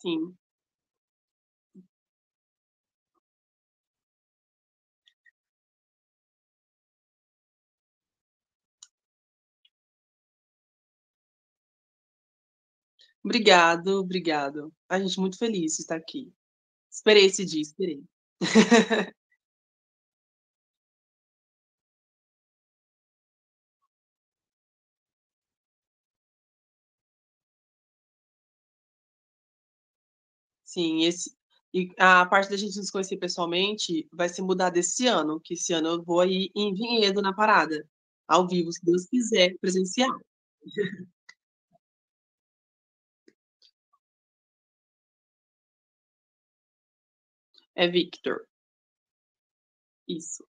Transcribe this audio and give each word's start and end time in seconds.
Sim. 0.00 0.36
Obrigado, 13.24 13.98
obrigado. 14.00 14.72
A 14.88 14.98
gente 14.98 15.18
muito 15.20 15.38
feliz 15.38 15.76
de 15.76 15.82
estar 15.82 15.96
aqui. 15.96 16.32
Esperei 16.90 17.26
esse 17.26 17.44
dia, 17.44 17.62
esperei. 17.62 18.04
Sim, 30.72 31.02
esse 31.04 31.32
e 31.74 31.88
a 31.98 32.24
parte 32.26 32.48
da 32.50 32.56
gente 32.56 32.76
nos 32.76 32.90
conhecer 32.90 33.16
pessoalmente 33.16 34.08
vai 34.12 34.28
ser 34.28 34.42
mudada 34.42 34.78
esse 34.78 35.06
ano, 35.06 35.40
que 35.40 35.54
esse 35.54 35.72
ano 35.72 35.88
eu 35.88 36.02
vou 36.02 36.20
aí 36.20 36.48
em 36.54 36.72
Vinhedo, 36.74 37.20
na 37.22 37.32
Parada, 37.34 37.84
ao 38.28 38.46
vivo, 38.48 38.72
se 38.72 38.84
Deus 38.84 39.06
quiser, 39.06 39.56
presencial. 39.60 40.10
É 47.74 47.88
Victor. 47.88 48.46
Isso. 50.08 50.44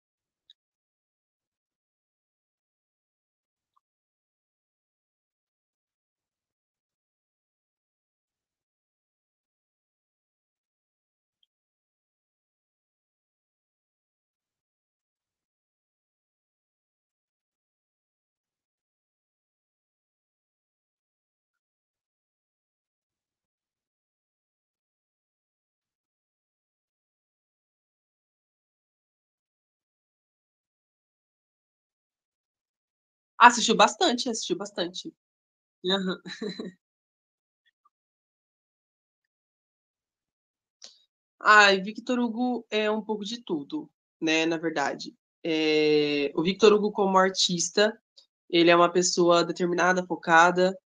Assistiu 33.38 33.76
bastante, 33.76 34.28
assistiu 34.28 34.56
bastante. 34.56 35.12
Aham. 35.86 36.20
Ai, 41.40 41.80
Victor 41.80 42.18
Hugo 42.18 42.66
é 42.70 42.90
um 42.90 43.00
pouco 43.02 43.24
de 43.24 43.42
tudo, 43.42 43.88
né, 44.20 44.44
na 44.46 44.56
verdade. 44.56 45.14
Eh, 45.44 46.32
o 46.34 46.42
Victor 46.42 46.72
Hugo 46.72 46.90
como 46.90 47.16
artista, 47.16 47.96
ele 48.50 48.70
é 48.70 48.76
uma 48.76 48.90
pessoa 48.92 49.44
determinada, 49.44 50.04
focada, 50.06 50.76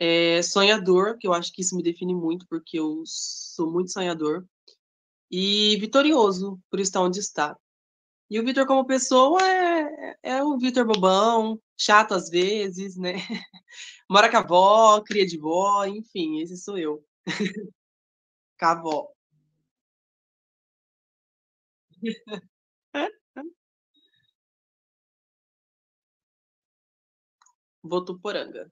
eh, 0.00 0.42
sonhador, 0.42 1.18
que 1.18 1.26
eu 1.28 1.34
acho 1.34 1.52
que 1.52 1.62
isso 1.62 1.76
me 1.76 1.82
define 1.82 2.14
muito, 2.14 2.46
porque 2.48 2.78
eu 2.80 3.02
sou 3.06 3.70
muito 3.72 3.92
sonhador, 3.92 4.44
e 5.30 5.76
vitorioso 5.78 6.60
por 6.70 6.80
estar 6.80 7.02
onde 7.02 7.20
está. 7.20 7.56
E 8.30 8.40
o 8.40 8.44
Victor 8.44 8.66
como 8.66 8.86
pessoa 8.86 9.40
é 9.42 10.16
é 10.22 10.42
o 10.42 10.56
Victor 10.58 10.86
bobão, 10.86 11.60
chato 11.78 12.14
às 12.14 12.30
vezes, 12.30 12.96
né, 12.96 13.12
mora 14.10 14.30
com 14.30 14.36
a 14.38 14.40
avó, 14.40 15.02
cria 15.02 15.26
de 15.26 15.38
vó, 15.38 15.84
enfim, 15.86 16.40
esse 16.40 16.56
sou 16.58 16.78
eu. 16.78 17.04
Com 18.60 18.66
a 18.66 18.72
avó. 18.72 19.08
Votuporanga. 27.82 28.70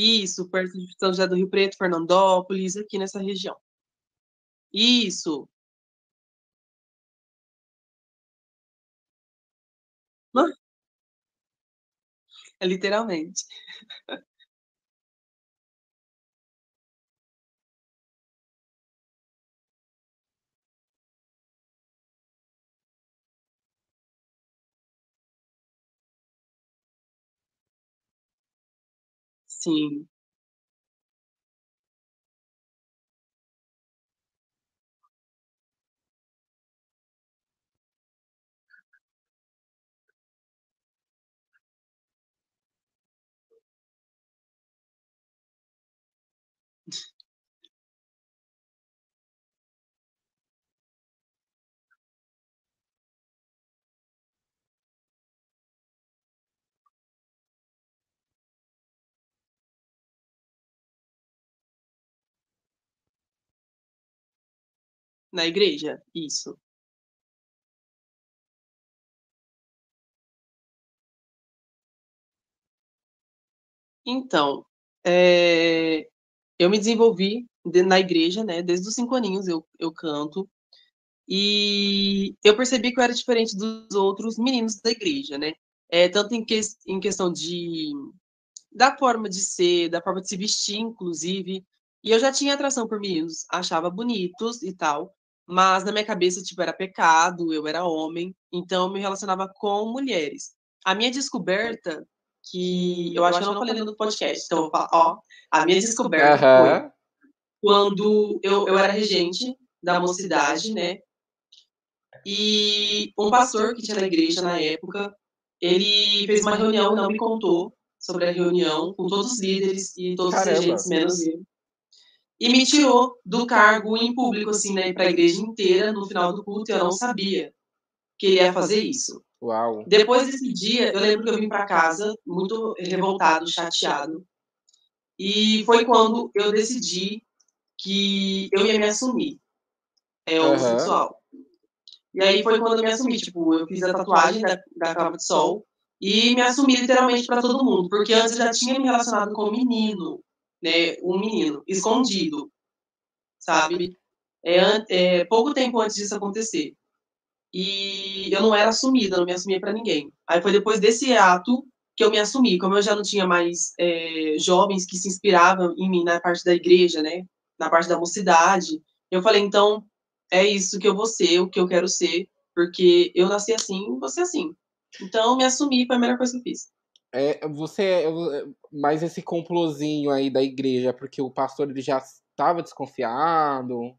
Isso, 0.00 0.48
perto 0.48 0.72
de 0.78 0.86
São 0.98 1.10
José 1.10 1.26
do 1.28 1.36
Rio 1.36 1.48
Preto, 1.50 1.76
Fernandópolis, 1.76 2.76
aqui 2.76 2.98
nessa 2.98 3.20
região. 3.20 3.56
Isso. 4.72 5.48
É 12.60 12.66
literalmente. 12.66 13.44
Sim. 29.60 30.09
Na 65.32 65.46
igreja? 65.46 66.02
Isso. 66.14 66.56
Então, 74.06 74.64
eh, 75.04 76.08
eu 76.58 76.70
me 76.70 76.78
desenvolvi 76.78 77.46
de 77.66 77.82
na 77.82 78.00
igreja, 78.00 78.44
né, 78.44 78.62
desde 78.62 78.88
os 78.88 78.94
5 78.94 79.14
aninhos 79.16 79.48
eu 79.48 79.66
eu 79.78 79.92
canto, 79.92 80.48
e 81.28 82.34
eu 82.44 82.56
percebi 82.56 82.92
que 82.92 83.00
eu 83.00 83.04
era 83.04 83.14
diferente 83.14 83.56
dos 83.56 83.94
outros 83.94 84.38
meninos 84.38 84.80
da 84.82 84.90
igreja, 84.90 85.38
né, 85.38 85.52
eh, 85.90 86.08
tanto 86.08 86.34
em 86.34 86.44
ques 86.44 86.76
em 86.86 87.00
questão 87.00 87.32
de 87.32 87.92
da 88.72 88.96
forma 88.98 89.28
de 89.30 89.40
ser, 89.40 89.88
da 89.90 90.02
forma 90.02 90.20
de 90.22 90.28
se 90.28 90.36
vestir 90.36 90.78
inclusive, 90.78 91.64
e 92.04 92.10
eu 92.12 92.18
já 92.20 92.32
tinha 92.32 92.54
atração 92.54 92.88
por 92.88 93.00
meninos, 93.00 93.46
achava 93.50 93.90
bonitos 93.90 94.62
e 94.62 94.72
tal, 94.74 95.14
mas 95.50 95.84
na 95.84 95.92
minha 95.92 96.04
cabeça, 96.04 96.42
tipo, 96.42 96.60
era 96.62 96.72
pecado, 96.72 97.52
eu 97.52 97.66
era 97.66 97.84
homem, 97.84 98.34
então 98.52 98.86
eu 98.86 98.92
me 98.92 99.00
relacionava 99.00 99.50
com 99.54 99.92
mulheres. 99.92 100.52
A 100.84 100.94
minha 100.94 101.10
descoberta, 101.10 102.06
que 102.50 103.14
eu 103.14 103.24
acho 103.24 103.38
que 103.38 103.44
eu 103.44 103.52
não 103.52 103.58
falei 103.58 103.82
no 103.82 103.96
podcast, 103.96 104.44
então, 104.46 104.70
ó, 104.72 105.18
a 105.50 105.66
minha 105.66 105.80
descoberta 105.80 106.38
foi 106.38 106.90
quando 107.62 108.40
eu 108.42 108.66
eu 108.66 108.78
era 108.78 108.92
regente, 108.92 109.54
da 109.82 109.98
mocidade, 109.98 110.72
né? 110.72 110.98
E 112.24 113.12
um 113.18 113.30
pastor 113.30 113.74
que 113.74 113.82
tinha 113.82 113.98
na 113.98 114.06
igreja 114.06 114.42
na 114.42 114.60
época, 114.60 115.14
ele 115.60 116.26
fez 116.26 116.42
uma 116.42 116.54
reunião, 116.54 116.94
não 116.94 117.08
me 117.08 117.16
contou 117.16 117.74
sobre 117.98 118.28
a 118.28 118.32
reunião, 118.32 118.92
com 118.94 119.06
todos 119.06 119.32
os 119.32 119.40
líderes 119.40 119.96
e 119.96 120.14
todos 120.14 120.34
Caramba. 120.34 120.52
os 120.52 120.64
agentes, 120.64 120.86
menos 120.86 121.26
eu. 121.26 121.42
E 122.40 122.48
me 122.48 122.64
tirou 122.64 123.18
do 123.24 123.46
cargo 123.46 123.96
em 123.98 124.14
público, 124.14 124.50
assim, 124.50 124.72
né, 124.72 124.92
para 124.94 125.04
a 125.04 125.10
igreja 125.10 125.40
inteira, 125.40 125.92
no 125.92 126.06
final 126.06 126.32
do 126.32 126.42
culto, 126.42 126.70
e 126.70 126.74
eu 126.74 126.78
não 126.78 126.90
sabia 126.90 127.52
que 128.18 128.26
ele 128.26 128.36
ia 128.36 128.52
fazer 128.52 128.80
isso. 128.80 129.22
Uau. 129.42 129.84
Depois 129.86 130.26
desse 130.26 130.52
dia, 130.52 130.92
eu 130.92 131.00
lembro 131.00 131.24
que 131.24 131.30
eu 131.30 131.38
vim 131.38 131.48
para 131.48 131.66
casa 131.66 132.14
muito 132.26 132.74
revoltado, 132.78 133.50
chateado. 133.50 134.24
E 135.18 135.64
foi 135.64 135.84
quando 135.84 136.30
eu 136.34 136.50
decidi 136.50 137.22
que 137.78 138.48
eu 138.52 138.66
ia 138.66 138.78
me 138.78 138.86
assumir 138.86 139.38
é, 140.26 140.40
homossexual. 140.40 141.18
Uhum. 141.32 141.44
E 142.14 142.22
aí 142.22 142.42
foi 142.42 142.58
quando 142.58 142.78
eu 142.78 142.82
me 142.82 142.90
assumi, 142.90 143.16
tipo, 143.16 143.54
eu 143.54 143.66
fiz 143.66 143.82
a 143.82 143.92
tatuagem 143.92 144.42
da, 144.42 144.58
da 144.76 144.94
capa 144.94 145.16
de 145.16 145.24
sol 145.24 145.66
e 146.00 146.34
me 146.34 146.40
assumi 146.40 146.76
literalmente 146.76 147.26
para 147.26 147.42
todo 147.42 147.64
mundo, 147.64 147.88
porque 147.88 148.12
antes 148.12 148.32
eu 148.32 148.38
já 148.38 148.50
tinha 148.50 148.78
me 148.78 148.86
relacionado 148.86 149.32
com 149.32 149.44
um 149.44 149.52
menino, 149.52 150.22
né, 150.62 150.96
um 151.02 151.18
menino, 151.18 151.62
escondido, 151.66 152.50
sabe? 153.38 153.96
É, 154.44 155.20
é, 155.20 155.24
pouco 155.24 155.54
tempo 155.54 155.80
antes 155.80 155.96
disso 155.96 156.14
acontecer. 156.14 156.74
E 157.52 158.32
eu 158.32 158.42
não 158.42 158.54
era 158.54 158.70
assumida, 158.70 159.16
não 159.16 159.24
me 159.24 159.32
assumia 159.32 159.60
para 159.60 159.72
ninguém. 159.72 160.12
Aí 160.28 160.40
foi 160.40 160.52
depois 160.52 160.78
desse 160.78 161.12
ato 161.14 161.66
que 161.96 162.04
eu 162.04 162.10
me 162.10 162.18
assumi, 162.18 162.58
como 162.58 162.76
eu 162.76 162.82
já 162.82 162.94
não 162.94 163.02
tinha 163.02 163.26
mais 163.26 163.72
é, 163.78 164.36
jovens 164.38 164.86
que 164.86 164.96
se 164.96 165.08
inspiravam 165.08 165.74
em 165.76 165.90
mim 165.90 166.04
na 166.04 166.20
parte 166.20 166.44
da 166.44 166.54
igreja, 166.54 167.02
né, 167.02 167.24
na 167.58 167.68
parte 167.68 167.88
da 167.88 167.98
mocidade, 167.98 168.80
eu 169.10 169.20
falei, 169.22 169.42
então, 169.42 169.84
é 170.30 170.46
isso 170.46 170.78
que 170.78 170.88
eu 170.88 170.94
vou 170.94 171.06
ser, 171.06 171.40
o 171.40 171.48
que 171.48 171.58
eu 171.60 171.66
quero 171.66 171.88
ser, 171.88 172.28
porque 172.54 173.12
eu 173.14 173.28
nasci 173.28 173.52
assim, 173.52 173.98
você 173.98 174.20
assim. 174.22 174.54
Então, 175.02 175.36
me 175.36 175.44
assumi 175.44 175.86
foi 175.86 175.96
a 175.96 175.98
melhor 175.98 176.16
coisa 176.16 176.32
que 176.32 176.38
eu 176.38 176.42
fiz. 176.42 176.68
É, 177.12 177.46
você, 177.48 177.82
é, 177.82 178.04
é, 178.04 178.46
mas 178.72 179.02
esse 179.02 179.20
complozinho 179.20 180.10
aí 180.10 180.30
da 180.30 180.42
igreja, 180.42 180.92
porque 180.92 181.20
o 181.20 181.30
pastor 181.30 181.68
ele 181.68 181.80
já 181.80 181.98
estava 181.98 182.62
desconfiado. 182.62 183.96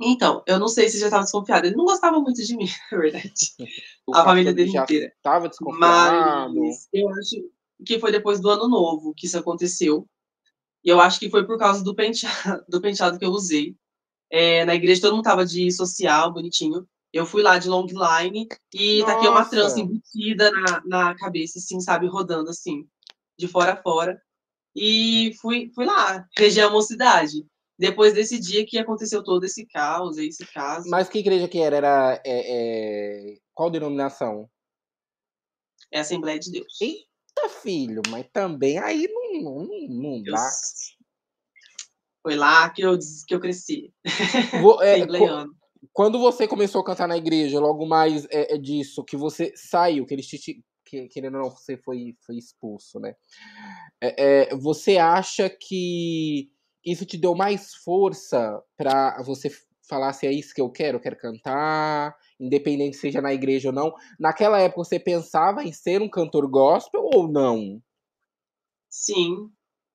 Então, 0.00 0.42
eu 0.46 0.58
não 0.58 0.68
sei 0.68 0.88
se 0.88 0.98
já 0.98 1.06
estava 1.06 1.24
desconfiado. 1.24 1.66
Ele 1.66 1.76
não 1.76 1.84
gostava 1.84 2.20
muito 2.20 2.42
de 2.42 2.56
mim, 2.56 2.66
na 2.90 2.98
verdade. 2.98 3.54
O 4.06 4.16
a 4.16 4.24
família 4.24 4.54
dele 4.54 4.70
já 4.70 4.84
inteira. 4.84 5.12
Estava 5.14 5.50
desconfiado. 5.50 6.54
Mas 6.54 6.88
eu 6.94 7.10
acho 7.10 7.50
que 7.84 7.98
foi 7.98 8.10
depois 8.10 8.40
do 8.40 8.48
ano 8.48 8.66
novo 8.66 9.12
que 9.14 9.26
isso 9.26 9.38
aconteceu. 9.38 10.08
E 10.82 10.88
eu 10.88 10.98
acho 10.98 11.20
que 11.20 11.28
foi 11.28 11.46
por 11.46 11.58
causa 11.58 11.84
do 11.84 11.94
penteado, 11.94 12.64
do 12.66 12.80
penteado 12.80 13.18
que 13.18 13.24
eu 13.24 13.30
usei. 13.30 13.76
É, 14.30 14.64
na 14.64 14.74
igreja 14.74 15.02
todo 15.02 15.14
mundo 15.14 15.24
tava 15.24 15.44
de 15.44 15.70
social, 15.70 16.32
bonitinho. 16.32 16.88
Eu 17.12 17.24
fui 17.24 17.42
lá 17.42 17.58
de 17.58 17.68
long 17.68 17.86
line 17.86 18.46
e 18.74 19.00
Nossa. 19.00 19.12
taquei 19.12 19.28
uma 19.28 19.44
trança 19.44 19.80
embutida 19.80 20.50
na, 20.50 20.82
na 20.84 21.14
cabeça, 21.14 21.58
assim, 21.58 21.80
sabe, 21.80 22.06
rodando 22.06 22.50
assim, 22.50 22.86
de 23.38 23.48
fora 23.48 23.72
a 23.72 23.82
fora. 23.82 24.20
E 24.76 25.34
fui, 25.40 25.70
fui 25.74 25.86
lá, 25.86 26.26
reger 26.36 26.66
a 26.66 26.70
mocidade. 26.70 27.46
Depois 27.78 28.12
desse 28.12 28.38
dia 28.38 28.66
que 28.66 28.76
aconteceu 28.76 29.22
todo 29.22 29.44
esse 29.44 29.64
caos, 29.66 30.18
esse 30.18 30.44
caso. 30.46 30.90
Mas 30.90 31.08
que 31.08 31.18
igreja 31.18 31.48
que 31.48 31.58
era? 31.58 31.76
Era 31.76 32.22
é, 32.24 33.32
é... 33.34 33.38
qual 33.54 33.70
denominação? 33.70 34.50
É 35.90 35.98
a 35.98 36.00
Assembleia 36.02 36.38
de 36.38 36.50
Deus. 36.50 36.80
Eita, 36.80 37.48
filho, 37.62 38.02
mas 38.08 38.26
também 38.32 38.78
aí 38.78 39.08
não, 39.08 39.42
não, 39.42 39.88
não 39.88 40.22
dá. 40.22 40.50
Foi 42.22 42.36
lá 42.36 42.68
que 42.68 42.82
eu, 42.82 42.98
que 43.26 43.34
eu 43.34 43.40
cresci. 43.40 43.92
Vou, 44.60 44.82
é, 44.82 44.98
quando 45.98 46.16
você 46.20 46.46
começou 46.46 46.80
a 46.80 46.84
cantar 46.84 47.08
na 47.08 47.16
igreja, 47.16 47.58
logo 47.58 47.84
mais 47.84 48.24
é, 48.26 48.54
é 48.54 48.56
disso, 48.56 49.02
que 49.02 49.16
você 49.16 49.52
saiu, 49.56 50.06
que 50.06 50.14
eles 50.14 50.28
te. 50.28 50.62
Que, 50.86 51.08
querendo 51.08 51.38
ou 51.38 51.42
não, 51.42 51.50
você 51.50 51.76
foi, 51.76 52.14
foi 52.24 52.36
expulso, 52.36 53.00
né? 53.00 53.16
É, 54.00 54.52
é, 54.52 54.56
você 54.56 54.96
acha 54.96 55.50
que 55.50 56.52
isso 56.86 57.04
te 57.04 57.16
deu 57.16 57.34
mais 57.34 57.74
força 57.74 58.62
para 58.76 59.20
você 59.24 59.50
falar 59.88 60.12
se 60.12 60.24
assim, 60.24 60.36
é 60.36 60.38
isso 60.38 60.54
que 60.54 60.60
eu 60.60 60.70
quero, 60.70 60.98
eu 60.98 61.02
quero 61.02 61.18
cantar, 61.18 62.16
independente 62.38 62.96
seja 62.96 63.20
na 63.20 63.34
igreja 63.34 63.70
ou 63.70 63.74
não. 63.74 63.92
Naquela 64.20 64.60
época 64.60 64.84
você 64.84 65.00
pensava 65.00 65.64
em 65.64 65.72
ser 65.72 66.00
um 66.00 66.08
cantor 66.08 66.48
gospel 66.48 67.10
ou 67.12 67.26
não? 67.26 67.82
Sim. 68.88 69.50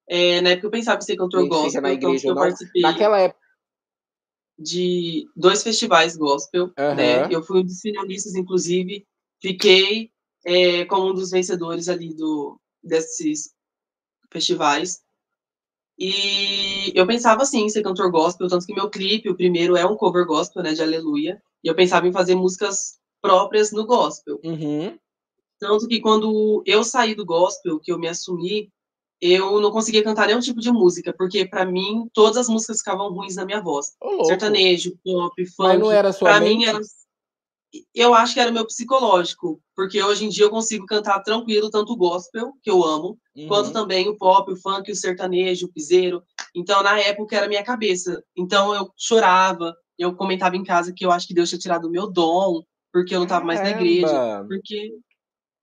É, 0.05 0.41
na 0.41 0.50
época 0.50 0.67
eu 0.67 0.71
pensava 0.71 0.97
em 0.97 1.05
ser 1.05 1.15
cantor 1.15 1.47
gospel, 1.47 1.69
seja 1.69 1.79
na 1.79 1.94
igreja 1.94 2.27
ou 2.27 2.35
não. 2.35 2.50
Naquela 2.81 3.21
época 3.21 3.42
de 4.57 5.25
dois 5.35 5.63
festivais 5.63 6.15
gospel, 6.15 6.65
uhum. 6.77 6.95
né? 6.95 7.33
Eu 7.33 7.44
fui 7.44 7.59
um 7.59 7.63
dos 7.63 7.79
finalistas, 7.79 8.35
inclusive, 8.35 9.05
fiquei 9.41 10.11
é, 10.45 10.85
como 10.85 11.09
um 11.09 11.13
dos 11.13 11.31
vencedores 11.31 11.89
ali 11.89 12.13
do 12.15 12.59
desses 12.83 13.53
festivais. 14.31 15.01
E 15.97 16.91
eu 16.95 17.05
pensava 17.05 17.44
assim, 17.44 17.69
ser 17.69 17.83
cantor 17.83 18.11
gospel, 18.11 18.47
tanto 18.47 18.65
que 18.65 18.73
meu 18.73 18.89
clipe, 18.89 19.29
o 19.29 19.35
primeiro 19.35 19.77
é 19.77 19.85
um 19.85 19.95
cover 19.95 20.25
gospel, 20.25 20.63
né, 20.63 20.73
de 20.73 20.81
Aleluia. 20.81 21.41
E 21.63 21.67
eu 21.67 21.75
pensava 21.75 22.07
em 22.07 22.11
fazer 22.11 22.35
músicas 22.35 23.00
próprias 23.21 23.71
no 23.71 23.85
gospel. 23.85 24.39
Uhum. 24.44 24.97
Tanto 25.59 25.88
que 25.88 26.01
quando 26.01 26.61
eu 26.65 26.83
saí 26.83 27.15
do 27.15 27.25
gospel, 27.25 27.79
que 27.79 27.91
eu 27.91 28.00
me 28.00 28.07
assumi, 28.07 28.69
eu 29.31 29.61
não 29.61 29.71
conseguia 29.71 30.03
cantar 30.03 30.27
nenhum 30.27 30.39
tipo 30.39 30.59
de 30.59 30.71
música, 30.71 31.13
porque 31.17 31.45
para 31.45 31.65
mim 31.65 32.09
todas 32.13 32.37
as 32.37 32.49
músicas 32.49 32.79
ficavam 32.79 33.11
ruins 33.13 33.35
na 33.35 33.45
minha 33.45 33.61
voz. 33.61 33.93
Oh, 34.01 34.25
Sertanejo, 34.25 34.97
pop, 35.03 35.45
funk. 35.45 35.69
Mas 35.69 35.79
não 35.79 35.91
era 35.91 36.11
sua 36.11 36.29
pra 36.29 36.39
mente? 36.41 36.57
mim 36.57 36.65
era 36.65 36.79
eu 37.93 38.13
acho 38.13 38.33
que 38.33 38.39
era 38.39 38.51
o 38.51 38.53
meu 38.53 38.65
psicológico, 38.67 39.59
porque 39.75 40.01
hoje 40.01 40.25
em 40.25 40.29
dia 40.29 40.45
eu 40.45 40.49
consigo 40.49 40.85
cantar 40.85 41.19
tranquilo 41.21 41.71
tanto 41.71 41.93
o 41.93 41.97
gospel, 41.97 42.53
que 42.61 42.69
eu 42.69 42.83
amo, 42.83 43.17
uhum. 43.35 43.47
quanto 43.47 43.71
também 43.71 44.07
o 44.07 44.15
pop, 44.15 44.51
o 44.51 44.55
funk, 44.55 44.91
o 44.91 44.95
sertanejo, 44.95 45.65
o 45.65 45.71
piseiro. 45.71 46.21
Então, 46.55 46.83
na 46.83 46.99
época, 46.99 47.35
era 47.35 47.47
a 47.47 47.49
minha 47.49 47.63
cabeça. 47.63 48.23
Então, 48.37 48.75
eu 48.75 48.91
chorava, 48.95 49.75
eu 49.97 50.15
comentava 50.15 50.55
em 50.55 50.63
casa 50.63 50.93
que 50.93 51.03
eu 51.03 51.11
acho 51.11 51.27
que 51.27 51.33
Deus 51.33 51.49
tinha 51.49 51.59
tirado 51.59 51.85
o 51.87 51.91
meu 51.91 52.11
dom, 52.11 52.61
porque 52.91 53.15
eu 53.15 53.19
não 53.19 53.25
estava 53.25 53.43
mais 53.43 53.59
na 53.59 53.71
igreja, 53.71 54.45
porque 54.47 54.91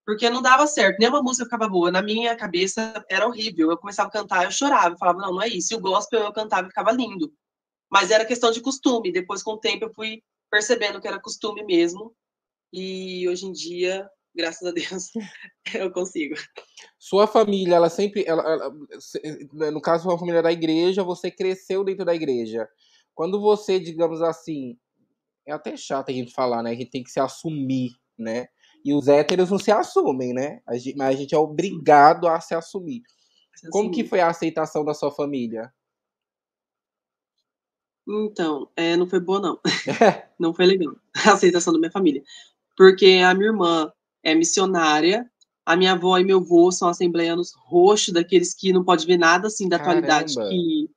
porque 0.05 0.29
não 0.31 0.43
dava 0.43 0.67
certo, 0.67 0.99
nenhuma 0.99 1.23
música 1.23 1.44
ficava 1.44 1.69
boa. 1.69 1.91
Na 1.91 2.02
minha 2.02 2.35
cabeça 2.37 3.05
era 3.08 3.26
horrível. 3.26 3.70
Eu 3.70 3.79
começava 3.79 4.08
a 4.08 4.12
cantar, 4.12 4.45
eu 4.45 4.50
chorava, 4.50 4.95
eu 4.95 4.99
falava, 4.99 5.21
não, 5.21 5.35
não 5.35 5.42
é 5.42 5.49
isso. 5.49 5.73
E 5.73 5.76
o 5.76 5.80
gospel 5.80 6.21
eu 6.23 6.33
cantava 6.33 6.66
e 6.66 6.71
ficava 6.71 6.92
lindo. 6.92 7.33
Mas 7.90 8.11
era 8.11 8.25
questão 8.25 8.50
de 8.50 8.61
costume. 8.61 9.12
Depois, 9.12 9.42
com 9.42 9.52
o 9.52 9.59
tempo, 9.59 9.85
eu 9.85 9.92
fui 9.92 10.23
percebendo 10.50 11.00
que 11.00 11.09
era 11.09 11.21
costume 11.21 11.64
mesmo. 11.64 12.14
E 12.73 13.28
hoje 13.28 13.47
em 13.47 13.52
dia, 13.52 14.09
graças 14.35 14.66
a 14.66 14.71
Deus, 14.71 15.11
eu 15.75 15.92
consigo. 15.92 16.37
Sua 16.99 17.26
família, 17.26 17.75
ela 17.75 17.90
sempre. 17.90 18.25
Ela, 18.26 18.42
ela, 18.42 19.71
no 19.71 19.80
caso, 19.80 20.04
sua 20.04 20.19
família 20.19 20.42
da 20.42 20.52
igreja, 20.52 21.02
você 21.02 21.30
cresceu 21.30 21.85
dentro 21.85 22.04
da 22.04 22.14
igreja. 22.14 22.69
Quando 23.14 23.40
você, 23.40 23.78
digamos 23.78 24.23
assim. 24.23 24.78
É 25.47 25.52
até 25.52 25.76
chato 25.76 26.11
a 26.11 26.12
gente 26.12 26.33
falar, 26.33 26.62
né? 26.62 26.71
A 26.71 26.75
gente 26.75 26.90
tem 26.90 27.02
que 27.02 27.11
se 27.11 27.19
assumir, 27.19 27.92
né? 28.16 28.47
E 28.84 28.94
os 28.94 29.08
héteros 29.08 29.50
não 29.50 29.58
se 29.58 29.70
assumem, 29.70 30.32
né? 30.32 30.60
A 30.66 30.76
gente, 30.76 30.96
mas 30.96 31.14
a 31.14 31.18
gente 31.18 31.34
é 31.34 31.38
obrigado 31.38 32.26
a 32.26 32.40
se 32.40 32.54
assumir. 32.54 33.02
Se 33.54 33.68
Como 33.70 33.88
assumir. 33.88 34.02
que 34.02 34.08
foi 34.08 34.20
a 34.20 34.28
aceitação 34.28 34.84
da 34.84 34.94
sua 34.94 35.10
família? 35.10 35.72
Então, 38.08 38.68
é, 38.75 38.96
não 38.96 39.06
foi 39.06 39.20
boa, 39.20 39.40
não. 39.40 39.60
não 40.38 40.54
foi 40.54 40.66
legal 40.66 40.94
a 41.26 41.32
aceitação 41.32 41.72
da 41.72 41.78
minha 41.78 41.92
família. 41.92 42.22
Porque 42.76 43.20
a 43.25 43.34
minha 43.34 43.50
irmã 43.50 43.92
é 44.22 44.34
missionária, 44.34 45.30
a 45.64 45.76
minha 45.76 45.92
avó 45.92 46.18
e 46.18 46.25
meu 46.25 46.38
avô 46.38 46.72
são 46.72 46.88
assembleianos 46.88 47.52
roxos, 47.54 48.14
daqueles 48.14 48.54
que 48.54 48.72
não 48.72 48.84
pode 48.84 49.06
ver 49.06 49.18
nada 49.18 49.49
assim 49.49 49.68
da 49.68 49.78
Caramba. 49.78 50.06
atualidade, 50.06 50.34
que 50.34 50.90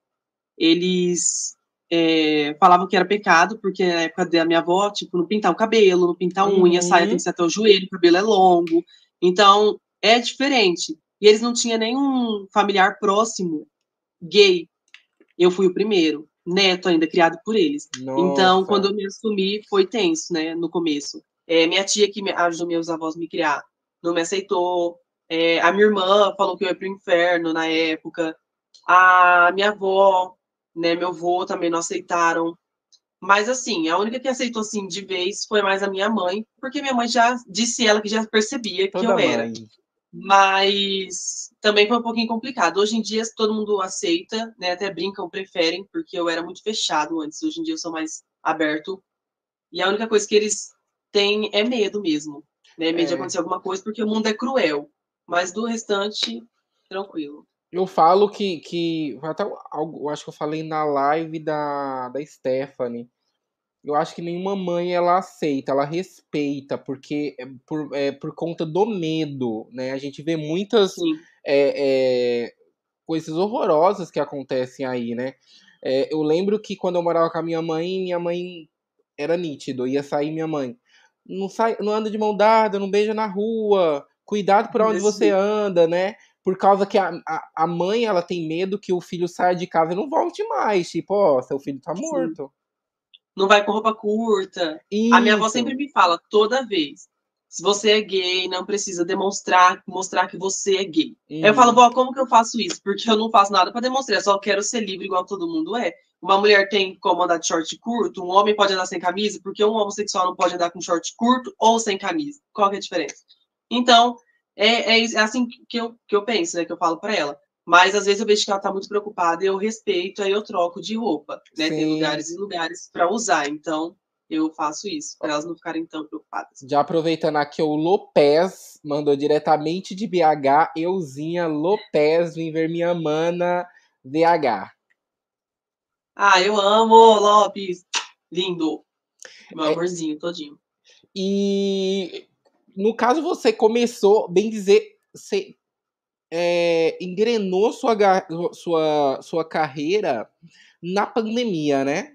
eles 0.57 1.55
é, 1.95 2.55
falavam 2.59 2.87
que 2.87 2.95
era 2.95 3.05
pecado, 3.05 3.59
porque 3.59 3.85
na 3.85 4.01
época 4.01 4.25
da 4.25 4.45
minha 4.45 4.57
avó, 4.57 4.89
tipo, 4.89 5.15
não 5.15 5.27
pintar 5.27 5.51
o 5.51 5.55
cabelo, 5.55 6.07
não 6.07 6.15
pintar 6.15 6.45
a 6.45 6.49
unha, 6.49 6.81
uhum. 6.81 6.87
saia 6.87 7.05
tem 7.05 7.15
que 7.15 7.21
ser 7.21 7.29
até 7.29 7.43
o 7.43 7.49
joelho, 7.49 7.85
o 7.85 7.89
cabelo 7.89 8.17
é 8.17 8.21
longo. 8.21 8.83
Então, 9.21 9.79
é 10.01 10.17
diferente. 10.17 10.97
E 11.21 11.27
eles 11.27 11.39
não 11.39 11.53
tinham 11.53 11.77
nenhum 11.77 12.47
familiar 12.51 12.97
próximo 12.99 13.67
gay. 14.19 14.67
Eu 15.37 15.51
fui 15.51 15.67
o 15.67 15.73
primeiro, 15.73 16.27
neto 16.43 16.89
ainda, 16.89 17.05
criado 17.05 17.37
por 17.45 17.55
eles. 17.55 17.87
Nossa. 17.99 18.21
Então, 18.21 18.65
quando 18.65 18.87
eu 18.87 18.95
me 18.95 19.05
assumi, 19.05 19.61
foi 19.69 19.85
tenso, 19.85 20.33
né, 20.33 20.55
no 20.55 20.71
começo. 20.71 21.23
É, 21.45 21.67
minha 21.67 21.83
tia, 21.83 22.11
que 22.11 22.23
me 22.23 22.31
ajudou 22.31 22.67
meus 22.67 22.89
avós 22.89 23.15
a 23.15 23.19
me 23.19 23.29
criar, 23.29 23.61
não 24.01 24.15
me 24.15 24.21
aceitou. 24.21 24.97
É, 25.29 25.59
a 25.61 25.71
minha 25.71 25.85
irmã 25.85 26.33
falou 26.35 26.57
que 26.57 26.63
eu 26.63 26.69
ia 26.69 26.75
pro 26.75 26.87
inferno 26.87 27.53
na 27.53 27.67
época. 27.67 28.35
A 28.87 29.51
minha 29.53 29.69
avó 29.69 30.35
né? 30.75 30.95
Meu 30.95 31.09
avô 31.09 31.45
também 31.45 31.69
não 31.69 31.79
aceitaram. 31.79 32.57
Mas 33.21 33.47
assim, 33.47 33.87
a 33.87 33.97
única 33.97 34.19
que 34.19 34.27
aceitou 34.27 34.61
assim 34.61 34.85
de 34.85 35.05
vez 35.05 35.45
foi 35.45 35.61
mais 35.61 35.81
a 35.81 35.89
minha 35.89 36.09
mãe, 36.09 36.45
porque 36.59 36.81
minha 36.81 36.93
mãe 36.93 37.07
já 37.07 37.37
disse 37.47 37.87
ela 37.87 38.01
que 38.01 38.09
já 38.09 38.25
percebia 38.27 38.91
Toda 38.91 39.05
que 39.05 39.11
eu 39.11 39.19
era. 39.19 39.43
Mãe. 39.43 39.53
Mas 40.11 41.49
também 41.59 41.87
foi 41.87 41.97
um 41.97 42.03
pouquinho 42.03 42.27
complicado. 42.27 42.77
Hoje 42.77 42.97
em 42.97 43.01
dia 43.01 43.23
todo 43.35 43.53
mundo 43.53 43.81
aceita, 43.81 44.53
né? 44.59 44.71
Até 44.71 44.93
brincam, 44.93 45.29
preferem, 45.29 45.87
porque 45.91 46.19
eu 46.19 46.29
era 46.29 46.43
muito 46.43 46.61
fechado 46.61 47.21
antes. 47.21 47.41
Hoje 47.41 47.61
em 47.61 47.63
dia 47.63 47.73
eu 47.73 47.77
sou 47.79 47.91
mais 47.91 48.23
aberto. 48.43 49.01
E 49.71 49.81
a 49.81 49.87
única 49.87 50.07
coisa 50.07 50.27
que 50.27 50.35
eles 50.35 50.71
têm 51.11 51.49
é 51.53 51.63
medo 51.63 52.01
mesmo, 52.01 52.43
né? 52.77 52.91
Medo 52.91 53.01
é. 53.01 53.05
de 53.05 53.13
acontecer 53.13 53.37
alguma 53.39 53.59
coisa, 53.59 53.81
porque 53.81 54.03
o 54.03 54.07
mundo 54.07 54.27
é 54.27 54.33
cruel. 54.33 54.89
Mas 55.25 55.51
do 55.51 55.65
restante, 55.65 56.43
tranquilo. 56.89 57.47
Eu 57.73 57.87
falo 57.87 58.29
que, 58.29 58.59
que 58.59 59.17
até 59.23 59.41
eu 59.41 60.07
acho 60.07 60.23
que 60.23 60.29
eu 60.29 60.33
falei 60.33 60.61
na 60.61 60.85
live 60.85 61.39
da, 61.39 62.07
da 62.09 62.23
Stephanie. 62.23 63.09
Eu 63.83 63.95
acho 63.95 64.13
que 64.13 64.21
nenhuma 64.21 64.55
mãe 64.55 64.93
ela 64.93 65.17
aceita, 65.17 65.71
ela 65.71 65.83
respeita, 65.83 66.77
porque 66.77 67.35
é 67.39 67.47
por, 67.65 67.89
é, 67.95 68.11
por 68.11 68.35
conta 68.35 68.63
do 68.63 68.85
medo, 68.85 69.67
né? 69.71 69.91
A 69.91 69.97
gente 69.97 70.21
vê 70.21 70.37
muitas 70.37 70.93
é, 71.43 72.43
é, 72.45 72.53
coisas 73.07 73.35
horrorosas 73.35 74.11
que 74.11 74.19
acontecem 74.19 74.85
aí, 74.85 75.15
né? 75.15 75.33
É, 75.83 76.13
eu 76.13 76.21
lembro 76.21 76.61
que 76.61 76.75
quando 76.75 76.97
eu 76.97 77.03
morava 77.03 77.31
com 77.31 77.39
a 77.39 77.43
minha 77.43 77.61
mãe, 77.61 78.03
minha 78.03 78.19
mãe 78.19 78.69
era 79.17 79.35
nítido, 79.35 79.87
ia 79.87 80.03
sair 80.03 80.31
minha 80.31 80.47
mãe. 80.47 80.77
Não, 81.25 81.49
sai, 81.49 81.75
não 81.79 81.91
anda 81.91 82.11
de 82.11 82.19
mão 82.19 82.37
dada, 82.37 82.77
não 82.77 82.91
beija 82.91 83.15
na 83.15 83.25
rua, 83.25 84.05
cuidado 84.23 84.71
por 84.71 84.81
onde 84.81 84.99
você 84.99 85.31
anda, 85.31 85.87
né? 85.87 86.15
Por 86.43 86.57
causa 86.57 86.85
que 86.85 86.97
a, 86.97 87.09
a, 87.27 87.49
a, 87.55 87.67
mãe 87.67 88.05
ela 88.05 88.21
tem 88.21 88.47
medo 88.47 88.79
que 88.79 88.91
o 88.91 88.99
filho 88.99 89.27
saia 89.27 89.55
de 89.55 89.65
casa 89.65 89.93
e 89.93 89.95
não 89.95 90.09
volte 90.09 90.43
mais. 90.47 90.89
Tipo, 90.89 91.13
ó, 91.13 91.41
seu 91.41 91.59
filho 91.59 91.79
tá 91.79 91.93
morto. 91.95 92.51
Não 93.35 93.47
vai 93.47 93.65
com 93.65 93.71
roupa 93.71 93.95
curta. 93.95 94.81
Isso. 94.91 95.15
A 95.15 95.21
minha 95.21 95.35
avó 95.35 95.47
sempre 95.47 95.73
me 95.73 95.89
fala, 95.89 96.19
toda 96.29 96.65
vez. 96.65 97.07
Se 97.47 97.61
você 97.61 97.91
é 97.91 98.01
gay, 98.01 98.47
não 98.47 98.65
precisa 98.65 99.05
demonstrar, 99.05 99.83
mostrar 99.87 100.27
que 100.27 100.37
você 100.37 100.77
é 100.77 100.83
gay. 100.83 101.15
Eu 101.29 101.53
falo, 101.53 101.71
vó, 101.71 101.89
como 101.91 102.11
que 102.11 102.19
eu 102.19 102.27
faço 102.27 102.59
isso? 102.59 102.81
Porque 102.83 103.07
eu 103.09 103.15
não 103.15 103.29
faço 103.29 103.51
nada 103.51 103.71
para 103.71 103.79
demonstrar, 103.79 104.17
eu 104.17 104.23
só 104.23 104.39
quero 104.39 104.63
ser 104.63 104.81
livre 104.81 105.05
igual 105.05 105.23
todo 105.23 105.47
mundo 105.47 105.75
é. 105.75 105.93
Uma 106.19 106.39
mulher 106.39 106.67
tem 106.69 106.97
como 106.99 107.21
andar 107.21 107.37
de 107.37 107.45
short 107.45 107.77
curto, 107.77 108.23
um 108.23 108.29
homem 108.29 108.55
pode 108.55 108.73
andar 108.73 108.87
sem 108.87 108.99
camisa, 108.99 109.39
porque 109.43 109.63
um 109.63 109.73
homossexual 109.73 110.25
não 110.25 110.35
pode 110.35 110.55
andar 110.55 110.71
com 110.71 110.81
short 110.81 111.13
curto 111.15 111.53
ou 111.59 111.77
sem 111.79 111.95
camisa. 111.95 112.39
Qual 112.51 112.69
que 112.69 112.75
é 112.75 112.79
a 112.79 112.81
diferença? 112.81 113.17
Então, 113.69 114.17
é, 114.55 114.99
é, 114.99 115.03
é 115.03 115.19
assim 115.19 115.47
que 115.67 115.77
eu, 115.77 115.95
que 116.07 116.15
eu 116.15 116.23
penso, 116.23 116.57
né? 116.57 116.65
Que 116.65 116.71
eu 116.71 116.77
falo 116.77 116.97
para 116.97 117.15
ela. 117.15 117.39
Mas 117.65 117.95
às 117.95 118.05
vezes 118.05 118.19
eu 118.19 118.27
vejo 118.27 118.43
que 118.43 118.51
ela 118.51 118.59
tá 118.59 118.71
muito 118.71 118.89
preocupada 118.89 119.43
e 119.43 119.47
eu 119.47 119.57
respeito, 119.57 120.21
aí 120.21 120.31
eu 120.31 120.43
troco 120.43 120.81
de 120.81 120.95
roupa, 120.95 121.41
né? 121.57 121.69
Sim. 121.69 121.75
Tem 121.75 121.93
lugares 121.93 122.29
e 122.29 122.37
lugares 122.37 122.89
para 122.91 123.09
usar, 123.09 123.47
então 123.47 123.95
eu 124.29 124.51
faço 124.51 124.87
isso, 124.87 125.15
para 125.17 125.31
elas 125.31 125.45
não 125.45 125.55
ficarem 125.55 125.85
tão 125.85 126.05
preocupadas. 126.05 126.59
Já 126.67 126.81
aproveitando 126.81 127.37
aqui, 127.37 127.61
o 127.61 127.75
Lopes 127.75 128.79
mandou 128.83 129.15
diretamente 129.15 129.95
de 129.95 130.07
BH, 130.07 130.73
euzinha 130.75 131.47
Lopes, 131.47 132.35
vim 132.35 132.51
ver 132.51 132.69
minha 132.69 132.93
mana 132.93 133.65
BH. 134.03 134.73
Ah, 136.15 136.41
eu 136.41 136.59
amo, 136.59 136.95
Lopes. 136.95 137.85
Lindo. 138.31 138.83
Meu 139.55 139.65
é, 139.65 139.71
amorzinho 139.71 140.17
todinho. 140.17 140.59
E 141.15 142.27
no 142.75 142.95
caso, 142.95 143.21
você 143.21 143.51
começou, 143.53 144.29
bem 144.29 144.49
dizer, 144.49 144.97
você 145.13 145.55
é, 146.31 146.97
engrenou 147.03 147.71
sua, 147.71 147.95
sua, 148.53 149.21
sua 149.21 149.47
carreira 149.47 150.29
na 150.81 151.05
pandemia, 151.05 151.85
né? 151.85 152.13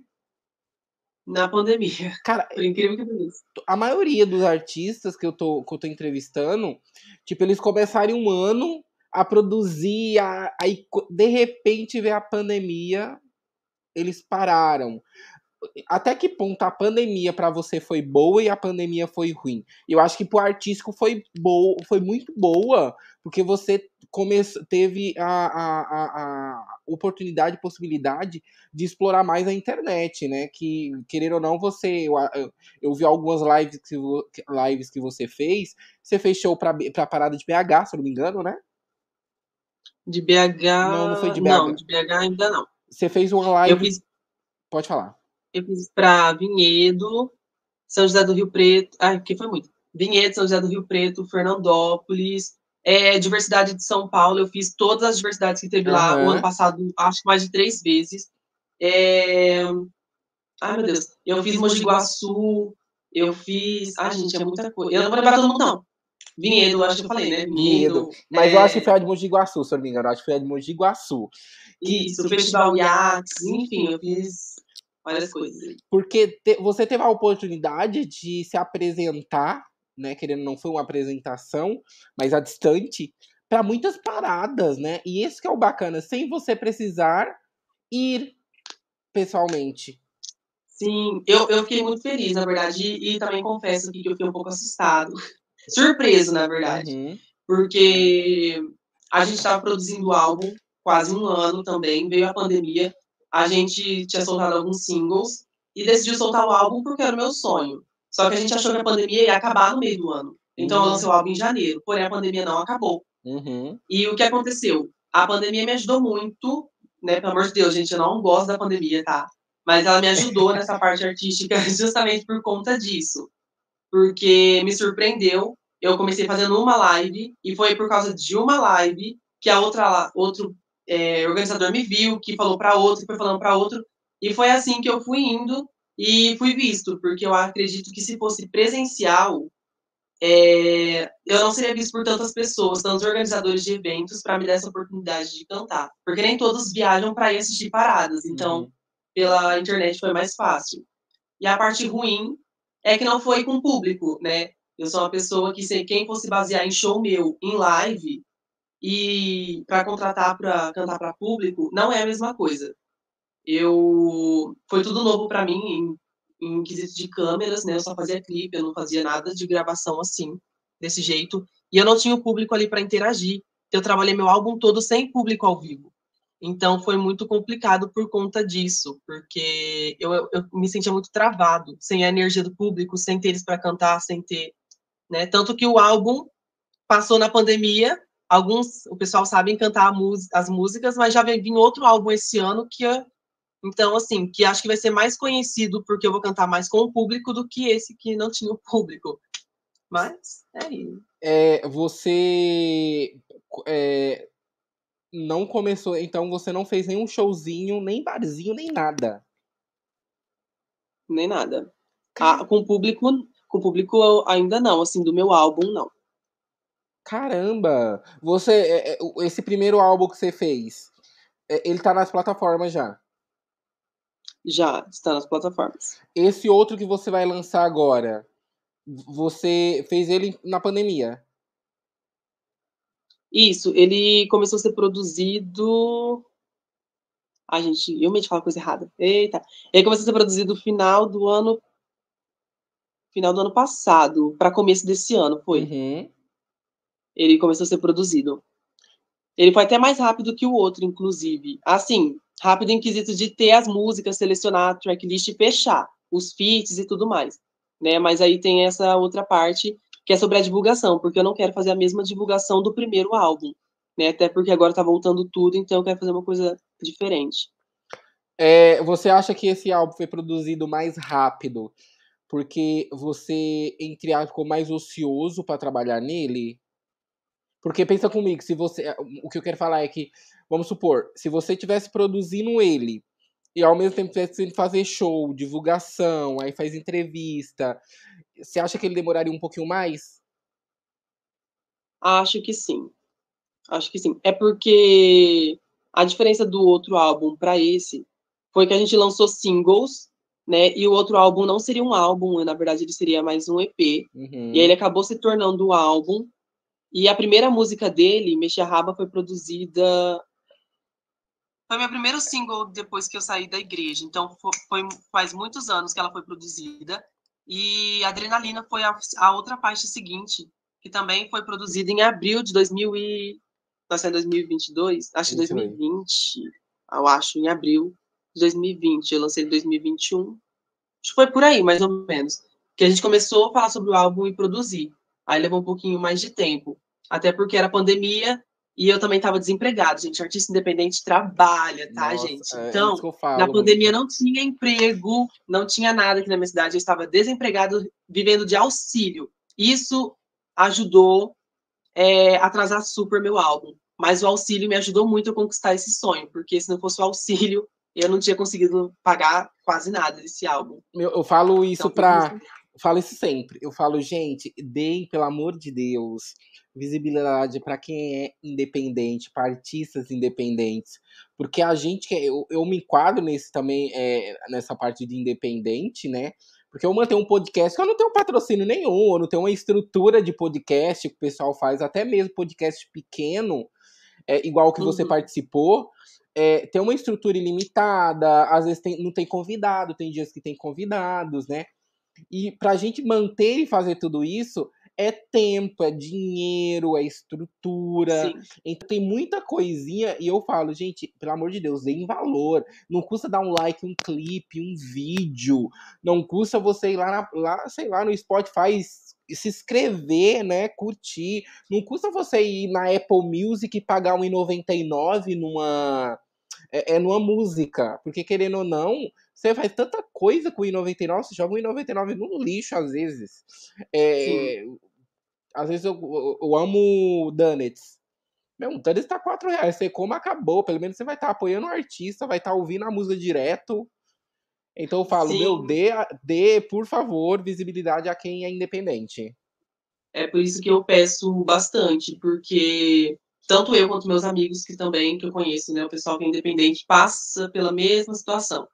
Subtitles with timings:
[1.26, 2.12] Na pandemia.
[2.24, 3.44] Cara, por incrível que pareça.
[3.66, 6.78] A maioria dos artistas que eu, tô, que eu tô entrevistando,
[7.24, 10.18] tipo, eles começaram um ano a produzir,
[10.60, 13.18] aí de repente veio a pandemia,
[13.94, 15.02] eles pararam.
[15.88, 19.64] Até que ponto a pandemia para você foi boa e a pandemia foi ruim?
[19.88, 25.24] Eu acho que pro artístico foi boa, foi muito boa, porque você começou, teve a,
[25.24, 30.48] a, a, oportunidade, possibilidade de explorar mais a internet, né?
[30.48, 32.06] Que, querer ou não, você.
[32.06, 33.96] Eu, eu vi algumas lives que,
[34.48, 35.74] lives que você fez.
[36.02, 38.56] Você fez show pra, pra parada de BH, se eu não me engano, né?
[40.06, 40.62] De BH.
[40.62, 41.48] Não, não foi de BH.
[41.48, 42.66] Não, de BH ainda não.
[42.88, 43.72] Você fez uma live.
[43.72, 44.00] Eu fiz...
[44.70, 45.17] Pode falar.
[45.52, 47.33] Eu fiz para Vinhedo,
[47.87, 48.97] São José do Rio Preto.
[49.00, 49.71] Ah, que foi muito.
[49.95, 54.38] Vinhedo, São José do Rio Preto, Fernandópolis, é, Diversidade de São Paulo.
[54.38, 55.95] Eu fiz todas as diversidades que teve uhum.
[55.95, 58.28] lá o ano passado, acho mais de três vezes.
[58.81, 59.64] É...
[60.61, 61.09] Ai, meu Deus.
[61.25, 62.75] Eu fiz Mogi Guaçu,
[63.12, 63.95] eu fiz.
[63.99, 64.93] Ai, gente, é muita coisa.
[64.93, 65.85] Eu não vou lembrar todo mundo, não.
[66.37, 67.47] Vinhedo, acho que eu falei, né?
[67.47, 68.11] Vinhedo.
[68.31, 68.55] Mas é...
[68.55, 70.09] eu acho que foi a de Mogi Guaçu, se eu não me engano.
[70.09, 71.28] Eu acho que foi a de Mogi Guaçu.
[71.83, 74.55] Isso, o Festival Yates, enfim, eu fiz
[75.12, 75.76] várias coisas.
[75.90, 79.64] Porque te, você teve a oportunidade de se apresentar,
[79.96, 80.14] né?
[80.14, 81.80] Querendo não foi uma apresentação,
[82.18, 83.12] mas a distante,
[83.48, 85.00] para muitas paradas, né?
[85.04, 87.34] E esse que é o bacana, sem você precisar
[87.90, 88.34] ir
[89.12, 90.00] pessoalmente.
[90.66, 94.28] Sim, eu, eu fiquei muito feliz, na verdade, e, e também confesso que eu fiquei
[94.28, 95.12] um pouco assustado.
[95.68, 96.94] Surpreso, na verdade.
[96.94, 97.18] Uhum.
[97.46, 98.62] Porque
[99.12, 102.94] a gente estava produzindo o álbum quase um ano também, veio a pandemia,
[103.32, 107.30] a gente tinha soltado alguns singles e decidiu soltar o álbum porque era o meu
[107.30, 107.82] sonho.
[108.11, 110.37] Só que a gente achou que a pandemia ia acabar no meio do ano.
[110.56, 110.87] Então uhum.
[110.87, 113.04] eu lancei o álbum em janeiro, porém a pandemia não acabou.
[113.25, 113.78] Uhum.
[113.88, 114.90] E o que aconteceu?
[115.12, 116.68] A pandemia me ajudou muito,
[117.02, 117.20] né?
[117.20, 119.28] Pelo amor de Deus, gente, eu não gosto da pandemia, tá?
[119.66, 123.30] Mas ela me ajudou nessa parte artística justamente por conta disso.
[123.90, 125.54] Porque me surpreendeu.
[125.80, 130.11] Eu comecei fazendo uma live e foi por causa de uma live que a outra
[130.14, 130.56] outro
[130.88, 133.85] é, organizador me viu, que falou para outro, que foi falando para outro,
[134.21, 138.16] e foi assim que eu fui indo e fui visto, porque eu acredito que se
[138.16, 139.47] fosse presencial,
[140.21, 144.54] é, eu não seria visto por tantas pessoas, tantos organizadores de eventos, para me dar
[144.54, 148.73] essa oportunidade de cantar, porque nem todos viajam para ir assistir paradas, então uhum.
[149.14, 150.85] pela internet foi mais fácil.
[151.40, 152.37] E a parte ruim
[152.85, 154.50] é que não foi com público, né?
[154.76, 158.23] Eu sou uma pessoa que, se quem fosse basear em show meu, em live,
[158.80, 162.75] e para contratar para cantar para público não é a mesma coisa.
[163.44, 165.97] Eu foi tudo novo para mim
[166.40, 167.75] em, em quesito de câmeras, né?
[167.75, 170.38] Eu só fazia clipe, eu não fazia nada de gravação assim,
[170.80, 171.44] desse jeito.
[171.73, 173.42] E eu não tinha o público ali para interagir.
[173.73, 175.92] Eu trabalhei meu álbum todo sem público ao vivo.
[176.40, 182.04] Então foi muito complicado por conta disso, porque eu, eu, me sentia muito travado, sem
[182.04, 184.52] a energia do público, sem ter eles para cantar, sem ter,
[185.11, 185.26] né?
[185.26, 186.28] Tanto que o álbum
[186.87, 189.92] passou na pandemia alguns, o pessoal sabe cantar
[190.32, 192.85] as músicas, mas já vem vir outro álbum esse ano que
[193.64, 196.78] então, assim, que acho que vai ser mais conhecido porque eu vou cantar mais com
[196.78, 199.20] o público do que esse que não tinha o público.
[199.90, 201.02] Mas é isso.
[201.20, 203.18] É, você
[203.66, 204.28] é,
[205.12, 209.25] não começou, então você não fez nenhum showzinho, nem barzinho, nem nada.
[211.08, 211.73] Nem nada.
[212.20, 213.11] Ah, com o público,
[213.49, 215.90] com o público ainda não, assim, do meu álbum não.
[217.08, 218.04] Caramba!
[218.20, 220.92] Você, é, é, esse primeiro álbum que você fez,
[221.64, 223.00] ele tá nas plataformas já?
[224.44, 225.98] Já, está nas plataformas.
[226.14, 228.28] Esse outro que você vai lançar agora,
[228.86, 231.24] você fez ele na pandemia?
[233.32, 236.22] Isso, ele começou a ser produzido.
[237.50, 238.92] Ai, gente, eu me falo coisa errada.
[238.98, 239.40] Eita.
[239.72, 241.58] Ele começou a ser produzido no final do ano.
[243.14, 245.62] Final do ano passado, para começo desse ano, foi.
[245.62, 246.17] Uhum.
[247.18, 248.42] Ele começou a ser produzido.
[249.37, 251.58] Ele foi até mais rápido que o outro, inclusive.
[251.66, 256.78] Assim, rápido em quesito de ter as músicas, selecionar a tracklist e fechar os feats
[256.78, 257.38] e tudo mais,
[257.80, 257.98] né?
[257.98, 261.52] Mas aí tem essa outra parte que é sobre a divulgação, porque eu não quero
[261.52, 263.52] fazer a mesma divulgação do primeiro álbum,
[263.98, 264.08] né?
[264.08, 267.50] Até porque agora tá voltando tudo, então eu quero fazer uma coisa diferente.
[268.38, 271.72] É, você acha que esse álbum foi produzido mais rápido
[272.28, 276.60] porque você, entre aspas, ficou mais ocioso para trabalhar nele?
[277.68, 278.94] Porque pensa comigo, se você.
[279.22, 280.10] O que eu quero falar é que
[280.48, 283.04] Vamos supor, se você tivesse produzindo ele
[283.54, 287.78] e ao mesmo tempo tivesse fazer show, divulgação, aí faz entrevista,
[288.37, 290.22] você acha que ele demoraria um pouquinho mais?
[292.00, 292.88] Acho que sim.
[293.68, 294.18] Acho que sim.
[294.22, 295.58] É porque
[295.92, 298.06] a diferença do outro álbum para esse
[298.54, 300.08] foi que a gente lançou singles,
[300.46, 300.75] né?
[300.75, 304.06] E o outro álbum não seria um álbum, na verdade ele seria mais um EP.
[304.14, 304.54] Uhum.
[304.54, 306.26] E ele acabou se tornando um álbum.
[306.92, 310.23] E a primeira música dele, Mexer a Raba, foi produzida
[311.68, 314.02] foi meu primeiro single depois que eu saí da igreja.
[314.02, 317.04] Então, foi, faz muitos anos que ela foi produzida.
[317.47, 322.52] E Adrenalina foi a, a outra parte seguinte, que também foi produzida em abril de
[322.52, 323.41] 2000 e...
[323.91, 325.10] Nós em 2022?
[325.15, 326.43] Acho que 2020.
[326.93, 327.95] Eu acho, em abril
[328.34, 329.12] de 2020.
[329.12, 330.30] Eu lancei em 2021.
[330.30, 330.39] Acho
[331.02, 332.43] que foi por aí, mais ou menos.
[332.76, 334.93] Que a gente começou a falar sobre o álbum e produzir.
[335.26, 336.78] Aí levou um pouquinho mais de tempo.
[337.10, 338.42] Até porque era pandemia
[338.78, 340.23] e eu também estava desempregado, gente.
[340.23, 342.56] Artista independente trabalha, tá, Nossa, gente?
[342.56, 346.47] É, é então, é na pandemia não tinha emprego, não tinha nada aqui na minha
[346.47, 346.76] cidade.
[346.76, 349.28] Eu estava desempregado, vivendo de auxílio.
[349.56, 350.14] Isso
[350.56, 351.34] ajudou
[351.92, 353.75] é, a atrasar super meu álbum.
[353.99, 357.04] Mas o auxílio me ajudou muito a conquistar esse sonho, porque se não fosse o
[357.04, 360.80] auxílio, eu não tinha conseguido pagar quase nada desse álbum.
[360.94, 362.40] Eu, eu falo isso então, para
[362.80, 363.58] falo isso sempre.
[363.62, 366.34] Eu falo, gente, deem, pelo amor de Deus,
[366.75, 370.99] visibilidade para quem é independente, para artistas independentes.
[371.36, 376.32] Porque a gente, eu, eu me enquadro nesse também, é, nessa parte de independente, né?
[376.71, 380.23] Porque eu mantenho um podcast eu não tenho patrocínio nenhum, eu não tenho uma estrutura
[380.23, 383.69] de podcast que o pessoal faz, até mesmo podcast pequeno,
[384.26, 385.08] é, igual que você uhum.
[385.08, 385.91] participou.
[386.34, 390.54] É, tem uma estrutura ilimitada, às vezes tem, não tem convidado, tem dias que tem
[390.56, 391.64] convidados, né?
[392.31, 398.33] E para a gente manter e fazer tudo isso, é tempo, é dinheiro, é estrutura.
[398.33, 398.35] Sim.
[398.65, 402.65] Então tem muita coisinha e eu falo, gente, pelo amor de Deus, deem valor.
[402.91, 405.69] Não custa dar um like, um clipe, um vídeo.
[406.02, 411.45] Não custa você ir lá, na, lá sei lá, no Spotify se inscrever, né, curtir.
[411.71, 416.19] Não custa você ir na Apple Music e pagar R$1,99 numa
[416.73, 418.95] é, é numa música, porque querendo ou não,
[419.38, 423.44] você faz tanta coisa com o I99, você joga o I99 no lixo às vezes.
[423.94, 424.64] É,
[425.54, 427.98] às vezes eu, eu, eu amo Donuts.
[428.58, 429.76] Meu, o Donuts tá 4 reais.
[429.76, 430.64] Você como acabou.
[430.64, 433.16] Pelo menos você vai estar tá apoiando o artista, vai estar tá ouvindo a música
[433.16, 433.88] direto.
[434.76, 435.38] Então eu falo, Sim.
[435.38, 439.32] meu, dê, dê, por favor, visibilidade a quem é independente.
[440.12, 445.16] É por isso que eu peço bastante, porque tanto eu quanto meus amigos que também
[445.16, 448.66] que eu conheço, né, o pessoal que é independente passa pela mesma situação.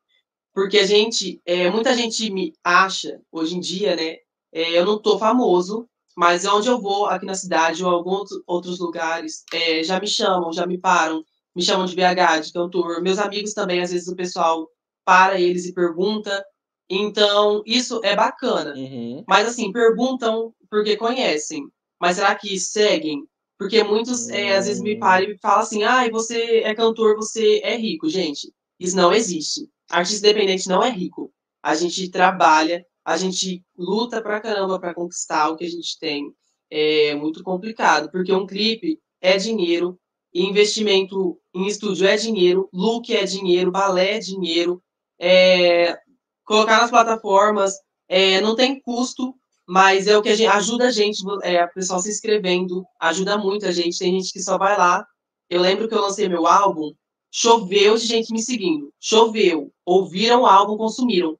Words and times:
Porque 0.54 0.78
a 0.78 0.86
gente, 0.86 1.42
é, 1.44 1.68
muita 1.68 1.94
gente 1.94 2.30
me 2.30 2.54
acha 2.62 3.20
hoje 3.32 3.56
em 3.56 3.60
dia, 3.60 3.96
né, 3.96 4.16
é, 4.52 4.78
eu 4.78 4.86
não 4.86 5.02
tô 5.02 5.18
famoso, 5.18 5.88
mas 6.16 6.44
onde 6.46 6.68
eu 6.68 6.80
vou, 6.80 7.06
aqui 7.06 7.26
na 7.26 7.34
cidade 7.34 7.84
ou 7.84 7.90
em 7.90 7.94
alguns 7.94 8.30
outros 8.46 8.78
lugares, 8.78 9.42
é, 9.52 9.82
já 9.82 9.98
me 9.98 10.06
chamam, 10.06 10.52
já 10.52 10.64
me 10.64 10.78
param, 10.78 11.24
me 11.54 11.62
chamam 11.62 11.86
de 11.86 11.96
BH, 11.96 12.40
de 12.44 12.52
cantor. 12.52 13.02
Meus 13.02 13.18
amigos 13.18 13.52
também, 13.52 13.80
às 13.80 13.90
vezes 13.90 14.06
o 14.06 14.14
pessoal 14.14 14.68
para 15.04 15.40
eles 15.40 15.66
e 15.66 15.74
pergunta. 15.74 16.44
Então, 16.88 17.62
isso 17.66 18.00
é 18.04 18.14
bacana. 18.14 18.74
Uhum. 18.74 19.24
Mas, 19.26 19.48
assim, 19.48 19.72
perguntam 19.72 20.54
porque 20.70 20.96
conhecem. 20.96 21.64
Mas 22.00 22.16
será 22.16 22.34
que 22.34 22.58
seguem? 22.58 23.24
Porque 23.58 23.82
muitos, 23.82 24.26
uhum. 24.26 24.34
é, 24.34 24.56
às 24.56 24.66
vezes, 24.66 24.82
me 24.82 24.98
param 24.98 25.30
e 25.30 25.38
falam 25.38 25.60
assim: 25.60 25.82
ah, 25.82 26.08
você 26.10 26.60
é 26.60 26.74
cantor, 26.74 27.16
você 27.16 27.60
é 27.64 27.76
rico. 27.76 28.08
Gente, 28.08 28.52
isso 28.78 28.96
não 28.96 29.12
existe. 29.12 29.68
Artista 29.90 30.26
independente 30.26 30.68
não 30.68 30.82
é 30.82 30.90
rico. 30.90 31.32
A 31.62 31.74
gente 31.74 32.10
trabalha, 32.10 32.84
a 33.04 33.16
gente 33.16 33.64
luta 33.76 34.22
pra 34.22 34.40
caramba 34.40 34.78
para 34.78 34.94
conquistar 34.94 35.48
o 35.48 35.56
que 35.56 35.64
a 35.64 35.70
gente 35.70 35.98
tem. 35.98 36.32
É 36.70 37.14
muito 37.14 37.42
complicado, 37.42 38.10
porque 38.10 38.32
um 38.32 38.46
clipe 38.46 38.98
é 39.20 39.36
dinheiro, 39.36 39.98
investimento 40.32 41.38
em 41.54 41.66
estúdio 41.66 42.06
é 42.06 42.16
dinheiro, 42.16 42.68
look 42.72 43.14
é 43.14 43.24
dinheiro, 43.24 43.70
balé 43.70 44.16
é 44.16 44.18
dinheiro, 44.18 44.82
é, 45.20 45.96
colocar 46.44 46.80
nas 46.80 46.90
plataformas 46.90 47.74
é, 48.08 48.40
não 48.40 48.54
tem 48.54 48.80
custo, 48.80 49.34
mas 49.66 50.06
é 50.06 50.16
o 50.16 50.22
que 50.22 50.28
a 50.28 50.36
gente, 50.36 50.48
ajuda 50.48 50.88
a 50.88 50.90
gente, 50.90 51.22
é, 51.42 51.66
pessoal 51.68 52.00
se 52.00 52.10
inscrevendo, 52.10 52.84
ajuda 53.00 53.38
muito 53.38 53.66
a 53.66 53.72
gente. 53.72 53.98
Tem 53.98 54.12
gente 54.12 54.32
que 54.32 54.42
só 54.42 54.58
vai 54.58 54.76
lá. 54.76 55.06
Eu 55.48 55.60
lembro 55.60 55.88
que 55.88 55.94
eu 55.94 56.00
lancei 56.00 56.28
meu 56.28 56.46
álbum, 56.46 56.92
choveu 57.36 57.96
de 57.96 58.06
gente 58.06 58.32
me 58.32 58.40
seguindo, 58.40 58.92
choveu, 59.00 59.72
ouviram 59.84 60.42
o 60.42 60.46
álbum, 60.46 60.76
consumiram, 60.76 61.36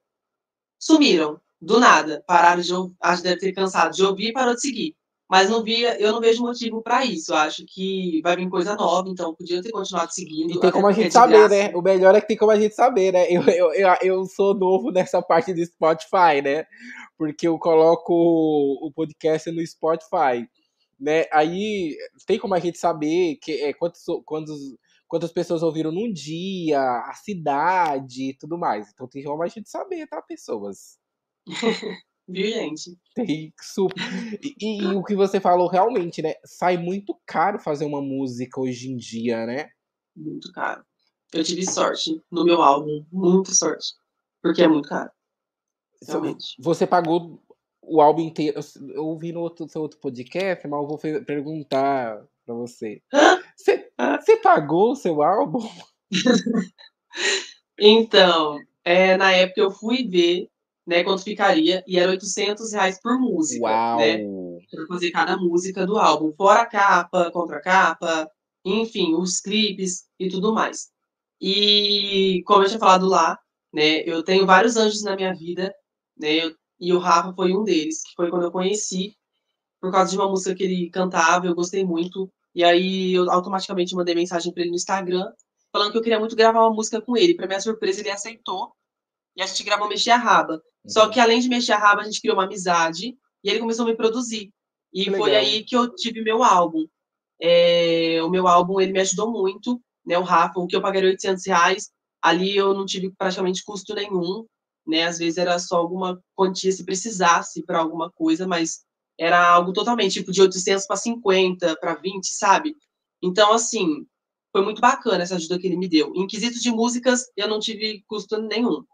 sumiram, 0.76 1.40
do 1.60 1.78
nada, 1.78 2.24
pararam 2.26 2.60
de 2.60 2.74
ouvir, 2.74 2.96
acho 3.00 3.22
que 3.22 3.28
deve 3.28 3.40
ter 3.40 3.52
cansado 3.52 3.94
de 3.94 4.02
ouvir 4.02 4.30
e 4.30 4.32
parou 4.32 4.54
de 4.54 4.60
seguir. 4.60 4.96
Mas 5.30 5.48
não 5.48 5.62
via, 5.62 5.98
eu 6.00 6.12
não 6.12 6.20
vejo 6.20 6.42
motivo 6.42 6.82
para 6.82 7.04
isso. 7.04 7.32
Eu 7.32 7.36
acho 7.38 7.64
que 7.66 8.20
vai 8.22 8.36
vir 8.36 8.50
coisa 8.50 8.74
nova, 8.74 9.08
então 9.08 9.34
podia 9.34 9.62
ter 9.62 9.70
continuado 9.70 10.12
seguindo. 10.12 10.52
E 10.52 10.60
tem 10.60 10.70
como 10.70 10.86
a 10.86 10.92
gente 10.92 11.06
é 11.06 11.10
saber, 11.10 11.48
né? 11.48 11.72
O 11.74 11.80
melhor 11.80 12.14
é 12.14 12.20
que 12.20 12.28
tem 12.28 12.36
como 12.36 12.50
a 12.50 12.60
gente 12.60 12.74
saber, 12.74 13.12
né? 13.12 13.26
Eu, 13.30 13.42
eu, 13.44 13.72
eu, 13.72 13.88
eu 14.02 14.24
sou 14.26 14.52
novo 14.52 14.90
nessa 14.90 15.22
parte 15.22 15.54
do 15.54 15.64
Spotify, 15.64 16.42
né? 16.42 16.66
Porque 17.16 17.48
eu 17.48 17.58
coloco 17.58 18.12
o 18.12 18.92
podcast 18.94 19.50
no 19.50 19.66
Spotify. 19.66 20.46
Né? 21.00 21.24
Aí 21.32 21.96
tem 22.26 22.38
como 22.38 22.54
a 22.54 22.60
gente 22.60 22.78
saber 22.78 23.36
que, 23.36 23.62
é, 23.62 23.72
quantos, 23.72 24.02
quantos, 24.26 24.60
quantas 25.14 25.30
pessoas 25.30 25.62
ouviram 25.62 25.92
num 25.92 26.12
dia, 26.12 26.80
a 26.80 27.14
cidade 27.14 28.30
e 28.30 28.36
tudo 28.36 28.58
mais. 28.58 28.90
Então 28.90 29.06
tem 29.06 29.22
a 29.24 29.46
gente 29.46 29.70
saber, 29.70 30.08
tá, 30.08 30.20
pessoas? 30.20 30.98
Viu, 32.26 32.48
gente? 32.48 32.98
Tem 33.14 33.54
super. 33.60 34.02
E, 34.42 34.82
e, 34.82 34.86
o 34.86 35.04
que 35.04 35.14
você 35.14 35.38
falou 35.38 35.68
realmente, 35.68 36.20
né? 36.20 36.34
Sai 36.44 36.76
muito 36.76 37.16
caro 37.24 37.60
fazer 37.60 37.84
uma 37.84 38.02
música 38.02 38.60
hoje 38.60 38.90
em 38.90 38.96
dia, 38.96 39.46
né? 39.46 39.68
Muito 40.16 40.50
caro. 40.52 40.84
Eu 41.32 41.44
tive 41.44 41.64
sorte 41.64 42.20
no 42.28 42.44
meu 42.44 42.60
álbum, 42.60 43.06
muita 43.12 43.52
sorte. 43.52 43.94
Porque 44.42 44.64
é 44.64 44.68
muito 44.68 44.88
caro. 44.88 45.12
Realmente. 46.08 46.56
Você 46.58 46.88
pagou 46.88 47.40
o 47.80 48.00
álbum 48.00 48.22
inteiro. 48.22 48.58
Eu 48.92 49.04
ouvi 49.06 49.30
no 49.30 49.42
outro, 49.42 49.68
seu 49.68 49.80
outro 49.80 50.00
podcast, 50.00 50.66
mas 50.66 50.80
eu 50.80 50.88
vou 50.88 50.98
perguntar 50.98 52.20
pra 52.44 52.54
você. 52.56 53.00
Você, 53.12 53.43
você 53.56 54.36
pagou 54.42 54.92
o 54.92 54.96
seu 54.96 55.22
álbum? 55.22 55.68
então, 57.78 58.58
é, 58.84 59.16
na 59.16 59.32
época 59.32 59.60
eu 59.60 59.70
fui 59.70 60.06
ver 60.06 60.48
né, 60.86 61.02
quanto 61.02 61.22
ficaria, 61.22 61.82
e 61.86 61.98
era 61.98 62.10
800 62.10 62.72
reais 62.72 63.00
por 63.00 63.18
música, 63.18 63.64
Uau. 63.64 63.98
né, 63.98 64.18
para 64.70 64.86
fazer 64.86 65.10
cada 65.10 65.36
música 65.36 65.86
do 65.86 65.98
álbum, 65.98 66.32
fora 66.36 66.62
a 66.62 66.66
capa, 66.66 67.30
contra 67.30 67.60
capa, 67.60 68.30
enfim, 68.64 69.14
os 69.14 69.40
clipes 69.40 70.06
e 70.18 70.28
tudo 70.28 70.52
mais. 70.52 70.90
E 71.40 72.42
como 72.46 72.62
eu 72.62 72.68
tinha 72.68 72.78
falado 72.78 73.06
lá, 73.06 73.38
né, 73.72 74.02
eu 74.02 74.22
tenho 74.22 74.46
vários 74.46 74.76
anjos 74.76 75.02
na 75.02 75.16
minha 75.16 75.34
vida, 75.34 75.74
né, 76.18 76.44
eu, 76.44 76.54
e 76.78 76.92
o 76.92 76.98
Rafa 76.98 77.32
foi 77.34 77.52
um 77.52 77.64
deles, 77.64 78.02
que 78.02 78.14
foi 78.14 78.28
quando 78.30 78.44
eu 78.44 78.52
conheci, 78.52 79.16
por 79.80 79.90
causa 79.90 80.10
de 80.10 80.18
uma 80.18 80.28
música 80.28 80.54
que 80.54 80.64
ele 80.64 80.90
cantava, 80.90 81.46
eu 81.46 81.54
gostei 81.54 81.84
muito, 81.84 82.30
e 82.54 82.62
aí 82.64 83.14
eu 83.14 83.30
automaticamente 83.30 83.94
mandei 83.94 84.14
mensagem 84.14 84.52
para 84.52 84.62
ele 84.62 84.70
no 84.70 84.76
Instagram, 84.76 85.30
falando 85.72 85.92
que 85.92 85.98
eu 85.98 86.02
queria 86.02 86.20
muito 86.20 86.36
gravar 86.36 86.60
uma 86.60 86.74
música 86.74 87.00
com 87.00 87.16
ele. 87.16 87.34
Para 87.34 87.46
minha 87.46 87.60
surpresa, 87.60 88.00
ele 88.00 88.10
aceitou, 88.10 88.72
e 89.36 89.42
a 89.42 89.46
gente 89.46 89.64
gravou 89.64 89.88
Mexer 89.88 90.10
a 90.10 90.16
Raba. 90.16 90.62
Só 90.86 91.04
uhum. 91.04 91.10
que 91.10 91.20
além 91.20 91.40
de 91.40 91.48
mexer 91.48 91.72
a 91.72 91.78
raba, 91.78 92.02
a 92.02 92.04
gente 92.04 92.20
criou 92.20 92.36
uma 92.36 92.44
amizade 92.44 93.16
e 93.42 93.50
ele 93.50 93.58
começou 93.58 93.84
a 93.84 93.88
me 93.88 93.96
produzir. 93.96 94.52
E 94.92 95.04
que 95.04 95.10
foi 95.10 95.30
legal. 95.30 95.40
aí 95.40 95.64
que 95.64 95.74
eu 95.74 95.92
tive 95.94 96.22
meu 96.22 96.42
álbum. 96.42 96.86
É, 97.40 98.20
o 98.22 98.30
meu 98.30 98.46
álbum, 98.46 98.80
ele 98.80 98.92
me 98.92 99.00
ajudou 99.00 99.30
muito, 99.30 99.80
né? 100.06 100.18
O 100.18 100.22
Rafa, 100.22 100.60
o 100.60 100.66
que 100.66 100.76
eu 100.76 100.82
pagaria 100.82 101.10
800 101.10 101.46
reais, 101.46 101.90
ali 102.22 102.56
eu 102.56 102.74
não 102.74 102.86
tive 102.86 103.10
praticamente 103.10 103.64
custo 103.64 103.94
nenhum, 103.94 104.46
né? 104.86 105.04
Às 105.04 105.18
vezes 105.18 105.38
era 105.38 105.58
só 105.58 105.76
alguma 105.76 106.22
quantia 106.34 106.70
se 106.70 106.84
precisasse 106.84 107.64
para 107.64 107.80
alguma 107.80 108.10
coisa, 108.12 108.46
mas 108.46 108.84
era 109.18 109.46
algo 109.48 109.72
totalmente, 109.72 110.14
tipo, 110.14 110.32
de 110.32 110.40
800 110.40 110.86
para 110.86 110.96
50, 110.96 111.76
para 111.76 111.94
20, 111.94 112.26
sabe? 112.26 112.76
Então, 113.22 113.52
assim, 113.52 114.06
foi 114.52 114.62
muito 114.62 114.80
bacana 114.80 115.22
essa 115.22 115.36
ajuda 115.36 115.58
que 115.58 115.66
ele 115.66 115.76
me 115.76 115.88
deu. 115.88 116.12
Em 116.14 116.26
quesito 116.26 116.60
de 116.60 116.70
músicas, 116.70 117.30
eu 117.36 117.48
não 117.48 117.58
tive 117.58 118.04
custo 118.06 118.40
nenhum 118.40 118.84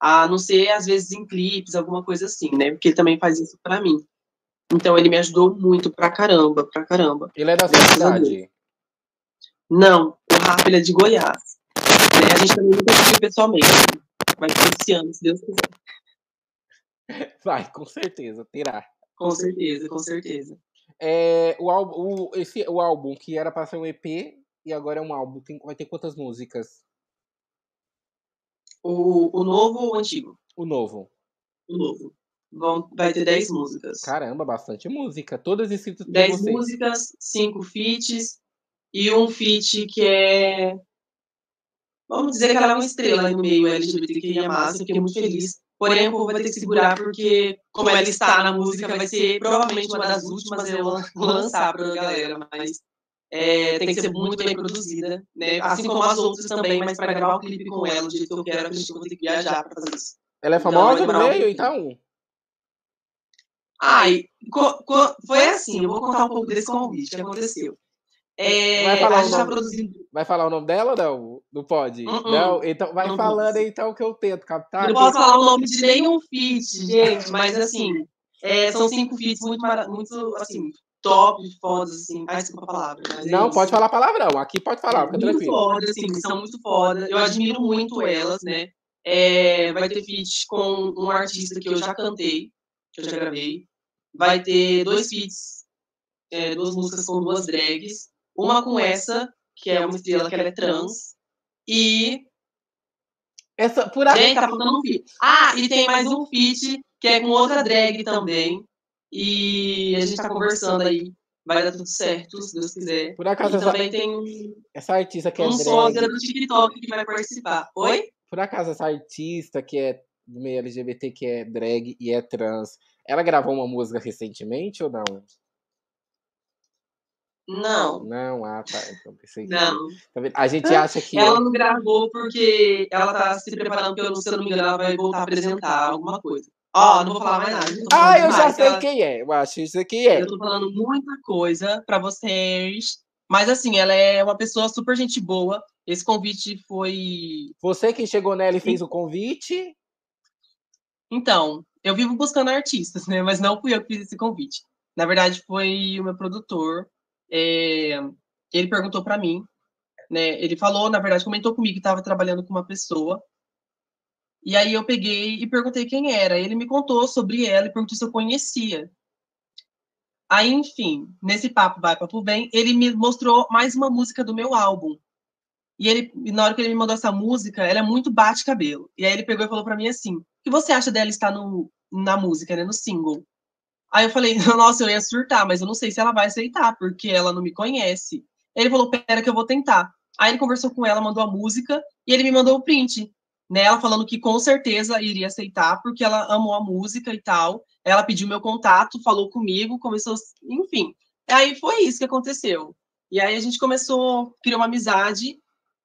a 0.00 0.28
não 0.28 0.36
ser 0.36 0.68
às 0.70 0.84
vezes 0.84 1.12
em 1.12 1.26
clipes, 1.26 1.74
alguma 1.74 2.04
coisa 2.04 2.26
assim, 2.26 2.50
né? 2.54 2.72
Porque 2.72 2.88
ele 2.88 2.94
também 2.94 3.18
faz 3.18 3.40
isso 3.40 3.58
para 3.62 3.80
mim. 3.80 4.06
Então 4.70 4.98
ele 4.98 5.08
me 5.08 5.16
ajudou 5.16 5.54
muito 5.54 5.90
pra 5.90 6.10
caramba, 6.10 6.68
pra 6.70 6.84
caramba. 6.84 7.30
Ele 7.34 7.50
é 7.50 7.56
da 7.56 7.66
sua 7.66 7.80
cidade? 7.80 8.50
Não, 9.70 10.18
o 10.30 10.34
Rafa 10.34 10.68
ele 10.68 10.76
é 10.76 10.80
de 10.80 10.92
Goiás. 10.92 11.56
Né? 11.76 12.34
A 12.34 12.38
gente 12.38 12.54
também 12.54 12.72
nunca 12.72 12.92
viu 12.92 13.20
pessoalmente. 13.20 13.66
Vai 14.38 14.50
ser 14.50 14.76
esse 14.78 14.92
ano, 14.92 15.14
se 15.14 15.22
Deus 15.22 15.40
quiser. 15.40 15.70
Vai, 17.44 17.70
com 17.72 17.86
certeza, 17.86 18.46
terá. 18.52 18.84
Com 19.16 19.30
certeza, 19.30 19.88
com 19.88 19.98
certeza. 19.98 20.58
É, 21.00 21.56
o, 21.60 21.70
álbum, 21.70 21.92
o, 21.96 22.30
esse, 22.34 22.64
o 22.68 22.80
álbum 22.80 23.14
que 23.14 23.36
era 23.36 23.50
para 23.50 23.66
ser 23.66 23.76
um 23.76 23.86
EP 23.86 24.04
e 24.64 24.72
agora 24.72 25.00
é 25.00 25.02
um 25.02 25.12
álbum, 25.12 25.40
tem, 25.40 25.58
vai 25.58 25.74
ter 25.74 25.86
quantas 25.86 26.16
músicas? 26.16 26.84
O, 28.82 29.40
o 29.40 29.44
novo 29.44 29.78
ou 29.80 29.94
o 29.94 29.98
antigo? 29.98 30.38
O 30.56 30.64
novo. 30.64 31.10
O 31.68 31.76
novo. 31.76 32.14
Vão, 32.52 32.88
vai 32.94 33.12
ter 33.12 33.24
10 33.24 33.50
músicas. 33.50 34.00
Caramba, 34.00 34.44
bastante 34.44 34.88
música. 34.88 35.36
Todas 35.36 35.70
escritas 35.70 36.06
por 36.06 36.12
10 36.12 36.42
músicas, 36.42 37.16
5 37.18 37.62
feats 37.62 38.40
e 38.92 39.10
um 39.12 39.28
feat 39.28 39.86
que 39.86 40.06
é. 40.06 40.78
Vamos 42.08 42.32
dizer 42.32 42.50
que 42.50 42.56
ela 42.56 42.72
é 42.72 42.74
uma 42.76 42.84
estrela 42.84 43.30
no 43.30 43.38
meio 43.38 43.66
LGBTQIA, 43.66 44.44
eu 44.44 44.78
fiquei 44.78 45.00
muito 45.00 45.14
feliz. 45.14 45.60
Porém, 45.78 46.08
o 46.08 46.12
povo 46.12 46.26
vai 46.26 46.36
ter 46.36 46.44
que 46.44 46.52
segurar, 46.52 46.96
porque, 46.96 47.58
como 47.72 47.90
ela 47.90 48.02
está 48.02 48.42
na 48.44 48.52
música, 48.52 48.88
vai 48.88 49.06
ser 49.06 49.38
provavelmente 49.38 49.88
uma 49.88 50.06
das 50.06 50.22
últimas 50.24 50.68
eu 50.70 50.84
vou 51.14 51.26
lançar 51.26 51.72
para 51.72 51.90
a 51.90 51.94
galera, 51.94 52.48
mas 52.52 52.80
é, 53.30 53.78
tem 53.78 53.88
que 53.88 54.00
ser 54.00 54.12
muito 54.12 54.44
bem 54.44 54.54
produzida, 54.54 55.22
né? 55.34 55.60
Assim 55.60 55.86
como 55.86 56.02
as 56.02 56.18
outras 56.18 56.46
também, 56.46 56.78
mas 56.78 56.96
para 56.96 57.12
gravar 57.12 57.36
o 57.36 57.40
clipe 57.40 57.64
com 57.64 57.86
ela, 57.86 58.08
do 58.08 58.16
jeito 58.16 58.28
que 58.28 58.40
eu 58.40 58.44
quero, 58.44 58.70
que 58.70 58.76
eu 58.76 58.94
vou 58.94 59.02
ter 59.02 59.16
que 59.16 59.26
viajar 59.26 59.64
para 59.64 59.74
fazer 59.74 59.96
isso. 59.96 60.14
Ela 60.40 60.56
é 60.56 60.58
então, 60.58 60.72
famosa 60.72 61.02
então, 61.02 61.20
no 61.20 61.28
meio, 61.28 61.48
então? 61.48 61.98
Ai, 63.82 64.24
foi 65.26 65.48
assim, 65.48 65.82
eu 65.82 65.88
vou 65.88 66.00
contar 66.00 66.24
um 66.26 66.28
pouco 66.28 66.46
desse 66.46 66.66
convite 66.66 67.10
que 67.10 67.20
aconteceu. 67.20 67.76
É, 68.36 68.84
vai, 68.84 68.98
falar 68.98 69.30
tá 69.30 69.46
produzindo... 69.46 69.92
vai 70.12 70.24
falar 70.24 70.46
o 70.46 70.50
nome 70.50 70.66
dela 70.66 70.96
não? 70.96 71.40
Não 71.52 71.62
pode? 71.62 72.04
Uh 72.04 72.10
-uh. 72.10 72.30
Não? 72.32 72.64
Então 72.64 72.92
vai 72.92 73.06
não 73.06 73.16
falando 73.16 73.58
então 73.58 73.94
que 73.94 74.02
eu 74.02 74.12
tento 74.12 74.44
captar. 74.44 74.88
Não 74.88 74.94
posso 74.94 75.12
falar 75.12 75.38
o 75.38 75.44
nome 75.44 75.66
de 75.66 75.80
nenhum 75.80 76.20
feat, 76.20 76.84
gente, 76.84 77.30
mas 77.30 77.56
assim, 77.56 77.92
é, 78.42 78.72
são 78.72 78.88
cinco 78.88 79.16
feats 79.16 79.40
muito, 79.40 79.62
muito 79.88 80.36
assim, 80.36 80.72
top, 81.00 81.42
fodas, 81.60 81.94
assim. 81.94 82.24
Ai, 82.28 82.42
desculpa 82.42 82.64
a 82.64 82.66
palavra. 82.66 83.02
não, 83.26 83.48
é 83.48 83.52
pode 83.52 83.70
falar 83.70 83.88
palavrão. 83.88 84.38
Aqui 84.38 84.58
pode 84.58 84.80
falar, 84.80 85.02
é, 85.02 85.06
fica 85.06 85.12
muito 85.12 85.26
tranquilo. 85.26 85.52
Foda, 85.52 85.90
assim, 85.90 86.20
são 86.20 86.38
muito 86.38 86.60
fodas. 86.60 87.10
Eu 87.10 87.18
admiro 87.18 87.60
muito 87.60 88.02
elas, 88.02 88.40
né? 88.42 88.68
É, 89.04 89.72
vai 89.74 89.88
ter 89.88 90.02
feat 90.02 90.46
com 90.48 90.92
um 90.96 91.10
artista 91.10 91.60
que 91.60 91.68
eu 91.68 91.76
já 91.76 91.94
cantei, 91.94 92.50
que 92.92 93.02
eu 93.02 93.04
já 93.04 93.12
gravei. 93.12 93.66
Vai 94.14 94.42
ter 94.42 94.82
dois 94.82 95.08
feats, 95.08 95.64
é, 96.30 96.54
duas 96.54 96.74
músicas 96.74 97.04
com 97.04 97.20
duas 97.20 97.46
drags. 97.46 98.08
Uma 98.36 98.62
com 98.62 98.78
essa, 98.78 99.32
que 99.56 99.70
é 99.70 99.84
uma 99.84 99.96
estrela 99.96 100.28
que 100.28 100.34
ela 100.34 100.44
é 100.44 100.52
trans. 100.52 101.14
E. 101.68 102.26
Essa, 103.56 103.88
por 103.88 104.08
Gente, 104.16 104.34
tá 104.34 104.48
faltando 104.48 104.78
um 104.78 104.80
feat. 104.80 105.04
Ah, 105.22 105.54
e 105.56 105.68
tem 105.68 105.86
mais 105.86 106.08
um 106.08 106.26
feat 106.26 106.80
que 107.00 107.08
é 107.08 107.20
com 107.20 107.28
outra 107.28 107.62
drag 107.62 108.02
também. 108.02 108.64
E 109.12 109.94
a 109.96 110.00
gente 110.00 110.14
está 110.14 110.28
conversando 110.28 110.82
aí. 110.82 111.12
Vai 111.46 111.62
dar 111.62 111.72
tudo 111.72 111.86
certo, 111.86 112.40
se 112.40 112.54
Deus 112.54 112.72
quiser. 112.72 113.14
Por 113.14 113.28
acaso, 113.28 113.54
e 113.54 113.56
essa, 113.58 113.70
também 113.70 113.90
tem 113.90 114.56
essa 114.72 114.94
artista 114.94 115.30
que 115.30 115.42
é 115.42 115.44
um 115.44 115.50
drag. 115.50 115.62
sogra 115.62 116.08
do 116.08 116.16
TikTok 116.16 116.80
que 116.80 116.88
vai 116.88 117.04
participar. 117.04 117.70
Oi? 117.76 118.08
Por 118.30 118.40
acaso, 118.40 118.70
essa 118.70 118.86
artista 118.86 119.62
que 119.62 119.78
é 119.78 120.02
do 120.26 120.40
meio 120.40 120.58
LGBT, 120.58 121.10
que 121.10 121.26
é 121.26 121.44
drag 121.44 121.96
e 122.00 122.12
é 122.12 122.22
trans, 122.22 122.78
ela 123.06 123.22
gravou 123.22 123.54
uma 123.54 123.68
música 123.68 123.98
recentemente 123.98 124.82
ou 124.82 124.90
não? 124.90 125.04
Não. 127.46 128.04
Não, 128.04 128.44
ah, 128.44 128.62
tá. 128.62 128.78
Então 128.90 129.14
pensei 129.16 129.46
que... 129.46 129.52
Não. 129.52 129.88
Tá 130.14 130.22
a 130.34 130.46
gente 130.46 130.74
acha 130.74 131.00
que. 131.00 131.18
Ela 131.18 131.40
não 131.40 131.50
gravou 131.50 132.10
porque 132.10 132.88
ela 132.90 133.12
tá 133.12 133.38
se 133.38 133.50
preparando, 133.50 133.94
pelo, 133.94 134.16
se 134.16 134.28
eu 134.28 134.38
não 134.38 134.44
me 134.44 134.46
engano, 134.46 134.62
ela 134.62 134.76
vai 134.78 134.96
voltar 134.96 135.18
a 135.18 135.22
apresentar 135.22 135.90
alguma 135.90 136.20
coisa. 136.20 136.50
Ó, 136.76 137.00
oh, 137.00 137.04
não 137.04 137.12
vou 137.12 137.22
falar 137.22 137.38
mais 137.38 137.54
nada. 137.54 137.82
Ah, 137.92 138.18
eu 138.18 138.32
já 138.32 138.52
sei 138.52 138.66
ela... 138.66 138.78
quem 138.78 139.02
é. 139.02 139.22
Eu 139.22 139.30
acho 139.30 139.60
isso 139.60 139.78
aqui 139.78 140.08
é. 140.08 140.22
Eu 140.22 140.26
tô 140.26 140.38
falando 140.38 140.72
muita 140.72 141.12
coisa 141.22 141.82
pra 141.86 141.98
vocês. 141.98 142.98
Mas 143.30 143.48
assim, 143.48 143.78
ela 143.78 143.92
é 143.92 144.22
uma 144.24 144.36
pessoa 144.36 144.68
super 144.68 144.96
gente 144.96 145.20
boa. 145.20 145.62
Esse 145.86 146.04
convite 146.04 146.58
foi. 146.66 147.52
Você 147.60 147.92
que 147.92 148.06
chegou 148.06 148.34
nela 148.34 148.56
e 148.56 148.60
fez 148.60 148.82
o 148.82 148.88
convite? 148.88 149.76
Então, 151.10 151.64
eu 151.82 151.94
vivo 151.94 152.16
buscando 152.16 152.50
artistas, 152.50 153.06
né? 153.06 153.22
Mas 153.22 153.38
não 153.38 153.60
fui 153.60 153.74
eu 153.74 153.80
que 153.80 153.94
fiz 153.94 154.06
esse 154.06 154.16
convite. 154.16 154.62
Na 154.96 155.06
verdade, 155.06 155.42
foi 155.46 155.98
o 156.00 156.04
meu 156.04 156.16
produtor. 156.16 156.88
É... 157.30 157.98
ele 158.52 158.68
perguntou 158.68 159.02
para 159.02 159.18
mim, 159.18 159.44
né? 160.10 160.40
Ele 160.42 160.56
falou, 160.56 160.90
na 160.90 160.98
verdade, 160.98 161.24
comentou 161.24 161.54
comigo 161.54 161.74
que 161.74 161.80
estava 161.80 162.02
trabalhando 162.02 162.44
com 162.44 162.50
uma 162.52 162.66
pessoa. 162.66 163.22
E 164.44 164.56
aí 164.56 164.74
eu 164.74 164.84
peguei 164.84 165.36
e 165.36 165.46
perguntei 165.48 165.86
quem 165.86 166.12
era. 166.12 166.38
Ele 166.38 166.54
me 166.54 166.66
contou 166.66 167.06
sobre 167.08 167.46
ela 167.46 167.66
e 167.66 167.72
perguntou 167.72 167.96
se 167.96 168.04
eu 168.04 168.12
conhecia. 168.12 168.90
Aí, 170.28 170.52
enfim, 170.52 171.08
nesse 171.22 171.48
papo 171.48 171.80
vai 171.80 171.96
papo 171.96 172.22
vem, 172.22 172.48
ele 172.52 172.74
me 172.74 172.92
mostrou 172.94 173.46
mais 173.50 173.74
uma 173.74 173.90
música 173.90 174.24
do 174.24 174.34
meu 174.34 174.54
álbum. 174.54 174.98
E 175.78 175.88
ele, 175.88 176.12
na 176.32 176.44
hora 176.44 176.54
que 176.54 176.60
ele 176.60 176.70
me 176.70 176.74
mandou 176.74 176.94
essa 176.94 177.12
música, 177.12 177.64
ela 177.64 177.80
é 177.80 177.82
muito 177.82 178.10
bate-cabelo. 178.10 178.90
E 178.96 179.04
aí 179.04 179.12
ele 179.12 179.24
pegou 179.24 179.44
e 179.44 179.48
falou 179.48 179.64
para 179.64 179.76
mim 179.76 179.88
assim: 179.88 180.16
"O 180.16 180.24
que 180.42 180.50
você 180.50 180.72
acha 180.72 180.90
dela 180.90 181.10
estar 181.10 181.30
no, 181.30 181.70
na 181.92 182.16
música, 182.16 182.56
né, 182.56 182.64
no 182.64 182.72
single?" 182.72 183.24
Aí 183.94 184.06
eu 184.06 184.10
falei: 184.10 184.36
"Nossa, 184.56 184.82
eu 184.82 184.90
ia 184.90 185.00
surtar, 185.00 185.46
mas 185.46 185.60
eu 185.60 185.66
não 185.66 185.74
sei 185.74 185.90
se 185.90 186.00
ela 186.00 186.12
vai 186.12 186.26
aceitar, 186.26 186.76
porque 186.76 187.08
ela 187.08 187.32
não 187.32 187.42
me 187.42 187.52
conhece." 187.52 188.24
Ele 188.56 188.70
falou: 188.70 188.90
"Pera 188.90 189.22
que 189.22 189.28
eu 189.28 189.34
vou 189.34 189.46
tentar." 189.46 189.90
Aí 190.18 190.30
ele 190.30 190.38
conversou 190.38 190.70
com 190.70 190.84
ela, 190.84 191.00
mandou 191.00 191.22
a 191.22 191.30
música 191.30 191.82
e 192.06 192.12
ele 192.12 192.24
me 192.24 192.32
mandou 192.32 192.56
o 192.56 192.62
print, 192.62 193.12
né? 193.50 193.62
Ela 193.62 193.80
falando 193.80 194.06
que 194.06 194.18
com 194.18 194.38
certeza 194.38 195.00
iria 195.00 195.26
aceitar, 195.28 195.80
porque 195.82 196.04
ela 196.04 196.32
amou 196.34 196.54
a 196.54 196.60
música 196.60 197.12
e 197.12 197.20
tal. 197.20 197.64
Ela 197.84 198.02
pediu 198.02 198.28
meu 198.28 198.40
contato, 198.40 199.02
falou 199.02 199.30
comigo, 199.30 199.78
começou, 199.78 200.14
enfim. 200.42 200.94
Aí 201.28 201.54
foi 201.56 201.82
isso 201.82 201.98
que 201.98 202.04
aconteceu. 202.04 202.76
E 203.10 203.20
aí 203.20 203.36
a 203.36 203.40
gente 203.40 203.58
começou, 203.58 204.36
criou 204.42 204.58
uma 204.58 204.66
amizade 204.66 205.38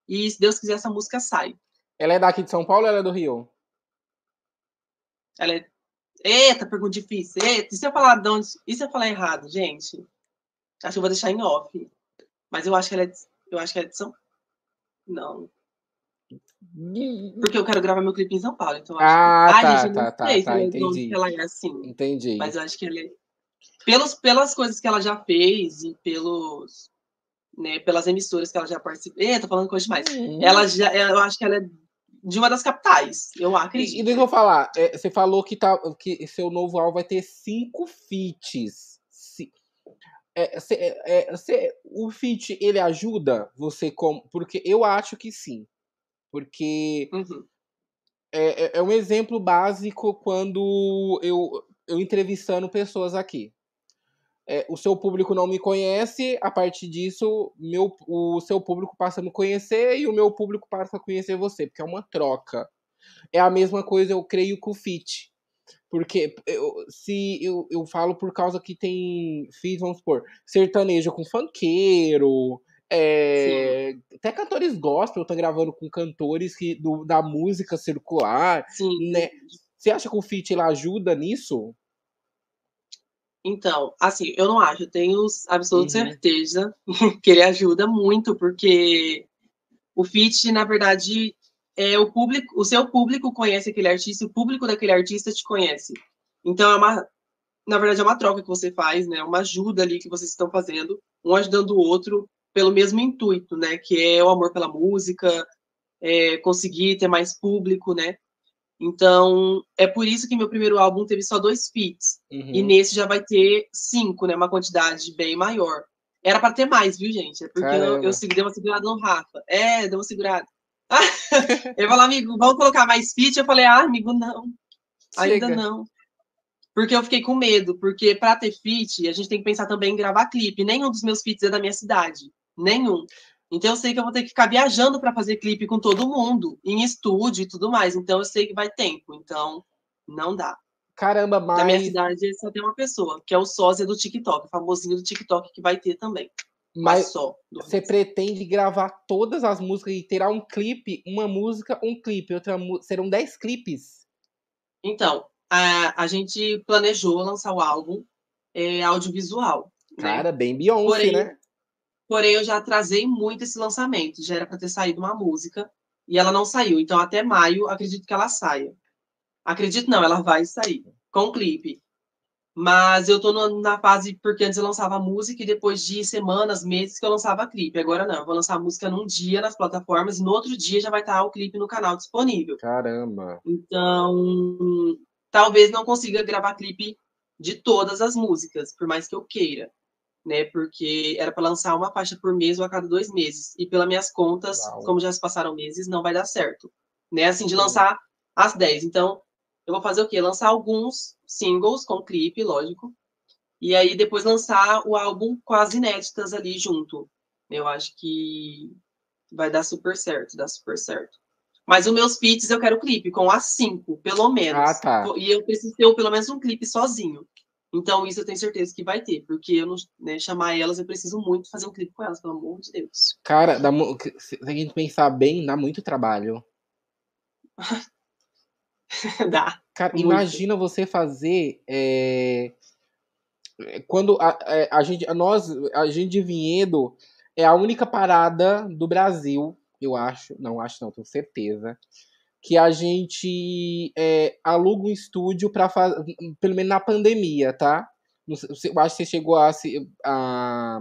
e 0.07 0.29
se 0.29 0.39
Deus 0.39 0.59
quiser, 0.59 0.73
essa 0.73 0.89
música 0.89 1.19
sai. 1.19 1.55
Ela 1.99 2.13
é 2.13 2.19
daqui 2.19 2.41
de 2.41 2.49
São 2.49 2.65
Paulo 2.65 2.83
ou 2.83 2.89
ela 2.89 2.99
é 2.99 3.03
do 3.03 3.11
Rio? 3.11 3.47
Ela 5.37 5.53
é. 5.53 5.69
Eita, 6.23 6.65
pergunta 6.65 6.91
difícil. 6.91 7.41
Eita, 7.43 7.73
e 7.73 7.77
se 7.77 7.85
eu 7.85 7.91
falar 7.91 8.15
de 8.15 8.29
onde. 8.29 8.47
E 8.67 8.75
se 8.75 8.83
eu 8.83 8.89
falar 8.89 9.07
errado, 9.07 9.49
gente? 9.49 10.05
Acho 10.83 10.93
que 10.93 10.97
eu 10.97 11.01
vou 11.01 11.09
deixar 11.09 11.31
em 11.31 11.41
off. 11.41 11.91
Mas 12.49 12.65
eu 12.65 12.75
acho 12.75 12.89
que 12.89 12.95
ela 12.95 13.03
é 13.03 13.07
de... 13.07 13.17
Eu 13.51 13.59
acho 13.59 13.73
que 13.73 13.79
ela 13.79 13.85
é 13.87 13.89
de 13.89 13.97
São. 13.97 14.13
Não. 15.07 15.49
Porque 17.39 17.57
eu 17.57 17.65
quero 17.65 17.81
gravar 17.81 18.01
meu 18.01 18.13
clipe 18.13 18.35
em 18.35 18.39
São 18.39 18.55
Paulo. 18.55 18.77
Então 18.77 18.97
ah, 18.99 19.45
acho 19.45 19.55
que... 19.55 19.61
tá, 19.61 19.77
gente, 19.77 19.93
tá, 19.93 20.11
tá, 20.11 20.27
sei 20.27 20.43
tá, 20.43 20.61
entendi. 20.61 21.13
ela 21.13 21.29
é 21.31 21.41
assim. 21.41 21.81
Entendi. 21.85 22.37
Mas 22.37 22.55
eu 22.55 22.61
acho 22.61 22.77
que 22.77 22.85
ela 22.85 22.99
é. 22.99 23.11
Pelos, 23.85 24.13
pelas 24.13 24.53
coisas 24.53 24.79
que 24.79 24.87
ela 24.87 25.01
já 25.01 25.17
fez 25.23 25.83
e 25.83 25.95
pelos 26.03 26.91
né, 27.57 27.79
pelas 27.79 28.07
emissoras 28.07 28.51
que 28.51 28.57
ela 28.57 28.67
já 28.67 28.79
participou. 28.79 29.21
É, 29.21 29.39
tô 29.39 29.47
falando 29.47 29.67
coisa 29.67 29.83
demais. 29.83 30.05
Ela 30.41 30.67
já, 30.67 30.93
eu 30.95 31.19
acho 31.19 31.37
que 31.37 31.43
ela 31.43 31.57
é 31.57 31.69
de 32.23 32.39
uma 32.39 32.49
das 32.49 32.63
capitais, 32.63 33.31
eu 33.39 33.55
acredito. 33.55 33.95
E, 33.95 33.99
e 33.99 34.03
deixa 34.03 34.19
eu 34.19 34.27
falar, 34.27 34.71
é, 34.75 34.97
você 34.97 35.09
falou 35.09 35.43
que, 35.43 35.55
tá, 35.55 35.77
que 35.99 36.25
seu 36.27 36.49
novo 36.49 36.79
álbum 36.79 36.95
vai 36.95 37.03
ter 37.03 37.21
cinco 37.21 37.87
feats. 37.87 38.99
É, 40.35 40.59
cê, 40.59 40.75
é, 41.05 41.35
cê, 41.35 41.73
o 41.83 42.09
feat, 42.11 42.57
ele 42.61 42.79
ajuda 42.79 43.51
você 43.57 43.91
como... 43.91 44.27
Porque 44.31 44.61
eu 44.63 44.85
acho 44.85 45.17
que 45.17 45.31
sim. 45.31 45.67
Porque 46.31 47.09
uhum. 47.11 47.45
é, 48.31 48.65
é, 48.65 48.71
é 48.77 48.81
um 48.81 48.91
exemplo 48.91 49.39
básico 49.39 50.13
quando 50.13 51.19
eu, 51.21 51.49
eu 51.87 51.99
entrevistando 51.99 52.69
pessoas 52.69 53.15
aqui 53.15 53.53
é, 54.49 54.65
o 54.67 54.75
seu 54.75 54.97
público 54.97 55.35
não 55.35 55.45
me 55.45 55.59
conhece, 55.59 56.35
a 56.41 56.49
partir 56.49 56.87
disso, 56.89 57.53
meu, 57.55 57.95
o 58.07 58.41
seu 58.41 58.59
público 58.59 58.95
passa 58.97 59.21
a 59.21 59.23
me 59.23 59.31
conhecer 59.31 59.99
e 59.99 60.07
o 60.07 60.11
meu 60.11 60.31
público 60.31 60.67
passa 60.67 60.97
a 60.97 60.99
conhecer 60.99 61.37
você, 61.37 61.67
porque 61.67 61.83
é 61.83 61.85
uma 61.85 62.01
troca. 62.01 62.67
É 63.31 63.39
a 63.39 63.49
mesma 63.51 63.83
coisa, 63.83 64.11
eu 64.13 64.23
creio, 64.23 64.59
com 64.59 64.71
o 64.71 64.73
fit. 64.73 65.31
Porque 65.87 66.33
eu, 66.47 66.73
se 66.89 67.43
eu, 67.43 67.67
eu 67.69 67.85
falo 67.85 68.15
por 68.15 68.33
causa 68.33 68.59
que 68.59 68.75
tem 68.75 69.47
fit, 69.61 69.79
vamos 69.79 69.99
supor, 69.99 70.23
sertanejo 70.47 71.11
com 71.11 71.23
funkeiro, 71.23 72.59
é, 72.91 73.93
até 74.15 74.31
cantores 74.31 74.75
gospel 74.75 75.21
estão 75.21 75.37
gravando 75.37 75.71
com 75.71 75.87
cantores 75.91 76.55
que, 76.55 76.73
do, 76.73 77.05
da 77.05 77.21
música 77.21 77.77
circular, 77.77 78.65
Sim. 78.69 79.11
né? 79.11 79.29
Você 79.77 79.91
acha 79.91 80.09
que 80.09 80.17
o 80.17 80.23
fit 80.23 80.51
ele 80.51 80.61
ajuda 80.61 81.13
nisso? 81.13 81.75
Então, 83.43 83.93
assim, 83.99 84.33
eu 84.37 84.47
não 84.47 84.59
acho, 84.59 84.83
eu 84.83 84.89
tenho 84.89 85.25
absoluta 85.47 85.97
uhum. 85.97 86.05
certeza 86.05 86.75
que 87.23 87.31
ele 87.31 87.41
ajuda 87.41 87.87
muito, 87.87 88.35
porque 88.35 89.25
o 89.95 90.03
fit, 90.03 90.51
na 90.51 90.65
verdade, 90.65 91.35
é 91.75 91.97
o 91.97 92.11
público, 92.11 92.59
o 92.59 92.65
seu 92.65 92.87
público 92.89 93.33
conhece 93.33 93.69
aquele 93.69 93.87
artista, 93.87 94.25
o 94.25 94.29
público 94.29 94.67
daquele 94.67 94.91
artista 94.91 95.31
te 95.31 95.43
conhece. 95.43 95.93
Então 96.43 96.71
é 96.71 96.75
uma, 96.75 97.07
na 97.67 97.77
verdade, 97.77 98.01
é 98.01 98.03
uma 98.03 98.17
troca 98.17 98.41
que 98.41 98.47
você 98.47 98.71
faz, 98.71 99.07
né? 99.07 99.23
Uma 99.23 99.39
ajuda 99.39 99.83
ali 99.83 99.99
que 99.99 100.09
vocês 100.09 100.29
estão 100.29 100.49
fazendo, 100.49 100.99
um 101.23 101.35
ajudando 101.35 101.71
o 101.71 101.79
outro 101.79 102.29
pelo 102.53 102.71
mesmo 102.71 102.99
intuito, 102.99 103.55
né? 103.55 103.77
Que 103.77 104.01
é 104.15 104.23
o 104.23 104.29
amor 104.29 104.51
pela 104.51 104.67
música, 104.67 105.47
é 106.01 106.37
conseguir 106.37 106.97
ter 106.97 107.07
mais 107.07 107.39
público, 107.39 107.93
né? 107.93 108.17
Então, 108.79 109.61
é 109.77 109.85
por 109.85 110.07
isso 110.07 110.27
que 110.27 110.37
meu 110.37 110.47
primeiro 110.47 110.79
álbum 110.79 111.05
teve 111.05 111.21
só 111.21 111.37
dois 111.37 111.69
feats. 111.69 112.19
Uhum. 112.31 112.51
E 112.53 112.63
nesse 112.63 112.95
já 112.95 113.05
vai 113.05 113.21
ter 113.21 113.67
cinco, 113.73 114.25
né? 114.25 114.35
Uma 114.35 114.49
quantidade 114.49 115.13
bem 115.15 115.35
maior. 115.35 115.83
Era 116.23 116.39
para 116.39 116.53
ter 116.53 116.65
mais, 116.65 116.97
viu, 116.97 117.11
gente? 117.11 117.43
É 117.43 117.47
porque 117.49 117.75
eu, 117.75 118.03
eu 118.03 118.11
dei 118.11 118.43
uma 118.43 118.53
segurada 118.53 118.81
no 118.81 118.99
Rafa. 118.99 119.43
É, 119.47 119.87
deu 119.87 119.97
uma 119.99 120.03
segurada. 120.03 120.45
ele 121.77 121.87
falou, 121.87 122.05
amigo, 122.05 122.37
vamos 122.37 122.55
colocar 122.55 122.85
mais 122.85 123.13
feat? 123.13 123.37
Eu 123.37 123.45
falei, 123.45 123.65
ah, 123.65 123.81
amigo, 123.81 124.13
não. 124.13 124.45
Ainda 125.17 125.47
Chega. 125.47 125.55
não. 125.55 125.85
Porque 126.73 126.95
eu 126.95 127.03
fiquei 127.03 127.21
com 127.21 127.35
medo, 127.35 127.77
porque 127.77 128.15
para 128.15 128.37
ter 128.37 128.51
feat, 128.51 129.07
a 129.07 129.11
gente 129.11 129.27
tem 129.27 129.39
que 129.39 129.43
pensar 129.43 129.65
também 129.65 129.93
em 129.93 129.97
gravar 129.97 130.27
clipe. 130.27 130.63
Nenhum 130.63 130.89
dos 130.89 131.03
meus 131.03 131.21
feats 131.21 131.43
é 131.43 131.49
da 131.49 131.59
minha 131.59 131.73
cidade. 131.73 132.31
Nenhum. 132.57 133.05
Então 133.51 133.71
eu 133.71 133.75
sei 133.75 133.93
que 133.93 133.99
eu 133.99 134.03
vou 134.03 134.13
ter 134.13 134.23
que 134.23 134.29
ficar 134.29 134.47
viajando 134.47 134.99
para 134.99 135.13
fazer 135.13 135.37
clipe 135.37 135.65
com 135.65 135.79
todo 135.79 136.07
mundo, 136.07 136.59
em 136.63 136.83
estúdio 136.83 137.43
e 137.43 137.47
tudo 137.47 137.71
mais. 137.71 137.95
Então 137.95 138.19
eu 138.19 138.25
sei 138.25 138.45
que 138.45 138.53
vai 138.53 138.69
tempo. 138.69 139.13
Então 139.13 139.63
não 140.07 140.35
dá. 140.35 140.57
Caramba, 140.95 141.39
mas. 141.39 141.57
Na 141.57 141.65
minha 141.65 141.79
cidade 141.79 142.37
só 142.39 142.51
tem 142.51 142.61
uma 142.61 142.75
pessoa, 142.75 143.21
que 143.25 143.33
é 143.33 143.37
o 143.37 143.45
sósia 143.45 143.85
do 143.85 143.95
TikTok, 143.95 144.45
o 144.45 144.49
famosinho 144.49 144.97
do 144.97 145.03
TikTok 145.03 145.51
que 145.53 145.61
vai 145.61 145.77
ter 145.77 145.95
também. 145.95 146.29
Mas, 146.75 146.99
mas 146.99 147.11
só. 147.11 147.35
Você 147.51 147.81
pretende 147.81 148.45
gravar 148.45 148.89
todas 149.07 149.43
as 149.43 149.59
músicas 149.59 149.93
e 149.93 150.03
terá 150.03 150.29
um 150.29 150.41
clipe, 150.41 151.01
uma 151.07 151.27
música, 151.27 151.79
um 151.81 151.99
clipe, 151.99 152.33
outra 152.33 152.57
serão 152.81 153.09
10 153.09 153.37
clipes? 153.37 154.05
Então, 154.83 155.25
a, 155.49 156.03
a 156.03 156.07
gente 156.07 156.63
planejou 156.67 157.17
lançar 157.17 157.53
o 157.53 157.61
álbum 157.61 158.03
é, 158.53 158.83
audiovisual. 158.83 159.71
Né? 159.97 160.03
Cara, 160.03 160.31
né? 160.31 160.37
bem 160.37 160.57
Beyoncé, 160.57 160.85
Porém, 160.85 161.11
né? 161.11 161.37
Porém, 162.09 162.33
eu 162.33 162.43
já 162.43 162.57
atrasei 162.57 163.05
muito 163.05 163.43
esse 163.43 163.59
lançamento. 163.59 164.23
Já 164.23 164.37
era 164.37 164.47
para 164.47 164.57
ter 164.57 164.67
saído 164.67 164.99
uma 164.99 165.13
música 165.13 165.69
e 166.07 166.17
ela 166.17 166.31
não 166.31 166.43
saiu. 166.43 166.79
Então, 166.79 166.97
até 166.97 167.21
maio, 167.21 167.67
acredito 167.67 168.07
que 168.07 168.13
ela 168.13 168.27
saia. 168.27 168.73
Acredito 169.45 169.91
não, 169.91 170.03
ela 170.03 170.19
vai 170.23 170.43
sair 170.43 170.83
com 171.11 171.19
o 171.19 171.31
clipe. 171.31 171.79
Mas 172.55 173.09
eu 173.09 173.21
tô 173.21 173.31
na 173.61 173.79
fase 173.79 174.19
porque 174.23 174.43
antes 174.43 174.57
eu 174.57 174.63
lançava 174.63 174.97
música 174.99 175.43
e 175.43 175.45
depois 175.45 175.85
de 175.85 176.03
semanas, 176.03 176.65
meses 176.65 176.99
que 176.99 177.05
eu 177.05 177.11
lançava 177.11 177.45
clipe. 177.45 177.77
Agora 177.77 178.07
não, 178.07 178.15
eu 178.15 178.25
vou 178.25 178.33
lançar 178.33 178.55
a 178.55 178.59
música 178.59 178.89
num 178.89 179.05
dia 179.05 179.39
nas 179.39 179.55
plataformas 179.55 180.17
e 180.17 180.23
no 180.23 180.31
outro 180.31 180.57
dia 180.57 180.81
já 180.81 180.89
vai 180.89 181.01
estar 181.01 181.21
o 181.21 181.29
clipe 181.29 181.59
no 181.59 181.67
canal 181.67 181.95
disponível. 181.95 182.57
Caramba. 182.57 183.39
Então, 183.45 184.97
talvez 185.29 185.69
não 185.69 185.85
consiga 185.85 186.23
gravar 186.23 186.55
clipe 186.55 186.97
de 187.39 187.53
todas 187.53 188.01
as 188.01 188.15
músicas, 188.15 188.75
por 188.75 188.87
mais 188.87 189.07
que 189.07 189.13
eu 189.13 189.21
queira 189.21 189.71
né? 190.29 190.45
Porque 190.45 191.17
era 191.19 191.31
para 191.31 191.43
lançar 191.43 191.75
uma 191.75 191.91
faixa 191.91 192.17
por 192.21 192.33
mês 192.35 192.59
ou 192.59 192.65
a 192.65 192.69
cada 192.69 192.87
dois 192.87 193.11
meses. 193.11 193.53
E 193.57 193.65
pelas 193.65 193.87
minhas 193.87 194.11
contas, 194.11 194.59
Uau. 194.59 194.83
como 194.83 194.99
já 194.99 195.11
se 195.11 195.19
passaram 195.19 195.55
meses, 195.55 195.87
não 195.87 196.03
vai 196.03 196.13
dar 196.13 196.25
certo. 196.25 196.71
Né? 197.11 197.25
Assim, 197.25 197.47
de 197.47 197.55
lançar 197.55 197.97
as 198.35 198.53
10. 198.53 198.83
Então, 198.83 199.19
eu 199.65 199.73
vou 199.73 199.81
fazer 199.81 200.03
o 200.03 200.07
quê? 200.07 200.21
Lançar 200.21 200.49
alguns 200.49 201.15
singles 201.27 201.83
com 201.83 202.03
clipe, 202.03 202.43
lógico. 202.43 202.93
E 203.59 203.75
aí 203.75 203.97
depois 203.97 204.23
lançar 204.23 204.83
o 204.87 204.95
álbum 204.95 205.37
com 205.43 205.55
as 205.55 205.73
inéditas 205.73 206.31
ali 206.33 206.57
junto. 206.57 207.09
Eu 207.49 207.67
acho 207.67 207.93
que 207.97 208.71
vai 209.31 209.49
dar 209.49 209.63
super 209.63 209.97
certo, 209.97 210.37
dá 210.37 210.47
super 210.47 210.77
certo. 210.77 211.17
Mas 211.67 211.87
os 211.87 211.93
meus 211.93 212.17
feats 212.17 212.49
eu 212.49 212.59
quero 212.59 212.79
clipe 212.79 213.11
com 213.11 213.29
as 213.29 213.47
cinco, 213.47 213.97
pelo 213.97 214.29
menos. 214.29 214.69
Ah, 214.69 214.79
tá. 214.79 215.13
E 215.17 215.29
eu 215.29 215.43
preciso 215.43 215.75
ter 215.75 215.93
pelo 215.95 216.11
menos 216.11 216.29
um 216.29 216.39
clipe 216.39 216.65
sozinho. 216.65 217.27
Então, 217.73 218.05
isso 218.07 218.19
eu 218.19 218.25
tenho 218.25 218.37
certeza 218.37 218.73
que 218.73 218.83
vai 218.83 219.01
ter, 219.01 219.23
porque 219.27 219.53
eu 219.53 219.67
não 219.67 219.75
né, 219.99 220.17
chamar 220.17 220.57
elas, 220.57 220.79
eu 220.79 220.85
preciso 220.85 221.19
muito 221.19 221.49
fazer 221.49 221.67
um 221.67 221.71
clipe 221.71 221.93
com 221.93 222.03
elas, 222.03 222.19
pelo 222.19 222.37
amor 222.37 222.59
de 222.59 222.71
Deus. 222.71 223.17
Cara, 223.23 223.59
dá, 223.59 223.69
se 224.17 224.39
a 224.43 224.51
gente 224.51 224.73
pensar 224.73 225.09
bem, 225.11 225.45
dá 225.45 225.55
muito 225.55 225.81
trabalho. 225.81 226.43
dá. 229.31 229.61
Cara, 229.75 229.93
muito. 229.93 230.05
imagina 230.05 230.55
você 230.55 230.85
fazer. 230.85 231.61
É, 231.67 232.53
quando 233.87 234.17
a, 234.19 234.29
a, 234.29 234.55
é, 234.55 234.69
a, 234.71 234.83
gente, 234.83 235.07
a, 235.07 235.13
nós, 235.13 235.49
a 235.73 235.85
gente 235.87 236.09
de 236.09 236.21
Vinhedo 236.21 236.97
é 237.35 237.45
a 237.45 237.53
única 237.53 237.85
parada 237.85 238.67
do 238.67 238.87
Brasil, 238.87 239.57
eu 239.79 239.95
acho, 239.95 240.35
não 240.39 240.59
acho 240.59 240.83
não, 240.83 240.91
tenho 240.91 241.05
certeza, 241.05 241.77
que 242.41 242.57
a 242.57 242.71
gente 242.71 243.91
é, 243.97 244.37
aluga 244.43 244.87
um 244.87 244.91
estúdio 244.91 245.51
para 245.51 245.67
fazer, 245.69 246.15
pelo 246.39 246.55
menos 246.55 246.69
na 246.69 246.79
pandemia, 246.79 247.51
tá? 247.51 247.89
Eu 248.27 248.79
acho 248.79 248.95
que 248.95 249.03
você 249.03 249.05
chegou 249.05 249.35
a, 249.35 249.51
a, 250.05 250.79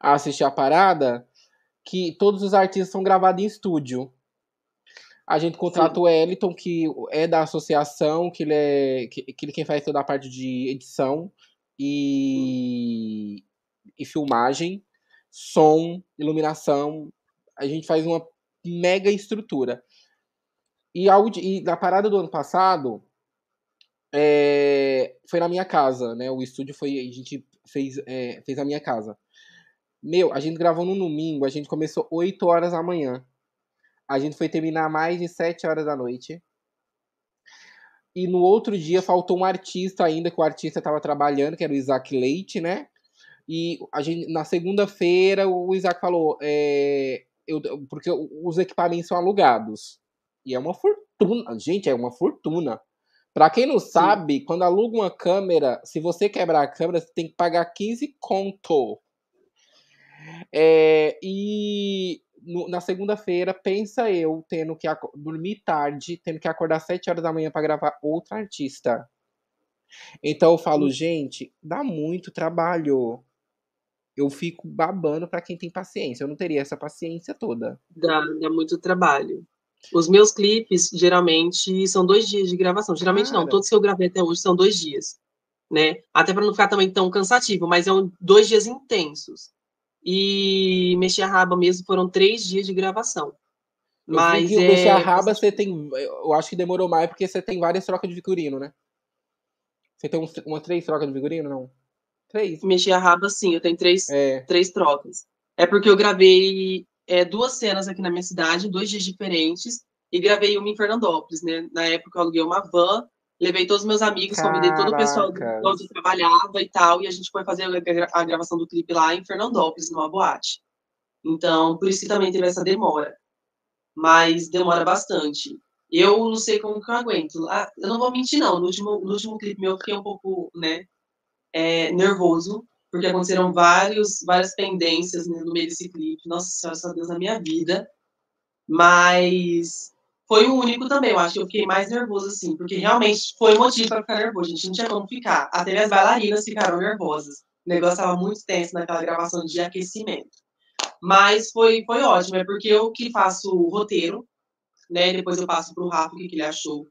a 0.00 0.12
assistir 0.14 0.44
a 0.44 0.50
parada, 0.50 1.26
que 1.84 2.16
todos 2.18 2.42
os 2.42 2.52
artistas 2.54 2.90
são 2.90 3.02
gravados 3.02 3.42
em 3.42 3.46
estúdio. 3.46 4.12
A 5.26 5.38
gente 5.38 5.58
contrata 5.58 5.94
Sim. 5.94 6.00
o 6.00 6.08
Eliton, 6.08 6.54
que 6.54 6.84
é 7.10 7.26
da 7.26 7.42
associação, 7.42 8.30
que 8.30 8.44
ele 8.44 8.54
é 8.54 9.06
que, 9.08 9.22
que 9.32 9.46
ele 9.46 9.52
quem 9.52 9.64
faz 9.64 9.82
toda 9.84 9.98
a 9.98 10.04
parte 10.04 10.28
de 10.28 10.68
edição 10.68 11.32
e, 11.78 13.42
e 13.98 14.04
filmagem, 14.04 14.84
som, 15.30 16.00
iluminação. 16.16 17.12
A 17.58 17.66
gente 17.66 17.86
faz 17.86 18.06
uma 18.06 18.24
mega 18.64 19.10
estrutura. 19.10 19.82
E, 20.96 21.10
a, 21.10 21.16
e 21.36 21.60
na 21.60 21.76
parada 21.76 22.08
do 22.08 22.16
ano 22.16 22.30
passado, 22.30 23.04
é, 24.14 25.14
foi 25.28 25.38
na 25.38 25.46
minha 25.46 25.64
casa, 25.66 26.14
né? 26.14 26.30
O 26.30 26.42
estúdio 26.42 26.74
foi. 26.74 26.98
A 26.98 27.12
gente 27.12 27.46
fez, 27.68 27.98
é, 28.06 28.40
fez 28.46 28.58
a 28.58 28.64
minha 28.64 28.80
casa. 28.80 29.14
Meu, 30.02 30.32
a 30.32 30.40
gente 30.40 30.56
gravou 30.56 30.86
no 30.86 30.96
domingo, 30.96 31.44
a 31.44 31.50
gente 31.50 31.68
começou 31.68 32.08
8 32.10 32.46
horas 32.46 32.72
da 32.72 32.82
manhã. 32.82 33.22
A 34.08 34.18
gente 34.18 34.38
foi 34.38 34.48
terminar 34.48 34.88
mais 34.88 35.18
de 35.20 35.28
7 35.28 35.66
horas 35.66 35.84
da 35.84 35.94
noite. 35.94 36.42
E 38.14 38.26
no 38.26 38.38
outro 38.38 38.78
dia 38.78 39.02
faltou 39.02 39.38
um 39.38 39.44
artista 39.44 40.02
ainda, 40.02 40.30
que 40.30 40.40
o 40.40 40.44
artista 40.44 40.78
estava 40.78 40.98
trabalhando, 40.98 41.58
que 41.58 41.64
era 41.64 41.74
o 41.74 41.76
Isaac 41.76 42.18
Leite, 42.18 42.58
né? 42.58 42.88
E 43.46 43.78
a 43.92 44.00
gente, 44.00 44.32
na 44.32 44.46
segunda-feira 44.46 45.46
o 45.46 45.74
Isaac 45.74 46.00
falou, 46.00 46.38
é, 46.40 47.26
eu, 47.46 47.60
porque 47.90 48.10
os 48.10 48.56
equipamentos 48.56 49.08
são 49.08 49.18
alugados. 49.18 50.00
E 50.46 50.54
é 50.54 50.58
uma 50.58 50.72
fortuna, 50.72 51.58
gente, 51.58 51.90
é 51.90 51.94
uma 51.94 52.12
fortuna. 52.12 52.80
Para 53.34 53.50
quem 53.50 53.66
não 53.66 53.78
sabe, 53.78 54.38
Sim. 54.38 54.44
quando 54.44 54.62
aluga 54.62 54.96
uma 54.96 55.10
câmera, 55.10 55.80
se 55.84 56.00
você 56.00 56.28
quebrar 56.28 56.62
a 56.62 56.68
câmera, 56.68 57.00
você 57.00 57.12
tem 57.12 57.28
que 57.28 57.34
pagar 57.34 57.66
15 57.66 58.16
conto. 58.18 58.98
É, 60.54 61.18
e 61.22 62.22
no, 62.42 62.68
na 62.68 62.80
segunda-feira, 62.80 63.52
pensa 63.52 64.10
eu 64.10 64.44
tendo 64.48 64.76
que 64.76 64.88
dormir 65.16 65.62
tarde, 65.64 66.20
tendo 66.22 66.38
que 66.38 66.48
acordar 66.48 66.80
7 66.80 67.10
horas 67.10 67.22
da 67.22 67.32
manhã 67.32 67.50
para 67.50 67.60
gravar 67.60 67.98
outra 68.00 68.38
artista. 68.38 69.06
Então 70.22 70.52
eu 70.52 70.58
falo, 70.58 70.88
gente, 70.88 71.52
dá 71.62 71.82
muito 71.82 72.30
trabalho. 72.30 73.22
Eu 74.16 74.30
fico 74.30 74.66
babando 74.66 75.28
para 75.28 75.42
quem 75.42 75.58
tem 75.58 75.70
paciência. 75.70 76.24
Eu 76.24 76.28
não 76.28 76.36
teria 76.36 76.62
essa 76.62 76.76
paciência 76.76 77.34
toda. 77.34 77.78
Dá, 77.90 78.20
dá 78.40 78.48
muito 78.48 78.78
trabalho. 78.78 79.46
Os 79.92 80.08
meus 80.08 80.32
clipes, 80.32 80.90
geralmente, 80.92 81.86
são 81.88 82.04
dois 82.04 82.28
dias 82.28 82.48
de 82.48 82.56
gravação. 82.56 82.96
Geralmente 82.96 83.30
Cara. 83.30 83.40
não, 83.40 83.48
todos 83.48 83.68
que 83.68 83.74
eu 83.74 83.80
gravei 83.80 84.08
até 84.08 84.22
hoje 84.22 84.40
são 84.40 84.54
dois 84.54 84.78
dias. 84.78 85.18
Né? 85.70 85.96
Até 86.14 86.32
para 86.32 86.44
não 86.44 86.52
ficar 86.52 86.68
também 86.68 86.90
tão 86.90 87.10
cansativo, 87.10 87.66
mas 87.66 87.86
é 87.86 87.92
um, 87.92 88.10
dois 88.20 88.48
dias 88.48 88.66
intensos. 88.66 89.50
E 90.04 90.94
Mexer 90.98 91.22
a 91.22 91.26
Raba 91.26 91.56
mesmo 91.56 91.84
foram 91.84 92.08
três 92.08 92.44
dias 92.44 92.66
de 92.66 92.72
gravação. 92.72 93.32
Mas 94.06 94.52
eu 94.52 94.60
é... 94.60 94.68
Mexer 94.68 94.88
a 94.88 94.98
Raba 94.98 95.34
você 95.34 95.50
tem. 95.50 95.90
Eu 95.92 96.32
acho 96.32 96.50
que 96.50 96.56
demorou 96.56 96.88
mais 96.88 97.08
porque 97.08 97.26
você 97.26 97.42
tem 97.42 97.58
várias 97.58 97.84
trocas 97.84 98.08
de 98.08 98.14
figurino, 98.14 98.60
né? 98.60 98.72
Você 99.96 100.08
tem 100.08 100.20
uma 100.46 100.60
três 100.60 100.84
trocas 100.84 101.08
de 101.08 101.14
figurino, 101.14 101.48
não? 101.48 101.70
Três. 102.28 102.62
Mexer 102.62 102.92
a 102.92 102.98
Raba, 102.98 103.28
sim, 103.28 103.54
eu 103.54 103.60
tenho 103.60 103.76
três, 103.76 104.08
é. 104.08 104.40
três 104.40 104.70
trocas. 104.70 105.26
É 105.56 105.66
porque 105.66 105.88
eu 105.88 105.96
gravei 105.96 106.86
é, 107.06 107.24
duas 107.24 107.52
cenas 107.52 107.88
aqui 107.88 108.02
na 108.02 108.10
minha 108.10 108.22
cidade, 108.22 108.70
dois 108.70 108.90
dias 108.90 109.04
diferentes, 109.04 109.84
e 110.12 110.20
gravei 110.20 110.56
uma 110.56 110.68
em 110.68 110.76
Fernandópolis, 110.76 111.42
né? 111.42 111.68
Na 111.72 111.84
época 111.84 112.18
eu 112.18 112.22
aluguei 112.22 112.42
uma 112.42 112.60
van, 112.60 113.06
levei 113.40 113.66
todos 113.66 113.82
os 113.82 113.88
meus 113.88 114.02
amigos, 114.02 114.36
Caraca. 114.36 114.54
convidei 114.54 114.76
todo 114.76 114.92
o 114.92 114.96
pessoal 114.96 115.32
do 115.32 115.68
onde 115.68 115.84
eu 115.84 115.88
trabalhava 115.88 116.60
e 116.60 116.68
tal, 116.68 117.02
e 117.02 117.06
a 117.06 117.10
gente 117.10 117.30
foi 117.30 117.44
fazer 117.44 117.64
a, 118.12 118.24
gravação 118.24 118.56
do 118.58 118.66
clipe 118.66 118.92
lá 118.92 119.14
em 119.14 119.24
Fernandópolis, 119.24 119.90
numa 119.90 120.08
boate. 120.08 120.60
Então, 121.24 121.76
por 121.76 121.88
isso 121.88 122.00
que 122.00 122.08
também 122.08 122.32
teve 122.32 122.46
essa 122.46 122.62
demora. 122.62 123.16
Mas 123.94 124.48
demora 124.48 124.84
bastante. 124.84 125.58
Eu 125.90 126.18
não 126.18 126.36
sei 126.36 126.58
como 126.58 126.80
que 126.80 126.90
eu 126.90 126.94
aguento. 126.94 127.48
Ah, 127.48 127.70
eu 127.78 127.88
não 127.88 127.98
vou 127.98 128.10
mentir, 128.10 128.38
não. 128.38 128.60
No 128.60 128.66
último, 128.66 129.00
no 129.00 129.12
último 129.12 129.38
clipe 129.38 129.60
meu, 129.60 129.72
eu 129.72 129.78
fiquei 129.78 129.94
um 129.94 130.02
pouco, 130.02 130.50
né, 130.54 130.84
é, 131.52 131.90
nervoso, 131.92 132.66
porque 132.90 133.06
aconteceram 133.06 133.52
vários, 133.52 134.20
várias 134.24 134.54
pendências 134.54 135.26
né, 135.26 135.40
no 135.44 135.52
meio 135.52 135.68
desse 135.68 135.88
clipe. 135.88 136.22
Nossa 136.26 136.50
Senhora, 136.50 136.78
só 136.78 136.92
Deus 136.92 137.08
na 137.08 137.18
minha 137.18 137.40
vida. 137.40 137.88
Mas 138.68 139.92
foi 140.28 140.46
o 140.46 140.54
único 140.54 140.88
também. 140.88 141.10
Eu 141.10 141.18
acho 141.18 141.34
que 141.34 141.40
eu 141.40 141.46
fiquei 141.46 141.66
mais 141.66 141.90
nervoso, 141.90 142.28
assim, 142.28 142.56
porque 142.56 142.76
realmente 142.76 143.34
foi 143.38 143.54
motivo 143.56 143.88
para 143.88 144.00
ficar 144.00 144.16
nervoso. 144.16 144.50
A 144.50 144.54
gente 144.54 144.66
não 144.66 144.72
tinha 144.72 144.88
como 144.88 145.08
ficar. 145.08 145.48
Até 145.52 145.76
as 145.82 145.90
bailarinas 145.90 146.44
ficaram 146.44 146.78
nervosas. 146.78 147.44
O 147.66 147.68
negócio 147.68 147.94
estava 147.94 148.16
muito 148.16 148.44
tenso 148.46 148.74
naquela 148.74 149.02
gravação 149.02 149.44
de 149.44 149.60
aquecimento. 149.60 150.30
Mas 151.02 151.50
foi, 151.50 151.84
foi 151.84 152.02
ótimo, 152.02 152.36
é 152.36 152.44
porque 152.44 152.68
eu 152.68 152.90
que 152.92 153.10
faço 153.10 153.50
o 153.50 153.68
roteiro, 153.68 154.26
né? 154.90 155.12
Depois 155.12 155.38
eu 155.38 155.46
passo 155.46 155.74
para 155.74 155.84
o 155.84 155.88
Rafa 155.88 156.14
o 156.14 156.18
que, 156.18 156.28
que 156.28 156.36
ele 156.36 156.42
achou. 156.42 156.88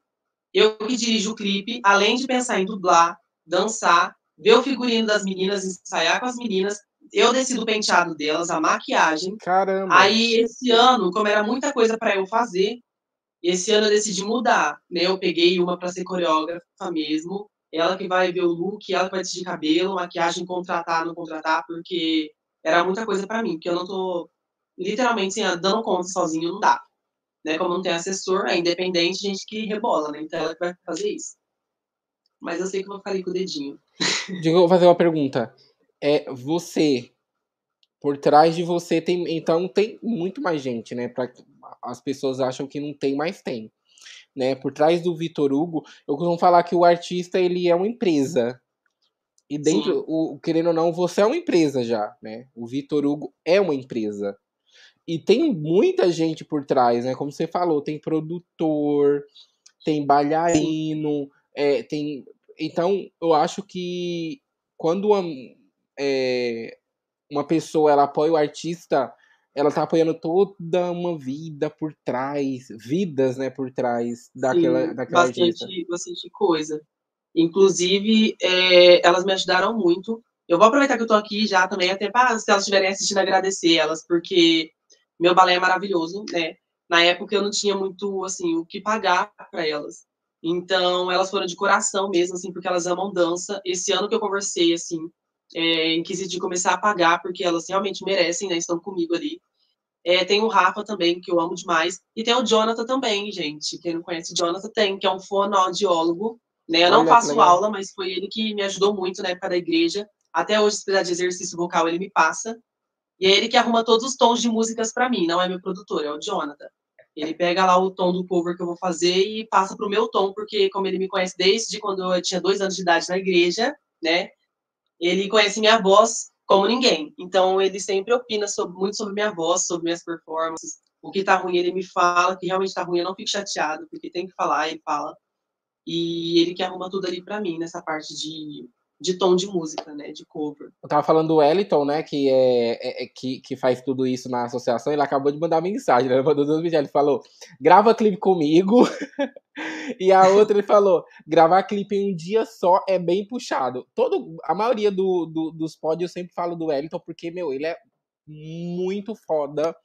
Eu 0.53 0.77
que 0.77 0.95
dirijo 0.95 1.31
o 1.31 1.35
clipe, 1.35 1.81
além 1.83 2.15
de 2.15 2.25
pensar 2.25 2.59
em 2.59 2.65
dublar, 2.65 3.17
dançar, 3.45 4.15
ver 4.37 4.53
o 4.53 4.63
figurino 4.63 5.07
das 5.07 5.23
meninas, 5.23 5.63
ensaiar 5.63 6.19
com 6.19 6.25
as 6.25 6.35
meninas. 6.35 6.79
Eu 7.13 7.31
decido 7.31 7.61
o 7.61 7.65
penteado 7.65 8.15
delas, 8.15 8.49
a 8.49 8.59
maquiagem. 8.59 9.37
Caramba! 9.37 9.95
Aí, 9.95 10.35
esse 10.35 10.71
ano, 10.71 11.11
como 11.11 11.27
era 11.27 11.43
muita 11.43 11.71
coisa 11.71 11.97
para 11.97 12.15
eu 12.15 12.25
fazer, 12.25 12.79
esse 13.41 13.71
ano 13.71 13.87
eu 13.87 13.91
decidi 13.91 14.23
mudar, 14.23 14.79
né? 14.89 15.05
Eu 15.05 15.19
peguei 15.19 15.59
uma 15.59 15.77
para 15.77 15.89
ser 15.89 16.03
coreógrafa 16.03 16.91
mesmo, 16.91 17.49
ela 17.71 17.97
que 17.97 18.07
vai 18.07 18.31
ver 18.31 18.41
o 18.41 18.51
look, 18.51 18.91
ela 18.91 19.05
que 19.05 19.11
vai 19.11 19.21
decidir 19.21 19.43
cabelo, 19.43 19.95
maquiagem, 19.95 20.45
contratar, 20.45 21.05
não 21.05 21.13
contratar, 21.13 21.63
porque 21.67 22.31
era 22.63 22.83
muita 22.83 23.05
coisa 23.05 23.27
para 23.27 23.43
mim, 23.43 23.53
porque 23.53 23.69
eu 23.69 23.75
não 23.75 23.85
tô 23.85 24.29
literalmente 24.77 25.41
assim, 25.41 25.61
dando 25.61 25.83
conta 25.83 26.07
sozinho, 26.07 26.53
não 26.53 26.59
dá. 26.59 26.81
Né? 27.45 27.57
Como 27.57 27.75
não 27.75 27.81
tem 27.81 27.93
assessor, 27.93 28.47
é 28.47 28.57
independente, 28.57 29.19
gente 29.19 29.45
que 29.45 29.65
rebola, 29.65 30.11
né? 30.11 30.21
Então 30.21 30.39
ela 30.39 30.53
que 30.53 30.59
vai 30.59 30.73
fazer 30.85 31.09
isso. 31.09 31.35
Mas 32.45 32.61
eu 32.61 32.67
sei 32.67 32.81
que 32.81 32.85
eu 32.85 32.91
vou 32.91 32.99
ficar 32.99 33.09
ali 33.09 33.23
com 33.23 33.31
o 33.31 33.33
dedinho. 33.33 33.79
Digo, 34.39 34.59
vou 34.59 34.69
fazer 34.69 34.85
uma 34.85 34.93
pergunta. 34.93 35.51
É, 35.99 36.31
você, 36.31 37.09
por 37.99 38.17
trás 38.17 38.55
de 38.55 38.61
você 38.61 39.01
tem, 39.01 39.35
então 39.35 39.67
tem 39.67 39.97
muito 40.03 40.39
mais 40.39 40.61
gente, 40.61 40.93
né? 40.93 41.07
Pra, 41.07 41.27
as 41.83 41.99
pessoas 41.99 42.39
acham 42.39 42.67
que 42.67 42.79
não 42.79 42.93
tem, 42.93 43.15
mas 43.15 43.41
tem. 43.41 43.71
Né? 44.35 44.53
Por 44.53 44.71
trás 44.71 45.01
do 45.01 45.15
Vitor 45.15 45.51
Hugo, 45.51 45.83
eu 46.07 46.15
costumo 46.15 46.37
falar 46.37 46.61
que 46.61 46.75
o 46.75 46.85
artista 46.85 47.39
ele 47.39 47.67
é 47.67 47.73
uma 47.73 47.87
empresa. 47.87 48.61
E 49.49 49.57
dentro, 49.57 50.05
o, 50.07 50.39
querendo 50.39 50.67
ou 50.67 50.73
não, 50.73 50.93
você 50.93 51.21
é 51.21 51.25
uma 51.25 51.37
empresa 51.37 51.83
já, 51.83 52.15
né? 52.21 52.47
O 52.53 52.67
Vitor 52.67 53.07
Hugo 53.07 53.33
é 53.43 53.59
uma 53.59 53.73
empresa. 53.73 54.37
E 55.07 55.17
tem 55.17 55.51
muita 55.51 56.11
gente 56.11 56.45
por 56.45 56.63
trás, 56.63 57.05
né? 57.05 57.15
Como 57.15 57.31
você 57.31 57.47
falou, 57.47 57.81
tem 57.81 57.99
produtor, 57.99 59.23
tem 59.83 60.05
bailarino, 60.05 61.27
é, 61.55 61.81
tem 61.81 62.25
então, 62.59 63.05
eu 63.21 63.33
acho 63.33 63.63
que 63.63 64.41
quando 64.77 65.09
uma, 65.09 65.23
é, 65.99 66.77
uma 67.31 67.45
pessoa 67.45 67.91
ela 67.91 68.03
apoia 68.03 68.31
o 68.31 68.37
artista, 68.37 69.13
ela 69.53 69.71
tá 69.71 69.83
apoiando 69.83 70.13
toda 70.13 70.91
uma 70.91 71.17
vida 71.17 71.69
por 71.69 71.95
trás, 72.03 72.67
vidas, 72.69 73.37
né, 73.37 73.49
por 73.49 73.71
trás 73.71 74.29
daquela, 74.35 74.87
Sim, 74.87 74.95
daquela 74.95 75.21
bastante, 75.23 75.63
artista. 75.63 75.67
Bastante 75.89 76.29
coisa. 76.29 76.81
Inclusive, 77.33 78.35
é, 78.41 79.05
elas 79.05 79.25
me 79.25 79.33
ajudaram 79.33 79.77
muito. 79.77 80.23
Eu 80.47 80.57
vou 80.57 80.67
aproveitar 80.67 80.97
que 80.97 81.03
eu 81.03 81.07
tô 81.07 81.13
aqui 81.13 81.47
já 81.47 81.67
também, 81.67 81.89
até 81.89 82.09
para, 82.11 82.37
se 82.37 82.49
elas 82.49 82.63
estiverem 82.63 82.89
assistindo, 82.89 83.17
agradecer 83.17 83.75
elas, 83.75 84.05
porque 84.05 84.71
meu 85.19 85.33
balé 85.33 85.55
é 85.55 85.59
maravilhoso, 85.59 86.23
né? 86.31 86.55
Na 86.89 87.03
época 87.03 87.35
eu 87.35 87.41
não 87.41 87.49
tinha 87.49 87.75
muito, 87.75 88.23
assim, 88.23 88.55
o 88.55 88.65
que 88.65 88.79
pagar 88.79 89.31
para 89.49 89.67
elas. 89.67 90.05
Então, 90.43 91.11
elas 91.11 91.29
foram 91.29 91.45
de 91.45 91.55
coração 91.55 92.09
mesmo, 92.09 92.35
assim, 92.35 92.51
porque 92.51 92.67
elas 92.67 92.85
amam 92.85 93.11
dança. 93.11 93.61
Esse 93.65 93.91
ano 93.91 94.07
que 94.07 94.15
eu 94.15 94.19
conversei, 94.19 94.73
assim, 94.73 94.99
é, 95.53 95.93
em 95.93 96.03
quesito 96.03 96.29
de 96.29 96.39
começar 96.39 96.73
a 96.73 96.77
pagar, 96.77 97.21
porque 97.21 97.43
elas 97.43 97.65
realmente 97.67 98.03
merecem, 98.03 98.49
né? 98.49 98.57
Estão 98.57 98.79
comigo 98.79 99.15
ali. 99.15 99.41
É, 100.05 100.23
tem 100.23 100.41
o 100.41 100.47
Rafa 100.47 100.83
também, 100.83 101.19
que 101.19 101.31
eu 101.31 101.39
amo 101.39 101.55
demais. 101.55 101.99
E 102.15 102.23
tem 102.23 102.35
o 102.35 102.43
Jonathan 102.43 102.85
também, 102.85 103.31
gente. 103.31 103.79
Quem 103.79 103.95
não 103.95 104.03
conhece 104.03 104.33
o 104.33 104.35
Jonathan 104.35 104.69
tem, 104.69 104.99
que 104.99 105.07
é 105.07 105.11
um 105.11 105.19
fonoaudiólogo. 105.19 106.39
Né? 106.69 106.83
Eu 106.83 106.91
não 106.91 107.01
Olha, 107.01 107.09
faço 107.09 107.39
aula, 107.41 107.69
mas 107.69 107.91
foi 107.91 108.11
ele 108.11 108.27
que 108.27 108.53
me 108.53 108.61
ajudou 108.63 108.93
muito 108.93 109.23
na 109.23 109.29
época 109.29 109.49
da 109.49 109.57
igreja. 109.57 110.07
Até 110.31 110.59
hoje, 110.59 110.77
se 110.77 110.85
precisar 110.85 111.03
de 111.03 111.11
exercício 111.11 111.57
vocal, 111.57 111.87
ele 111.87 111.97
me 111.97 112.11
passa. 112.11 112.55
E 113.19 113.25
é 113.25 113.31
ele 113.31 113.47
que 113.47 113.57
arruma 113.57 113.83
todos 113.83 114.05
os 114.05 114.15
tons 114.15 114.41
de 114.41 114.49
músicas 114.49 114.91
para 114.91 115.09
mim, 115.09 115.25
não 115.25 115.41
é 115.41 115.47
meu 115.47 115.61
produtor, 115.61 116.03
é 116.03 116.11
o 116.11 116.19
Jonathan. 116.19 116.67
Ele 117.15 117.33
pega 117.33 117.65
lá 117.65 117.77
o 117.77 117.91
tom 117.91 118.11
do 118.11 118.25
cover 118.25 118.55
que 118.55 118.61
eu 118.61 118.67
vou 118.67 118.77
fazer 118.77 119.15
e 119.15 119.47
passa 119.47 119.75
para 119.75 119.85
o 119.85 119.89
meu 119.89 120.09
tom, 120.09 120.33
porque 120.33 120.69
como 120.69 120.85
ele 120.87 120.99
me 120.99 121.07
conhece 121.07 121.35
desde 121.37 121.79
quando 121.79 122.13
eu 122.13 122.21
tinha 122.21 122.41
dois 122.41 122.59
anos 122.59 122.75
de 122.75 122.81
idade 122.81 123.07
na 123.07 123.17
igreja, 123.17 123.73
né? 124.03 124.29
Ele 124.99 125.29
conhece 125.29 125.59
minha 125.59 125.81
voz 125.81 126.31
como 126.45 126.67
ninguém. 126.67 127.13
Então 127.17 127.61
ele 127.61 127.79
sempre 127.79 128.13
opina 128.13 128.47
sobre, 128.47 128.77
muito 128.77 128.97
sobre 128.97 129.13
minha 129.13 129.31
voz, 129.31 129.65
sobre 129.65 129.85
minhas 129.85 130.03
performances. 130.03 130.79
O 131.01 131.11
que 131.11 131.23
tá 131.23 131.35
ruim 131.37 131.57
ele 131.57 131.71
me 131.71 131.83
fala, 131.83 132.37
que 132.37 132.47
realmente 132.47 132.73
tá 132.73 132.83
ruim 132.83 132.99
eu 132.99 133.05
não 133.05 133.15
fico 133.15 133.29
chateado, 133.29 133.87
porque 133.89 134.09
tem 134.09 134.27
que 134.27 134.33
falar, 134.33 134.69
ele 134.69 134.81
fala. 134.83 135.15
E 135.87 136.39
ele 136.41 136.53
que 136.53 136.63
arruma 136.63 136.89
tudo 136.89 137.07
ali 137.07 137.23
para 137.23 137.39
mim 137.39 137.59
nessa 137.59 137.81
parte 137.81 138.13
de, 138.15 138.67
de 139.05 139.17
tom 139.17 139.35
de 139.35 139.45
música, 139.45 139.93
né? 139.93 140.11
De 140.11 140.25
cover. 140.25 140.71
Eu 140.81 140.89
tava 140.89 141.03
falando 141.03 141.27
do 141.27 141.35
Wellington, 141.35 141.85
né? 141.85 142.01
Que, 142.01 142.29
é, 142.29 142.71
é, 142.71 143.03
é 143.03 143.07
que, 143.07 143.39
que 143.41 143.55
faz 143.55 143.81
tudo 143.81 144.07
isso 144.07 144.29
na 144.29 144.45
associação. 144.45 144.91
Ele 144.91 145.01
acabou 145.01 145.31
de 145.31 145.39
mandar 145.39 145.61
mensagem, 145.61 146.09
né? 146.09 146.15
Ele 146.15 146.23
mandou 146.23 146.45
duas 146.45 146.61
mensagens. 146.61 146.87
Ele 146.87 146.91
falou: 146.91 147.21
grava 147.61 147.93
clipe 147.93 148.17
comigo. 148.17 148.81
e 149.99 150.11
a 150.11 150.27
outra 150.29 150.57
ele 150.57 150.65
falou: 150.65 151.05
gravar 151.27 151.63
clipe 151.63 151.95
em 151.95 152.11
um 152.11 152.15
dia 152.15 152.45
só 152.45 152.83
é 152.89 152.97
bem 152.97 153.27
puxado. 153.27 153.87
Todo, 153.93 154.37
a 154.43 154.55
maioria 154.55 154.91
do, 154.91 155.25
do, 155.27 155.51
dos 155.51 155.75
pódios 155.75 156.09
eu 156.09 156.13
sempre 156.13 156.33
falo 156.33 156.55
do 156.55 156.65
Wellington, 156.65 156.99
porque, 157.05 157.29
meu, 157.29 157.53
ele 157.53 157.67
é 157.67 157.77
muito 158.27 159.15
foda 159.15 159.75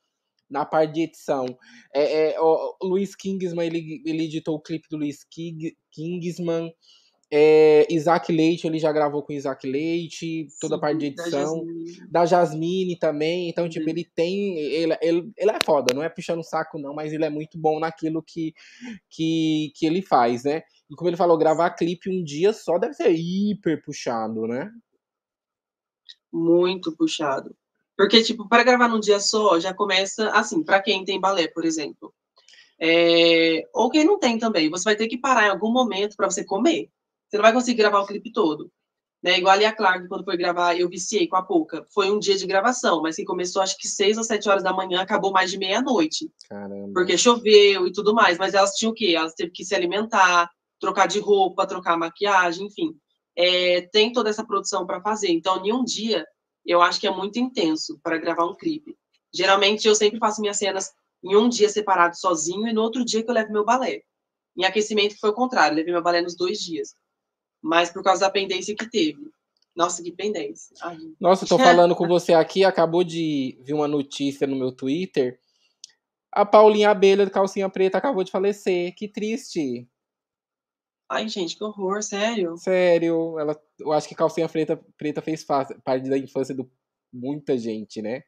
na 0.50 0.64
parte 0.64 0.94
de 0.94 1.02
edição. 1.02 1.46
É, 1.94 2.32
é, 2.32 2.40
o 2.40 2.76
Luiz 2.82 3.14
Kingsman, 3.14 3.66
ele, 3.66 4.02
ele 4.04 4.24
editou 4.24 4.56
o 4.56 4.60
clipe 4.60 4.88
do 4.90 4.96
Luiz 4.96 5.22
King, 5.24 5.76
Kingsman. 5.92 6.72
É, 7.32 7.86
Isaac 7.88 8.32
Leite, 8.32 8.66
ele 8.66 8.80
já 8.80 8.90
gravou 8.90 9.22
com 9.22 9.32
Isaac 9.32 9.64
Leite, 9.64 10.48
toda 10.60 10.74
Sim, 10.74 10.78
a 10.78 10.80
parte 10.80 10.98
de 10.98 11.06
edição. 11.06 11.64
Da 12.08 12.26
Jasmine, 12.26 12.98
também. 12.98 13.48
Então, 13.48 13.68
tipo, 13.68 13.88
ele 13.88 14.04
tem. 14.04 14.58
Ele, 14.58 14.98
ele, 15.00 15.32
ele 15.36 15.50
é 15.50 15.58
foda, 15.64 15.94
não 15.94 16.02
é 16.02 16.08
puxando 16.08 16.40
o 16.40 16.44
saco, 16.44 16.78
não, 16.78 16.92
mas 16.92 17.12
ele 17.12 17.24
é 17.24 17.30
muito 17.30 17.56
bom 17.56 17.78
naquilo 17.78 18.20
que, 18.20 18.52
que, 19.08 19.72
que 19.76 19.86
ele 19.86 20.02
faz, 20.02 20.42
né? 20.42 20.62
E 20.90 20.96
como 20.96 21.08
ele 21.08 21.16
falou, 21.16 21.38
gravar 21.38 21.70
clipe 21.70 22.10
um 22.10 22.24
dia 22.24 22.52
só 22.52 22.78
deve 22.78 22.94
ser 22.94 23.12
hiper 23.12 23.80
puxado, 23.84 24.48
né? 24.48 24.68
Muito 26.32 26.96
puxado. 26.96 27.54
Porque, 27.96 28.22
tipo, 28.22 28.48
para 28.48 28.64
gravar 28.64 28.88
num 28.88 28.98
dia 28.98 29.20
só, 29.20 29.60
já 29.60 29.72
começa 29.72 30.30
assim, 30.30 30.64
para 30.64 30.80
quem 30.80 31.04
tem 31.04 31.20
balé, 31.20 31.46
por 31.46 31.64
exemplo. 31.64 32.12
É... 32.80 33.68
Ou 33.72 33.90
quem 33.90 34.04
não 34.04 34.18
tem 34.18 34.38
também, 34.38 34.68
você 34.68 34.84
vai 34.84 34.96
ter 34.96 35.06
que 35.06 35.18
parar 35.18 35.46
em 35.46 35.50
algum 35.50 35.70
momento 35.70 36.16
para 36.16 36.28
você 36.28 36.42
comer. 36.42 36.90
Você 37.30 37.36
não 37.36 37.42
vai 37.42 37.52
conseguir 37.52 37.78
gravar 37.78 38.00
o 38.00 38.06
clipe 38.06 38.32
todo. 38.32 38.70
Né? 39.22 39.38
Igual 39.38 39.56
a 39.56 39.72
Clark, 39.72 40.08
quando 40.08 40.24
foi 40.24 40.36
gravar, 40.36 40.76
eu 40.76 40.88
viciei 40.88 41.28
com 41.28 41.36
a 41.36 41.42
Pouca. 41.42 41.86
Foi 41.94 42.10
um 42.10 42.18
dia 42.18 42.36
de 42.36 42.44
gravação, 42.44 43.00
mas 43.02 43.14
que 43.14 43.24
começou 43.24 43.62
acho 43.62 43.78
que 43.78 43.86
seis 43.86 44.18
ou 44.18 44.24
sete 44.24 44.48
horas 44.48 44.64
da 44.64 44.72
manhã, 44.72 45.00
acabou 45.00 45.30
mais 45.30 45.50
de 45.50 45.58
meia-noite. 45.58 46.28
Porque 46.92 47.16
choveu 47.16 47.86
e 47.86 47.92
tudo 47.92 48.12
mais. 48.14 48.36
Mas 48.36 48.54
elas 48.54 48.72
tinham 48.72 48.90
o 48.90 48.94
quê? 48.94 49.14
Elas 49.16 49.34
teve 49.34 49.52
que 49.52 49.64
se 49.64 49.74
alimentar, 49.74 50.50
trocar 50.80 51.06
de 51.06 51.20
roupa, 51.20 51.66
trocar 51.66 51.96
maquiagem, 51.96 52.66
enfim. 52.66 52.96
É, 53.36 53.82
tem 53.92 54.12
toda 54.12 54.28
essa 54.28 54.44
produção 54.44 54.84
para 54.84 55.00
fazer. 55.00 55.30
Então, 55.30 55.64
em 55.64 55.72
um 55.72 55.84
dia, 55.84 56.26
eu 56.66 56.82
acho 56.82 56.98
que 56.98 57.06
é 57.06 57.14
muito 57.14 57.38
intenso 57.38 58.00
para 58.02 58.18
gravar 58.18 58.46
um 58.46 58.56
clipe. 58.56 58.96
Geralmente, 59.32 59.86
eu 59.86 59.94
sempre 59.94 60.18
faço 60.18 60.40
minhas 60.40 60.56
cenas 60.56 60.90
em 61.22 61.36
um 61.36 61.48
dia 61.48 61.68
separado 61.68 62.18
sozinho 62.18 62.66
e 62.66 62.72
no 62.72 62.82
outro 62.82 63.04
dia 63.04 63.22
que 63.22 63.30
eu 63.30 63.34
levo 63.34 63.52
meu 63.52 63.64
balé. 63.64 64.00
Em 64.56 64.64
aquecimento 64.64 65.16
foi 65.20 65.30
o 65.30 65.34
contrário, 65.34 65.76
levei 65.76 65.92
meu 65.92 66.02
balé 66.02 66.22
nos 66.22 66.36
dois 66.36 66.58
dias 66.58 66.96
mas 67.62 67.90
por 67.90 68.02
causa 68.02 68.22
da 68.22 68.30
pendência 68.30 68.74
que 68.74 68.88
teve. 68.88 69.30
Nossa, 69.74 70.02
que 70.02 70.12
pendência. 70.12 70.74
Ai. 70.82 70.98
Nossa, 71.20 71.44
eu 71.44 71.48
tô 71.48 71.58
falando 71.58 71.94
com 71.94 72.06
você 72.06 72.32
aqui, 72.32 72.64
acabou 72.64 73.04
de 73.04 73.58
vir 73.62 73.74
uma 73.74 73.88
notícia 73.88 74.46
no 74.46 74.56
meu 74.56 74.72
Twitter. 74.72 75.38
A 76.32 76.44
Paulinha 76.44 76.90
Abelha 76.90 77.24
do 77.24 77.30
Calcinha 77.30 77.68
Preta 77.68 77.98
acabou 77.98 78.22
de 78.22 78.30
falecer. 78.30 78.94
Que 78.94 79.08
triste. 79.08 79.88
Ai, 81.08 81.28
gente, 81.28 81.56
que 81.56 81.64
horror, 81.64 82.02
sério. 82.02 82.56
Sério, 82.56 83.36
ela, 83.38 83.60
eu 83.80 83.92
acho 83.92 84.08
que 84.08 84.14
Calcinha 84.14 84.48
Preta, 84.48 84.80
Preta 84.96 85.20
fez 85.20 85.44
parte 85.44 86.08
da 86.08 86.16
infância 86.16 86.54
de 86.54 86.64
muita 87.12 87.58
gente, 87.58 88.00
né? 88.00 88.22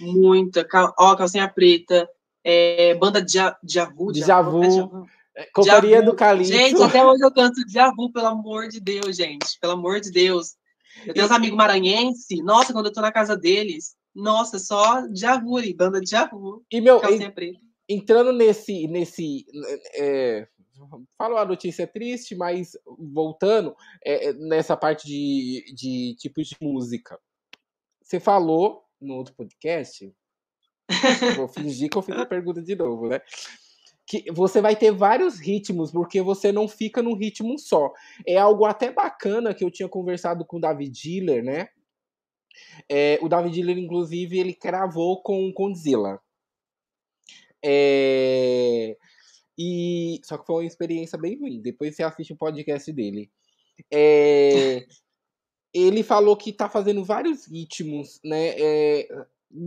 Muita. 0.00 0.66
Ó, 0.96 1.16
Calcinha 1.16 1.48
Preta, 1.48 2.08
é, 2.44 2.94
banda 2.94 3.20
Djavu. 3.20 3.56
Djavu. 3.64 4.12
Djavu. 4.12 4.64
É, 4.64 5.17
companhia 5.52 6.02
do 6.02 6.14
Calixto. 6.14 6.54
Gente, 6.54 6.82
até 6.82 7.04
hoje 7.04 7.24
eu 7.24 7.32
canto 7.32 7.64
Djavu, 7.66 8.12
pelo 8.12 8.26
amor 8.26 8.68
de 8.68 8.80
Deus, 8.80 9.16
gente. 9.16 9.58
Pelo 9.60 9.74
amor 9.74 10.00
de 10.00 10.10
Deus. 10.10 10.56
Eu 11.06 11.14
tenho 11.14 11.26
uns 11.26 11.32
amigos 11.32 11.56
maranhenses, 11.56 12.42
nossa, 12.42 12.72
quando 12.72 12.86
eu 12.86 12.92
tô 12.92 13.00
na 13.00 13.12
casa 13.12 13.36
deles, 13.36 13.96
nossa, 14.14 14.58
só 14.58 15.06
Djavu, 15.08 15.56
banda 15.76 16.00
Djavu. 16.00 16.64
E, 16.70 16.80
meu, 16.80 17.00
entrando 17.88 18.32
nesse, 18.32 18.86
nesse 18.88 19.46
é, 19.94 20.46
falo 21.16 21.36
a 21.36 21.44
notícia 21.44 21.86
triste, 21.86 22.34
mas 22.34 22.72
voltando 22.98 23.74
é, 24.04 24.28
é, 24.28 24.32
nessa 24.34 24.76
parte 24.76 25.06
de, 25.06 25.64
de 25.74 26.16
tipos 26.18 26.48
de 26.48 26.56
música. 26.60 27.18
Você 28.02 28.20
falou 28.20 28.84
no 29.00 29.14
outro 29.14 29.34
podcast, 29.34 30.12
vou 31.36 31.48
fingir 31.48 31.88
que 31.88 31.96
eu 31.96 32.02
fiz 32.02 32.16
a 32.16 32.26
pergunta 32.26 32.62
de 32.62 32.74
novo, 32.74 33.08
né? 33.08 33.20
Que 34.08 34.24
você 34.32 34.62
vai 34.62 34.74
ter 34.74 34.90
vários 34.90 35.38
ritmos, 35.38 35.92
porque 35.92 36.22
você 36.22 36.50
não 36.50 36.66
fica 36.66 37.02
num 37.02 37.14
ritmo 37.14 37.58
só. 37.58 37.92
É 38.26 38.38
algo 38.38 38.64
até 38.64 38.90
bacana 38.90 39.54
que 39.54 39.62
eu 39.62 39.70
tinha 39.70 39.88
conversado 39.88 40.46
com 40.46 40.56
o 40.56 40.60
David 40.60 40.90
Diller, 40.90 41.44
né? 41.44 41.68
É, 42.88 43.18
o 43.20 43.28
David 43.28 43.54
Diller, 43.54 43.76
inclusive, 43.76 44.38
ele 44.38 44.54
cravou 44.54 45.22
com 45.22 45.52
Condzilla. 45.52 46.18
É, 47.62 48.96
e 49.58 50.18
só 50.24 50.38
que 50.38 50.46
foi 50.46 50.64
uma 50.64 50.66
experiência 50.66 51.18
bem 51.18 51.38
ruim. 51.38 51.60
Depois 51.60 51.94
você 51.94 52.02
assiste 52.02 52.32
o 52.32 52.38
podcast 52.38 52.90
dele. 52.90 53.30
É, 53.92 54.86
ele 55.74 56.02
falou 56.02 56.34
que 56.34 56.50
tá 56.50 56.66
fazendo 56.66 57.04
vários 57.04 57.46
ritmos, 57.46 58.18
né? 58.24 58.54
É, 58.56 59.08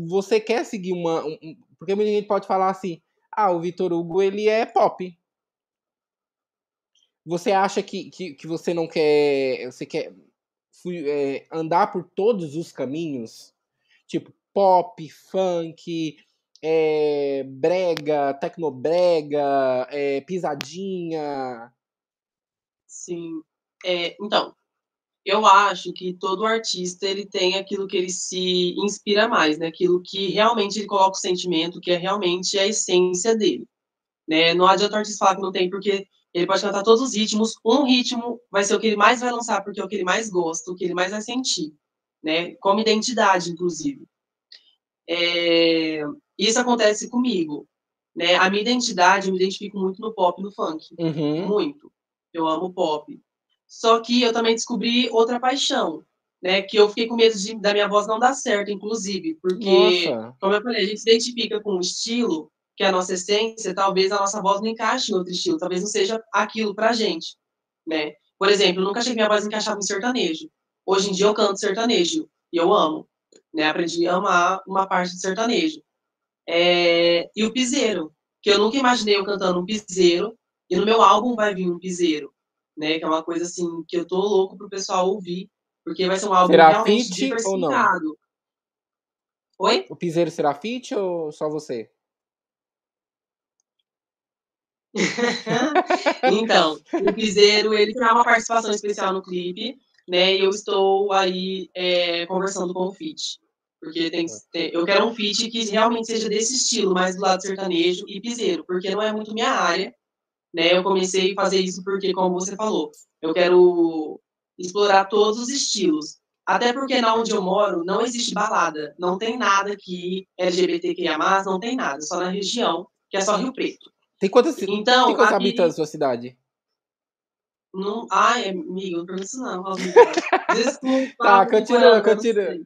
você 0.09 0.39
quer 0.39 0.65
seguir 0.65 0.93
uma. 0.93 1.23
Um, 1.23 1.55
porque 1.77 1.93
muita 1.93 2.09
gente 2.09 2.27
pode 2.27 2.47
falar 2.47 2.71
assim 2.71 2.99
ah, 3.32 3.51
o 3.51 3.59
Vitor 3.59 3.91
Hugo, 3.93 4.21
ele 4.21 4.47
é 4.47 4.65
pop. 4.65 5.17
Você 7.25 7.51
acha 7.51 7.84
que, 7.84 8.09
que, 8.09 8.34
que 8.34 8.47
você 8.47 8.73
não 8.73 8.88
quer. 8.88 9.65
Você 9.71 9.86
quer 9.86 10.13
é, 10.88 11.47
andar 11.51 11.91
por 11.91 12.03
todos 12.03 12.55
os 12.55 12.71
caminhos? 12.71 13.53
Tipo, 14.07 14.34
pop, 14.53 15.09
funk, 15.09 16.17
é, 16.61 17.43
brega, 17.43 18.34
tecnobrega, 18.34 19.88
é, 19.89 20.21
pisadinha. 20.21 21.71
Sim. 22.88 23.41
É, 23.86 24.15
então, 24.21 24.55
eu 25.26 25.45
acho 25.45 25.93
que 25.93 26.13
todo 26.13 26.45
artista 26.45 27.07
ele 27.07 27.26
tem 27.26 27.55
aquilo 27.55 27.88
que 27.88 27.97
ele 27.97 28.09
se 28.09 28.74
inspira 28.78 29.28
mais, 29.28 29.57
né? 29.57 29.67
Aquilo 29.67 30.01
que 30.01 30.30
realmente 30.30 30.80
ele 30.80 30.88
coloca 30.88 31.17
o 31.17 31.22
sentimento, 31.22 31.80
que 31.80 31.91
é 31.91 31.97
realmente 31.97 32.57
a 32.57 32.65
essência 32.65 33.36
dele, 33.36 33.67
né? 34.28 34.53
Não 34.53 34.65
adianta 34.65 34.95
o 34.95 34.97
artista 34.97 35.19
falar 35.24 35.36
que 35.36 35.41
não 35.41 35.51
tem, 35.51 35.69
porque 35.69 36.07
ele 36.34 36.47
pode 36.47 36.61
cantar 36.61 36.84
todos 36.84 37.01
os 37.01 37.15
ritmos, 37.15 37.53
um 37.63 37.84
ritmo 37.84 38.39
vai 38.49 38.63
ser 38.63 38.76
o 38.76 38.80
que 38.80 38.88
ele 38.88 38.95
mais 38.95 39.19
vai 39.19 39.32
lançar, 39.32 39.61
porque 39.63 39.80
é 39.80 39.84
o 39.84 39.88
que 39.88 39.95
ele 39.95 40.03
mais 40.03 40.30
gosta, 40.30 40.72
o 40.72 40.76
que 40.76 40.86
ele 40.86 40.93
mais 40.93 41.11
vai 41.11 41.22
sentir, 41.22 41.74
né? 42.24 42.55
Como 42.55 42.80
identidade, 42.80 43.51
inclusive. 43.51 44.07
É... 45.07 46.01
Isso 46.38 46.59
acontece 46.59 47.09
comigo, 47.09 47.67
né? 48.15 48.36
A 48.36 48.49
minha 48.49 48.61
identidade, 48.61 49.28
eu 49.28 49.34
me 49.34 49.39
identifico 49.39 49.78
muito 49.78 50.01
no 50.01 50.13
pop 50.13 50.41
e 50.41 50.43
no 50.43 50.51
funk, 50.51 50.84
uhum. 50.97 51.47
muito. 51.47 51.91
Eu 52.34 52.47
amo 52.47 52.74
pop. 52.74 53.22
Só 53.72 54.01
que 54.01 54.22
eu 54.22 54.34
também 54.34 54.53
descobri 54.53 55.09
outra 55.11 55.39
paixão, 55.39 56.03
né? 56.43 56.61
Que 56.61 56.76
eu 56.76 56.89
fiquei 56.89 57.07
com 57.07 57.15
medo 57.15 57.38
de, 57.38 57.57
da 57.57 57.72
minha 57.72 57.88
voz 57.88 58.05
não 58.05 58.19
dar 58.19 58.34
certo, 58.34 58.69
inclusive, 58.69 59.39
porque, 59.41 60.09
Nossa. 60.09 60.36
como 60.41 60.53
eu 60.53 60.61
falei, 60.61 60.84
a 60.84 60.86
gente 60.86 60.99
se 60.99 61.09
identifica 61.09 61.61
com 61.61 61.78
um 61.78 61.80
estilo, 61.80 62.51
que 62.76 62.84
é 62.84 62.88
a 62.88 62.91
nossa 62.91 63.13
essência, 63.13 63.74
talvez 63.74 64.11
a 64.11 64.19
nossa 64.19 64.41
voz 64.41 64.59
não 64.59 64.67
encaixe 64.67 65.13
em 65.13 65.15
outro 65.15 65.32
estilo, 65.32 65.57
talvez 65.57 65.80
não 65.80 65.88
seja 65.88 66.22
aquilo 66.34 66.76
pra 66.76 66.91
gente, 66.91 67.38
né? 67.88 68.11
Por 68.38 68.49
exemplo, 68.49 68.82
eu 68.82 68.86
nunca 68.86 68.99
achei 68.99 69.13
que 69.13 69.15
minha 69.15 69.30
voz 69.30 69.45
encaixava 69.45 69.80
em 69.80 69.84
sertanejo. 69.84 70.49
Hoje 70.86 71.09
em 71.09 71.13
dia 71.13 71.28
eu 71.28 71.34
canto 71.34 71.57
sertanejo, 71.57 72.30
e 72.51 72.57
eu 72.57 72.74
amo, 72.74 73.07
né? 73.53 73.69
Aprendi 73.69 74.05
a 74.05 74.15
amar 74.15 74.61
uma 74.67 74.86
parte 74.86 75.13
de 75.13 75.22
sertanejo. 75.22 75.82
É... 76.45 77.30
E 77.34 77.45
o 77.45 77.53
piseiro, 77.53 78.13
que 78.41 78.49
eu 78.49 78.59
nunca 78.59 78.76
imaginei 78.76 79.15
eu 79.15 79.24
cantando 79.24 79.61
um 79.61 79.65
piseiro, 79.65 80.38
e 80.69 80.76
no 80.76 80.86
meu 80.86 81.01
álbum 81.01 81.36
vai 81.36 81.55
vir 81.55 81.72
um 81.72 81.80
piseiro 81.80 82.34
né? 82.82 82.97
Que 82.97 83.05
é 83.05 83.07
uma 83.07 83.23
coisa 83.23 83.45
assim 83.45 83.84
que 83.88 83.95
eu 83.95 84.05
tô 84.05 84.17
louco 84.17 84.57
pro 84.57 84.67
pessoal 84.67 85.07
ouvir, 85.07 85.49
porque 85.86 86.07
vai 86.07 86.17
ser 86.17 86.27
um 86.27 86.34
álbum 86.34 86.51
será 86.51 86.69
realmente 86.69 87.11
diversificado. 87.11 88.07
Ou 88.07 88.09
não? 88.09 88.15
Oi? 89.59 89.86
O 89.88 89.95
piseiro 89.95 90.32
será 90.32 90.55
fit 90.55 90.95
ou 90.95 91.32
só 91.32 91.47
você? 91.47 91.91
então, 96.34 96.77
o 97.07 97.13
piseiro 97.13 97.73
ele 97.73 97.93
tem 97.93 98.01
uma 98.01 98.25
participação 98.25 98.71
especial 98.71 99.13
no 99.13 99.21
clipe, 99.21 99.77
né? 100.07 100.36
E 100.36 100.43
eu 100.43 100.49
estou 100.49 101.13
aí 101.13 101.69
é, 101.75 102.25
conversando 102.25 102.73
com 102.73 102.88
o 102.88 102.91
fit. 102.91 103.39
Porque 103.79 104.09
tem, 104.09 104.25
tem, 104.51 104.71
eu 104.73 104.86
quero 104.86 105.07
um 105.07 105.13
feat 105.13 105.49
que 105.49 105.63
realmente 105.65 106.07
seja 106.07 106.29
desse 106.29 106.55
estilo, 106.55 106.93
mais 106.93 107.15
do 107.15 107.21
lado 107.21 107.41
sertanejo 107.41 108.05
e 108.07 108.19
piseiro, 108.19 108.63
porque 108.65 108.91
não 108.91 109.01
é 109.01 109.11
muito 109.11 109.34
minha 109.34 109.51
área. 109.51 109.95
Né? 110.53 110.75
Eu 110.75 110.83
comecei 110.83 111.31
a 111.31 111.35
fazer 111.35 111.59
isso 111.59 111.83
porque, 111.83 112.13
como 112.13 112.39
você 112.39 112.55
falou, 112.55 112.91
eu 113.21 113.33
quero 113.33 114.19
explorar 114.57 115.05
todos 115.05 115.39
os 115.39 115.49
estilos. 115.49 116.19
Até 116.45 116.73
porque 116.73 116.99
na 116.99 117.13
onde 117.13 117.31
eu 117.31 117.41
moro 117.41 117.83
não 117.85 118.01
existe 118.01 118.33
balada, 118.33 118.95
não 118.97 119.17
tem 119.17 119.37
nada 119.37 119.75
que 119.77 120.27
LGBTQIA+, 120.37 121.17
não 121.45 121.59
tem 121.59 121.75
nada, 121.75 122.01
só 122.01 122.19
na 122.19 122.29
região, 122.29 122.87
que 123.09 123.17
é 123.17 123.21
só 123.21 123.37
Rio 123.37 123.53
Preto. 123.53 123.91
Tem 124.19 124.29
quantos, 124.29 124.61
então, 124.61 125.07
tem 125.07 125.15
quantos 125.15 125.33
habitantes 125.33 125.75
sua 125.75 125.85
cidade? 125.85 126.37
Não, 127.73 128.05
ai, 128.11 128.49
amigo, 128.49 128.97
não 128.97 129.05
pergunta 129.05 129.23
isso 129.23 129.41
não. 129.41 129.63
Desculpa. 130.55 131.23
tá, 131.23 131.49
continua, 131.49 132.01
continua. 132.01 132.59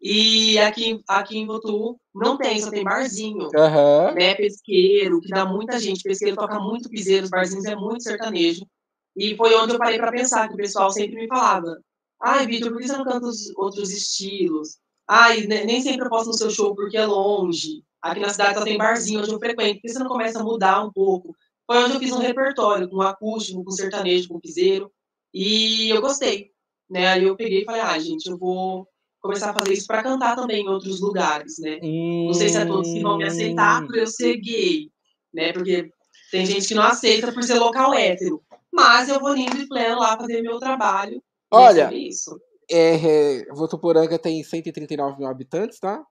E 0.00 0.58
aqui, 0.58 1.02
aqui 1.06 1.38
em 1.38 1.46
Botu 1.46 2.00
não 2.14 2.38
tem, 2.38 2.58
só 2.60 2.70
tem 2.70 2.82
barzinho. 2.82 3.48
Uhum. 3.54 4.14
Né, 4.14 4.34
pesqueiro, 4.34 5.20
que 5.20 5.28
dá 5.28 5.44
muita 5.44 5.78
gente. 5.78 6.02
Pesqueiro 6.02 6.36
toca 6.36 6.58
muito 6.58 6.88
piseiro, 6.88 7.24
os 7.24 7.30
barzinhos 7.30 7.66
é 7.66 7.76
muito 7.76 8.02
sertanejo. 8.02 8.66
E 9.14 9.36
foi 9.36 9.54
onde 9.54 9.74
eu 9.74 9.78
parei 9.78 9.98
para 9.98 10.10
pensar, 10.10 10.48
que 10.48 10.54
o 10.54 10.56
pessoal 10.56 10.90
sempre 10.90 11.16
me 11.16 11.28
falava: 11.28 11.76
ai, 12.22 12.46
Vitor, 12.46 12.70
por 12.70 12.80
que 12.80 12.88
você 12.88 12.96
não 12.96 13.04
canta 13.04 13.26
os 13.26 13.54
outros 13.56 13.92
estilos? 13.92 14.78
Ai, 15.06 15.42
nem 15.46 15.82
sempre 15.82 16.06
eu 16.06 16.10
posso 16.10 16.28
no 16.28 16.34
seu 16.34 16.50
show 16.50 16.74
porque 16.74 16.96
é 16.96 17.04
longe. 17.04 17.82
Aqui 18.00 18.20
na 18.20 18.30
cidade 18.30 18.58
só 18.58 18.64
tem 18.64 18.78
barzinho 18.78 19.20
onde 19.20 19.30
eu 19.30 19.38
frequento. 19.38 19.74
Por 19.74 19.82
que 19.82 19.88
você 19.88 19.98
não 19.98 20.08
começa 20.08 20.40
a 20.40 20.44
mudar 20.44 20.82
um 20.82 20.90
pouco? 20.90 21.36
Foi 21.66 21.84
onde 21.84 21.94
eu 21.94 22.00
fiz 22.00 22.12
um 22.12 22.18
repertório 22.18 22.88
com 22.88 23.02
acústico, 23.02 23.62
com 23.62 23.70
sertanejo, 23.70 24.28
com 24.28 24.40
piseiro. 24.40 24.90
E 25.34 25.90
eu 25.90 26.00
gostei. 26.00 26.50
Né? 26.88 27.06
Aí 27.08 27.24
eu 27.24 27.36
peguei 27.36 27.62
e 27.62 27.64
falei, 27.64 27.80
ah, 27.80 27.98
gente, 27.98 28.30
eu 28.30 28.38
vou 28.38 28.88
começar 29.20 29.50
a 29.50 29.54
fazer 29.54 29.72
isso 29.74 29.86
para 29.86 30.02
cantar 30.02 30.36
também 30.36 30.62
em 30.62 30.68
outros 30.68 31.00
lugares, 31.00 31.58
né? 31.58 31.78
Hum... 31.82 32.26
Não 32.26 32.34
sei 32.34 32.48
se 32.48 32.56
é 32.56 32.64
todos 32.64 32.90
que 32.90 33.00
vão 33.00 33.18
me 33.18 33.24
aceitar 33.24 33.86
por 33.86 33.96
eu 33.96 34.06
ser 34.06 34.36
gay, 34.36 34.90
né? 35.32 35.52
Porque 35.52 35.90
tem 36.30 36.46
gente 36.46 36.66
que 36.66 36.74
não 36.74 36.82
aceita 36.82 37.32
por 37.32 37.42
ser 37.42 37.58
local 37.58 37.92
hétero. 37.94 38.42
Mas 38.72 39.08
eu 39.08 39.18
vou 39.18 39.36
indo 39.36 39.56
e 39.56 39.68
pleno 39.68 39.98
lá 39.98 40.16
fazer 40.16 40.42
meu 40.42 40.58
trabalho. 40.58 41.22
Olha, 41.50 41.92
isso. 41.92 42.40
É, 42.70 43.44
Votuporanga 43.52 44.16
tem 44.16 44.42
139 44.44 45.18
mil 45.18 45.28
habitantes, 45.28 45.80
tá? 45.80 46.04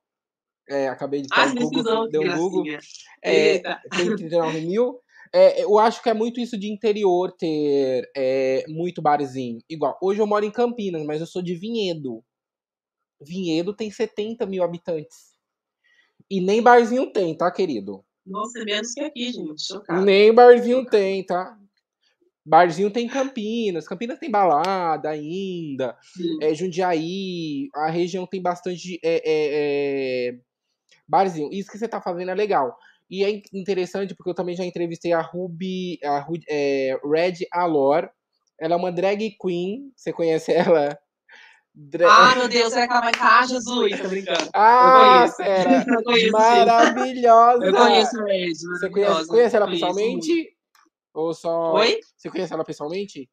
É, 0.69 0.87
acabei 0.89 1.21
de 1.21 1.27
ah, 1.31 1.45
um 1.45 1.55
Google, 1.55 2.09
deu 2.09 2.21
um 2.21 2.37
Google. 2.37 2.65
É, 3.23 3.61
139 3.95 4.61
mil. 4.61 4.99
É, 5.33 5.63
eu 5.63 5.79
acho 5.79 6.03
que 6.03 6.09
é 6.09 6.13
muito 6.13 6.39
isso 6.39 6.57
de 6.57 6.71
interior 6.71 7.31
ter 7.31 8.09
é, 8.15 8.65
muito 8.67 9.01
barzinho. 9.01 9.59
Igual, 9.69 9.97
hoje 10.01 10.19
eu 10.19 10.27
moro 10.27 10.45
em 10.45 10.51
Campinas, 10.51 11.03
mas 11.05 11.21
eu 11.21 11.27
sou 11.27 11.41
de 11.41 11.55
Vinhedo. 11.55 12.23
Vinhedo 13.21 13.73
tem 13.73 13.91
70 13.91 14.45
mil 14.45 14.63
habitantes. 14.63 15.33
E 16.29 16.39
nem 16.39 16.61
barzinho 16.61 17.11
tem, 17.11 17.35
tá, 17.35 17.51
querido? 17.51 18.03
Nossa, 18.25 18.59
é 18.59 18.63
menos 18.63 18.93
que 18.93 19.01
aqui, 19.01 19.31
gente. 19.31 19.61
Chocado. 19.65 20.05
Nem 20.05 20.33
barzinho 20.33 20.85
tem, 20.85 21.25
tá? 21.25 21.57
Barzinho 22.45 22.91
tem 22.91 23.07
Campinas. 23.07 23.87
Campinas 23.87 24.19
tem 24.19 24.29
balada 24.29 25.09
ainda. 25.09 25.97
É, 26.41 26.53
Jundiaí. 26.53 27.69
A 27.75 27.89
região 27.89 28.25
tem 28.27 28.41
bastante 28.41 28.99
é, 29.03 29.15
é, 29.15 30.29
é, 30.29 30.39
barzinho. 31.07 31.49
Isso 31.51 31.71
que 31.71 31.77
você 31.77 31.87
tá 31.87 32.01
fazendo 32.01 32.31
é 32.31 32.35
legal. 32.35 32.77
E 33.09 33.23
é 33.23 33.41
interessante 33.53 34.13
porque 34.15 34.29
eu 34.29 34.35
também 34.35 34.55
já 34.55 34.63
entrevistei 34.63 35.11
a 35.13 35.21
Ruby, 35.21 35.99
a 36.03 36.27
é, 36.47 36.99
Red 37.03 37.45
Alor. 37.51 38.09
Ela 38.59 38.75
é 38.75 38.77
uma 38.77 38.91
drag 38.91 39.35
queen. 39.41 39.91
Você 39.95 40.13
conhece 40.13 40.51
ela? 40.53 40.97
Dra... 41.73 42.07
Ah, 42.09 42.35
meu 42.37 42.47
Deus, 42.47 42.73
será 42.73 42.87
que 42.87 42.93
ela 42.93 43.01
vai 43.01 43.11
estar? 43.11 43.47
Jesus, 43.47 44.01
tô 44.01 44.07
brincando. 44.07 44.49
Ah, 44.53 45.25
era 45.39 45.85
maravilhosa. 46.31 47.65
Eu 47.65 47.73
conheço 47.73 48.19
a 48.19 48.23
Red. 48.25 48.53
Você 48.53 48.89
conhece, 48.89 49.27
conhece 49.27 49.55
ela 49.55 49.67
pessoalmente? 49.67 50.33
Muito. 50.33 50.49
Ou 51.13 51.33
só. 51.33 51.73
Oi? 51.75 51.99
Você 52.17 52.29
conhece 52.29 52.53
ela 52.53 52.63
pessoalmente? 52.63 53.29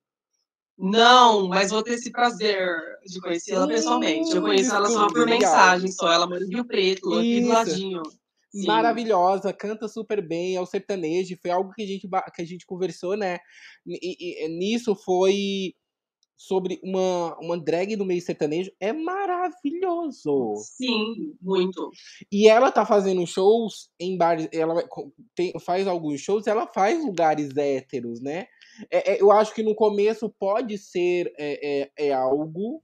Não, 0.79 1.49
mas 1.49 1.71
vou 1.71 1.83
ter 1.83 1.95
esse 1.95 2.11
prazer 2.11 2.79
de 3.07 3.21
conhecê-la 3.21 3.67
pessoalmente. 3.67 4.35
Eu 4.35 4.43
conheço 4.43 4.75
ela 4.75 4.89
só 4.89 5.07
por 5.09 5.27
mensagem, 5.27 5.91
só. 5.91 6.13
Ela 6.13 6.27
mora 6.27 6.45
em 6.45 6.49
Rio 6.49 6.67
Preto, 6.67 7.15
aqui 7.15 7.41
do 7.41 7.49
ladinho. 7.49 8.03
Sim. 8.51 8.67
maravilhosa, 8.67 9.53
canta 9.53 9.87
super 9.87 10.27
bem, 10.27 10.57
é 10.57 10.61
o 10.61 10.67
sertanejo, 10.67 11.37
foi 11.43 11.51
algo 11.51 11.73
que 11.75 11.83
a 11.83 11.87
gente, 11.87 12.09
que 12.35 12.43
a 12.43 12.45
gente 12.45 12.65
conversou, 12.65 13.15
né? 13.15 13.39
E, 13.85 14.45
e, 14.45 14.49
nisso 14.49 14.95
foi 14.95 15.75
sobre 16.37 16.79
uma, 16.83 17.37
uma 17.41 17.59
drag 17.59 17.97
do 17.97 18.05
meio 18.05 18.21
sertanejo, 18.21 18.71
é 18.79 18.93
maravilhoso. 18.93 20.55
Sim, 20.57 21.35
muito. 21.41 21.91
E 22.31 22.49
ela 22.49 22.71
tá 22.71 22.85
fazendo 22.85 23.27
shows 23.27 23.89
em 23.99 24.17
bares, 24.19 24.49
ela 24.53 24.87
tem, 25.35 25.53
faz 25.61 25.87
alguns 25.87 26.21
shows, 26.21 26.47
ela 26.47 26.67
faz 26.67 27.03
lugares 27.03 27.57
héteros, 27.57 28.21
né? 28.21 28.47
É, 28.91 29.15
é, 29.15 29.23
eu 29.23 29.33
acho 29.33 29.55
que 29.55 29.63
no 29.63 29.75
começo 29.75 30.29
pode 30.39 30.77
ser 30.77 31.33
é, 31.39 31.91
é, 31.99 32.09
é 32.09 32.13
algo 32.13 32.83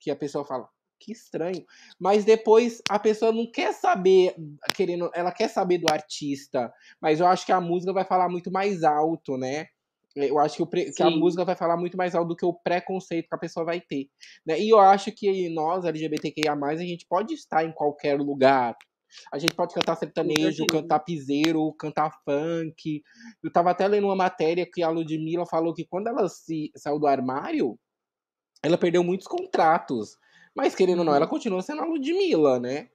que 0.00 0.10
a 0.10 0.16
pessoa 0.16 0.44
fala, 0.44 0.68
que 0.98 1.12
estranho. 1.12 1.64
Mas 2.00 2.24
depois 2.24 2.80
a 2.88 2.98
pessoa 2.98 3.32
não 3.32 3.50
quer 3.50 3.74
saber, 3.74 4.34
querendo, 4.74 5.10
ela 5.14 5.30
quer 5.30 5.48
saber 5.48 5.78
do 5.78 5.92
artista, 5.92 6.72
mas 7.00 7.20
eu 7.20 7.26
acho 7.26 7.44
que 7.44 7.52
a 7.52 7.60
música 7.60 7.92
vai 7.92 8.04
falar 8.04 8.28
muito 8.28 8.50
mais 8.50 8.82
alto, 8.82 9.36
né? 9.36 9.66
Eu 10.14 10.38
acho 10.38 10.56
que, 10.56 10.62
o 10.62 10.66
pre... 10.66 10.92
que, 10.92 11.02
a 11.02 11.10
música 11.10 11.44
vai 11.44 11.56
falar 11.56 11.76
muito 11.76 11.96
mais 11.96 12.14
alto 12.14 12.28
do 12.28 12.36
que 12.36 12.44
o 12.44 12.54
preconceito 12.54 13.28
que 13.28 13.34
a 13.34 13.38
pessoa 13.38 13.66
vai 13.66 13.80
ter. 13.80 14.08
Né? 14.46 14.60
E 14.60 14.68
eu 14.68 14.78
acho 14.78 15.10
que 15.10 15.48
nós, 15.50 15.84
LGBTQIA, 15.84 16.52
a 16.52 16.76
gente 16.76 17.06
pode 17.08 17.34
estar 17.34 17.64
em 17.64 17.72
qualquer 17.72 18.20
lugar. 18.20 18.76
A 19.32 19.38
gente 19.38 19.54
pode 19.54 19.74
cantar 19.74 19.96
sertanejo, 19.96 20.66
cantar 20.66 21.00
piseiro, 21.00 21.72
cantar 21.74 22.12
funk. 22.24 23.02
Eu 23.42 23.52
tava 23.52 23.70
até 23.70 23.86
lendo 23.86 24.06
uma 24.06 24.16
matéria 24.16 24.68
que 24.70 24.82
a 24.82 24.88
Ludmilla 24.88 25.46
falou 25.46 25.74
que 25.74 25.84
quando 25.84 26.08
ela 26.08 26.28
se 26.28 26.70
saiu 26.76 26.98
do 26.98 27.06
armário, 27.06 27.78
ela 28.62 28.78
perdeu 28.78 29.04
muitos 29.04 29.26
contratos. 29.26 30.16
Mas, 30.54 30.74
querendo 30.74 31.00
ou 31.00 31.04
não, 31.04 31.14
ela 31.14 31.24
uhum. 31.24 31.30
continua 31.30 31.62
sendo 31.62 31.82
a 31.82 31.86
Ludmilla, 31.86 32.60
né? 32.60 32.88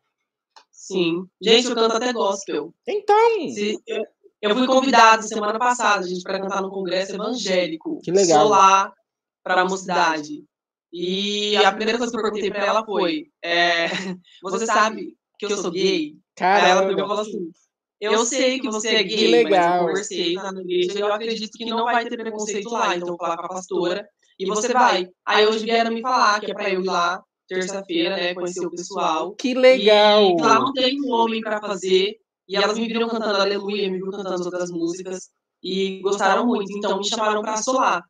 Sim. 0.71 1.27
Gente, 1.41 1.67
eu 1.67 1.75
canto 1.75 1.97
até 1.97 2.13
gospel. 2.13 2.73
Então. 2.87 3.49
Se, 3.49 3.77
eu, 3.85 4.05
eu 4.41 4.55
fui 4.55 4.67
convidada 4.67 5.21
semana 5.21 5.59
passada, 5.59 6.07
gente, 6.07 6.23
para 6.23 6.39
cantar 6.39 6.61
no 6.61 6.69
congresso 6.69 7.13
evangélico. 7.15 7.99
Que 8.01 8.11
legal. 8.11 8.47
Lá 8.47 8.93
para 9.43 9.61
a 9.61 9.65
mocidade. 9.65 10.43
E 10.91 11.55
a 11.57 11.71
primeira 11.71 11.97
coisa 11.97 12.11
que 12.11 12.17
eu 12.17 12.23
perguntei 12.23 12.49
para 12.49 12.65
ela 12.65 12.85
foi: 12.85 13.27
é, 13.43 13.87
Você 14.43 14.65
sabe 14.65 15.15
que 15.37 15.45
eu 15.45 15.57
sou 15.57 15.71
gay? 15.71 16.15
Caramba. 16.35 16.65
Aí 16.65 16.71
ela 16.71 16.87
pegou 16.87 17.05
e 17.05 17.07
falou 17.07 17.21
assim: 17.21 17.51
Eu 17.99 18.25
sei 18.25 18.59
que 18.59 18.69
você 18.69 18.95
é 18.95 19.03
gay, 19.03 19.17
que 19.17 19.27
legal. 19.27 19.69
mas 19.69 19.81
eu 19.81 19.87
conversei 19.87 20.33
lá 20.35 20.51
na 20.51 20.61
igreja 20.61 20.97
e 20.97 21.01
eu 21.01 21.13
acredito 21.13 21.57
que 21.57 21.65
não 21.65 21.83
vai 21.83 22.05
ter 22.07 22.17
preconceito 22.17 22.69
lá. 22.69 22.95
Então 22.95 23.09
vou 23.09 23.17
falar 23.17 23.37
com 23.37 23.45
a 23.45 23.49
pastora 23.49 24.07
e 24.39 24.45
você 24.45 24.73
vai. 24.73 25.07
Aí 25.25 25.45
hoje 25.45 25.65
vieram 25.65 25.91
me 25.91 26.01
falar 26.01 26.39
que 26.39 26.51
é 26.51 26.53
para 26.53 26.69
eu 26.69 26.81
ir 26.81 26.85
lá 26.85 27.23
terça-feira, 27.47 28.15
né, 28.15 28.35
conhecer 28.35 28.65
o 28.65 28.69
pessoal. 28.69 29.35
Que 29.35 29.55
legal! 29.55 30.37
E 30.37 30.41
lá 30.41 30.59
não 30.59 30.71
tem 30.71 31.01
um 31.01 31.11
homem 31.11 31.41
para 31.41 31.59
fazer. 31.59 32.17
E 32.49 32.55
elas 32.55 32.77
me 32.79 32.87
viram 32.87 33.07
cantando 33.07 33.37
Aleluia, 33.37 33.89
me 33.91 33.99
viram 33.99 34.11
cantando 34.11 34.43
outras 34.43 34.71
músicas. 34.71 35.29
E 35.61 36.01
gostaram 36.01 36.47
muito, 36.47 36.75
então 36.75 36.97
me 36.97 37.07
chamaram 37.07 37.41
para 37.41 37.57
solar. 37.57 38.03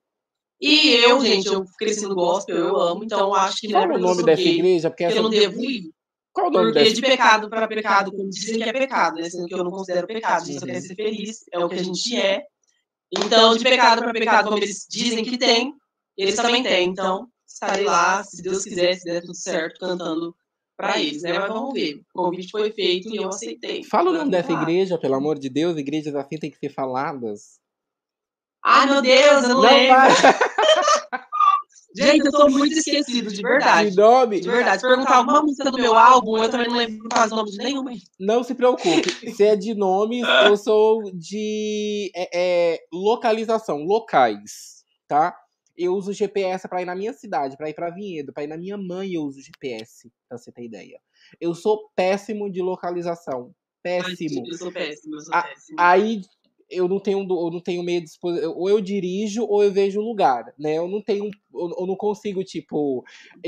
E 0.61 0.91
eu, 0.91 1.19
gente, 1.19 1.47
eu 1.47 1.65
cresci 1.77 2.05
no 2.05 2.15
gospel, 2.15 2.55
eu 2.55 2.77
amo, 2.77 3.03
então 3.03 3.33
acho 3.33 3.57
que 3.57 3.71
Qual 3.71 3.87
não 3.87 3.95
é 3.95 3.97
o 3.97 4.01
nome 4.01 4.23
dessa 4.23 4.41
gay, 4.41 4.55
igreja? 4.55 4.89
Porque 4.89 5.03
eu 5.03 5.23
não 5.23 5.29
devo 5.29 5.63
ir. 5.63 5.91
Qual 6.31 6.47
o 6.47 6.51
nome 6.51 6.65
Porque 6.67 6.79
dessa? 6.79 6.95
de 6.95 7.01
pecado 7.01 7.49
para 7.49 7.67
pecado, 7.67 8.11
como 8.11 8.29
dizem 8.29 8.57
que 8.57 8.69
é 8.69 8.73
pecado, 8.73 9.15
né? 9.15 9.29
Sendo 9.29 9.47
que 9.47 9.53
eu 9.53 9.63
não 9.63 9.71
considero 9.71 10.07
pecado, 10.07 10.43
a 10.43 10.45
gente 10.45 10.59
só 10.59 10.65
quer 10.65 10.81
ser 10.81 10.95
feliz, 10.95 11.43
é 11.51 11.59
o 11.59 11.67
que 11.67 11.75
a 11.75 11.83
gente 11.83 12.15
é. 12.15 12.43
Então, 13.11 13.57
de 13.57 13.63
pecado 13.63 14.01
para 14.01 14.13
pecado, 14.13 14.49
como 14.49 14.57
eles 14.57 14.85
dizem 14.89 15.23
que 15.23 15.37
tem, 15.37 15.73
eles 16.15 16.35
também 16.35 16.61
têm. 16.61 16.89
Então, 16.89 17.27
estarei 17.47 17.85
lá, 17.85 18.23
se 18.23 18.41
Deus 18.41 18.63
quiser, 18.63 18.95
se 18.95 19.05
der 19.05 19.21
tudo 19.21 19.35
certo, 19.35 19.79
cantando 19.79 20.35
para 20.79 20.97
eles, 20.97 21.23
né? 21.23 21.37
Mas 21.37 21.49
vamos 21.49 21.73
ver. 21.73 22.01
O 22.15 22.23
convite 22.23 22.49
foi 22.49 22.71
feito 22.71 23.09
e 23.09 23.17
eu 23.17 23.27
aceitei. 23.27 23.83
Fala 23.83 24.11
o 24.11 24.13
nome 24.13 24.31
dessa 24.31 24.53
igreja, 24.53 24.97
pelo 24.97 25.15
amor 25.15 25.37
de 25.37 25.49
Deus. 25.49 25.77
Igrejas 25.77 26.15
assim 26.15 26.37
têm 26.37 26.49
que 26.49 26.57
ser 26.57 26.69
faladas. 26.69 27.59
Ai, 28.63 28.85
meu 28.85 29.01
Deus, 29.01 29.43
eu 29.43 29.49
não, 29.49 29.55
não 29.55 29.59
lembro. 29.59 29.97
Gente, 31.93 32.25
eu 32.27 32.31
sou 32.31 32.49
muito 32.49 32.77
esquecido, 32.77 33.29
de 33.29 33.41
verdade. 33.41 33.89
De 33.89 33.97
nome? 33.97 34.39
De 34.39 34.49
verdade. 34.49 34.79
Se 34.79 34.87
perguntar 34.87 35.17
alguma 35.17 35.41
música 35.41 35.69
do 35.69 35.77
meu 35.77 35.97
álbum, 35.97 36.37
eu 36.37 36.49
também 36.49 36.69
não 36.69 36.77
lembro 36.77 37.09
quase 37.09 37.33
o 37.33 37.35
nome 37.35 37.51
de 37.51 37.57
nenhuma. 37.57 37.91
Não 38.17 38.41
se 38.41 38.55
preocupe. 38.55 39.09
Se 39.35 39.43
é 39.43 39.57
de 39.57 39.73
nomes, 39.73 40.25
eu 40.45 40.55
sou 40.55 41.11
de 41.11 42.09
é, 42.15 42.29
é, 42.33 42.79
localização, 42.93 43.79
locais, 43.79 44.85
tá? 45.09 45.35
Eu 45.79 45.93
uso 45.95 46.11
GPS 46.11 46.67
para 46.67 46.81
ir 46.81 46.85
na 46.85 46.93
minha 46.93 47.13
cidade, 47.13 47.55
para 47.55 47.69
ir 47.69 47.73
para 47.73 47.89
Vinhedo, 47.89 48.33
para 48.33 48.43
ir 48.43 48.47
na 48.47 48.57
minha 48.57 48.77
mãe 48.77 49.13
eu 49.13 49.23
uso 49.23 49.41
GPS, 49.41 50.11
pra 50.27 50.37
você 50.37 50.51
ter 50.51 50.65
ideia. 50.65 50.99
Eu 51.39 51.55
sou 51.55 51.89
péssimo 51.95 52.51
de 52.51 52.61
localização. 52.61 53.55
Péssimo. 53.81 54.43
Ai, 54.43 54.51
eu 54.51 54.57
sou 54.57 54.71
péssimo, 54.73 55.15
eu 55.15 55.21
sou 55.21 55.31
péssimo. 55.41 55.77
Aí 55.79 56.21
eu 56.69 56.87
não 56.87 56.99
tenho 56.99 57.19
eu 57.21 57.51
não 57.51 57.61
tenho 57.61 57.83
meio 57.83 58.01
de 58.03 58.09
ou 58.55 58.69
eu 58.69 58.79
dirijo 58.81 59.45
ou 59.45 59.63
eu 59.63 59.71
vejo 59.71 59.99
o 59.99 60.03
lugar, 60.03 60.53
né? 60.57 60.77
Eu 60.77 60.87
não 60.87 61.01
tenho 61.01 61.29
eu 61.53 61.85
não 61.87 61.95
consigo 61.95 62.43
tipo 62.43 63.03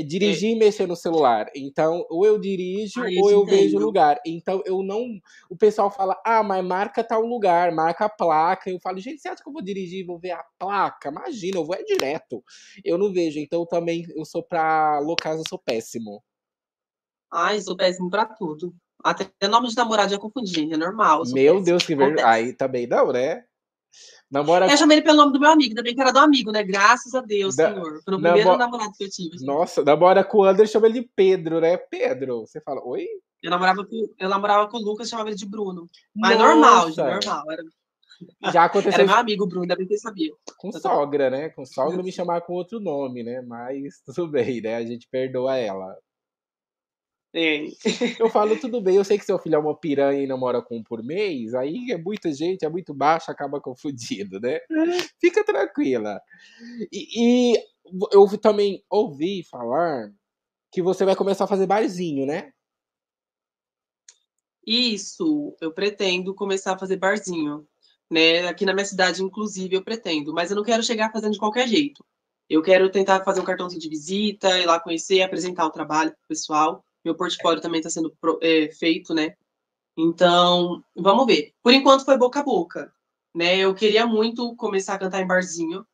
dirigir 0.06 0.50
é. 0.50 0.52
e 0.52 0.58
mexer 0.58 0.86
no 0.86 0.96
celular. 0.96 1.46
Então, 1.54 2.04
ou 2.10 2.26
eu 2.26 2.38
dirijo 2.38 3.02
Ai, 3.02 3.14
ou 3.14 3.30
eu 3.30 3.46
entendo. 3.46 3.46
vejo 3.46 3.78
o 3.78 3.80
lugar. 3.80 4.20
Então, 4.26 4.62
eu 4.66 4.82
não 4.82 5.06
o 5.50 5.56
pessoal 5.56 5.90
fala: 5.90 6.20
"Ah, 6.24 6.42
mas 6.42 6.64
marca 6.64 7.04
tal 7.04 7.22
lugar, 7.24 7.72
marca 7.72 8.06
a 8.06 8.08
placa". 8.08 8.70
Eu 8.70 8.80
falo: 8.80 8.98
"Gente, 8.98 9.20
você 9.20 9.28
acha 9.28 9.42
que 9.42 9.48
eu 9.48 9.52
vou 9.52 9.62
dirigir 9.62 10.00
e 10.00 10.06
vou 10.06 10.18
ver 10.18 10.32
a 10.32 10.44
placa? 10.58 11.08
Imagina, 11.10 11.58
eu 11.58 11.64
vou 11.64 11.74
é 11.76 11.82
direto". 11.82 12.42
Eu 12.84 12.98
não 12.98 13.12
vejo. 13.12 13.38
Então, 13.38 13.66
também 13.66 14.04
eu 14.16 14.24
sou 14.24 14.42
para 14.42 14.98
locais 15.00 15.38
eu 15.38 15.44
sou 15.48 15.58
péssimo. 15.58 16.22
Ai, 17.32 17.60
sou 17.60 17.76
péssimo 17.76 18.08
para 18.08 18.24
tudo. 18.26 18.72
Até 19.02 19.48
nome 19.48 19.68
de 19.68 19.76
namorado 19.76 20.10
já 20.10 20.18
confundi, 20.18 20.72
é 20.72 20.76
normal. 20.76 21.22
Meu 21.32 21.60
Deus, 21.60 21.84
que 21.84 21.94
vergonha. 21.94 22.26
Aí 22.26 22.52
também 22.52 22.86
não, 22.86 23.12
né? 23.12 23.44
Namora... 24.30 24.66
Eu 24.66 24.76
chamei 24.78 24.96
ele 24.96 25.04
pelo 25.04 25.18
nome 25.18 25.32
do 25.34 25.40
meu 25.40 25.50
amigo, 25.50 25.70
ainda 25.70 25.82
bem 25.82 25.94
que 25.94 26.00
era 26.00 26.10
do 26.10 26.18
amigo, 26.18 26.50
né? 26.50 26.62
Graças 26.62 27.14
a 27.14 27.20
Deus, 27.20 27.54
da... 27.54 27.70
Senhor. 27.70 28.00
Foi 28.02 28.14
o 28.14 28.20
primeiro 28.20 28.48
Namo... 28.48 28.58
namorado 28.58 28.92
que 28.96 29.04
eu 29.04 29.10
tive. 29.10 29.44
Nossa, 29.44 29.84
namora 29.84 30.24
com 30.24 30.38
o 30.38 30.44
André, 30.44 30.66
chama 30.66 30.86
ele 30.86 31.00
de 31.00 31.10
Pedro, 31.14 31.60
né? 31.60 31.76
Pedro. 31.76 32.40
Você 32.40 32.58
fala, 32.60 32.80
oi? 32.82 33.06
Eu 33.42 33.50
namorava 33.50 33.84
com, 33.84 34.08
eu 34.18 34.28
namorava 34.28 34.68
com 34.68 34.78
o 34.78 34.80
Lucas, 34.80 35.08
chamava 35.08 35.28
ele 35.28 35.36
de 35.36 35.46
Bruno. 35.46 35.86
Mas 36.14 36.38
Nossa. 36.38 36.48
normal, 36.48 36.90
de 36.90 36.96
normal. 36.96 37.50
Era... 37.50 37.62
Já 38.52 38.64
aconteceu. 38.64 39.00
Era 39.00 39.04
meu 39.04 39.16
amigo, 39.16 39.46
Bruno, 39.46 39.62
ainda 39.62 39.76
bem 39.76 39.86
que 39.86 39.94
ele 39.94 40.00
sabia. 40.00 40.32
Com 40.56 40.72
sogra, 40.72 41.28
né? 41.28 41.50
Com 41.50 41.66
sogra 41.66 42.02
me 42.02 42.12
chamar 42.12 42.40
com 42.42 42.54
outro 42.54 42.80
nome, 42.80 43.22
né? 43.22 43.42
Mas 43.42 44.00
tudo 44.06 44.28
bem, 44.28 44.62
né? 44.62 44.76
A 44.76 44.84
gente 44.84 45.08
perdoa 45.10 45.56
ela. 45.56 45.94
É. 47.34 47.66
Eu 48.18 48.28
falo, 48.28 48.58
tudo 48.60 48.80
bem, 48.80 48.96
eu 48.96 49.04
sei 49.04 49.18
que 49.18 49.24
seu 49.24 49.38
filho 49.38 49.54
é 49.54 49.58
uma 49.58 49.74
piranha 49.74 50.22
e 50.22 50.26
namora 50.26 50.60
com 50.60 50.76
um 50.76 50.82
por 50.82 51.02
mês, 51.02 51.54
aí 51.54 51.90
é 51.90 51.96
muita 51.96 52.30
gente, 52.32 52.64
é 52.64 52.68
muito 52.68 52.92
baixo, 52.92 53.30
acaba 53.30 53.60
confundindo, 53.60 54.38
né? 54.38 54.60
Fica 55.18 55.42
tranquila. 55.42 56.20
E, 56.92 57.54
e 57.54 57.64
eu 58.12 58.38
também 58.38 58.84
ouvi 58.90 59.42
falar 59.44 60.12
que 60.70 60.82
você 60.82 61.04
vai 61.04 61.16
começar 61.16 61.44
a 61.44 61.48
fazer 61.48 61.66
barzinho, 61.66 62.26
né? 62.26 62.52
Isso, 64.66 65.56
eu 65.60 65.72
pretendo 65.72 66.34
começar 66.34 66.74
a 66.74 66.78
fazer 66.78 66.96
barzinho. 66.96 67.66
Né? 68.10 68.46
Aqui 68.46 68.66
na 68.66 68.74
minha 68.74 68.84
cidade, 68.84 69.22
inclusive, 69.22 69.74
eu 69.74 69.82
pretendo, 69.82 70.34
mas 70.34 70.50
eu 70.50 70.56
não 70.56 70.62
quero 70.62 70.82
chegar 70.82 71.10
fazendo 71.10 71.32
de 71.32 71.38
qualquer 71.38 71.66
jeito. 71.66 72.04
Eu 72.48 72.62
quero 72.62 72.90
tentar 72.90 73.24
fazer 73.24 73.40
um 73.40 73.44
cartãozinho 73.44 73.80
de 73.80 73.88
visita, 73.88 74.58
ir 74.58 74.66
lá 74.66 74.78
conhecer, 74.78 75.22
apresentar 75.22 75.64
o 75.66 75.70
trabalho 75.70 76.10
para 76.10 76.24
o 76.24 76.28
pessoal 76.28 76.84
meu 77.04 77.14
portfólio 77.14 77.60
também 77.60 77.80
está 77.80 77.90
sendo 77.90 78.14
é, 78.40 78.70
feito, 78.72 79.14
né? 79.14 79.34
Então, 79.96 80.82
vamos 80.94 81.26
ver. 81.26 81.52
Por 81.62 81.72
enquanto 81.72 82.04
foi 82.04 82.16
boca 82.16 82.40
a 82.40 82.44
boca, 82.44 82.92
né? 83.34 83.58
Eu 83.58 83.74
queria 83.74 84.06
muito 84.06 84.54
começar 84.56 84.94
a 84.94 84.98
cantar 84.98 85.20
em 85.20 85.26
barzinho 85.26 85.86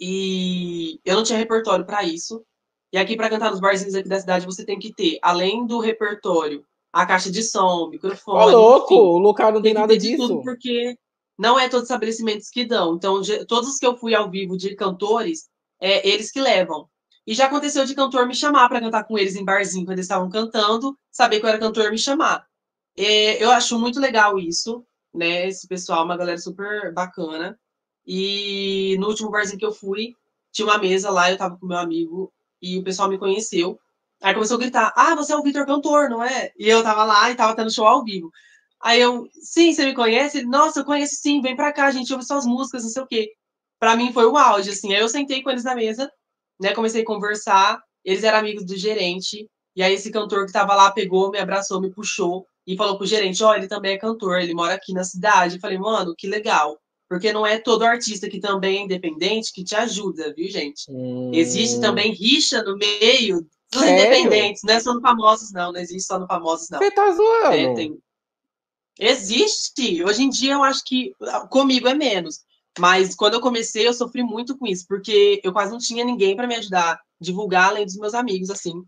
e 0.00 1.00
eu 1.04 1.16
não 1.16 1.22
tinha 1.22 1.38
repertório 1.38 1.84
para 1.84 2.02
isso. 2.04 2.44
E 2.92 2.98
aqui 2.98 3.16
para 3.16 3.30
cantar 3.30 3.50
nos 3.50 3.60
barzinhos 3.60 3.94
aqui 3.94 4.08
da 4.08 4.20
cidade 4.20 4.46
você 4.46 4.64
tem 4.64 4.78
que 4.78 4.94
ter, 4.94 5.18
além 5.22 5.66
do 5.66 5.78
repertório, 5.78 6.64
a 6.92 7.04
caixa 7.04 7.30
de 7.30 7.42
som, 7.42 7.88
microfone. 7.88 8.38
Ô, 8.38 8.50
louco, 8.50 8.94
enfim, 8.94 9.02
o 9.02 9.18
local 9.18 9.52
não 9.52 9.62
tem, 9.62 9.72
tem 9.72 9.80
nada 9.80 9.96
disso. 9.96 10.42
porque 10.42 10.96
não 11.38 11.58
é 11.58 11.68
todos 11.68 11.82
os 11.84 11.90
estabelecimentos 11.90 12.48
que 12.50 12.64
dão. 12.64 12.94
Então, 12.94 13.20
todos 13.46 13.68
os 13.68 13.78
que 13.78 13.86
eu 13.86 13.96
fui 13.96 14.14
ao 14.14 14.30
vivo 14.30 14.56
de 14.56 14.74
cantores, 14.74 15.48
é 15.80 16.08
eles 16.08 16.30
que 16.30 16.40
levam. 16.40 16.88
E 17.28 17.34
já 17.34 17.44
aconteceu 17.44 17.84
de 17.84 17.94
cantor 17.94 18.26
me 18.26 18.34
chamar 18.34 18.70
para 18.70 18.80
cantar 18.80 19.04
com 19.04 19.18
eles 19.18 19.36
em 19.36 19.44
barzinho, 19.44 19.84
quando 19.84 19.98
eles 19.98 20.06
estavam 20.06 20.30
cantando, 20.30 20.98
saber 21.10 21.40
que 21.40 21.44
eu 21.44 21.50
era 21.50 21.58
cantor 21.58 21.90
me 21.90 21.98
chamar. 21.98 22.46
É, 22.96 23.44
eu 23.44 23.50
acho 23.50 23.78
muito 23.78 24.00
legal 24.00 24.38
isso, 24.38 24.82
né? 25.14 25.46
Esse 25.46 25.68
pessoal, 25.68 26.06
uma 26.06 26.16
galera 26.16 26.38
super 26.38 26.90
bacana. 26.94 27.58
E 28.06 28.96
no 28.98 29.08
último 29.08 29.30
barzinho 29.30 29.58
que 29.58 29.66
eu 29.66 29.72
fui, 29.72 30.14
tinha 30.50 30.66
uma 30.66 30.78
mesa 30.78 31.10
lá, 31.10 31.30
eu 31.30 31.36
tava 31.36 31.58
com 31.58 31.66
meu 31.66 31.76
amigo, 31.76 32.32
e 32.62 32.78
o 32.78 32.82
pessoal 32.82 33.10
me 33.10 33.18
conheceu. 33.18 33.78
Aí 34.22 34.32
começou 34.32 34.56
a 34.56 34.60
gritar: 34.60 34.94
Ah, 34.96 35.14
você 35.14 35.34
é 35.34 35.36
o 35.36 35.42
Vitor 35.42 35.66
Cantor, 35.66 36.08
não 36.08 36.24
é? 36.24 36.50
E 36.58 36.66
eu 36.66 36.82
tava 36.82 37.04
lá 37.04 37.30
e 37.30 37.34
tava 37.36 37.54
tendo 37.54 37.70
show 37.70 37.86
ao 37.86 38.04
vivo. 38.04 38.30
Aí 38.80 39.00
eu, 39.02 39.28
sim, 39.42 39.74
você 39.74 39.84
me 39.84 39.94
conhece? 39.94 40.38
Ele, 40.38 40.46
Nossa, 40.46 40.80
eu 40.80 40.84
conheço 40.86 41.16
sim, 41.16 41.42
vem 41.42 41.54
pra 41.56 41.74
cá, 41.74 41.86
a 41.88 41.90
gente 41.90 42.10
ouve 42.10 42.24
suas 42.24 42.46
músicas, 42.46 42.84
não 42.84 42.90
sei 42.90 43.02
o 43.02 43.06
quê. 43.06 43.32
Pra 43.78 43.96
mim 43.96 44.14
foi 44.14 44.24
o 44.26 44.36
auge, 44.38 44.70
assim. 44.70 44.94
Aí 44.94 45.00
eu 45.00 45.08
sentei 45.10 45.42
com 45.42 45.50
eles 45.50 45.64
na 45.64 45.74
mesa, 45.74 46.10
né? 46.60 46.74
Comecei 46.74 47.02
a 47.02 47.06
conversar, 47.06 47.80
eles 48.04 48.24
eram 48.24 48.38
amigos 48.38 48.64
do 48.64 48.76
gerente, 48.76 49.48
e 49.76 49.82
aí 49.82 49.94
esse 49.94 50.10
cantor 50.10 50.40
que 50.40 50.46
estava 50.46 50.74
lá 50.74 50.90
pegou, 50.90 51.30
me 51.30 51.38
abraçou, 51.38 51.80
me 51.80 51.90
puxou 51.90 52.46
e 52.66 52.76
falou 52.76 52.98
pro 52.98 53.06
gerente: 53.06 53.42
Ó, 53.42 53.50
oh, 53.50 53.54
ele 53.54 53.68
também 53.68 53.92
é 53.92 53.98
cantor, 53.98 54.40
ele 54.40 54.52
mora 54.52 54.74
aqui 54.74 54.92
na 54.92 55.04
cidade. 55.04 55.54
Eu 55.54 55.60
falei, 55.60 55.78
mano, 55.78 56.14
que 56.16 56.26
legal. 56.26 56.78
Porque 57.08 57.32
não 57.32 57.46
é 57.46 57.58
todo 57.58 57.84
artista 57.84 58.28
que 58.28 58.38
também 58.38 58.78
é 58.78 58.82
independente 58.82 59.52
que 59.52 59.64
te 59.64 59.74
ajuda, 59.74 60.34
viu, 60.34 60.50
gente? 60.50 60.84
Hum... 60.90 61.30
Existe 61.32 61.80
também 61.80 62.12
rixa 62.12 62.62
no 62.62 62.76
meio 62.76 63.46
dos 63.72 63.80
Sério? 63.80 64.04
independentes, 64.04 64.62
não 64.62 64.74
é 64.74 64.80
só 64.80 64.92
no 64.92 65.00
famosos, 65.00 65.52
não. 65.52 65.72
Não 65.72 65.80
existe 65.80 66.06
só 66.06 66.18
no 66.18 66.26
famosos, 66.26 66.68
não. 66.68 66.78
Você 66.78 66.90
tá 66.90 67.10
zoando? 67.10 67.54
É, 67.54 67.74
tem... 67.74 67.98
Existe. 68.98 70.04
Hoje 70.04 70.24
em 70.24 70.28
dia 70.28 70.54
eu 70.54 70.64
acho 70.64 70.84
que 70.84 71.12
comigo 71.48 71.88
é 71.88 71.94
menos. 71.94 72.40
Mas 72.78 73.14
quando 73.14 73.34
eu 73.34 73.40
comecei, 73.40 73.86
eu 73.86 73.92
sofri 73.92 74.22
muito 74.22 74.56
com 74.56 74.66
isso, 74.66 74.86
porque 74.88 75.40
eu 75.42 75.52
quase 75.52 75.72
não 75.72 75.78
tinha 75.78 76.04
ninguém 76.04 76.36
para 76.36 76.46
me 76.46 76.54
ajudar 76.56 76.94
a 76.94 77.00
divulgar, 77.20 77.70
além 77.70 77.84
dos 77.84 77.96
meus 77.96 78.14
amigos, 78.14 78.50
assim. 78.50 78.82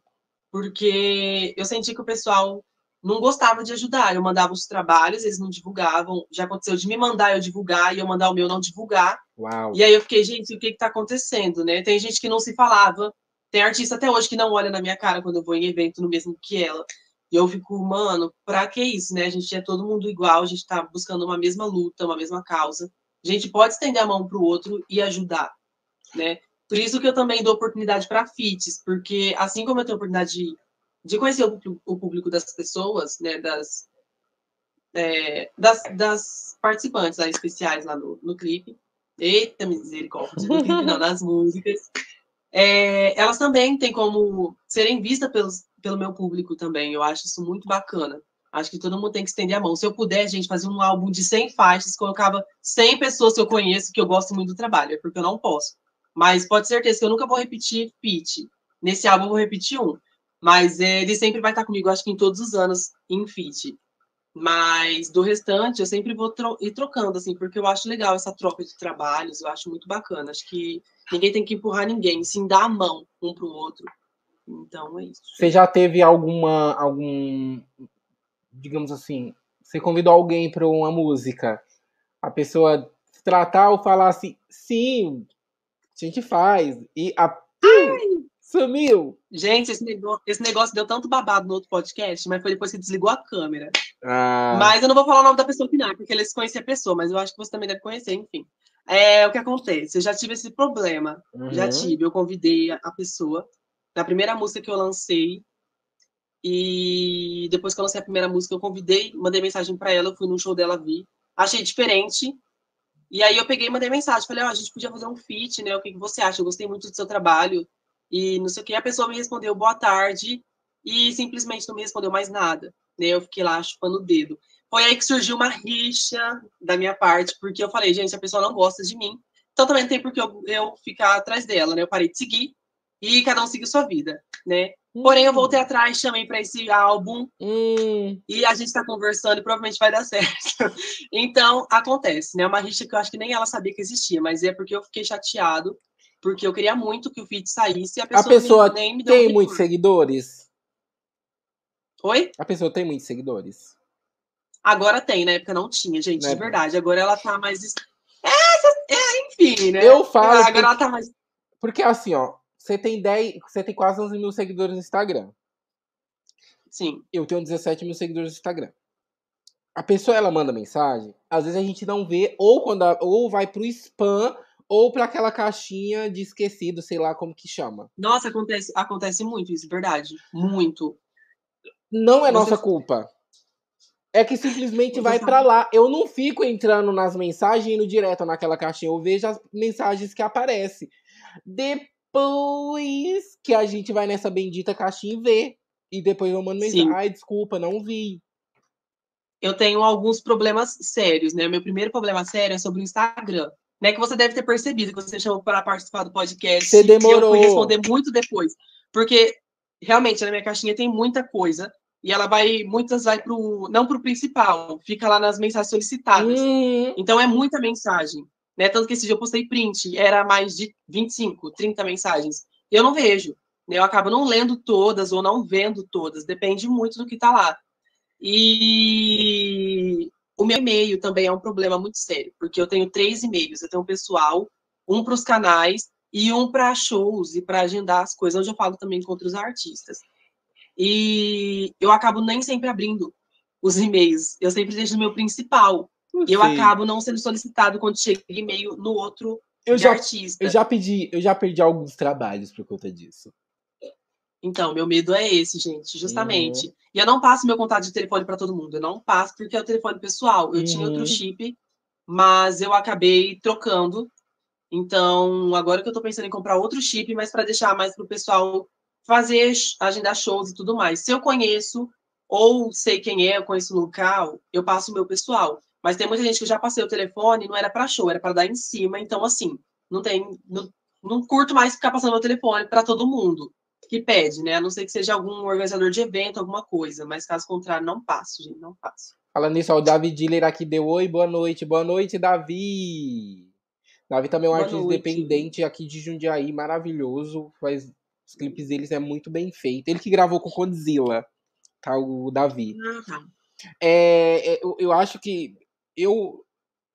Porque 0.51 1.55
eu 1.57 1.65
senti 1.65 1.95
que 1.95 2.01
o 2.01 2.05
pessoal 2.05 2.65
não 3.03 3.21
gostava 3.21 3.63
de 3.63 3.73
ajudar. 3.73 4.15
Eu 4.15 4.23
mandava 4.23 4.53
os 4.53 4.67
trabalhos, 4.67 5.25
eles 5.25 5.39
não 5.39 5.49
divulgavam. 5.49 6.25
Já 6.31 6.45
aconteceu 6.45 6.77
de 6.77 6.87
me 6.87 6.97
mandar 6.97 7.35
eu 7.35 7.41
divulgar 7.41 7.95
e 7.95 8.01
eu 8.01 8.07
mandar 8.07 8.31
o 8.31 8.35
meu 8.35 8.49
não 8.49 8.61
divulgar. 8.61 9.19
Uau. 9.39 9.73
E 9.75 9.83
aí 9.83 9.93
eu 9.93 10.01
fiquei, 10.01 10.23
gente, 10.23 10.55
o 10.55 10.59
que 10.59 10.69
está 10.69 10.87
acontecendo, 10.87 11.65
né? 11.65 11.83
Tem 11.83 11.99
gente 11.99 12.21
que 12.21 12.29
não 12.29 12.39
se 12.39 12.55
falava. 12.55 13.13
Tem 13.51 13.63
artista 13.63 13.97
até 13.97 14.11
hoje 14.11 14.29
que 14.29 14.37
não 14.37 14.53
olha 14.53 14.71
na 14.71 14.81
minha 14.81 14.97
cara 14.97 15.23
quando 15.23 15.37
eu 15.37 15.43
vou 15.43 15.55
em 15.55 15.67
evento 15.67 16.03
no 16.03 16.09
mesmo 16.09 16.37
que 16.41 16.63
ela. 16.63 16.85
E 17.33 17.37
eu 17.37 17.47
fico, 17.49 17.79
mano, 17.79 18.33
pra 18.45 18.67
que 18.67 18.83
isso, 18.83 19.15
né? 19.15 19.27
A 19.27 19.31
gente 19.31 19.55
é 19.55 19.61
todo 19.61 19.87
mundo 19.87 20.09
igual, 20.11 20.43
a 20.43 20.47
gente 20.47 20.67
tá 20.67 20.83
buscando 20.83 21.25
uma 21.25 21.39
mesma 21.39 21.65
luta, 21.65 22.05
uma 22.05 22.17
mesma 22.17 22.43
causa 22.43 22.91
a 23.25 23.29
gente 23.29 23.49
pode 23.49 23.75
estender 23.75 24.03
a 24.03 24.07
mão 24.07 24.27
para 24.27 24.39
o 24.39 24.43
outro 24.43 24.85
e 24.89 25.01
ajudar, 25.03 25.53
né? 26.15 26.39
Por 26.69 26.79
isso 26.79 27.01
que 27.01 27.09
eu 27.09 27.15
também 27.15 27.43
dou 27.43 27.55
oportunidade 27.55 28.07
para 28.07 28.27
FITs, 28.27 28.81
porque 28.85 29.35
assim 29.37 29.65
como 29.65 29.81
eu 29.81 29.85
tenho 29.85 29.97
oportunidade 29.97 30.33
de, 30.33 30.57
de 31.05 31.19
conhecer 31.19 31.45
o, 31.45 31.59
o, 31.85 31.99
público 31.99 32.31
das 32.31 32.55
pessoas, 32.55 33.19
né, 33.21 33.39
das, 33.41 33.89
é, 34.95 35.51
das, 35.59 35.83
das, 35.97 36.57
participantes 36.63 37.19
lá, 37.19 37.29
especiais 37.29 37.85
lá 37.85 37.97
no, 37.97 38.21
no 38.23 38.37
clipe, 38.37 38.79
eita 39.19 39.67
misericórdia, 39.67 40.47
no 40.49 40.59
clipe 40.59 40.69
não, 40.69 40.97
nas 40.97 41.21
músicas, 41.21 41.91
é, 42.53 43.21
elas 43.21 43.37
também 43.37 43.77
têm 43.77 43.93
como 43.93 44.57
serem 44.69 45.03
vistas 45.03 45.67
pelo 45.83 45.99
meu 45.99 46.13
público 46.13 46.55
também, 46.55 46.93
eu 46.93 47.03
acho 47.03 47.27
isso 47.27 47.45
muito 47.45 47.67
bacana. 47.67 48.23
Acho 48.53 48.71
que 48.71 48.79
todo 48.79 48.97
mundo 48.97 49.13
tem 49.13 49.23
que 49.23 49.31
estender 49.31 49.57
a 49.57 49.61
mão. 49.61 49.77
Se 49.77 49.87
eu 49.87 49.95
puder, 49.95 50.29
gente, 50.29 50.49
fazer 50.49 50.69
um 50.69 50.83
álbum 50.83 51.11
de 51.11 51.23
100 51.23 51.51
faixas, 51.51 51.95
colocava 51.95 52.45
100 52.61 52.99
pessoas 52.99 53.35
que 53.35 53.41
eu 53.41 53.47
conheço, 53.47 53.93
que 53.93 54.01
eu 54.01 54.07
gosto 54.07 54.35
muito 54.35 54.49
do 54.49 54.57
trabalho, 54.57 54.95
é 54.95 54.97
porque 54.97 55.19
eu 55.19 55.23
não 55.23 55.39
posso. 55.39 55.77
Mas 56.15 56.49
pode 56.49 56.67
ter 56.67 56.75
certeza 56.75 56.99
que 56.99 57.05
eu 57.05 57.11
nunca 57.11 57.27
vou 57.27 57.39
repetir 57.39 57.93
feat. 58.01 58.49
Nesse 58.83 59.07
álbum 59.07 59.25
eu 59.25 59.29
vou 59.31 59.39
repetir 59.39 59.81
um. 59.81 59.97
Mas 60.41 60.81
ele 60.81 61.15
sempre 61.15 61.41
vai 61.41 61.53
estar 61.53 61.65
comigo, 61.65 61.89
acho 61.89 62.03
que 62.03 62.11
em 62.11 62.17
todos 62.17 62.41
os 62.41 62.55
anos, 62.55 62.91
em 63.09 63.27
feat. 63.27 63.79
Mas 64.35 65.11
do 65.11 65.23
restante, 65.23 65.81
eu 65.81 65.87
sempre 65.87 66.15
vou 66.15 66.31
tro 66.31 66.57
ir 66.61 66.73
trocando, 66.73 67.19
assim, 67.19 67.35
porque 67.35 67.59
eu 67.59 67.67
acho 67.67 67.89
legal 67.89 68.15
essa 68.15 68.33
troca 68.33 68.65
de 68.65 68.77
trabalhos, 68.77 69.41
eu 69.41 69.49
acho 69.49 69.69
muito 69.69 69.87
bacana. 69.87 70.31
Acho 70.31 70.49
que 70.49 70.83
ninguém 71.13 71.33
tem 71.33 71.45
que 71.45 71.55
empurrar 71.55 71.87
ninguém, 71.87 72.23
sim 72.25 72.47
dar 72.47 72.65
a 72.65 72.69
mão 72.69 73.07
um 73.21 73.35
para 73.35 73.45
o 73.45 73.53
outro. 73.53 73.85
Então 74.47 74.99
é 74.99 75.05
isso. 75.05 75.23
Você 75.37 75.51
já 75.51 75.67
teve 75.67 76.01
alguma 76.01 76.75
algum 76.75 77.61
digamos 78.53 78.91
assim, 78.93 79.35
você 79.63 79.81
convidou 79.81 80.13
alguém 80.13 80.51
para 80.51 80.67
uma 80.67 80.91
música, 80.91 81.63
a 82.21 82.31
pessoa 82.31 82.91
tratar 83.23 83.71
ou 83.71 83.83
falar 83.83 84.09
assim, 84.09 84.37
sim, 84.49 85.27
a 86.01 86.05
gente 86.05 86.23
faz, 86.23 86.79
e 86.97 87.13
a 87.17 87.27
Ai! 87.63 88.25
sumiu. 88.41 89.19
Gente, 89.31 89.71
esse 89.71 89.85
negócio, 89.85 90.23
esse 90.27 90.43
negócio 90.43 90.75
deu 90.75 90.87
tanto 90.87 91.09
babado 91.09 91.47
no 91.47 91.55
outro 91.55 91.69
podcast, 91.69 92.29
mas 92.29 92.43
foi 92.43 92.53
depois 92.53 92.71
que 92.73 92.79
desligou 92.79 93.11
a 93.11 93.17
câmera. 93.17 93.71
Ah. 94.03 94.57
Mas 94.59 94.83
eu 94.83 94.89
não 94.89 94.95
vou 94.95 95.05
falar 95.05 95.21
o 95.21 95.25
nome 95.25 95.37
da 95.37 95.45
pessoa 95.45 95.69
final, 95.69 95.95
porque 95.97 96.13
eles 96.13 96.33
conhecem 96.33 96.61
a 96.61 96.65
pessoa, 96.65 96.97
mas 96.97 97.11
eu 97.11 97.19
acho 97.19 97.33
que 97.33 97.39
você 97.39 97.51
também 97.51 97.69
deve 97.69 97.81
conhecer, 97.81 98.15
enfim. 98.15 98.45
É 98.89 99.25
o 99.27 99.31
que 99.31 99.39
acontece. 99.39 99.99
Eu 99.99 100.03
já 100.03 100.13
tive 100.13 100.33
esse 100.33 100.51
problema. 100.51 101.23
Uhum. 101.33 101.53
Já 101.53 101.69
tive. 101.69 102.05
Eu 102.05 102.11
convidei 102.11 102.73
a 102.73 102.91
pessoa. 102.91 103.49
Na 103.95 104.05
primeira 104.05 104.35
música 104.35 104.61
que 104.61 104.71
eu 104.71 104.77
lancei, 104.77 105.45
e 106.43 107.49
depois 107.51 107.75
que 107.75 107.81
eu 107.81 107.83
lancei 107.83 108.01
a 108.01 108.05
primeira 108.05 108.29
música, 108.29 108.55
eu 108.55 108.61
convidei, 108.61 109.13
mandei 109.15 109.41
mensagem 109.41 109.77
para 109.77 109.93
ela, 109.93 110.09
eu 110.11 110.17
fui 110.17 110.27
no 110.27 110.39
show 110.39 110.55
dela, 110.55 110.79
vi. 110.79 111.07
Achei 111.37 111.63
diferente. 111.63 112.35
E 113.11 113.23
aí 113.23 113.37
eu 113.37 113.47
peguei 113.47 113.67
e 113.67 113.71
mandei 113.71 113.91
mensagem. 113.91 114.27
Falei, 114.27 114.45
ó, 114.45 114.47
oh, 114.47 114.51
a 114.51 114.55
gente 114.55 114.73
podia 114.73 114.91
fazer 114.91 115.07
um 115.07 115.17
feat, 115.17 115.63
né? 115.63 115.77
O 115.77 115.83
que, 115.83 115.93
que 115.93 115.99
você 115.99 116.21
acha? 116.23 116.41
Eu 116.41 116.45
gostei 116.45 116.67
muito 116.67 116.89
do 116.89 116.95
seu 116.95 117.07
trabalho. 117.07 117.67
E 118.11 118.39
não 118.39 118.49
sei 118.49 118.63
o 118.63 118.67
que. 118.67 118.75
A 118.75 118.83
pessoa 118.83 119.09
me 119.09 119.17
respondeu 119.17 119.55
boa 119.55 119.75
tarde 119.75 120.43
e 120.85 121.13
simplesmente 121.13 121.69
não 121.69 121.75
me 121.75 121.83
respondeu 121.83 122.11
mais 122.11 122.29
nada. 122.29 122.75
Né? 122.99 123.09
Eu 123.09 123.21
fiquei 123.21 123.43
lá 123.43 123.63
chupando 123.63 123.97
o 123.97 124.03
dedo. 124.03 124.39
Foi 124.69 124.85
aí 124.85 124.97
que 124.97 125.05
surgiu 125.05 125.37
uma 125.37 125.49
rixa 125.49 126.41
da 126.61 126.77
minha 126.77 126.95
parte, 126.95 127.35
porque 127.41 127.63
eu 127.63 127.71
falei, 127.71 127.93
gente, 127.93 128.15
a 128.15 128.21
pessoa 128.21 128.43
não 128.43 128.55
gosta 128.55 128.83
de 128.83 128.97
mim. 128.97 129.19
Então 129.53 129.67
também 129.67 129.87
tem 129.87 130.01
porque 130.01 130.21
eu, 130.21 130.43
eu 130.47 130.77
ficar 130.85 131.17
atrás 131.17 131.45
dela, 131.45 131.75
né? 131.75 131.83
Eu 131.83 131.89
parei 131.89 132.09
de 132.09 132.17
seguir 132.17 132.55
e 133.03 133.23
cada 133.23 133.43
um 133.43 133.47
seguiu 133.47 133.67
sua 133.67 133.87
vida, 133.87 134.23
né? 134.47 134.71
Porém, 134.93 135.25
eu 135.25 135.33
voltei 135.33 135.59
hum. 135.59 135.63
atrás, 135.63 135.99
chamei 135.99 136.27
para 136.27 136.41
esse 136.41 136.69
álbum 136.69 137.29
hum. 137.41 138.21
e 138.29 138.45
a 138.45 138.55
gente 138.55 138.67
está 138.67 138.85
conversando 138.85 139.39
e 139.39 139.43
provavelmente 139.43 139.79
vai 139.79 139.93
dar 139.93 140.03
certo. 140.05 140.75
então, 141.13 141.67
acontece, 141.71 142.37
né? 142.37 142.47
Uma 142.47 142.61
rixa 142.61 142.87
que 142.87 142.95
eu 142.95 142.99
acho 142.99 143.11
que 143.11 143.19
nem 143.19 143.33
ela 143.33 143.47
sabia 143.47 143.73
que 143.73 143.81
existia, 143.81 144.21
mas 144.21 144.43
é 144.43 144.53
porque 144.53 144.75
eu 144.75 144.83
fiquei 144.83 145.05
chateado, 145.05 145.79
porque 146.21 146.47
eu 146.47 146.53
queria 146.53 146.75
muito 146.75 147.11
que 147.11 147.21
o 147.21 147.27
feat 147.27 147.49
saísse 147.49 148.01
e 148.01 148.03
a 148.03 148.07
pessoa, 148.07 148.25
a 148.25 148.29
pessoa 148.41 148.73
nem, 148.73 148.89
nem 148.89 148.97
me 148.97 149.03
deu 149.05 149.15
tem 149.15 149.29
um 149.29 149.33
muitos 149.33 149.57
seguidores? 149.57 150.51
Oi? 152.03 152.33
A 152.39 152.45
pessoa 152.45 152.73
tem 152.73 152.85
muitos 152.85 153.07
seguidores? 153.07 153.77
Agora 154.63 155.01
tem, 155.01 155.25
na 155.25 155.33
época 155.33 155.55
não 155.55 155.71
tinha, 155.71 156.03
gente, 156.03 156.27
de 156.27 156.35
verdade. 156.35 156.77
Agora 156.77 157.01
ela 157.01 157.17
tá 157.17 157.39
mais 157.39 157.61
é, 158.23 158.95
é, 158.95 159.27
enfim, 159.27 159.73
né? 159.73 159.87
Eu 159.87 160.05
falo. 160.05 160.27
Agora 160.27 160.45
porque, 160.45 160.59
ela 160.59 160.77
tá 160.77 160.89
mais. 160.89 161.11
Porque 161.61 161.83
assim, 161.83 162.15
ó, 162.15 162.35
você 162.61 162.77
tem 162.77 163.01
10. 163.01 163.39
Você 163.49 163.65
tem 163.65 163.75
quase 163.75 164.01
11 164.01 164.19
mil 164.19 164.31
seguidores 164.31 164.75
no 164.75 164.81
Instagram. 164.81 165.31
Sim. 166.71 167.03
Eu 167.13 167.25
tenho 167.25 167.43
17 167.43 167.85
mil 167.85 167.95
seguidores 167.95 168.33
no 168.33 168.37
Instagram. 168.37 168.71
A 169.75 169.83
pessoa 169.83 170.17
ela 170.17 170.31
manda 170.31 170.53
mensagem, 170.53 171.15
às 171.31 171.45
vezes 171.45 171.59
a 171.59 171.63
gente 171.63 171.87
não 171.87 172.07
vê, 172.07 172.35
ou 172.39 172.63
quando 172.63 172.83
a, 172.83 172.99
ou 173.01 173.31
vai 173.31 173.47
pro 173.47 173.65
spam, 173.65 174.37
ou 174.69 174.93
para 174.93 175.05
aquela 175.05 175.31
caixinha 175.31 176.11
de 176.11 176.21
esquecido, 176.21 176.83
sei 176.83 176.99
lá 176.99 177.15
como 177.15 177.35
que 177.35 177.49
chama. 177.49 177.91
Nossa, 177.97 178.29
acontece, 178.29 178.73
acontece 178.77 179.25
muito 179.25 179.53
isso, 179.53 179.69
verdade. 179.69 180.15
Muito. 180.35 180.99
Não 181.91 182.27
é 182.27 182.33
Você... 182.33 182.33
nossa 182.33 182.59
culpa. 182.59 183.09
É 184.13 184.25
que 184.25 184.37
simplesmente 184.37 185.01
vai 185.01 185.21
para 185.21 185.41
lá. 185.41 185.71
Eu 185.73 185.89
não 185.89 186.07
fico 186.07 186.45
entrando 186.45 186.93
nas 186.93 187.15
mensagens 187.15 187.67
e 187.67 187.75
indo 187.75 187.87
direto 187.87 188.25
naquela 188.25 188.57
caixinha. 188.57 188.91
Eu 188.91 189.01
vejo 189.01 189.27
as 189.29 189.41
mensagens 189.53 190.13
que 190.13 190.21
aparecem. 190.21 190.89
Depois 191.47 192.00
que 193.43 193.55
a 193.55 193.65
gente 193.67 193.93
vai 193.93 194.07
nessa 194.07 194.31
bendita 194.31 194.75
caixinha 194.75 195.15
e 195.15 195.21
vê. 195.21 195.57
E 195.93 196.03
depois 196.03 196.33
eu 196.33 196.43
mando 196.43 196.61
mensagem. 196.61 196.93
Ai, 196.93 197.11
desculpa, 197.11 197.59
não 197.59 197.83
vi. 197.83 198.21
Eu 199.43 199.55
tenho 199.55 199.83
alguns 199.83 200.21
problemas 200.21 200.77
sérios, 200.81 201.33
né? 201.33 201.49
Meu 201.49 201.63
primeiro 201.63 201.91
problema 201.91 202.25
sério 202.25 202.55
é 202.55 202.59
sobre 202.59 202.81
o 202.81 202.85
Instagram. 202.85 203.51
Né, 203.81 203.95
que 203.95 203.99
você 203.99 204.15
deve 204.15 204.35
ter 204.35 204.43
percebido 204.43 204.93
que 204.93 205.03
você 205.03 205.19
chamou 205.19 205.43
para 205.43 205.63
participar 205.63 206.05
do 206.05 206.13
podcast. 206.13 206.69
Você 206.69 206.83
demorou. 206.83 207.21
eu 207.21 207.29
fui 207.31 207.39
responder 207.39 207.81
muito 207.89 208.13
depois. 208.13 208.53
Porque 208.93 209.35
realmente 209.83 210.23
na 210.23 210.31
minha 210.31 210.45
caixinha 210.45 210.75
tem 210.75 210.87
muita 210.87 211.23
coisa 211.27 211.73
e 212.03 212.13
ela 212.13 212.27
vai, 212.27 212.63
muitas 212.65 213.05
vai 213.05 213.23
pro, 213.23 213.69
não 213.71 213.87
pro 213.87 214.03
principal, 214.03 214.79
fica 214.85 215.09
lá 215.09 215.19
nas 215.19 215.39
mensagens 215.39 215.71
solicitadas. 215.71 216.39
Hum. 216.41 216.95
Então 216.97 217.21
é 217.21 217.27
muita 217.27 217.61
mensagem, 217.61 218.25
né? 218.61 218.69
Tanto 218.69 218.87
que 218.87 218.93
esse 218.93 219.07
dia 219.07 219.15
eu 219.15 219.19
postei 219.19 219.49
print, 219.49 219.97
era 219.97 220.23
mais 220.23 220.55
de 220.55 220.77
25, 220.87 221.51
30 221.53 221.83
mensagens. 221.83 222.45
Eu 222.71 222.83
não 222.83 222.93
vejo, 222.93 223.35
né? 223.67 223.79
Eu 223.79 223.83
acabo 223.83 224.11
não 224.11 224.27
lendo 224.27 224.55
todas 224.55 225.13
ou 225.13 225.23
não 225.23 225.43
vendo 225.43 225.83
todas, 225.91 226.27
depende 226.27 226.69
muito 226.69 226.99
do 226.99 227.07
que 227.07 227.17
tá 227.17 227.31
lá. 227.31 227.57
E 228.21 230.11
o 230.37 230.45
meu 230.45 230.59
e-mail 230.59 231.01
também 231.01 231.25
é 231.25 231.33
um 231.33 231.41
problema 231.41 231.79
muito 231.79 231.97
sério, 231.97 232.35
porque 232.39 232.61
eu 232.61 232.67
tenho 232.67 232.91
três 232.91 233.23
e-mails, 233.23 233.63
eu 233.63 233.71
tenho 233.71 233.83
um 233.83 233.87
pessoal, 233.87 234.47
um 234.87 235.03
para 235.03 235.15
os 235.15 235.25
canais 235.25 235.89
e 236.13 236.31
um 236.31 236.53
para 236.53 236.75
shows 236.75 237.35
e 237.37 237.41
para 237.41 237.63
agendar 237.63 238.03
as 238.03 238.15
coisas, 238.15 238.39
onde 238.39 238.51
eu 238.51 238.57
falo 238.57 238.77
também 238.77 239.01
com 239.01 239.13
outros 239.13 239.35
artistas. 239.35 240.01
E 240.77 241.73
eu 241.81 241.91
acabo 241.91 242.21
nem 242.21 242.43
sempre 242.43 242.69
abrindo 242.69 243.15
os 243.63 243.79
e-mails. 243.79 244.37
Eu 244.39 244.51
sempre 244.51 244.75
deixo 244.77 244.93
no 244.93 244.99
meu 244.99 245.15
principal. 245.15 245.91
Eu 246.29 246.43
acabo 246.43 246.85
não 246.85 247.01
sendo 247.01 247.19
solicitado 247.19 247.79
quando 247.79 248.01
chega 248.01 248.23
e-mail 248.29 248.77
no 248.77 248.91
outro 248.91 249.41
eu 249.65 249.79
já, 249.79 249.91
artista. 249.91 250.43
Eu 250.45 250.51
já 250.51 250.65
pedi, 250.65 251.09
eu 251.13 251.21
já 251.21 251.35
perdi 251.35 251.61
alguns 251.61 251.95
trabalhos 251.95 252.53
por 252.53 252.65
conta 252.65 252.91
disso. 252.91 253.33
Então, 254.43 254.73
meu 254.73 254.87
medo 254.87 255.15
é 255.15 255.29
esse, 255.29 255.59
gente, 255.59 255.99
justamente. 255.99 256.67
Uhum. 256.67 256.73
E 256.95 256.99
eu 256.99 257.07
não 257.07 257.21
passo 257.21 257.47
meu 257.47 257.57
contato 257.57 257.85
de 257.85 257.93
telefone 257.93 258.25
para 258.25 258.39
todo 258.39 258.57
mundo. 258.57 258.77
Eu 258.77 258.81
não 258.81 258.99
passo 258.99 259.35
porque 259.37 259.57
é 259.57 259.61
o 259.61 259.65
telefone 259.65 260.01
pessoal. 260.01 260.55
Eu 260.55 260.61
uhum. 260.61 260.65
tinha 260.65 260.87
outro 260.87 261.01
uhum. 261.01 261.07
chip, 261.07 261.57
mas 262.07 262.61
eu 262.61 262.73
acabei 262.73 263.39
trocando. 263.41 264.11
Então, 264.73 265.55
agora 265.55 265.83
que 265.83 265.89
eu 265.89 265.91
estou 265.91 266.03
pensando 266.03 266.25
em 266.25 266.31
comprar 266.31 266.57
outro 266.57 266.81
chip, 266.81 267.15
mas 267.15 267.31
para 267.31 267.45
deixar 267.45 267.77
mais 267.77 267.95
para 267.95 268.05
o 268.05 268.09
pessoal 268.09 268.67
fazer, 269.07 269.53
agendar 269.79 270.15
shows 270.15 270.51
e 270.51 270.55
tudo 270.55 270.75
mais. 270.75 271.01
Se 271.01 271.13
eu 271.13 271.21
conheço 271.21 271.89
ou 272.29 272.73
sei 272.73 273.01
quem 273.01 273.29
é, 273.29 273.37
eu 273.37 273.45
conheço 273.45 273.77
o 273.77 273.81
local, 273.81 274.41
eu 274.53 274.65
passo 274.65 274.91
o 274.91 274.95
meu 274.95 275.05
pessoal. 275.05 275.61
Mas 275.83 275.97
tem 275.97 276.07
muita 276.07 276.23
gente 276.23 276.39
que 276.39 276.47
já 276.47 276.59
passei 276.59 276.85
o 276.85 276.89
telefone, 276.89 277.49
não 277.49 277.57
era 277.57 277.71
para 277.71 277.89
show, 277.89 278.11
era 278.11 278.21
para 278.21 278.33
dar 278.35 278.47
em 278.47 278.55
cima. 278.55 279.01
Então, 279.01 279.25
assim, 279.25 279.59
não 279.91 280.03
tem. 280.03 280.27
Não, 280.49 280.69
não 281.03 281.27
curto 281.27 281.55
mais 281.55 281.75
ficar 281.75 281.91
passando 281.91 282.13
meu 282.13 282.21
telefone 282.21 282.67
para 282.69 282.83
todo 282.83 283.07
mundo 283.07 283.53
que 283.91 284.01
pede, 284.01 284.41
né? 284.45 284.55
A 284.55 284.61
não 284.61 284.71
ser 284.71 284.85
que 284.85 284.93
seja 284.93 285.15
algum 285.15 285.45
organizador 285.45 285.91
de 285.91 286.01
evento, 286.01 286.39
alguma 286.39 286.63
coisa. 286.65 287.05
Mas 287.05 287.27
caso 287.27 287.45
contrário, 287.45 287.85
não 287.85 288.03
passo, 288.03 288.41
gente, 288.41 288.61
não 288.61 288.73
passo. 288.81 289.17
Falando 289.35 289.55
nisso, 289.55 289.73
ó, 289.73 289.79
o 289.79 289.81
Davi 289.81 290.13
Diller 290.13 290.45
aqui 290.45 290.65
deu 290.65 290.87
oi, 290.87 291.09
boa 291.09 291.27
noite. 291.27 291.65
Boa 291.65 291.83
noite, 291.83 292.17
Davi. 292.17 293.49
Davi 294.09 294.29
também 294.29 294.47
é 294.47 294.51
um 294.51 294.55
boa 294.55 294.65
artista 294.65 294.81
noite. 294.81 294.95
independente 294.95 295.65
aqui 295.65 295.89
de 295.89 296.01
Jundiaí, 296.01 296.53
maravilhoso. 296.53 297.53
Faz 297.61 297.91
os 298.27 298.35
clipes 298.37 298.69
deles 298.69 298.93
é 298.93 299.01
muito 299.01 299.29
bem 299.29 299.51
feito. 299.53 299.89
Ele 299.89 299.99
que 299.99 300.09
gravou 300.09 300.41
com 300.41 300.51
Godzilla, 300.51 301.27
tá? 301.81 301.99
O 301.99 302.31
Davi. 302.31 302.77
Uhum. 302.79 303.27
É, 303.83 304.65
eu, 304.65 304.77
eu 304.79 304.93
acho 304.93 305.19
que 305.19 305.57
eu 305.97 306.45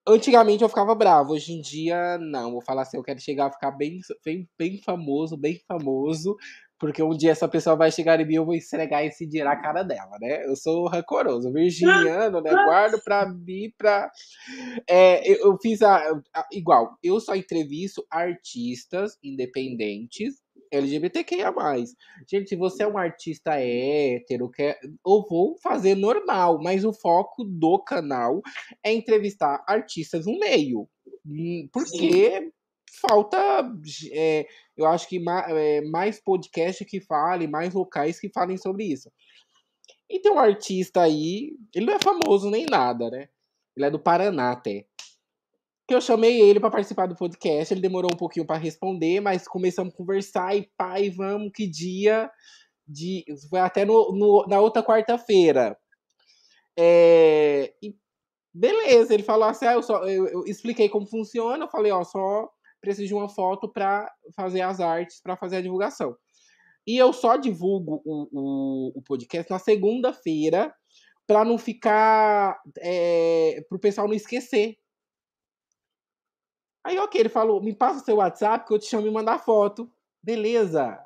Antigamente 0.08 0.62
eu 0.62 0.70
ficava 0.70 0.94
bravo, 0.94 1.34
hoje 1.34 1.52
em 1.52 1.62
dia 1.62 2.18
não. 2.20 2.52
Vou 2.52 2.62
falar 2.62 2.84
assim, 2.84 2.96
eu 2.96 3.04
quero 3.04 3.20
chegar 3.20 3.48
a 3.48 3.52
ficar 3.52 3.72
bem, 3.72 4.00
bem, 4.24 4.48
bem 4.56 4.78
famoso, 4.78 5.36
bem 5.36 5.60
famoso, 5.68 6.38
porque 6.78 7.02
um 7.02 7.18
dia 7.18 7.32
essa 7.32 7.48
pessoa 7.48 7.76
vai 7.76 7.92
chegar 7.92 8.20
em 8.20 8.26
mim 8.26 8.34
e 8.34 8.36
eu 8.36 8.46
vou 8.46 8.54
esfregar 8.54 9.04
esse 9.04 9.26
dia 9.26 9.44
na 9.44 9.56
cara 9.56 9.82
dela, 9.82 10.16
né? 10.22 10.46
Eu 10.46 10.56
sou 10.56 10.88
rancoroso, 10.88 11.52
virginiano, 11.52 12.40
né? 12.40 12.52
Guardo 12.52 13.02
pra 13.04 13.26
mim, 13.26 13.74
pra. 13.76 14.12
É, 14.88 15.28
eu, 15.28 15.38
eu 15.38 15.58
fiz 15.60 15.82
a, 15.82 15.98
a, 16.32 16.48
Igual, 16.52 17.00
eu 17.02 17.20
só 17.20 17.36
entrevisto 17.36 18.06
artistas 18.12 19.18
independentes 19.24 20.45
LGBTQIA. 20.72 21.54
Gente, 22.30 22.50
se 22.50 22.56
você 22.56 22.84
é 22.84 22.88
um 22.88 22.98
artista 22.98 23.54
hétero, 23.60 24.50
quer, 24.50 24.80
eu 24.84 25.26
vou 25.30 25.58
fazer 25.62 25.96
normal, 25.96 26.60
mas 26.62 26.84
o 26.84 26.94
foco 26.94 27.44
do 27.44 27.80
canal 27.80 28.42
é 28.84 28.94
entrevistar 28.94 29.64
artistas 29.68 30.26
no 30.26 30.38
meio. 30.40 30.88
Hum, 31.26 31.68
porque 31.72 32.42
Sim. 32.42 32.52
falta. 33.02 33.38
É, 34.12 34.46
eu 34.78 34.86
acho 34.86 35.08
que 35.08 35.20
mais, 35.20 35.46
é, 35.50 35.82
mais 35.82 36.22
podcast 36.22 36.84
que 36.86 37.00
falem, 37.00 37.48
mais 37.48 37.74
locais 37.74 38.20
que 38.20 38.30
falem 38.30 38.58
sobre 38.58 38.86
isso. 38.86 39.12
E 40.10 40.20
tem 40.20 40.32
um 40.32 40.40
artista 40.40 41.02
aí, 41.02 41.54
ele 41.74 41.88
não 41.88 41.94
é 41.96 42.00
famoso 42.00 42.50
nem 42.50 42.66
nada, 42.66 43.10
né? 43.10 43.28
Ele 43.76 43.86
é 43.86 43.92
do 43.92 44.00
Paraná 44.00 44.52
até 44.52 44.86
que 45.88 45.94
eu 45.94 46.02
chamei 46.02 46.42
ele 46.42 46.60
para 46.60 46.72
participar 46.72 47.08
do 47.08 47.16
podcast. 47.16 47.74
Ele 47.74 47.82
demorou 47.82 48.12
um 48.14 48.18
pouquinho 48.18 48.46
para 48.46 48.58
responder, 48.58 49.20
mas 49.20 49.48
começamos 49.48 49.94
a 49.94 49.98
conversar 49.98 50.56
e 50.56 50.70
pai, 50.78 51.10
vamos, 51.10 51.52
que 51.54 51.68
dia 51.68 52.30
de 52.88 53.26
foi 53.50 53.60
até 53.60 53.84
no, 53.86 54.12
no 54.14 54.46
na 54.48 54.60
outra 54.60 54.84
quarta-feira. 54.84 55.78
É, 56.78 57.74
e 57.82 57.96
beleza, 58.54 59.14
ele 59.14 59.24
falou 59.24 59.48
assim, 59.48 59.66
ah, 59.66 59.74
eu, 59.74 59.84
só, 59.84 60.04
eu, 60.06 60.28
eu, 60.28 60.44
expliquei 60.46 60.90
como 60.90 61.08
funciona, 61.08 61.66
eu 61.66 61.70
falei, 61.70 61.92
ó, 61.92 62.04
só 62.04 62.50
preciso 62.82 63.08
de 63.08 63.14
uma 63.14 63.30
foto 63.30 63.72
para 63.72 64.12
fazer 64.36 64.62
as 64.62 64.80
artes, 64.80 65.22
para 65.22 65.36
fazer 65.36 65.58
a 65.58 65.62
divulgação. 65.62 66.16
E 66.86 66.98
eu 66.98 67.12
só 67.12 67.36
divulgo 67.36 68.02
o, 68.06 68.28
o, 68.32 69.00
o 69.00 69.02
podcast 69.02 69.52
na 69.52 69.58
segunda-feira 69.58 70.74
para 71.26 71.44
não 71.44 71.58
ficar, 71.58 72.60
é, 72.80 73.64
para 73.68 73.76
o 73.76 73.82
pessoal 73.82 74.08
não 74.08 74.14
esquecer 74.14 74.78
Aí, 76.86 77.00
ok, 77.00 77.20
ele 77.20 77.30
falou: 77.30 77.60
me 77.60 77.74
passa 77.74 78.06
seu 78.06 78.18
WhatsApp 78.18 78.68
que 78.68 78.72
eu 78.72 78.78
te 78.78 78.86
chamo 78.86 79.08
e 79.08 79.12
mandar 79.12 79.40
foto. 79.40 79.92
Beleza. 80.22 81.04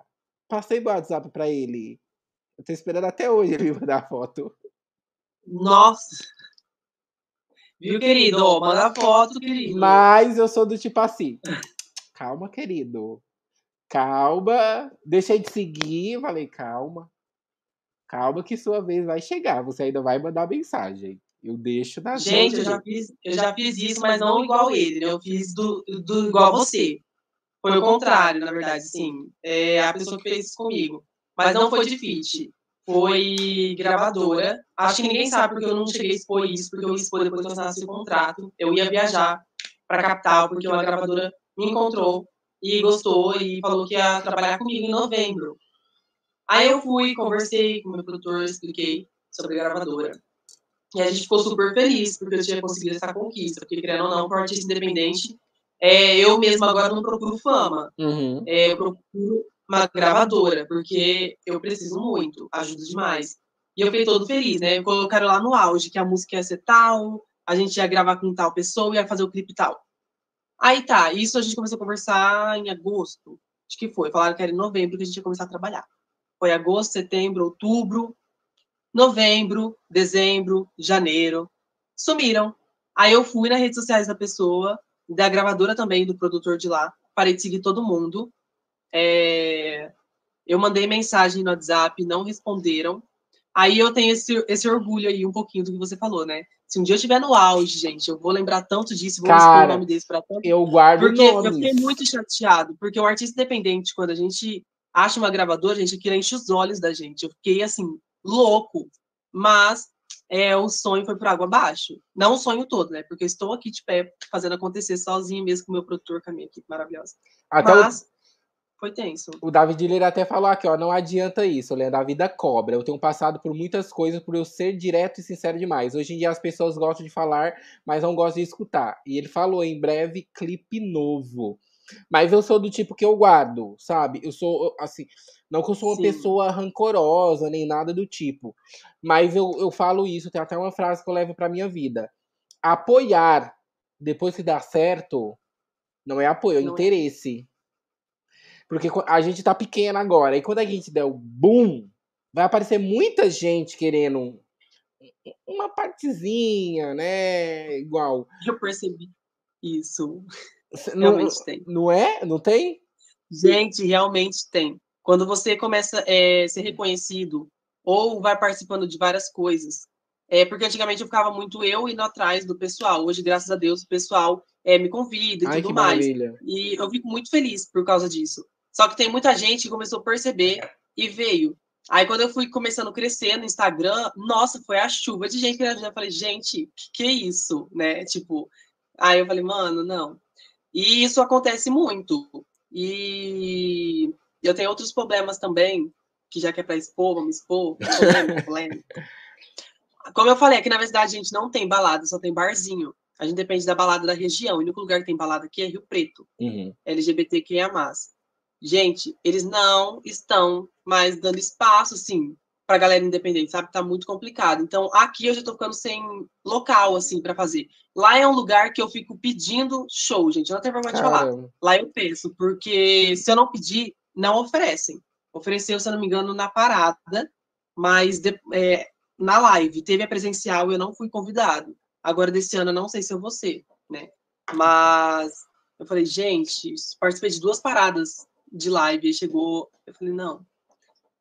Passei 0.49 0.81
o 0.81 0.87
WhatsApp 0.87 1.29
pra 1.29 1.47
ele. 1.47 1.97
Eu 2.57 2.65
tô 2.65 2.73
esperando 2.73 3.05
até 3.05 3.31
hoje 3.31 3.53
ele 3.53 3.71
mandar 3.79 4.09
foto. 4.09 4.53
Nossa! 5.47 6.17
Viu, 7.79 7.97
querido? 7.97 8.59
Manda 8.59 8.93
foto, 8.93 9.39
querido. 9.39 9.79
Mas 9.79 10.37
eu 10.37 10.49
sou 10.49 10.65
do 10.65 10.77
tipo 10.77 10.99
assim. 10.99 11.39
Calma, 12.13 12.49
querido. 12.49 13.23
Calma. 13.87 14.91
Deixei 15.05 15.39
de 15.39 15.49
seguir. 15.49 16.19
Falei, 16.19 16.45
calma. 16.45 17.09
Calma 18.05 18.43
que 18.43 18.57
sua 18.57 18.81
vez 18.81 19.05
vai 19.05 19.21
chegar. 19.21 19.63
Você 19.63 19.83
ainda 19.83 20.01
vai 20.01 20.19
mandar 20.19 20.49
mensagem. 20.49 21.21
Eu 21.41 21.57
deixo 21.57 22.01
na 22.01 22.17
Gente, 22.17 22.57
eu 22.57 22.65
já, 22.65 22.81
fiz, 22.81 23.13
eu 23.23 23.33
já 23.33 23.53
fiz 23.53 23.77
isso, 23.77 24.01
mas 24.01 24.19
não 24.19 24.43
igual 24.43 24.71
ele, 24.71 24.99
né? 24.99 25.11
Eu 25.11 25.21
fiz 25.21 25.53
do, 25.53 25.83
do 26.03 26.27
igual 26.27 26.51
você. 26.51 26.99
Foi 27.61 27.77
o 27.77 27.81
contrário, 27.81 28.41
na 28.41 28.51
verdade, 28.51 28.83
sim. 28.83 29.31
É 29.43 29.81
a 29.81 29.93
pessoa 29.93 30.17
que 30.17 30.29
fez 30.29 30.47
isso 30.47 30.55
comigo. 30.55 31.03
Mas 31.37 31.53
não 31.53 31.69
foi 31.69 31.85
de 31.85 31.97
fit. 31.97 32.51
Foi 32.85 33.75
gravadora. 33.77 34.59
Acho 34.75 34.97
que 34.97 35.07
ninguém 35.07 35.27
sabe 35.27 35.53
porque 35.53 35.69
eu 35.69 35.75
não 35.75 35.87
cheguei 35.87 36.11
a 36.11 36.15
expor 36.15 36.45
isso, 36.45 36.69
porque 36.69 36.85
eu 36.85 36.95
expor 36.95 37.23
depois 37.23 37.41
que 37.41 37.47
eu 37.47 37.51
assinasse 37.51 37.83
o 37.83 37.87
contrato. 37.87 38.51
Eu 38.57 38.73
ia 38.73 38.89
viajar 38.89 39.41
para 39.87 39.99
a 39.99 40.03
capital, 40.03 40.49
porque 40.49 40.67
uma 40.67 40.83
gravadora 40.83 41.31
me 41.57 41.67
encontrou 41.67 42.27
e 42.61 42.81
gostou 42.81 43.35
e 43.35 43.59
falou 43.61 43.87
que 43.87 43.93
ia 43.93 44.21
trabalhar 44.21 44.57
comigo 44.57 44.85
em 44.85 44.91
novembro. 44.91 45.57
Aí 46.49 46.67
eu 46.67 46.81
fui, 46.81 47.13
conversei 47.13 47.81
com 47.81 47.89
o 47.89 47.91
meu 47.93 48.03
produtor, 48.03 48.43
expliquei 48.43 49.07
sobre 49.31 49.59
a 49.59 49.63
gravadora. 49.63 50.11
E 50.95 51.01
a 51.01 51.09
gente 51.09 51.23
ficou 51.23 51.39
super 51.39 51.73
feliz 51.73 52.17
porque 52.17 52.35
eu 52.35 52.43
tinha 52.43 52.61
conseguido 52.61 52.95
essa 52.95 53.13
conquista, 53.13 53.61
porque 53.61 53.79
querendo 53.79 54.05
ou 54.05 54.09
não, 54.09 54.27
para 54.27 54.39
um 54.39 54.41
artista 54.41 54.65
independente, 54.65 55.37
é, 55.81 56.17
eu 56.17 56.37
mesma 56.39 56.69
agora 56.69 56.93
não 56.93 57.01
procuro 57.01 57.37
fama. 57.37 57.93
Uhum. 57.97 58.43
É, 58.47 58.71
eu 58.71 58.77
procuro 58.77 59.45
uma 59.69 59.87
gravadora, 59.93 60.65
porque 60.67 61.37
eu 61.45 61.61
preciso 61.61 61.99
muito, 61.99 62.49
ajuda 62.51 62.83
demais. 62.83 63.37
E 63.77 63.81
eu 63.81 63.87
fiquei 63.87 64.03
todo 64.03 64.25
feliz, 64.25 64.59
né? 64.59 64.81
Colocaram 64.81 65.27
lá 65.27 65.39
no 65.39 65.53
auge 65.53 65.89
que 65.89 65.99
a 65.99 66.03
música 66.03 66.35
ia 66.35 66.43
ser 66.43 66.57
tal, 66.63 67.23
a 67.45 67.55
gente 67.55 67.77
ia 67.77 67.87
gravar 67.87 68.17
com 68.17 68.33
tal 68.33 68.53
pessoa, 68.53 68.95
ia 68.95 69.07
fazer 69.07 69.23
o 69.23 69.31
clipe 69.31 69.53
tal. 69.53 69.79
Aí 70.59 70.83
tá, 70.83 71.13
isso 71.13 71.37
a 71.37 71.41
gente 71.41 71.55
começou 71.55 71.77
a 71.77 71.79
conversar 71.79 72.57
em 72.57 72.69
agosto. 72.69 73.39
Acho 73.69 73.77
que 73.77 73.87
foi. 73.89 74.11
Falaram 74.11 74.35
que 74.35 74.43
era 74.43 74.51
em 74.51 74.55
novembro 74.55 74.97
que 74.97 75.03
a 75.03 75.05
gente 75.05 75.15
ia 75.15 75.23
começar 75.23 75.45
a 75.45 75.47
trabalhar. 75.47 75.85
Foi 76.37 76.51
agosto, 76.51 76.93
setembro, 76.93 77.45
outubro, 77.45 78.15
novembro, 78.93 79.77
dezembro, 79.89 80.67
janeiro. 80.77 81.49
Sumiram. 81.95 82.55
Aí 82.95 83.13
eu 83.13 83.23
fui 83.23 83.49
nas 83.49 83.59
redes 83.59 83.75
sociais 83.75 84.07
da 84.07 84.15
pessoa, 84.15 84.79
da 85.07 85.29
gravadora 85.29 85.75
também, 85.75 86.05
do 86.05 86.17
produtor 86.17 86.57
de 86.57 86.67
lá. 86.67 86.93
Parei 87.15 87.33
de 87.33 87.41
seguir 87.41 87.59
todo 87.59 87.85
mundo. 87.85 88.31
É... 88.93 89.91
Eu 90.45 90.57
mandei 90.57 90.87
mensagem 90.87 91.43
no 91.43 91.51
WhatsApp, 91.51 92.03
não 92.05 92.23
responderam. 92.23 93.03
Aí 93.55 93.77
eu 93.77 93.93
tenho 93.93 94.13
esse, 94.13 94.43
esse 94.47 94.67
orgulho 94.69 95.09
aí, 95.09 95.25
um 95.25 95.31
pouquinho 95.31 95.63
do 95.63 95.71
que 95.71 95.77
você 95.77 95.97
falou, 95.97 96.25
né? 96.25 96.43
Se 96.67 96.79
um 96.79 96.83
dia 96.83 96.93
eu 96.93 96.97
estiver 96.97 97.19
no 97.19 97.33
auge, 97.33 97.79
gente, 97.79 98.07
eu 98.09 98.17
vou 98.17 98.31
lembrar 98.31 98.61
tanto 98.61 98.95
disso, 98.95 99.21
vou 99.21 99.29
Cara, 99.29 99.65
o 99.65 99.73
nome 99.73 99.85
deles 99.87 100.05
para 100.05 100.21
tanto. 100.21 100.41
Eu 100.43 100.65
guardo 100.67 101.01
Porque 101.01 101.31
nomes. 101.31 101.45
eu 101.45 101.53
fiquei 101.53 101.73
muito 101.73 102.05
chateado, 102.05 102.75
porque 102.79 102.99
o 102.99 103.05
artista 103.05 103.33
independente, 103.41 103.93
quando 103.95 104.11
a 104.11 104.15
gente 104.15 104.63
acha 104.93 105.19
uma 105.19 105.31
gravadora, 105.31 105.75
gente, 105.75 105.95
aquilo 105.95 106.15
enche 106.15 106.35
os 106.35 106.49
olhos 106.49 106.79
da 106.79 106.93
gente. 106.93 107.23
Eu 107.23 107.29
fiquei 107.31 107.63
assim, 107.63 107.99
louco. 108.23 108.89
Mas 109.31 109.87
é, 110.29 110.55
o 110.55 110.69
sonho 110.69 111.05
foi 111.05 111.17
por 111.17 111.27
água 111.27 111.45
abaixo. 111.45 111.99
Não 112.15 112.33
o 112.33 112.37
sonho 112.37 112.65
todo, 112.65 112.91
né? 112.91 113.03
Porque 113.03 113.23
eu 113.23 113.27
estou 113.27 113.53
aqui 113.53 113.71
de 113.71 113.83
pé 113.83 114.13
fazendo 114.31 114.53
acontecer 114.53 114.97
sozinho, 114.97 115.43
mesmo 115.43 115.65
com 115.65 115.71
o 115.71 115.75
meu 115.75 115.85
produtor, 115.85 116.21
com 116.21 116.29
a 116.29 116.33
minha 116.33 116.45
equipe 116.45 116.65
maravilhosa. 116.69 117.15
Até 117.49 117.73
Mas 117.73 118.07
foi 118.79 118.93
tenso. 118.93 119.31
o, 119.41 119.47
o 119.47 119.51
David 119.51 119.87
Lira 119.87 120.07
até 120.07 120.23
falou 120.23 120.49
aqui, 120.49 120.67
ó, 120.67 120.77
não 120.77 120.91
adianta 120.91 121.45
isso, 121.45 121.75
Leandro, 121.75 121.99
a 121.99 122.03
vida 122.03 122.29
cobra. 122.29 122.75
Eu 122.75 122.83
tenho 122.83 122.97
passado 122.97 123.39
por 123.39 123.53
muitas 123.53 123.91
coisas 123.91 124.21
por 124.21 124.35
eu 124.35 124.45
ser 124.45 124.77
direto 124.77 125.19
e 125.19 125.23
sincero 125.23 125.59
demais. 125.59 125.95
Hoje 125.95 126.13
em 126.13 126.17
dia 126.17 126.29
as 126.29 126.39
pessoas 126.39 126.77
gostam 126.77 127.05
de 127.05 127.11
falar, 127.11 127.53
mas 127.85 128.03
não 128.03 128.15
gostam 128.15 128.41
de 128.41 128.47
escutar. 128.47 129.01
E 129.05 129.17
ele 129.17 129.27
falou, 129.27 129.63
em 129.63 129.79
breve, 129.79 130.29
clipe 130.33 130.79
novo. 130.79 131.59
Mas 132.09 132.31
eu 132.33 132.41
sou 132.41 132.59
do 132.59 132.69
tipo 132.69 132.95
que 132.95 133.05
eu 133.05 133.15
guardo, 133.15 133.75
sabe? 133.77 134.19
Eu 134.23 134.31
sou, 134.31 134.75
assim, 134.79 135.05
não 135.49 135.61
que 135.63 135.71
eu 135.71 135.75
sou 135.75 135.89
uma 135.89 135.95
Sim. 135.95 136.01
pessoa 136.01 136.51
rancorosa, 136.51 137.49
nem 137.49 137.65
nada 137.67 137.93
do 137.93 138.05
tipo. 138.05 138.55
Mas 139.01 139.35
eu, 139.35 139.51
eu 139.59 139.71
falo 139.71 140.05
isso, 140.07 140.31
tem 140.31 140.41
até 140.41 140.57
uma 140.57 140.71
frase 140.71 141.03
que 141.03 141.09
eu 141.09 141.13
levo 141.13 141.35
pra 141.35 141.49
minha 141.49 141.67
vida. 141.67 142.09
Apoiar 142.61 143.55
depois 143.99 144.35
que 144.35 144.43
dá 144.43 144.59
certo, 144.59 145.37
não 146.05 146.19
é 146.21 146.25
apoio, 146.25 146.59
é 146.59 146.61
Não 146.61 146.69
é. 146.69 146.71
interesse. 146.73 147.47
Porque 148.67 148.89
co- 148.89 149.03
a 149.07 149.19
gente 149.21 149.41
tá 149.43 149.55
pequena 149.55 149.99
agora. 149.99 150.37
E 150.37 150.41
quando 150.41 150.59
a 150.59 150.65
gente 150.65 150.91
der 150.91 151.03
o 151.03 151.13
boom, 151.13 151.89
vai 152.33 152.45
aparecer 152.45 152.77
muita 152.77 153.29
gente 153.29 153.75
querendo 153.77 154.19
um- 154.19 154.39
uma 155.47 155.69
partezinha, 155.69 156.93
né? 156.93 157.79
Igual. 157.79 158.27
Eu 158.45 158.59
percebi 158.59 159.09
isso. 159.63 160.23
Não, 160.95 161.11
Realmente 161.11 161.45
tem. 161.45 161.63
não 161.65 161.91
é? 161.91 162.25
Não 162.25 162.39
tem? 162.39 162.79
Gente, 163.31 163.85
realmente 163.85 164.49
tem. 164.51 164.79
Quando 165.01 165.25
você 165.25 165.55
começa 165.55 165.99
a 166.01 166.47
ser 166.47 166.61
reconhecido 166.61 167.47
ou 167.83 168.21
vai 168.21 168.37
participando 168.37 168.87
de 168.87 168.97
várias 168.97 169.31
coisas, 169.31 169.87
é 170.27 170.45
porque 170.45 170.65
antigamente 170.65 171.01
eu 171.01 171.07
ficava 171.07 171.31
muito 171.31 171.63
eu 171.63 171.89
indo 171.89 172.01
atrás 172.01 172.45
do 172.45 172.57
pessoal. 172.57 173.05
Hoje, 173.05 173.23
graças 173.23 173.49
a 173.49 173.55
Deus, 173.55 173.81
o 173.81 173.87
pessoal 173.87 174.43
é, 174.63 174.77
me 174.77 174.89
convida 174.89 175.45
e 175.45 175.47
Ai, 175.47 175.61
tudo 175.61 175.73
mais. 175.73 175.99
maravilha. 175.99 176.37
E 176.43 176.79
eu 176.79 176.89
fico 176.89 177.07
muito 177.07 177.29
feliz 177.29 177.69
por 177.69 177.83
causa 177.83 178.07
disso. 178.07 178.45
Só 178.71 178.87
que 178.87 178.95
tem 178.95 179.09
muita 179.09 179.35
gente 179.35 179.63
que 179.63 179.69
começou 179.69 179.99
a 179.99 180.03
perceber 180.03 180.59
e 180.95 181.07
veio. 181.07 181.57
Aí, 181.89 182.05
quando 182.05 182.21
eu 182.21 182.29
fui 182.29 182.47
começando 182.47 182.89
a 182.89 182.93
crescer 182.93 183.37
no 183.37 183.45
Instagram, 183.45 184.11
nossa, 184.15 184.61
foi 184.63 184.77
a 184.77 184.87
chuva 184.87 185.27
de 185.27 185.39
gente 185.39 185.57
que 185.57 185.63
eu 185.63 185.79
já 185.79 185.91
falei, 185.91 186.11
gente, 186.11 186.69
que 186.75 186.91
que 186.93 187.03
é 187.03 187.11
isso, 187.11 187.67
né? 187.71 188.05
Tipo, 188.05 188.47
aí 188.99 189.19
eu 189.19 189.25
falei, 189.25 189.43
mano, 189.43 189.83
não. 189.83 190.19
E 190.73 191.03
isso 191.03 191.21
acontece 191.21 191.69
muito. 191.69 192.45
E 192.71 194.13
eu 194.43 194.53
tenho 194.53 194.69
outros 194.69 194.91
problemas 194.91 195.37
também, 195.37 195.91
que 196.29 196.39
já 196.39 196.53
que 196.53 196.59
é 196.59 196.63
para 196.63 196.75
expor, 196.75 197.15
vamos 197.15 197.37
expor, 197.37 197.77
polêmica, 197.77 198.43
polêmica. 198.45 199.09
Como 200.13 200.29
eu 200.29 200.35
falei, 200.35 200.59
aqui 200.59 200.69
na 200.69 200.85
cidade 200.85 201.15
a 201.15 201.19
gente 201.19 201.33
não 201.33 201.49
tem 201.49 201.67
balada, 201.67 202.05
só 202.05 202.19
tem 202.19 202.33
barzinho. 202.33 202.93
A 203.19 203.25
gente 203.25 203.35
depende 203.35 203.65
da 203.65 203.75
balada 203.75 204.07
da 204.07 204.13
região. 204.13 204.57
O 204.57 204.59
único 204.59 204.79
lugar 204.79 204.99
que 204.99 205.05
tem 205.05 205.15
balada 205.15 205.45
aqui 205.45 205.61
é 205.61 205.65
Rio 205.65 205.83
Preto. 205.87 206.27
Uhum. 206.39 206.73
LGBTQIA+. 206.85 207.69
Gente, 208.61 209.15
eles 209.23 209.43
não 209.43 210.01
estão 210.05 210.69
mais 210.85 211.19
dando 211.19 211.37
espaço, 211.37 211.95
assim, 211.95 212.35
pra 212.69 212.77
galera 212.77 213.03
independente, 213.03 213.49
sabe? 213.49 213.71
Tá 213.71 213.81
muito 213.81 214.05
complicado. 214.05 214.61
Então, 214.61 214.91
aqui 214.93 215.25
eu 215.25 215.33
já 215.33 215.41
tô 215.41 215.53
ficando 215.53 215.73
sem 215.73 215.99
local, 216.45 216.95
assim, 216.95 217.19
pra 217.19 217.33
fazer. 217.33 217.67
Lá 217.95 218.15
é 218.19 218.27
um 218.27 218.31
lugar 218.31 218.71
que 218.71 218.79
eu 218.79 218.87
fico 218.87 219.17
pedindo 219.17 219.87
show, 219.89 220.31
gente. 220.31 220.51
Eu 220.51 220.53
não 220.53 220.61
tenho 220.61 220.75
vergonha 220.75 220.93
de 220.93 221.01
falar. 221.01 221.25
Lá 221.59 221.75
eu 221.77 221.89
peço, 221.91 222.31
porque 222.37 223.15
se 223.17 223.31
eu 223.31 223.35
não 223.35 223.49
pedir, 223.51 223.95
não 224.15 224.39
oferecem. 224.39 225.01
Ofereceu, 225.33 225.79
se 225.79 225.89
eu 225.89 225.93
não 225.93 225.99
me 225.99 226.05
engano, 226.05 226.31
na 226.31 226.47
parada, 226.47 227.31
mas 227.75 228.19
de- 228.19 228.39
é, 228.53 228.87
na 229.17 229.39
live. 229.39 229.81
Teve 229.81 230.03
a 230.03 230.07
presencial, 230.07 230.71
eu 230.71 230.77
não 230.77 230.93
fui 230.93 231.09
convidado. 231.09 231.75
Agora, 232.03 232.29
desse 232.29 232.55
ano, 232.55 232.69
eu 232.69 232.75
não 232.75 232.87
sei 232.87 233.01
se 233.01 233.11
eu 233.11 233.19
vou 233.19 233.31
ser, 233.31 233.65
né? 233.89 234.09
Mas 234.53 235.33
eu 235.79 235.87
falei, 235.87 236.05
gente, 236.05 236.71
participei 236.99 237.31
de 237.31 237.39
duas 237.39 237.59
paradas 237.59 238.27
de 238.51 238.69
live, 238.69 239.07
aí 239.07 239.13
chegou, 239.13 239.71
eu 239.87 239.93
falei, 239.95 240.13
não. 240.13 240.45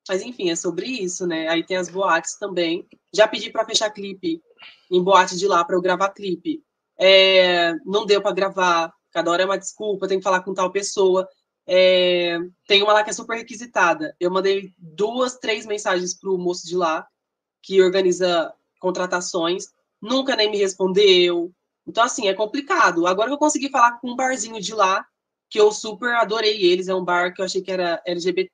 Mas 0.08 0.22
enfim, 0.22 0.50
é 0.50 0.56
sobre 0.56 0.86
isso, 0.86 1.26
né? 1.26 1.48
Aí 1.48 1.62
tem 1.62 1.76
as 1.76 1.88
boates 1.88 2.36
também. 2.36 2.86
Já 3.12 3.28
pedi 3.28 3.50
para 3.50 3.66
fechar 3.66 3.90
clipe 3.90 4.42
em 4.90 5.02
boate 5.02 5.36
de 5.36 5.46
lá 5.46 5.64
para 5.64 5.76
eu 5.76 5.82
gravar 5.82 6.10
clipe. 6.10 6.62
É, 6.98 7.74
não 7.84 8.06
deu 8.06 8.22
para 8.22 8.34
gravar. 8.34 8.92
Cada 9.12 9.30
hora 9.30 9.42
é 9.42 9.46
uma 9.46 9.58
desculpa, 9.58 10.08
tem 10.08 10.18
que 10.18 10.24
falar 10.24 10.40
com 10.42 10.54
tal 10.54 10.70
pessoa. 10.70 11.28
É, 11.66 12.38
tem 12.66 12.82
uma 12.82 12.94
lá 12.94 13.04
que 13.04 13.10
é 13.10 13.12
super 13.12 13.36
requisitada. 13.36 14.16
Eu 14.18 14.30
mandei 14.30 14.72
duas, 14.78 15.36
três 15.36 15.66
mensagens 15.66 16.14
pro 16.14 16.38
moço 16.38 16.66
de 16.66 16.76
lá, 16.76 17.06
que 17.62 17.82
organiza 17.82 18.52
contratações. 18.80 19.66
Nunca 20.00 20.34
nem 20.34 20.50
me 20.50 20.56
respondeu. 20.56 21.52
Então, 21.86 22.04
assim, 22.04 22.28
é 22.28 22.34
complicado. 22.34 23.06
Agora 23.06 23.28
que 23.28 23.34
eu 23.34 23.38
consegui 23.38 23.68
falar 23.70 23.98
com 24.00 24.10
um 24.10 24.16
barzinho 24.16 24.60
de 24.60 24.74
lá, 24.74 25.04
que 25.50 25.60
eu 25.60 25.72
super 25.72 26.14
adorei 26.14 26.64
eles. 26.64 26.88
É 26.88 26.94
um 26.94 27.04
bar 27.04 27.34
que 27.34 27.40
eu 27.40 27.44
achei 27.44 27.62
que 27.62 27.70
era 27.70 28.02
LGBT, 28.06 28.50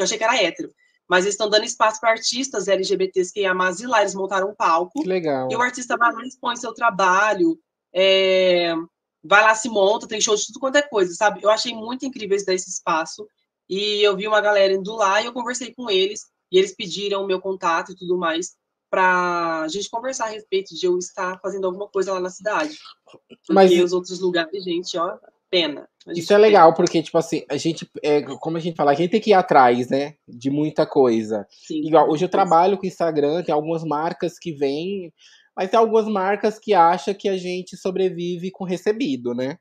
que 0.00 0.02
eu 0.02 0.04
achei 0.04 0.18
que 0.18 0.24
era 0.24 0.42
hétero. 0.42 0.72
Mas 1.08 1.24
eles 1.24 1.34
estão 1.34 1.50
dando 1.50 1.64
espaço 1.64 2.00
para 2.00 2.10
artistas 2.10 2.68
LGBTs 2.68 3.32
que 3.32 3.44
amam 3.44 3.70
e 3.78 3.86
lá 3.86 4.00
eles 4.00 4.14
montaram 4.14 4.50
um 4.50 4.54
palco. 4.54 5.02
Que 5.02 5.08
legal. 5.08 5.48
E 5.50 5.56
o 5.56 5.60
artista 5.60 5.96
vai 5.96 6.12
lá, 6.12 6.22
expõe 6.24 6.56
seu 6.56 6.72
trabalho, 6.72 7.58
é, 7.92 8.72
vai 9.22 9.42
lá, 9.42 9.54
se 9.54 9.68
monta, 9.68 10.06
tem 10.06 10.20
show 10.20 10.36
de 10.36 10.46
tudo 10.46 10.60
quanto 10.60 10.76
é 10.76 10.82
coisa, 10.82 11.12
sabe? 11.14 11.40
Eu 11.42 11.50
achei 11.50 11.74
muito 11.74 12.06
incrível 12.06 12.38
dar 12.46 12.54
esse 12.54 12.70
espaço. 12.70 13.26
E 13.68 14.00
eu 14.02 14.16
vi 14.16 14.26
uma 14.26 14.40
galera 14.40 14.72
indo 14.72 14.94
lá 14.94 15.20
e 15.20 15.26
eu 15.26 15.32
conversei 15.32 15.74
com 15.74 15.90
eles. 15.90 16.26
E 16.50 16.58
eles 16.58 16.74
pediram 16.74 17.22
o 17.24 17.26
meu 17.26 17.40
contato 17.40 17.92
e 17.92 17.96
tudo 17.96 18.16
mais 18.16 18.54
para 18.88 19.62
a 19.62 19.68
gente 19.68 19.88
conversar 19.88 20.24
a 20.26 20.30
respeito 20.30 20.74
de 20.74 20.84
eu 20.84 20.98
estar 20.98 21.38
fazendo 21.40 21.66
alguma 21.66 21.88
coisa 21.88 22.12
lá 22.12 22.20
na 22.20 22.30
cidade. 22.30 22.76
Porque 23.04 23.52
Mas- 23.52 23.72
os 23.80 23.92
outros 23.92 24.18
lugares, 24.18 24.64
gente, 24.64 24.98
ó, 24.98 25.16
pena. 25.50 25.88
Isso 26.08 26.32
é 26.32 26.38
legal, 26.38 26.72
porque, 26.74 27.02
tipo 27.02 27.18
assim, 27.18 27.44
a 27.50 27.56
gente, 27.56 27.88
é, 28.02 28.22
como 28.22 28.56
a 28.56 28.60
gente 28.60 28.76
fala, 28.76 28.92
a 28.92 28.94
gente 28.94 29.10
tem 29.10 29.20
que 29.20 29.30
ir 29.30 29.34
atrás, 29.34 29.88
né? 29.90 30.14
De 30.26 30.50
muita 30.50 30.86
coisa. 30.86 31.46
Sim. 31.50 31.86
Igual, 31.86 32.10
hoje 32.10 32.24
eu 32.24 32.28
trabalho 32.28 32.78
com 32.78 32.86
Instagram, 32.86 33.42
tem 33.42 33.54
algumas 33.54 33.84
marcas 33.84 34.38
que 34.38 34.52
vêm, 34.52 35.12
mas 35.56 35.70
tem 35.70 35.78
algumas 35.78 36.06
marcas 36.06 36.58
que 36.58 36.72
acham 36.72 37.12
que 37.12 37.28
a 37.28 37.36
gente 37.36 37.76
sobrevive 37.76 38.50
com 38.50 38.64
recebido, 38.64 39.34
né? 39.34 39.58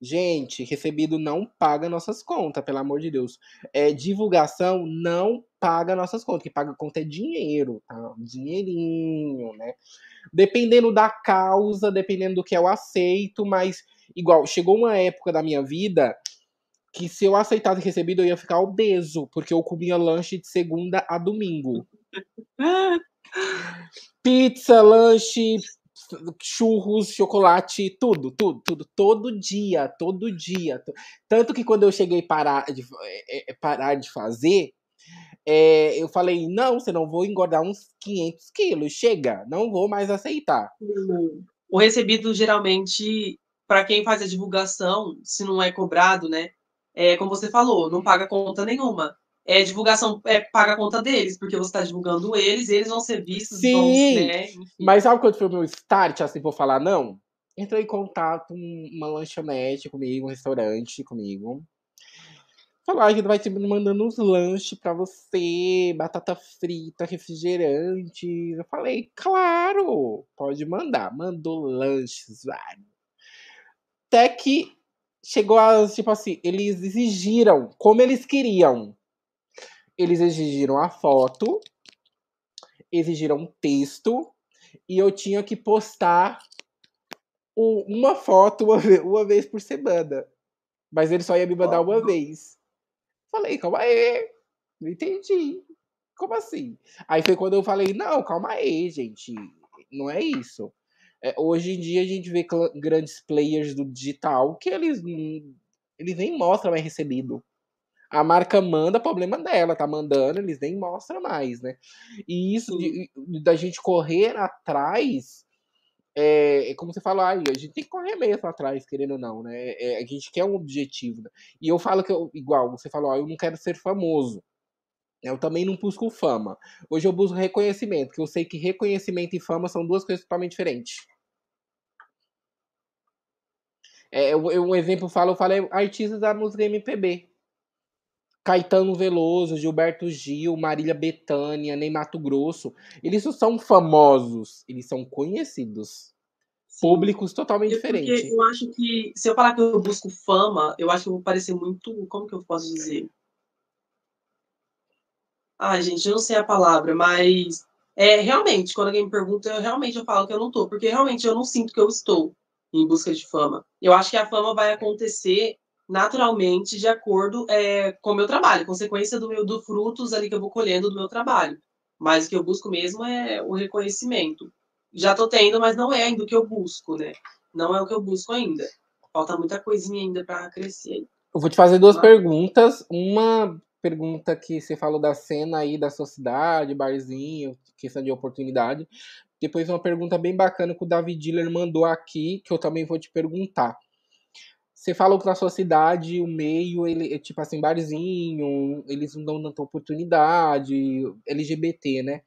Gente, 0.00 0.64
recebido 0.64 1.18
não 1.18 1.50
paga 1.58 1.88
nossas 1.88 2.22
contas, 2.22 2.62
pelo 2.62 2.78
amor 2.78 3.00
de 3.00 3.10
Deus. 3.10 3.38
É, 3.72 3.90
divulgação 3.90 4.84
não 4.86 5.42
paga 5.58 5.96
nossas 5.96 6.22
contas. 6.22 6.42
Quem 6.42 6.52
paga 6.52 6.74
conta 6.76 7.00
é 7.00 7.04
dinheiro, 7.04 7.82
tá? 7.88 8.14
Dinheirinho, 8.18 9.54
né? 9.56 9.72
Dependendo 10.30 10.92
da 10.92 11.08
causa, 11.08 11.90
dependendo 11.90 12.34
do 12.34 12.44
que 12.44 12.54
eu 12.54 12.66
aceito, 12.66 13.46
mas 13.46 13.78
igual, 14.16 14.46
chegou 14.46 14.76
uma 14.76 14.96
época 14.96 15.32
da 15.32 15.42
minha 15.42 15.62
vida 15.62 16.14
que 16.94 17.08
se 17.08 17.24
eu 17.24 17.34
aceitasse 17.34 17.82
recebido 17.82 18.22
eu 18.22 18.26
ia 18.26 18.36
ficar 18.36 18.60
obeso, 18.60 19.28
porque 19.32 19.52
eu 19.52 19.62
comia 19.62 19.96
lanche 19.96 20.38
de 20.38 20.46
segunda 20.46 21.04
a 21.08 21.18
domingo. 21.18 21.86
Pizza, 24.22 24.80
lanche, 24.80 25.56
churros, 26.40 27.08
chocolate, 27.08 27.96
tudo, 27.98 28.30
tudo, 28.30 28.62
tudo, 28.64 28.86
todo 28.94 29.38
dia, 29.38 29.88
todo 29.98 30.34
dia. 30.34 30.80
Tanto 31.28 31.52
que 31.52 31.64
quando 31.64 31.82
eu 31.82 31.92
cheguei 31.92 32.20
a 32.20 32.26
parar 32.26 32.64
de, 32.66 32.82
é, 33.28 33.50
é, 33.50 33.54
parar 33.60 33.96
de 33.96 34.10
fazer, 34.10 34.70
é, 35.46 36.00
eu 36.00 36.08
falei, 36.08 36.46
não, 36.48 36.78
você 36.78 36.92
não 36.92 37.10
vou 37.10 37.26
engordar 37.26 37.62
uns 37.62 37.88
500 38.00 38.50
quilos, 38.54 38.92
chega, 38.92 39.44
não 39.48 39.70
vou 39.70 39.88
mais 39.88 40.10
aceitar. 40.10 40.70
O 41.68 41.78
recebido, 41.78 42.32
geralmente, 42.32 43.38
para 43.66 43.84
quem 43.84 44.04
faz 44.04 44.22
a 44.22 44.26
divulgação, 44.26 45.16
se 45.22 45.44
não 45.44 45.62
é 45.62 45.72
cobrado, 45.72 46.28
né? 46.28 46.50
É, 46.94 47.16
como 47.16 47.30
você 47.30 47.50
falou, 47.50 47.90
não 47.90 48.02
paga 48.02 48.26
conta 48.26 48.64
nenhuma. 48.64 49.16
É 49.46 49.62
divulgação, 49.62 50.20
é, 50.24 50.40
paga 50.40 50.72
a 50.72 50.76
conta 50.76 51.02
deles, 51.02 51.38
porque 51.38 51.56
você 51.56 51.66
está 51.66 51.82
divulgando 51.82 52.34
eles, 52.34 52.68
eles 52.68 52.88
vão 52.88 53.00
ser 53.00 53.22
vistos, 53.24 53.60
Sim, 53.60 53.72
vão, 53.72 54.26
né? 54.26 54.44
Enfim. 54.50 54.64
Mas 54.80 55.02
sabe 55.02 55.20
quando 55.20 55.36
foi 55.36 55.46
o 55.46 55.50
meu 55.50 55.64
start, 55.64 56.20
assim, 56.20 56.40
por 56.40 56.54
falar 56.54 56.80
não? 56.80 57.20
entrou 57.56 57.80
em 57.80 57.86
contato 57.86 58.52
uma 58.52 59.06
lanchonete 59.06 59.88
comigo, 59.88 60.26
um 60.26 60.30
restaurante 60.30 61.04
comigo. 61.04 61.64
Falou, 62.84 63.02
a 63.02 63.10
gente 63.10 63.26
vai 63.26 63.38
te 63.38 63.48
mandando 63.48 64.04
uns 64.04 64.18
lanches 64.18 64.78
pra 64.78 64.92
você, 64.92 65.94
batata 65.96 66.36
frita, 66.36 67.06
refrigerante. 67.06 68.26
Eu 68.58 68.64
falei, 68.64 69.10
claro, 69.14 70.26
pode 70.36 70.66
mandar. 70.66 71.16
Mandou 71.16 71.64
lanches, 71.64 72.42
vários. 72.44 72.93
Até 74.14 74.28
que 74.28 74.78
chegou 75.26 75.58
a, 75.58 75.88
tipo 75.88 76.08
assim, 76.08 76.40
eles 76.44 76.84
exigiram 76.84 77.68
como 77.76 78.00
eles 78.00 78.24
queriam. 78.24 78.96
Eles 79.98 80.20
exigiram 80.20 80.78
a 80.78 80.88
foto, 80.88 81.58
exigiram 82.92 83.38
um 83.38 83.52
texto, 83.60 84.32
e 84.88 84.96
eu 84.96 85.10
tinha 85.10 85.42
que 85.42 85.56
postar 85.56 86.38
uma 87.56 88.14
foto 88.14 88.66
uma 88.66 88.78
vez, 88.78 89.00
uma 89.00 89.24
vez 89.24 89.46
por 89.46 89.60
semana. 89.60 90.24
Mas 90.92 91.10
ele 91.10 91.24
só 91.24 91.36
ia 91.36 91.44
me 91.44 91.56
mandar 91.56 91.80
uma 91.80 92.00
vez. 92.00 92.56
Falei, 93.32 93.58
calma 93.58 93.80
aí. 93.80 94.30
Não 94.80 94.90
entendi. 94.92 95.60
Como 96.16 96.34
assim? 96.34 96.78
Aí 97.08 97.20
foi 97.20 97.34
quando 97.34 97.54
eu 97.54 97.64
falei, 97.64 97.92
não, 97.92 98.22
calma 98.22 98.52
aí, 98.52 98.88
gente. 98.90 99.34
Não 99.90 100.08
é 100.08 100.20
isso. 100.22 100.72
É, 101.24 101.34
hoje 101.38 101.72
em 101.72 101.80
dia 101.80 102.02
a 102.02 102.04
gente 102.04 102.28
vê 102.28 102.46
grandes 102.74 103.24
players 103.26 103.74
do 103.74 103.84
digital 103.84 104.56
que 104.56 104.68
eles, 104.68 105.02
eles 105.98 106.16
nem 106.16 106.36
mostram 106.36 106.72
mais 106.72 106.84
recebido. 106.84 107.42
A 108.10 108.22
marca 108.22 108.60
manda, 108.60 109.00
problema 109.00 109.38
dela, 109.38 109.74
tá 109.74 109.86
mandando, 109.86 110.38
eles 110.38 110.60
nem 110.60 110.78
mostram 110.78 111.22
mais, 111.22 111.62
né? 111.62 111.76
E 112.28 112.54
isso 112.54 112.76
de, 112.76 113.10
da 113.42 113.56
gente 113.56 113.80
correr 113.82 114.36
atrás 114.36 115.44
é, 116.16 116.70
é, 116.70 116.74
como 116.76 116.92
você 116.92 117.00
falou, 117.00 117.24
a 117.24 117.34
gente 117.36 117.72
tem 117.72 117.82
que 117.82 117.90
correr 117.90 118.14
mesmo 118.16 118.46
atrás, 118.46 118.86
querendo 118.86 119.12
ou 119.12 119.18
não, 119.18 119.42
né? 119.42 119.72
É, 119.78 119.96
a 119.96 120.06
gente 120.06 120.30
quer 120.30 120.44
um 120.44 120.54
objetivo. 120.54 121.22
Né? 121.22 121.30
E 121.60 121.68
eu 121.68 121.78
falo 121.78 122.04
que, 122.04 122.12
eu, 122.12 122.30
igual, 122.32 122.70
você 122.70 122.88
falou, 122.88 123.10
ó, 123.10 123.16
eu 123.16 123.26
não 123.26 123.36
quero 123.36 123.56
ser 123.56 123.74
famoso. 123.76 124.42
Eu 125.22 125.38
também 125.38 125.64
não 125.64 125.76
busco 125.76 126.10
fama. 126.10 126.56
Hoje 126.88 127.08
eu 127.08 127.12
busco 127.12 127.36
reconhecimento, 127.36 128.12
que 128.12 128.20
eu 128.20 128.26
sei 128.26 128.44
que 128.44 128.58
reconhecimento 128.58 129.34
e 129.34 129.40
fama 129.40 129.68
são 129.68 129.86
duas 129.86 130.04
coisas 130.04 130.22
totalmente 130.24 130.50
diferentes. 130.50 130.96
É, 134.16 134.32
eu, 134.32 134.48
eu, 134.52 134.62
um 134.62 134.76
exemplo 134.76 135.08
falo, 135.08 135.32
eu 135.32 135.36
falei 135.36 135.66
artistas 135.72 136.20
da 136.20 136.32
música 136.32 136.62
MPB. 136.62 137.28
Caetano 138.44 138.94
Veloso, 138.94 139.56
Gilberto 139.56 140.08
Gil, 140.08 140.56
Marília 140.56 140.94
Bethânia, 140.94 141.74
Ney 141.74 141.90
Mato 141.90 142.16
Grosso. 142.16 142.72
Eles 143.02 143.24
não 143.24 143.32
são 143.32 143.58
famosos, 143.58 144.64
eles 144.68 144.86
são 144.86 145.04
conhecidos. 145.04 146.14
Sim. 146.68 146.80
Públicos 146.80 147.32
totalmente 147.32 147.72
eu, 147.72 147.78
diferentes. 147.78 148.30
eu 148.30 148.40
acho 148.42 148.68
que, 148.68 149.12
se 149.16 149.28
eu 149.28 149.34
falar 149.34 149.52
que 149.52 149.60
eu 149.60 149.80
busco 149.80 150.08
fama, 150.08 150.76
eu 150.78 150.92
acho 150.92 151.04
que 151.04 151.08
eu 151.08 151.14
vou 151.14 151.22
parecer 151.22 151.52
muito. 151.52 152.06
Como 152.06 152.28
que 152.28 152.36
eu 152.36 152.44
posso 152.44 152.72
dizer? 152.72 153.10
Ah, 155.58 155.80
gente, 155.80 156.06
eu 156.06 156.12
não 156.12 156.20
sei 156.20 156.36
a 156.36 156.44
palavra, 156.44 156.94
mas 156.94 157.66
é 157.96 158.20
realmente, 158.20 158.74
quando 158.74 158.88
alguém 158.88 159.06
me 159.06 159.10
pergunta, 159.10 159.48
eu 159.48 159.60
realmente 159.60 159.98
eu 159.98 160.04
falo 160.04 160.24
que 160.24 160.32
eu 160.32 160.38
não 160.38 160.52
tô, 160.52 160.68
porque 160.68 160.88
realmente 160.88 161.26
eu 161.26 161.34
não 161.34 161.42
sinto 161.42 161.72
que 161.72 161.80
eu 161.80 161.88
estou 161.88 162.32
em 162.74 162.86
busca 162.86 163.14
de 163.14 163.26
fama. 163.28 163.64
Eu 163.80 163.92
acho 163.92 164.10
que 164.10 164.16
a 164.16 164.26
fama 164.26 164.54
vai 164.54 164.72
acontecer 164.72 165.56
naturalmente 165.88 166.78
de 166.78 166.88
acordo 166.88 167.46
é, 167.48 167.92
com 168.00 168.12
o 168.12 168.14
meu 168.14 168.26
trabalho, 168.26 168.66
consequência 168.66 169.20
do 169.20 169.28
meu 169.28 169.44
do 169.44 169.62
frutos 169.62 170.12
ali 170.12 170.28
que 170.28 170.34
eu 170.34 170.40
vou 170.40 170.50
colhendo 170.50 170.88
do 170.88 170.96
meu 170.96 171.08
trabalho. 171.08 171.58
Mas 171.98 172.26
o 172.26 172.28
que 172.28 172.36
eu 172.36 172.42
busco 172.42 172.68
mesmo 172.68 173.04
é 173.04 173.42
o 173.42 173.52
reconhecimento. 173.52 174.52
Já 174.92 175.12
estou 175.12 175.28
tendo, 175.28 175.60
mas 175.60 175.76
não 175.76 175.92
é 175.92 176.02
ainda 176.02 176.24
o 176.24 176.26
que 176.26 176.34
eu 176.34 176.46
busco, 176.46 176.96
né? 176.96 177.12
Não 177.54 177.74
é 177.76 177.80
o 177.80 177.86
que 177.86 177.94
eu 177.94 178.00
busco 178.00 178.32
ainda. 178.32 178.64
Falta 179.12 179.36
muita 179.36 179.60
coisinha 179.60 180.02
ainda 180.02 180.24
para 180.24 180.50
crescer. 180.50 181.06
Eu 181.34 181.40
vou 181.40 181.48
te 181.48 181.56
fazer 181.56 181.78
duas 181.78 181.96
mas... 181.96 182.02
perguntas. 182.02 182.84
Uma 182.90 183.60
pergunta 183.80 184.34
que 184.34 184.60
você 184.60 184.76
falou 184.76 184.98
da 184.98 185.14
cena 185.14 185.58
aí 185.58 185.78
da 185.78 185.90
sociedade, 185.90 186.74
barzinho, 186.74 187.56
questão 187.76 188.02
de 188.02 188.10
oportunidade. 188.10 188.88
Depois 189.44 189.68
uma 189.68 189.78
pergunta 189.78 190.16
bem 190.16 190.34
bacana 190.34 190.74
que 190.74 190.82
o 190.82 190.88
David 190.88 191.20
Diller 191.20 191.50
mandou 191.50 191.84
aqui, 191.84 192.40
que 192.46 192.50
eu 192.50 192.56
também 192.56 192.86
vou 192.86 192.98
te 192.98 193.10
perguntar. 193.10 193.76
Você 194.74 194.94
falou 194.94 195.18
que 195.18 195.26
na 195.26 195.34
sua 195.34 195.50
cidade 195.50 196.18
o 196.18 196.26
meio, 196.26 196.86
ele 196.86 197.12
é 197.12 197.18
tipo 197.18 197.42
assim, 197.42 197.60
barzinho, 197.60 198.82
eles 198.88 199.14
não 199.14 199.22
dão 199.22 199.42
tanta 199.42 199.60
oportunidade, 199.60 200.74
LGBT, 201.28 202.02
né? 202.02 202.22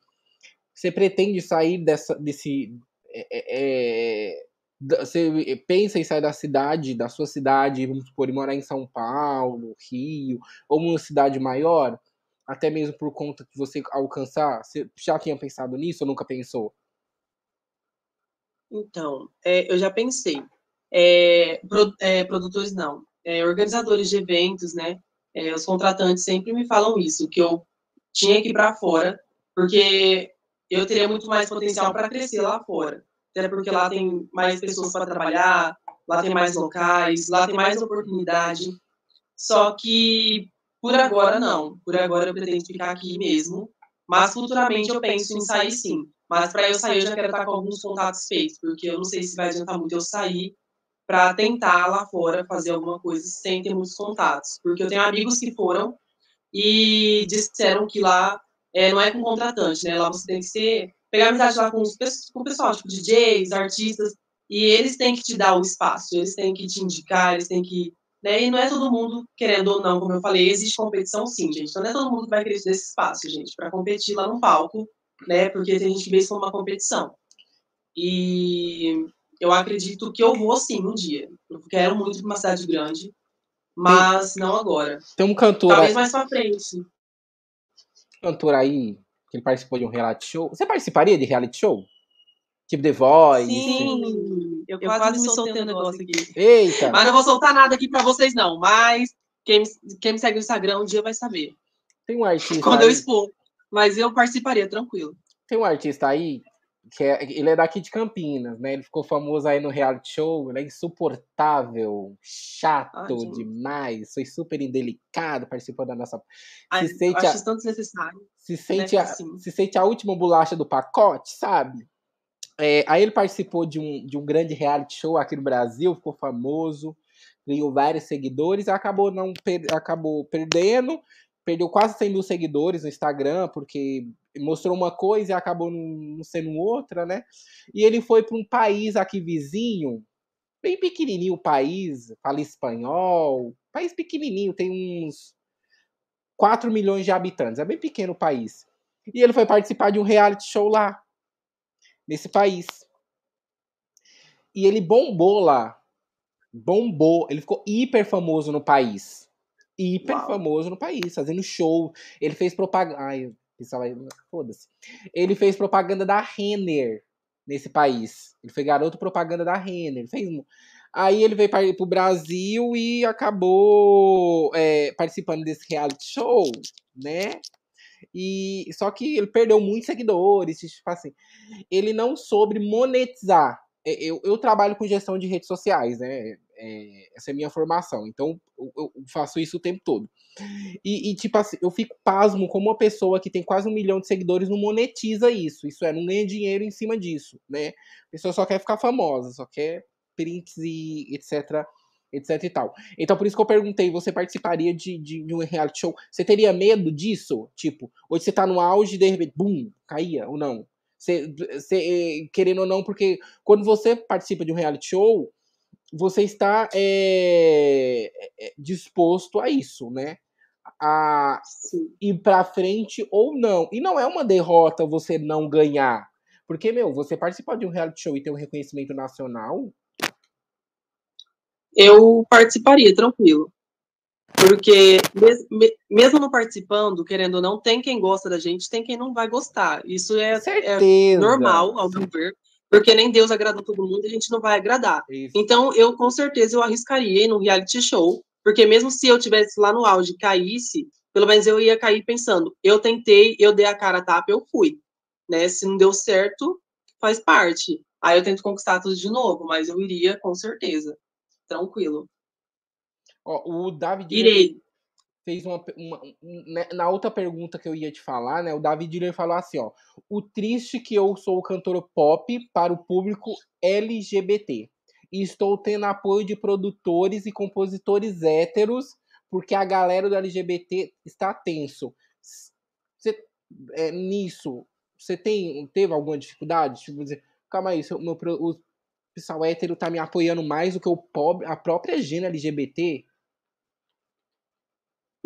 Você 0.76 0.92
pretende 0.92 1.42
sair 1.42 1.84
dessa, 1.84 2.14
desse. 2.20 2.72
É, 3.10 3.28
é, 3.32 4.34
é 4.34 4.48
você 4.80 5.64
pensa 5.68 5.98
em 5.98 6.04
sair 6.04 6.22
da 6.22 6.32
cidade, 6.32 6.94
da 6.94 7.10
sua 7.10 7.26
cidade, 7.26 7.88
vamos 7.88 8.06
supor, 8.06 8.30
e 8.30 8.32
morar 8.32 8.54
em 8.54 8.62
São 8.62 8.86
Paulo, 8.86 9.76
Rio, 9.90 10.38
ou 10.70 10.80
uma 10.80 11.00
cidade 11.00 11.40
maior, 11.40 12.00
até 12.46 12.70
mesmo 12.70 12.96
por 12.96 13.12
conta 13.12 13.44
que 13.44 13.58
você 13.58 13.82
alcançar? 13.92 14.64
Você 14.64 14.88
já 14.96 15.18
tinha 15.18 15.36
pensado 15.36 15.76
nisso 15.76 16.04
ou 16.04 16.08
nunca 16.08 16.24
pensou? 16.24 16.76
Então, 18.72 19.30
é, 19.46 19.72
eu 19.72 19.78
já 19.78 19.90
pensei 19.90 20.44
é, 20.92 21.62
pro, 21.68 21.94
é, 22.00 22.24
produtores 22.24 22.74
não, 22.74 23.04
é, 23.26 23.46
organizadores 23.46 24.10
de 24.10 24.18
eventos, 24.18 24.74
né? 24.74 25.00
É, 25.36 25.54
os 25.54 25.66
contratantes 25.66 26.24
sempre 26.24 26.54
me 26.54 26.66
falam 26.66 26.98
isso, 26.98 27.28
que 27.30 27.42
eu 27.42 27.66
tinha 28.14 28.42
que 28.42 28.50
ir 28.50 28.54
para 28.54 28.76
fora, 28.76 29.20
porque 29.56 30.32
eu 30.70 30.86
teria 30.86 31.08
muito 31.08 31.28
mais 31.28 31.50
potencial 31.50 31.94
para 31.94 32.10
crescer 32.10 32.42
lá 32.42 32.64
fora. 32.64 33.06
Até 33.36 33.48
porque 33.48 33.70
lá 33.70 33.90
tem 33.90 34.28
mais 34.34 34.60
pessoas 34.60 34.92
para 34.92 35.06
trabalhar, 35.06 35.78
lá 36.08 36.22
tem 36.22 36.34
mais 36.34 36.56
locais, 36.56 37.30
lá 37.30 37.46
tem 37.46 37.56
mais 37.56 37.82
oportunidade. 37.82 38.72
Só 39.36 39.76
que 39.80 40.50
por 40.82 40.96
agora 40.96 41.40
não. 41.40 41.78
Por 41.86 41.96
agora 41.96 42.30
eu 42.30 42.34
pretendo 42.34 42.66
ficar 42.66 42.90
aqui 42.90 43.18
mesmo. 43.18 43.70
Mas 44.08 44.34
futuramente 44.34 44.90
eu 44.90 45.00
penso 45.02 45.38
em 45.38 45.42
sair 45.42 45.72
sim. 45.72 46.10
Mas 46.30 46.52
para 46.52 46.70
eu 46.70 46.76
sair 46.76 47.00
eu 47.00 47.08
já 47.08 47.16
quero 47.16 47.28
estar 47.28 47.46
com 47.46 47.52
alguns 47.52 47.82
contatos 47.82 48.26
feitos, 48.28 48.58
porque 48.60 48.90
eu 48.90 48.98
não 48.98 49.04
sei 49.04 49.24
se 49.24 49.36
vai 49.36 49.50
adiantar 49.50 49.78
muito 49.78 49.94
eu 49.94 50.02
sair 50.02 50.56
para 51.08 51.34
tentar 51.34 51.88
lá 51.88 52.06
fora 52.06 52.46
fazer 52.46 52.72
alguma 52.72 53.00
coisa 53.00 53.26
sem 53.26 53.62
ter 53.64 53.74
muitos 53.74 53.94
contatos. 53.94 54.60
Porque 54.62 54.84
eu 54.84 54.88
tenho 54.88 55.02
amigos 55.02 55.40
que 55.40 55.54
foram 55.54 55.98
e 56.54 57.26
disseram 57.28 57.88
que 57.88 58.00
lá 58.00 58.40
é, 58.74 58.92
não 58.92 59.00
é 59.00 59.12
com 59.12 59.22
contratante, 59.22 59.86
né? 59.86 59.98
Lá 59.98 60.10
você 60.10 60.26
tem 60.26 60.40
que 60.40 60.46
ser, 60.46 60.92
pegar 61.10 61.30
amizade 61.30 61.58
lá 61.58 61.72
com, 61.72 61.82
os, 61.82 61.96
com 62.34 62.42
o 62.42 62.44
pessoal, 62.44 62.76
tipo 62.76 62.90
DJs, 62.90 63.52
artistas, 63.52 64.14
e 64.50 64.64
eles 64.64 64.98
têm 64.98 65.16
que 65.16 65.24
te 65.24 65.38
dar 65.38 65.58
o 65.58 65.62
espaço, 65.62 66.16
eles 66.16 66.36
têm 66.36 66.54
que 66.54 66.68
te 66.68 66.82
indicar, 66.82 67.34
eles 67.34 67.48
têm 67.48 67.62
que. 67.62 67.94
Né? 68.24 68.44
E 68.44 68.52
não 68.52 68.58
é 68.58 68.70
todo 68.70 68.92
mundo, 68.92 69.26
querendo 69.36 69.70
ou 69.70 69.82
não, 69.82 70.00
como 70.00 70.14
eu 70.14 70.22
falei, 70.22 70.50
existe 70.50 70.76
competição 70.76 71.26
sim, 71.26 71.52
gente. 71.52 71.70
Então 71.70 71.84
não 71.84 71.90
é 71.90 71.94
todo 71.94 72.12
mundo 72.12 72.24
que 72.24 72.30
vai 72.30 72.44
querer 72.44 72.56
esse 72.56 72.70
espaço, 72.70 73.30
gente, 73.30 73.54
para 73.56 73.72
competir 73.72 74.16
lá 74.16 74.28
no 74.28 74.40
palco, 74.40 74.88
né? 75.28 75.50
Porque 75.50 75.80
tem 75.80 75.90
gente 75.90 76.04
que 76.04 76.10
vê 76.10 76.18
isso 76.18 76.30
como 76.30 76.42
uma 76.42 76.52
competição. 76.52 77.16
E 77.96 79.08
eu 79.40 79.52
acredito 79.52 80.12
que 80.12 80.22
eu 80.22 80.36
vou 80.36 80.56
sim 80.58 80.86
um 80.86 80.94
dia. 80.94 81.30
Eu 81.50 81.62
quero 81.62 81.96
muito 81.96 82.20
uma 82.24 82.36
cidade 82.36 82.68
grande, 82.68 83.14
mas 83.76 84.34
tem, 84.34 84.44
não 84.44 84.56
agora. 84.56 85.00
Tem 85.16 85.26
um 85.26 85.34
cantor. 85.34 85.74
Talvez 85.74 85.94
mais 85.94 86.12
pra 86.12 86.28
frente. 86.28 86.86
Cantor 88.22 88.54
aí 88.54 88.98
que 89.30 89.38
ele 89.38 89.44
participou 89.44 89.80
de 89.80 89.86
um 89.86 89.90
reality 89.90 90.26
show. 90.26 90.50
Você 90.50 90.66
participaria 90.66 91.18
de 91.18 91.26
reality 91.26 91.58
show? 91.58 91.86
Tipo 92.68 92.84
The 92.84 92.92
Voice? 92.92 93.48
Sim, 93.48 94.64
eu, 94.68 94.78
eu 94.80 94.90
quase, 94.90 95.22
me 95.22 95.30
soltei 95.30 95.62
um 95.62 95.66
negócio 95.66 96.02
aqui. 96.02 96.34
Eita! 96.36 96.92
Mas 96.92 97.06
não 97.06 97.14
vou 97.14 97.24
soltar 97.24 97.54
nada 97.54 97.76
aqui 97.76 97.88
pra 97.88 98.04
vocês, 98.04 98.34
não. 98.34 98.60
Mas 98.60 99.16
quem, 99.46 99.64
quem 100.02 100.14
me 100.14 100.20
segue 100.20 100.36
no 100.36 100.42
Instagram 100.42 100.80
um 100.80 100.86
dia 100.86 101.02
vai 101.02 101.14
saber. 101.14 101.56
Tem 102.06 102.18
um 102.18 102.26
artista. 102.26 102.62
Quando 102.62 102.82
aí... 102.82 102.88
eu 102.88 102.92
expor. 102.92 103.32
Mas 103.72 103.98
eu 103.98 104.14
participaria, 104.14 104.70
tranquilo. 104.70 105.16
Tem 105.48 105.58
um 105.58 105.64
artista 105.64 106.08
aí 106.08 106.42
que 106.90 107.04
é, 107.04 107.24
ele 107.24 107.50
é 107.50 107.56
daqui 107.56 107.82
de 107.82 107.92
Campinas, 107.92 108.60
né? 108.60 108.74
Ele 108.74 108.84
ficou 108.84 109.04
famoso 109.04 109.48
aí 109.48 109.60
no 109.60 109.70
reality 109.70 110.14
show, 110.14 110.50
ele 110.50 110.60
é 110.60 110.64
insuportável, 110.64 112.18
chato 112.22 113.18
Ai, 113.20 113.32
demais, 113.32 114.14
foi 114.14 114.26
super 114.26 114.62
indelicado, 114.62 115.48
participou 115.48 115.86
da 115.86 115.96
nossa. 115.96 116.22
Ai, 116.72 116.88
se 116.88 116.98
sente 116.98 117.26
acho 117.26 117.38
a... 117.38 117.44
tanto 117.44 117.58
desnecessário. 117.58 118.20
Se 118.38 118.56
sente, 118.56 118.96
né? 118.96 119.02
a, 119.02 119.04
assim. 119.04 119.38
se 119.40 119.52
sente 119.52 119.78
a 119.78 119.84
última 119.84 120.16
bolacha 120.16 120.56
do 120.56 120.66
pacote, 120.66 121.32
sabe? 121.32 121.88
É, 122.60 122.84
aí 122.88 123.04
ele 123.04 123.12
participou 123.12 123.66
de 123.66 123.80
um, 123.80 124.06
de 124.06 124.18
um 124.18 124.26
grande 124.26 124.54
reality 124.54 124.96
show 124.96 125.18
aqui 125.18 125.36
no 125.36 125.44
Brasil, 125.44 125.94
ficou 125.94 126.14
famoso, 126.14 126.98
ganhou 127.46 127.72
vários 127.72 128.06
seguidores, 128.06 128.68
acabou 128.68 129.12
não 129.12 129.32
per, 129.44 129.66
acabou 129.72 130.26
perdendo, 130.26 131.00
perdeu 131.48 131.70
quase 131.70 131.98
100 131.98 132.10
mil 132.10 132.22
seguidores 132.22 132.84
no 132.84 132.90
Instagram, 132.90 133.48
porque 133.48 134.06
mostrou 134.38 134.76
uma 134.76 134.92
coisa 134.92 135.32
e 135.32 135.34
acabou 135.34 135.72
não 135.72 136.22
sendo 136.22 136.52
outra, 136.52 137.06
né? 137.06 137.24
E 137.74 137.86
ele 137.86 138.02
foi 138.02 138.22
para 138.22 138.36
um 138.36 138.44
país 138.44 138.98
aqui 138.98 139.22
vizinho, 139.22 140.04
bem 140.62 140.78
pequenininho 140.78 141.36
o 141.36 141.42
país, 141.42 142.14
fala 142.22 142.42
espanhol, 142.42 143.56
país 143.72 143.94
pequenininho, 143.94 144.54
tem 144.54 145.08
uns 145.08 145.34
4 146.36 146.70
milhões 146.70 147.06
de 147.06 147.12
habitantes, 147.12 147.60
é 147.60 147.66
bem 147.66 147.80
pequeno 147.80 148.12
o 148.12 148.18
país. 148.18 148.66
E 149.14 149.24
ele 149.24 149.32
foi 149.32 149.46
participar 149.46 149.90
de 149.90 150.00
um 150.00 150.04
reality 150.04 150.52
show 150.52 150.68
lá, 150.68 151.02
nesse 152.06 152.28
país. 152.28 152.68
E 154.54 154.66
ele 154.66 154.82
bombou 154.82 155.40
lá. 155.40 155.80
Bombou. 156.52 157.26
Ele 157.30 157.40
ficou 157.40 157.64
hiper 157.66 158.06
famoso 158.06 158.52
no 158.52 158.60
país. 158.60 159.27
Hiper 159.78 160.16
Uau. 160.16 160.28
famoso 160.28 160.70
no 160.70 160.78
país, 160.78 161.14
fazendo 161.14 161.44
show. 161.44 161.94
Ele 162.20 162.34
fez 162.34 162.56
propaganda. 162.56 163.00
Ai, 163.00 163.32
pessoal, 163.58 163.84
foda-se. 164.32 164.68
Ele 165.14 165.36
fez 165.36 165.56
propaganda 165.56 166.06
da 166.06 166.20
Renner 166.20 167.04
nesse 167.46 167.70
país. 167.70 168.36
Ele 168.44 168.52
foi 168.52 168.64
garoto 168.64 168.98
propaganda 168.98 169.46
da 169.46 169.56
Renner. 169.56 170.00
Ele 170.00 170.08
fez. 170.08 170.30
Aí 170.94 171.24
ele 171.24 171.36
veio 171.36 171.50
para 171.50 171.64
o 171.80 171.86
Brasil 171.86 172.76
e 172.76 173.06
acabou 173.06 174.52
é, 174.56 174.92
participando 174.94 175.44
desse 175.44 175.66
reality 175.70 176.06
show, 176.06 176.50
né? 176.96 177.34
E 178.14 178.66
só 178.74 178.90
que 178.90 179.18
ele 179.18 179.28
perdeu 179.28 179.60
muitos 179.60 179.86
seguidores, 179.86 180.58
tipo 180.58 180.90
assim. 180.90 181.14
Ele 181.70 181.94
não 181.94 182.16
soube 182.16 182.60
monetizar. 182.60 183.60
É, 183.86 184.04
eu, 184.04 184.20
eu 184.24 184.38
trabalho 184.38 184.76
com 184.76 184.88
gestão 184.88 185.18
de 185.18 185.28
redes 185.28 185.48
sociais, 185.48 186.00
né? 186.00 186.38
É, 186.58 187.10
essa 187.16 187.32
é 187.32 187.34
a 187.34 187.36
minha 187.36 187.50
formação. 187.50 188.08
Então, 188.08 188.40
eu, 188.58 188.72
eu 188.76 188.92
faço 189.12 189.40
isso 189.40 189.58
o 189.58 189.60
tempo 189.60 189.82
todo. 189.84 190.10
E, 190.84 191.12
e, 191.12 191.16
tipo 191.16 191.38
assim, 191.38 191.58
eu 191.62 191.72
fico 191.72 191.96
pasmo 192.04 192.48
como 192.48 192.70
uma 192.70 192.78
pessoa 192.78 193.20
que 193.20 193.30
tem 193.30 193.44
quase 193.44 193.68
um 193.68 193.74
milhão 193.74 194.00
de 194.00 194.08
seguidores 194.08 194.50
não 194.50 194.58
monetiza 194.58 195.30
isso. 195.30 195.68
Isso 195.68 195.86
é, 195.86 195.94
não 195.94 196.06
ganha 196.06 196.26
dinheiro 196.26 196.64
em 196.64 196.72
cima 196.72 196.98
disso, 196.98 197.40
né? 197.50 197.70
A 197.70 198.12
pessoa 198.12 198.34
só 198.34 198.46
quer 198.46 198.60
ficar 198.60 198.78
famosa, 198.78 199.32
só 199.32 199.46
quer 199.46 199.86
prints 200.16 200.58
e 200.58 201.14
etc 201.14 201.66
etc 202.12 202.44
e 202.44 202.50
tal. 202.50 202.74
Então, 202.98 203.18
por 203.18 203.28
isso 203.28 203.36
que 203.36 203.42
eu 203.42 203.46
perguntei, 203.46 203.92
você 203.92 204.12
participaria 204.12 204.74
de, 204.74 204.98
de, 204.98 205.24
de, 205.24 205.34
um 205.34 205.40
reality 205.40 205.82
show? 205.82 205.96
Você 206.12 206.24
teria 206.24 206.54
medo 206.54 206.92
disso? 206.92 207.50
Tipo, 207.56 207.92
hoje 208.10 208.24
você 208.24 208.32
tá 208.32 208.48
no 208.48 208.60
auge 208.60 208.96
e 208.96 208.98
de 208.98 209.10
repente, 209.10 209.34
bum, 209.36 209.70
caía 209.86 210.28
ou 210.28 210.38
não? 210.38 210.66
Você, 210.98 212.28
querendo 212.34 212.62
ou 212.62 212.66
não, 212.66 212.84
porque 212.84 213.20
quando 213.44 213.64
você 213.64 213.96
participa 213.96 214.44
de 214.44 214.52
um 214.52 214.56
reality 214.56 214.88
show, 214.88 215.32
você 215.94 216.24
está 216.24 216.70
é, 216.74 218.12
disposto 218.58 219.40
a 219.40 219.50
isso, 219.50 219.90
né? 219.90 220.18
A 220.82 221.42
Sim. 221.44 221.94
ir 222.02 222.22
pra 222.22 222.44
frente 222.44 223.08
ou 223.12 223.38
não. 223.38 223.70
E 223.72 223.80
não 223.80 224.00
é 224.00 224.06
uma 224.06 224.26
derrota 224.26 224.86
você 224.86 225.18
não 225.18 225.50
ganhar. 225.50 226.08
Porque, 226.48 226.72
meu, 226.72 226.94
você 226.94 227.18
participar 227.18 227.56
de 227.56 227.66
um 227.66 227.70
reality 227.70 228.02
show 228.02 228.16
e 228.16 228.24
ter 228.24 228.32
um 228.32 228.36
reconhecimento 228.36 228.94
nacional, 228.94 229.72
eu 231.76 232.26
participaria, 232.30 232.94
tranquilo. 232.96 233.52
Porque 234.34 234.98
mesmo 235.90 236.20
não 236.20 236.30
participando, 236.30 237.04
querendo 237.04 237.36
ou 237.36 237.42
não, 237.42 237.60
tem 237.60 237.82
quem 237.82 238.00
gosta 238.00 238.30
da 238.30 238.38
gente, 238.38 238.70
tem 238.70 238.84
quem 238.84 238.98
não 238.98 239.14
vai 239.14 239.28
gostar. 239.28 239.82
Isso 239.86 240.18
é, 240.18 240.40
é 240.46 241.18
normal, 241.18 241.78
ao 241.80 241.90
meu 241.90 242.08
ver, 242.08 242.36
porque 242.70 242.94
nem 242.94 243.12
Deus 243.12 243.32
agrada 243.32 243.64
todo 243.64 243.86
mundo 243.86 244.04
e 244.04 244.08
a 244.08 244.10
gente 244.10 244.30
não 244.30 244.40
vai 244.40 244.58
agradar. 244.58 245.04
Isso. 245.10 245.34
Então, 245.36 245.74
eu 245.74 245.96
com 245.96 246.10
certeza 246.10 246.56
eu 246.56 246.64
arriscaria 246.64 247.28
no 247.28 247.40
reality 247.40 247.82
show, 247.82 248.24
porque 248.44 248.66
mesmo 248.66 248.92
se 248.92 249.08
eu 249.08 249.20
tivesse 249.20 249.60
lá 249.60 249.72
no 249.74 249.86
auge 249.86 250.14
e 250.14 250.18
caísse, 250.18 250.88
pelo 251.14 251.28
menos 251.28 251.48
eu 251.48 251.60
ia 251.60 251.78
cair 251.78 252.04
pensando, 252.04 252.56
eu 252.64 252.80
tentei, 252.80 253.36
eu 253.40 253.54
dei 253.54 253.66
a 253.66 253.76
cara 253.76 254.00
a 254.00 254.04
tapa, 254.04 254.32
eu 254.32 254.46
fui. 254.52 254.80
Né? 255.30 255.48
Se 255.50 255.66
não 255.66 255.78
deu 255.78 255.92
certo, 255.92 256.62
faz 257.00 257.20
parte. 257.20 257.82
Aí 258.02 258.18
eu 258.18 258.24
tento 258.24 258.44
conquistar 258.44 258.80
tudo 258.80 258.96
de 258.96 259.10
novo, 259.10 259.46
mas 259.46 259.70
eu 259.70 259.80
iria 259.82 260.18
com 260.20 260.36
certeza 260.36 260.98
tranquilo. 261.48 262.08
Ó, 263.26 263.68
o 263.68 263.72
David 263.72 264.14
Irei. 264.14 264.62
Fez 265.28 265.46
uma, 265.46 265.62
uma, 265.76 266.02
né, 266.48 266.70
na 266.72 266.90
outra 266.90 267.12
pergunta 267.12 267.60
que 267.60 267.68
eu 267.68 267.76
ia 267.76 267.92
te 267.92 268.00
falar, 268.00 268.42
né? 268.42 268.54
O 268.54 268.62
David 268.62 268.90
Diller 268.90 269.14
falou 269.14 269.36
assim, 269.36 269.60
ó: 269.60 269.74
"O 270.10 270.22
triste 270.22 270.80
que 270.80 270.96
eu 270.96 271.18
sou 271.18 271.42
cantor 271.42 271.90
pop 271.94 272.40
para 272.54 272.72
o 272.72 272.78
público 272.78 273.34
LGBT 273.62 274.70
e 275.12 275.22
estou 275.22 275.58
tendo 275.58 275.86
apoio 275.86 276.26
de 276.26 276.34
produtores 276.34 277.26
e 277.26 277.32
compositores 277.34 278.24
héteros 278.24 278.96
porque 279.30 279.54
a 279.54 279.66
galera 279.66 280.08
do 280.08 280.16
LGBT 280.16 280.94
está 281.06 281.34
tenso. 281.34 281.94
Você 282.98 283.22
é, 283.74 283.92
nisso, 283.92 284.66
você 284.98 285.18
tem 285.18 285.68
teve 285.74 285.92
alguma 285.92 286.18
dificuldade? 286.18 286.82
Tipo 286.82 287.04
dizer, 287.04 287.22
calma 287.50 287.72
aí, 287.72 287.84
seu, 287.84 288.00
meu, 288.00 288.18
o 288.22 288.58
pessoal 289.14 289.44
hétero 289.44 289.76
tá 289.76 289.90
me 289.90 290.00
apoiando 290.00 290.42
mais 290.42 290.76
do 290.76 290.80
que 290.80 290.88
o 290.88 290.96
pobre, 290.96 291.46
a 291.46 291.58
própria 291.58 292.02
gênero 292.02 292.28
LGBT? 292.28 293.06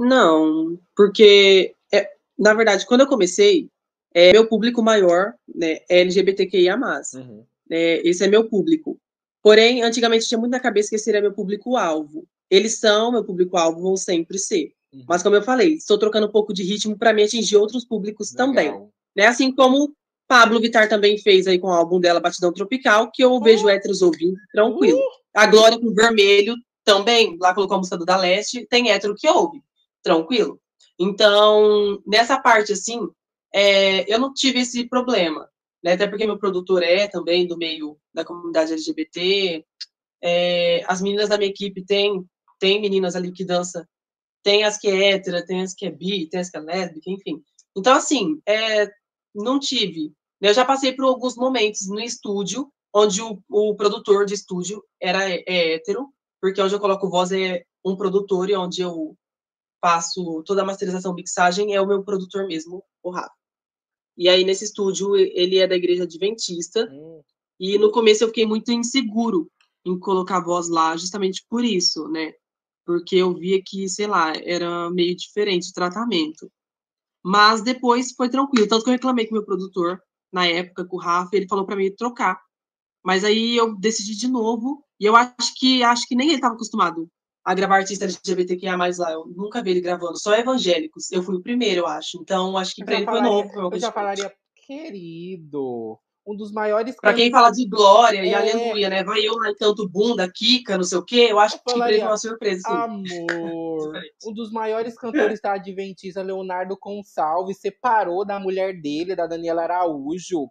Não, 0.01 0.79
porque, 0.95 1.75
é, 1.93 2.09
na 2.37 2.53
verdade, 2.53 2.85
quando 2.85 3.01
eu 3.01 3.07
comecei, 3.07 3.69
é, 4.13 4.33
meu 4.33 4.47
público 4.47 4.81
maior 4.81 5.33
né, 5.53 5.79
é 5.89 6.01
LGBTQIA+. 6.01 6.77
Uhum. 7.15 7.45
É, 7.69 8.07
esse 8.07 8.23
é 8.23 8.27
meu 8.27 8.49
público. 8.49 8.99
Porém, 9.41 9.81
antigamente 9.81 10.27
tinha 10.27 10.37
muito 10.37 10.51
na 10.51 10.59
cabeça 10.59 10.89
que 10.89 10.95
esse 10.95 11.05
seria 11.05 11.21
meu 11.21 11.33
público-alvo. 11.33 12.25
Eles 12.49 12.79
são 12.79 13.11
meu 13.11 13.23
público-alvo, 13.23 13.81
vão 13.81 13.95
sempre 13.95 14.37
ser. 14.37 14.73
Uhum. 14.93 15.05
Mas, 15.07 15.23
como 15.23 15.35
eu 15.35 15.41
falei, 15.41 15.75
estou 15.75 15.97
trocando 15.97 16.27
um 16.27 16.31
pouco 16.31 16.53
de 16.53 16.63
ritmo 16.63 16.97
para 16.97 17.13
me 17.13 17.23
atingir 17.23 17.57
outros 17.57 17.85
públicos 17.85 18.31
Legal. 18.31 18.47
também. 18.47 18.89
Né? 19.15 19.25
Assim 19.25 19.53
como 19.53 19.95
Pablo 20.27 20.59
Vittar 20.59 20.89
também 20.89 21.17
fez 21.17 21.47
aí 21.47 21.59
com 21.59 21.67
o 21.67 21.73
álbum 21.73 21.99
dela, 21.99 22.19
Batidão 22.19 22.53
Tropical, 22.53 23.11
que 23.11 23.23
eu 23.23 23.33
uh, 23.33 23.41
vejo 23.41 23.69
héteros 23.69 24.01
ouvindo, 24.01 24.37
tranquilo. 24.51 24.97
Uh, 24.97 25.21
a 25.33 25.45
Glória 25.45 25.79
com 25.79 25.93
Vermelho 25.93 26.55
também, 26.83 27.37
lá 27.39 27.53
colocou 27.53 27.75
a 27.75 27.77
música 27.79 27.97
do 27.97 28.05
Da 28.05 28.17
Leste, 28.17 28.65
tem 28.69 28.91
hétero 28.91 29.15
que 29.15 29.27
ouve, 29.29 29.61
tranquilo. 30.03 30.59
Então, 30.99 32.01
nessa 32.05 32.39
parte, 32.39 32.73
assim, 32.73 33.07
é, 33.53 34.11
eu 34.11 34.19
não 34.19 34.33
tive 34.33 34.59
esse 34.59 34.87
problema, 34.87 35.49
né? 35.83 35.93
Até 35.93 36.07
porque 36.07 36.25
meu 36.25 36.37
produtor 36.37 36.83
é 36.83 37.07
também 37.07 37.47
do 37.47 37.57
meio 37.57 37.97
da 38.13 38.23
comunidade 38.25 38.73
LGBT. 38.73 39.65
É, 40.23 40.83
as 40.87 41.01
meninas 41.01 41.29
da 41.29 41.37
minha 41.37 41.49
equipe 41.49 41.83
têm, 41.83 42.25
tem 42.59 42.81
meninas 42.81 43.15
ali 43.15 43.31
que 43.31 43.43
dançam, 43.43 43.83
tem 44.43 44.63
as 44.63 44.77
que 44.77 44.87
é 44.87 45.11
hétera, 45.11 45.45
tem 45.45 45.61
as 45.61 45.73
que 45.73 45.85
é 45.85 45.91
bi, 45.91 46.27
tem 46.29 46.39
as 46.39 46.49
que 46.49 46.57
é 46.57 46.59
lésbica, 46.59 47.09
enfim. 47.09 47.43
Então, 47.75 47.95
assim, 47.95 48.41
é, 48.47 48.89
não 49.33 49.59
tive 49.59 50.13
eu 50.41 50.53
já 50.55 50.65
passei 50.65 50.91
por 50.91 51.05
alguns 51.05 51.35
momentos 51.35 51.87
no 51.87 51.99
estúdio, 51.99 52.67
onde 52.93 53.21
o, 53.21 53.39
o 53.47 53.75
produtor 53.75 54.25
de 54.25 54.33
estúdio 54.33 54.83
era 54.99 55.29
é 55.29 55.75
hétero, 55.75 56.09
porque 56.41 56.59
onde 56.59 56.73
eu 56.73 56.79
coloco 56.79 57.09
voz 57.09 57.31
é 57.31 57.63
um 57.85 57.95
produtor 57.95 58.49
e 58.49 58.55
onde 58.55 58.81
eu 58.81 59.15
faço 59.81 60.43
toda 60.43 60.61
a 60.61 60.65
masterização, 60.65 61.13
mixagem, 61.13 61.73
é 61.73 61.81
o 61.81 61.87
meu 61.87 62.03
produtor 62.03 62.45
mesmo, 62.47 62.83
o 63.01 63.09
Rafa. 63.09 63.33
E 64.15 64.29
aí, 64.29 64.43
nesse 64.43 64.65
estúdio, 64.65 65.15
ele 65.15 65.57
é 65.57 65.67
da 65.67 65.75
igreja 65.75 66.03
adventista, 66.03 66.87
hum. 66.91 67.21
e 67.59 67.77
no 67.77 67.91
começo 67.91 68.23
eu 68.23 68.27
fiquei 68.27 68.45
muito 68.45 68.71
inseguro 68.71 69.49
em 69.83 69.97
colocar 69.97 70.37
a 70.37 70.43
voz 70.43 70.69
lá, 70.69 70.95
justamente 70.95 71.43
por 71.49 71.65
isso, 71.65 72.07
né? 72.07 72.33
Porque 72.85 73.15
eu 73.15 73.33
via 73.33 73.61
que, 73.65 73.89
sei 73.89 74.05
lá, 74.05 74.33
era 74.43 74.89
meio 74.91 75.15
diferente 75.15 75.69
o 75.69 75.73
tratamento. 75.73 76.51
Mas 77.23 77.61
depois 77.61 78.11
foi 78.13 78.29
tranquilo, 78.29 78.67
tanto 78.67 78.83
que 78.83 78.89
eu 78.89 78.93
reclamei 78.93 79.25
com 79.25 79.31
o 79.31 79.37
meu 79.37 79.45
produtor, 79.45 80.01
na 80.31 80.47
época 80.47 80.85
com 80.85 80.97
o 80.97 80.99
Rafa, 80.99 81.35
ele 81.35 81.47
falou 81.47 81.65
para 81.65 81.75
mim 81.75 81.93
trocar. 81.95 82.39
Mas 83.03 83.23
aí 83.23 83.57
eu 83.57 83.75
decidi 83.75 84.15
de 84.15 84.27
novo, 84.27 84.83
e 84.99 85.05
eu 85.05 85.15
acho 85.15 85.53
que 85.57 85.83
acho 85.83 86.07
que 86.07 86.15
nem 86.15 86.27
ele 86.27 86.35
estava 86.35 86.53
acostumado 86.53 87.09
a 87.43 87.53
gravar 87.53 87.77
artista 87.77 88.05
LGBTQIA 88.05 88.77
mais 88.77 88.97
lá. 88.97 89.11
Eu 89.11 89.25
nunca 89.25 89.61
vi 89.61 89.71
ele 89.71 89.81
gravando, 89.81 90.17
só 90.17 90.33
evangélicos. 90.33 91.11
Eu 91.11 91.23
fui 91.23 91.35
o 91.35 91.41
primeiro, 91.41 91.81
eu 91.81 91.87
acho. 91.87 92.17
Então, 92.21 92.57
acho 92.57 92.75
que 92.75 92.83
para 92.83 92.95
ele 92.95 93.05
falaria, 93.05 93.29
foi 93.29 93.61
novo. 93.61 93.75
eu 93.75 93.79
já 93.79 93.91
falaria, 93.91 94.33
querido, 94.67 95.99
um 96.25 96.35
dos 96.35 96.51
maiores. 96.51 96.95
Para 96.95 97.13
quem 97.13 97.31
fala 97.31 97.51
de 97.51 97.67
glória 97.67 98.19
é... 98.19 98.25
e 98.25 98.33
aleluia, 98.33 98.89
né? 98.89 99.03
Vai 99.03 99.21
eu 99.21 99.35
lá 99.35 99.53
canto 99.55 99.87
bunda, 99.89 100.29
Kika, 100.31 100.77
não 100.77 100.83
sei 100.83 100.97
o 100.97 101.05
quê. 101.05 101.27
Eu 101.29 101.39
acho 101.39 101.55
eu 101.55 101.59
que 101.59 101.71
falaria, 101.71 101.97
ele 101.97 102.05
uma 102.05 102.17
surpresa. 102.17 102.61
Assim. 102.67 102.77
Amor. 102.77 103.93
um 104.25 104.33
dos 104.33 104.51
maiores 104.51 104.95
cantores 104.95 105.41
da 105.41 105.53
Adventista, 105.53 106.21
Leonardo 106.21 106.77
Consalves, 106.77 107.59
separou 107.59 108.25
da 108.25 108.39
mulher 108.39 108.79
dele, 108.79 109.15
da 109.15 109.27
Daniela 109.27 109.63
Araújo. 109.63 110.49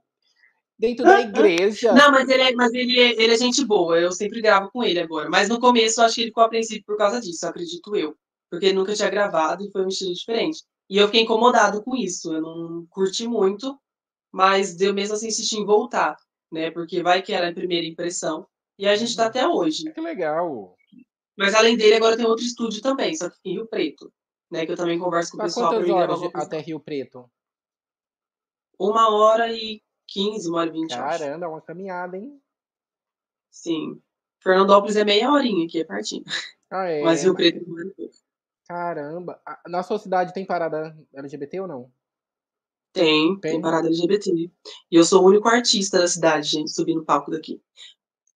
Dentro 0.81 1.05
da 1.05 1.21
igreja. 1.21 1.93
Não, 1.93 2.11
mas 2.11 2.29
ele 2.29 2.43
é, 2.43 2.55
mas 2.55 2.73
ele 2.73 2.99
é, 2.99 3.23
ele 3.23 3.35
é 3.35 3.37
gente 3.37 3.65
boa. 3.65 3.99
Eu 4.01 4.11
sempre 4.13 4.41
gravo 4.41 4.71
com 4.73 4.83
ele 4.83 4.99
agora. 4.99 5.29
Mas 5.29 5.49
no 5.49 5.61
começo 5.61 6.01
eu 6.01 6.05
acho 6.07 6.15
que 6.15 6.21
ele 6.23 6.31
ficou 6.31 6.43
apreensivo 6.43 6.83
por 6.87 6.97
causa 6.97 7.21
disso, 7.21 7.47
acredito 7.47 7.95
eu. 7.95 8.17
Porque 8.51 8.67
ele 8.67 8.75
nunca 8.75 8.95
tinha 8.95 9.11
gravado 9.11 9.65
e 9.65 9.71
foi 9.71 9.85
um 9.85 9.89
estilo 9.89 10.15
diferente. 10.15 10.65
E 10.89 10.97
eu 10.97 11.07
fiquei 11.07 11.21
incomodado 11.21 11.83
com 11.83 11.95
isso. 11.95 12.33
Eu 12.33 12.41
não 12.41 12.87
curti 12.91 13.29
muito 13.29 13.79
mas 14.33 14.75
deu 14.77 14.95
mesmo 14.95 15.15
assim 15.15 15.29
insistir 15.29 15.57
em 15.57 15.65
voltar, 15.65 16.17
né? 16.51 16.71
Porque 16.71 17.03
vai 17.03 17.23
que 17.23 17.33
era 17.33 17.49
a 17.49 17.55
primeira 17.55 17.87
impressão. 17.87 18.47
E 18.79 18.87
a 18.87 18.97
gente 18.97 19.15
tá 19.15 19.27
até 19.27 19.47
hoje. 19.47 19.93
Que 19.93 20.01
legal. 20.01 20.77
Mas 21.37 21.55
além 21.55 21.77
dele, 21.77 21.95
agora 21.95 22.17
tem 22.17 22.27
outro 22.27 22.45
estúdio 22.45 22.81
também, 22.81 23.15
só 23.15 23.29
que 23.29 23.37
em 23.45 23.55
Rio 23.55 23.67
Preto, 23.67 24.13
né? 24.51 24.65
Que 24.65 24.73
eu 24.73 24.77
também 24.77 24.99
converso 24.99 25.33
com 25.33 25.39
o 25.39 25.41
pessoal. 25.41 25.73
Quantas 25.73 25.91
horas 25.91 26.21
até 26.35 26.61
Rio 26.61 26.81
Preto? 26.81 27.31
Uma 28.79 29.11
hora 29.11 29.53
e 29.53 29.83
quinze, 30.11 30.49
uma 30.49 30.59
hora 30.59 30.69
e 30.69 30.73
vinte. 30.73 30.91
Caramba, 30.91 31.47
é 31.47 31.49
uma 31.49 31.63
caminhada, 31.63 32.19
hein? 32.19 32.39
Sim. 33.51 34.03
Fernandópolis 34.43 34.97
é 34.97 35.05
meia 35.05 35.31
horinha 35.31 35.65
aqui, 35.65 35.81
é 35.81 35.85
pertinho. 35.85 36.25
Ah, 36.71 36.85
é? 36.85 37.03
Mas 37.03 37.23
Rio 37.23 37.35
Preto 37.35 37.59
é 37.59 38.11
Caramba. 38.67 39.41
Na 39.67 39.83
sua 39.83 39.99
cidade 39.99 40.33
tem 40.33 40.47
parada 40.47 40.97
LGBT 41.13 41.61
ou 41.61 41.67
não? 41.67 41.93
Tem, 42.93 43.39
tem 43.41 43.61
parada 43.61 43.89
LGBT. 43.89 44.31
E 44.33 44.51
eu 44.91 45.05
sou 45.05 45.23
o 45.23 45.27
único 45.27 45.49
artista 45.49 45.99
da 45.99 46.09
cidade, 46.09 46.49
gente, 46.49 46.71
subir 46.71 46.95
no 46.95 47.05
palco 47.05 47.31
daqui. 47.31 47.61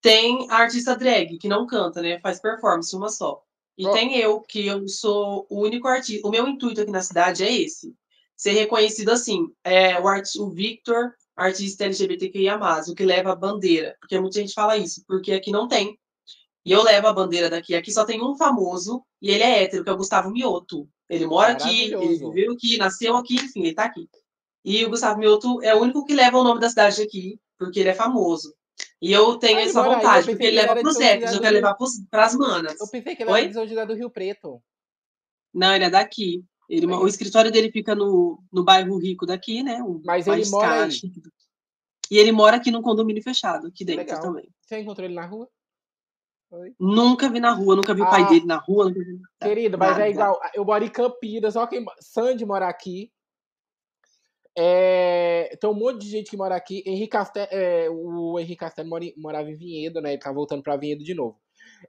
Tem 0.00 0.46
a 0.50 0.56
artista 0.56 0.96
drag, 0.96 1.38
que 1.38 1.48
não 1.48 1.66
canta, 1.66 2.02
né? 2.02 2.20
Faz 2.20 2.40
performance, 2.40 2.94
uma 2.94 3.08
só. 3.08 3.42
E 3.78 3.86
oh. 3.86 3.92
tem 3.92 4.16
eu, 4.16 4.40
que 4.40 4.66
eu 4.66 4.86
sou 4.88 5.46
o 5.48 5.60
único 5.62 5.88
artista. 5.88 6.26
O 6.26 6.30
meu 6.30 6.46
intuito 6.46 6.80
aqui 6.80 6.90
na 6.90 7.02
cidade 7.02 7.42
é 7.42 7.52
esse. 7.52 7.94
Ser 8.36 8.52
reconhecido 8.52 9.10
assim. 9.10 9.52
É, 9.62 10.00
o, 10.00 10.06
art... 10.06 10.28
o 10.38 10.50
Victor, 10.50 11.14
artista 11.36 11.84
LGBTQIA+, 11.84 12.58
o 12.88 12.94
que 12.94 13.04
leva 13.04 13.32
a 13.32 13.36
bandeira. 13.36 13.96
Porque 14.00 14.18
muita 14.18 14.40
gente 14.40 14.52
fala 14.52 14.76
isso, 14.76 15.02
porque 15.06 15.32
aqui 15.32 15.50
não 15.50 15.68
tem. 15.68 15.98
E 16.64 16.72
eu 16.72 16.82
levo 16.82 17.06
a 17.08 17.12
bandeira 17.12 17.50
daqui. 17.50 17.74
Aqui 17.74 17.92
só 17.92 18.04
tem 18.04 18.22
um 18.22 18.36
famoso, 18.36 19.04
e 19.20 19.30
ele 19.30 19.42
é 19.42 19.62
hétero, 19.62 19.84
que 19.84 19.90
é 19.90 19.92
o 19.92 19.96
Gustavo 19.96 20.30
Mioto. 20.30 20.88
Ele 21.08 21.26
mora 21.26 21.52
aqui, 21.52 21.92
ele 21.92 22.16
viveu 22.16 22.52
aqui, 22.52 22.78
nasceu 22.78 23.16
aqui, 23.16 23.34
enfim, 23.34 23.64
ele 23.64 23.74
tá 23.74 23.84
aqui. 23.84 24.08
E 24.64 24.84
o 24.84 24.88
Gustavo 24.88 25.18
Mioto 25.18 25.62
é 25.62 25.74
o 25.74 25.82
único 25.82 26.04
que 26.06 26.14
leva 26.14 26.38
o 26.38 26.44
nome 26.44 26.60
da 26.60 26.70
cidade 26.70 27.02
aqui, 27.02 27.38
porque 27.58 27.80
ele 27.80 27.90
é 27.90 27.94
famoso. 27.94 28.54
E 29.00 29.12
eu 29.12 29.36
tenho 29.36 29.58
essa 29.58 29.82
vontade, 29.82 30.26
porque 30.26 30.46
ele 30.46 30.56
leva 30.56 30.76
pros 30.76 30.98
héteros, 30.98 31.34
eu 31.34 31.40
quero 31.40 31.54
levar 31.54 31.74
pros, 31.74 32.00
pras 32.10 32.34
manas. 32.34 32.80
Eu 32.80 32.88
pensei 32.88 33.14
que 33.14 33.22
ele 33.22 33.30
era 33.30 33.66
de 33.66 33.86
do 33.86 33.94
Rio 33.94 34.10
Preto. 34.10 34.62
Não, 35.52 35.74
ele 35.74 35.84
é 35.84 35.90
daqui. 35.90 36.42
Ele, 36.76 36.86
o 36.86 37.06
escritório 37.06 37.50
dele 37.50 37.70
fica 37.70 37.94
no, 37.94 38.42
no 38.52 38.64
bairro 38.64 38.96
rico 38.98 39.26
daqui, 39.26 39.62
né? 39.62 39.82
Um 39.82 40.00
Mas 40.04 40.26
ele 40.26 40.48
mora 40.50 40.84
aí. 40.84 40.90
E 42.10 42.18
ele 42.18 42.32
mora 42.32 42.56
aqui 42.56 42.70
num 42.70 42.82
condomínio 42.82 43.22
fechado, 43.22 43.68
aqui 43.68 43.84
dentro 43.84 44.02
Legal. 44.02 44.20
também. 44.20 44.48
Você 44.60 44.78
encontrou 44.78 45.06
ele 45.06 45.14
na 45.14 45.26
rua? 45.26 45.48
Nunca 46.78 47.28
vi 47.28 47.40
na 47.40 47.52
rua, 47.52 47.74
nunca 47.74 47.94
vi 47.94 48.02
ah, 48.02 48.06
o 48.06 48.10
pai 48.10 48.22
ah. 48.22 48.28
dele 48.28 48.46
na 48.46 48.56
rua. 48.58 48.86
Nunca 48.86 49.00
vi... 49.00 49.20
Querido, 49.40 49.78
mas 49.78 49.98
é 49.98 50.10
igual. 50.10 50.40
Eu 50.54 50.64
moro 50.64 50.84
em 50.84 50.88
Campinas, 50.88 51.54
só 51.54 51.66
quem. 51.66 51.84
Sandy 52.00 52.44
mora 52.44 52.68
aqui. 52.68 53.10
É, 54.56 55.56
tem 55.60 55.68
um 55.68 55.74
monte 55.74 56.02
de 56.02 56.08
gente 56.08 56.30
que 56.30 56.36
mora 56.36 56.54
aqui. 56.54 56.82
Henrique 56.86 57.08
Castelo, 57.08 57.48
é, 57.50 57.90
o 57.90 58.38
Henrique 58.38 58.60
Castelo 58.60 58.88
mora, 58.88 59.04
morava 59.16 59.50
em 59.50 59.56
Vinhedo, 59.56 60.00
né? 60.00 60.12
Ele 60.12 60.22
tá 60.22 60.30
voltando 60.30 60.62
pra 60.62 60.76
Vinhedo 60.76 61.02
de 61.02 61.14
novo. 61.14 61.40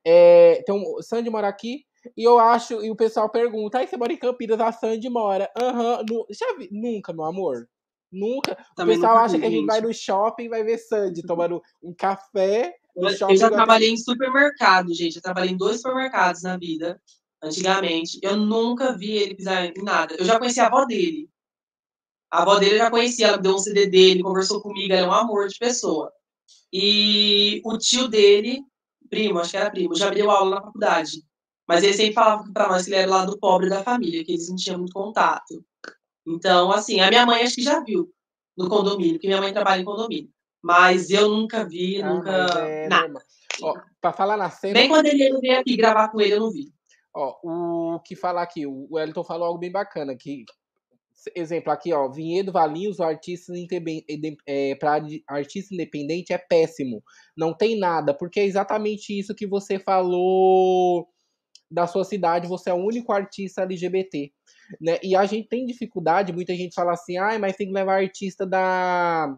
É, 0.03 0.63
um, 0.69 1.01
Sandy 1.01 1.29
mora 1.29 1.47
aqui. 1.47 1.85
E 2.15 2.23
eu 2.23 2.39
acho, 2.39 2.83
e 2.83 2.89
o 2.89 2.95
pessoal 2.95 3.29
pergunta, 3.29 3.77
aí 3.77 3.87
você 3.87 3.97
mora 3.97 4.13
em 4.13 4.17
Campinas, 4.17 4.59
a 4.59 4.71
Sandy 4.71 5.09
mora. 5.09 5.49
Aham, 5.57 6.05
uhum, 6.09 6.25
já 6.29 6.55
vi, 6.57 6.69
nunca, 6.71 7.13
meu 7.13 7.25
amor. 7.25 7.67
Nunca. 8.11 8.57
Também 8.75 8.97
o 8.97 9.01
pessoal 9.01 9.17
acha 9.17 9.33
vi, 9.33 9.39
que 9.39 9.45
a 9.45 9.49
gente 9.49 9.65
vai 9.65 9.81
no 9.81 9.93
shopping 9.93 10.43
e 10.43 10.49
vai 10.49 10.63
ver 10.63 10.77
Sandy 10.77 11.21
tomando 11.23 11.61
um 11.83 11.93
café. 11.93 12.75
Eu, 12.95 13.09
eu 13.09 13.35
já 13.35 13.49
trabalhei 13.49 13.89
em 13.89 13.97
supermercado, 13.97 14.93
gente. 14.93 15.17
Eu 15.17 15.21
trabalhei 15.21 15.51
em 15.51 15.57
dois 15.57 15.77
supermercados 15.77 16.43
na 16.43 16.57
vida, 16.57 17.01
antigamente. 17.43 18.19
Eu 18.21 18.37
nunca 18.37 18.97
vi 18.97 19.17
ele 19.17 19.35
pisar 19.35 19.65
em 19.65 19.83
nada. 19.83 20.15
Eu 20.17 20.23
já 20.23 20.39
conheci 20.39 20.59
a 20.61 20.67
avó 20.67 20.85
dele. 20.85 21.29
A 22.31 22.41
avó 22.41 22.57
dele 22.57 22.75
eu 22.75 22.79
já 22.79 22.89
conhecia, 22.89 23.27
ela 23.27 23.37
deu 23.37 23.55
um 23.55 23.59
CD 23.59 23.87
dele, 23.87 24.23
conversou 24.23 24.61
comigo, 24.61 24.93
ela 24.93 25.07
é 25.07 25.09
um 25.09 25.13
amor 25.13 25.47
de 25.47 25.57
pessoa. 25.57 26.11
E 26.71 27.61
o 27.63 27.77
tio 27.77 28.07
dele, 28.07 28.61
primo, 29.09 29.39
acho 29.39 29.51
que 29.51 29.57
era 29.57 29.71
primo, 29.71 29.95
já 29.95 30.09
deu 30.09 30.29
aula 30.31 30.55
na 30.55 30.61
faculdade. 30.61 31.23
Mas 31.67 31.83
ele 31.83 31.93
sempre 31.93 32.13
falava 32.13 32.51
para 32.53 32.67
nós 32.67 32.85
que 32.85 32.91
ele 32.91 33.01
era 33.01 33.09
lá 33.09 33.25
do 33.25 33.39
pobre 33.39 33.69
da 33.69 33.83
família, 33.83 34.23
que 34.23 34.31
eles 34.31 34.49
não 34.49 34.55
tinham 34.55 34.77
muito 34.77 34.93
contato. 34.93 35.63
Então, 36.27 36.71
assim, 36.71 36.99
a 36.99 37.09
minha 37.09 37.25
mãe 37.25 37.43
acho 37.43 37.55
que 37.55 37.63
já 37.63 37.79
viu 37.79 38.11
no 38.57 38.69
condomínio, 38.69 39.13
porque 39.13 39.27
minha 39.27 39.41
mãe 39.41 39.53
trabalha 39.53 39.81
em 39.81 39.85
condomínio. 39.85 40.29
Mas 40.61 41.09
eu 41.09 41.29
nunca 41.29 41.63
vi, 41.63 42.01
ah, 42.01 42.13
nunca. 42.13 42.31
É, 42.31 42.87
nada. 42.87 43.21
Ó, 43.61 43.73
pra 44.01 44.11
falar 44.11 44.37
na 44.37 44.49
cena. 44.49 44.73
Nem 44.73 44.89
quando 44.89 45.05
ele 45.07 45.37
veio 45.39 45.59
aqui 45.59 45.75
gravar 45.75 46.09
com 46.09 46.19
ele, 46.19 46.33
eu 46.33 46.39
não 46.39 46.51
vi. 46.51 46.71
Ó, 47.13 47.35
o 47.43 47.99
que 47.99 48.15
falar 48.15 48.41
aqui, 48.41 48.65
o 48.65 48.87
Wellington 48.91 49.23
falou 49.23 49.47
algo 49.47 49.59
bem 49.59 49.71
bacana, 49.71 50.15
que 50.15 50.43
exemplo 51.35 51.71
aqui, 51.71 51.93
ó, 51.93 52.09
Vinhedo 52.09 52.51
Valinhos, 52.51 52.99
o 52.99 53.03
artista 53.03 53.53
é, 54.45 54.75
para 54.75 55.01
artista 55.27 55.73
independente 55.73 56.33
é 56.33 56.37
péssimo. 56.37 57.03
Não 57.35 57.53
tem 57.53 57.79
nada, 57.79 58.13
porque 58.13 58.39
é 58.39 58.45
exatamente 58.45 59.17
isso 59.17 59.33
que 59.33 59.47
você 59.47 59.79
falou 59.79 61.07
da 61.69 61.87
sua 61.87 62.03
cidade, 62.03 62.47
você 62.47 62.69
é 62.69 62.73
o 62.73 62.83
único 62.83 63.11
artista 63.11 63.63
LGBT. 63.63 64.31
Né? 64.79 64.99
E 65.03 65.15
a 65.15 65.25
gente 65.25 65.47
tem 65.47 65.65
dificuldade, 65.65 66.33
muita 66.33 66.55
gente 66.55 66.73
fala 66.73 66.93
assim, 66.93 67.17
ah, 67.17 67.37
mas 67.39 67.55
tem 67.55 67.67
que 67.67 67.73
levar 67.73 68.01
artista 68.01 68.45
da, 68.45 69.35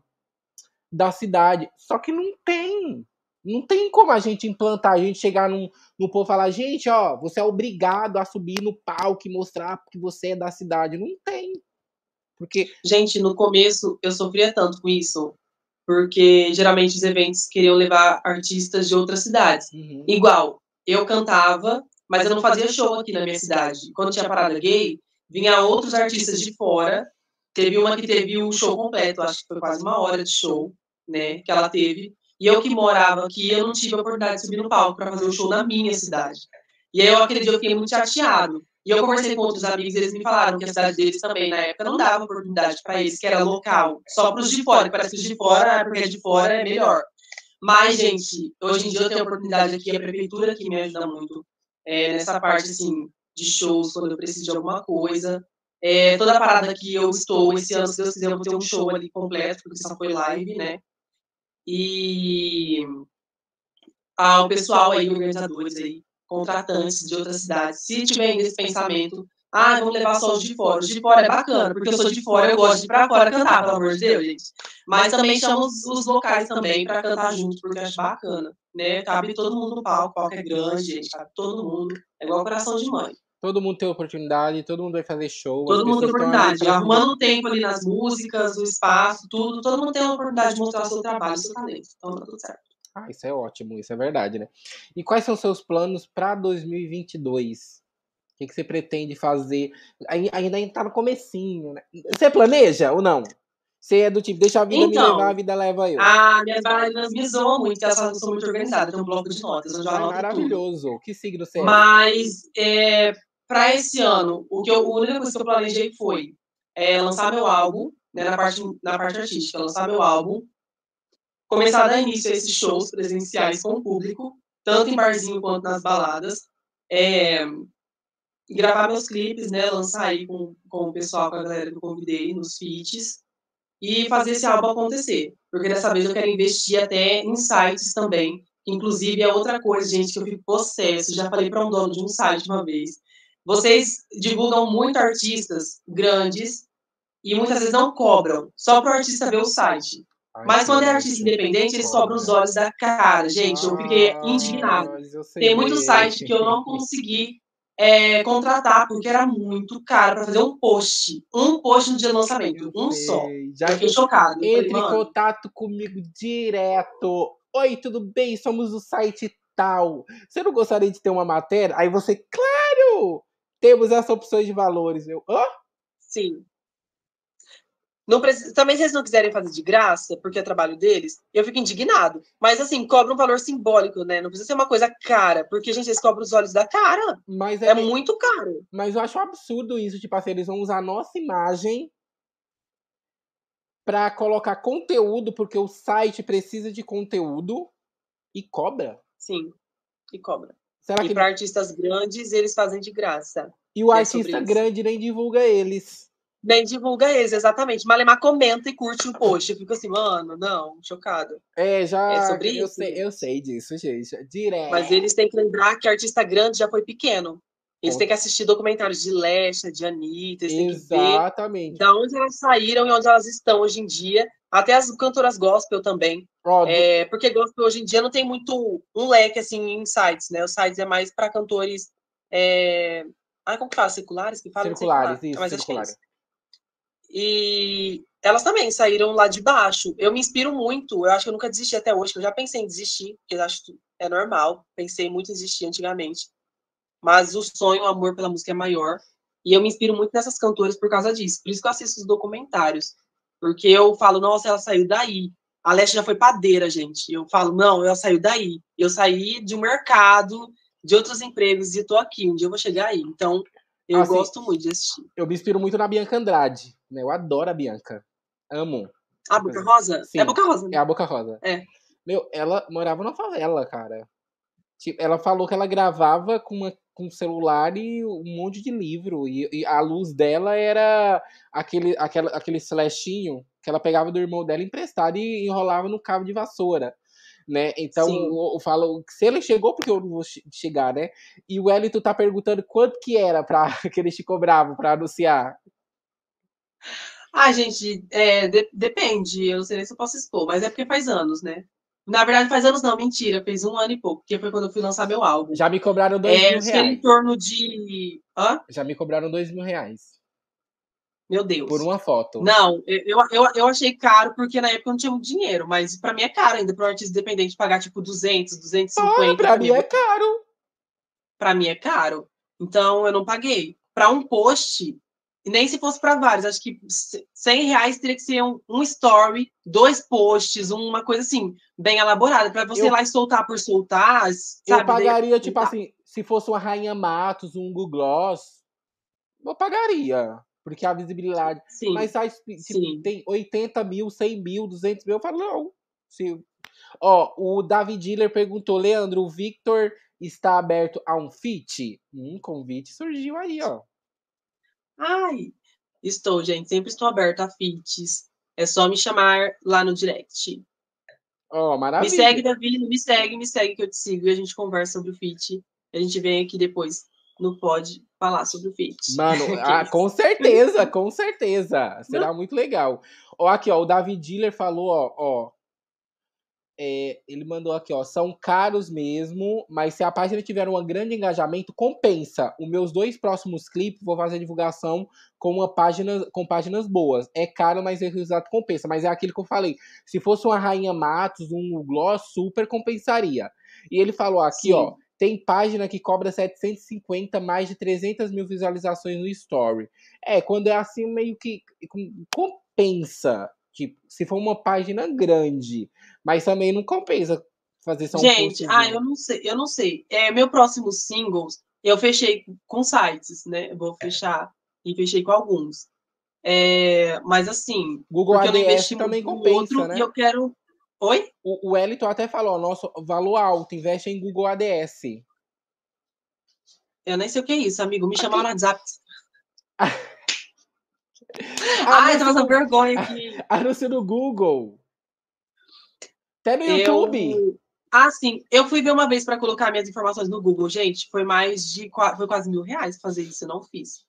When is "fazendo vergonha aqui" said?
432.25-433.37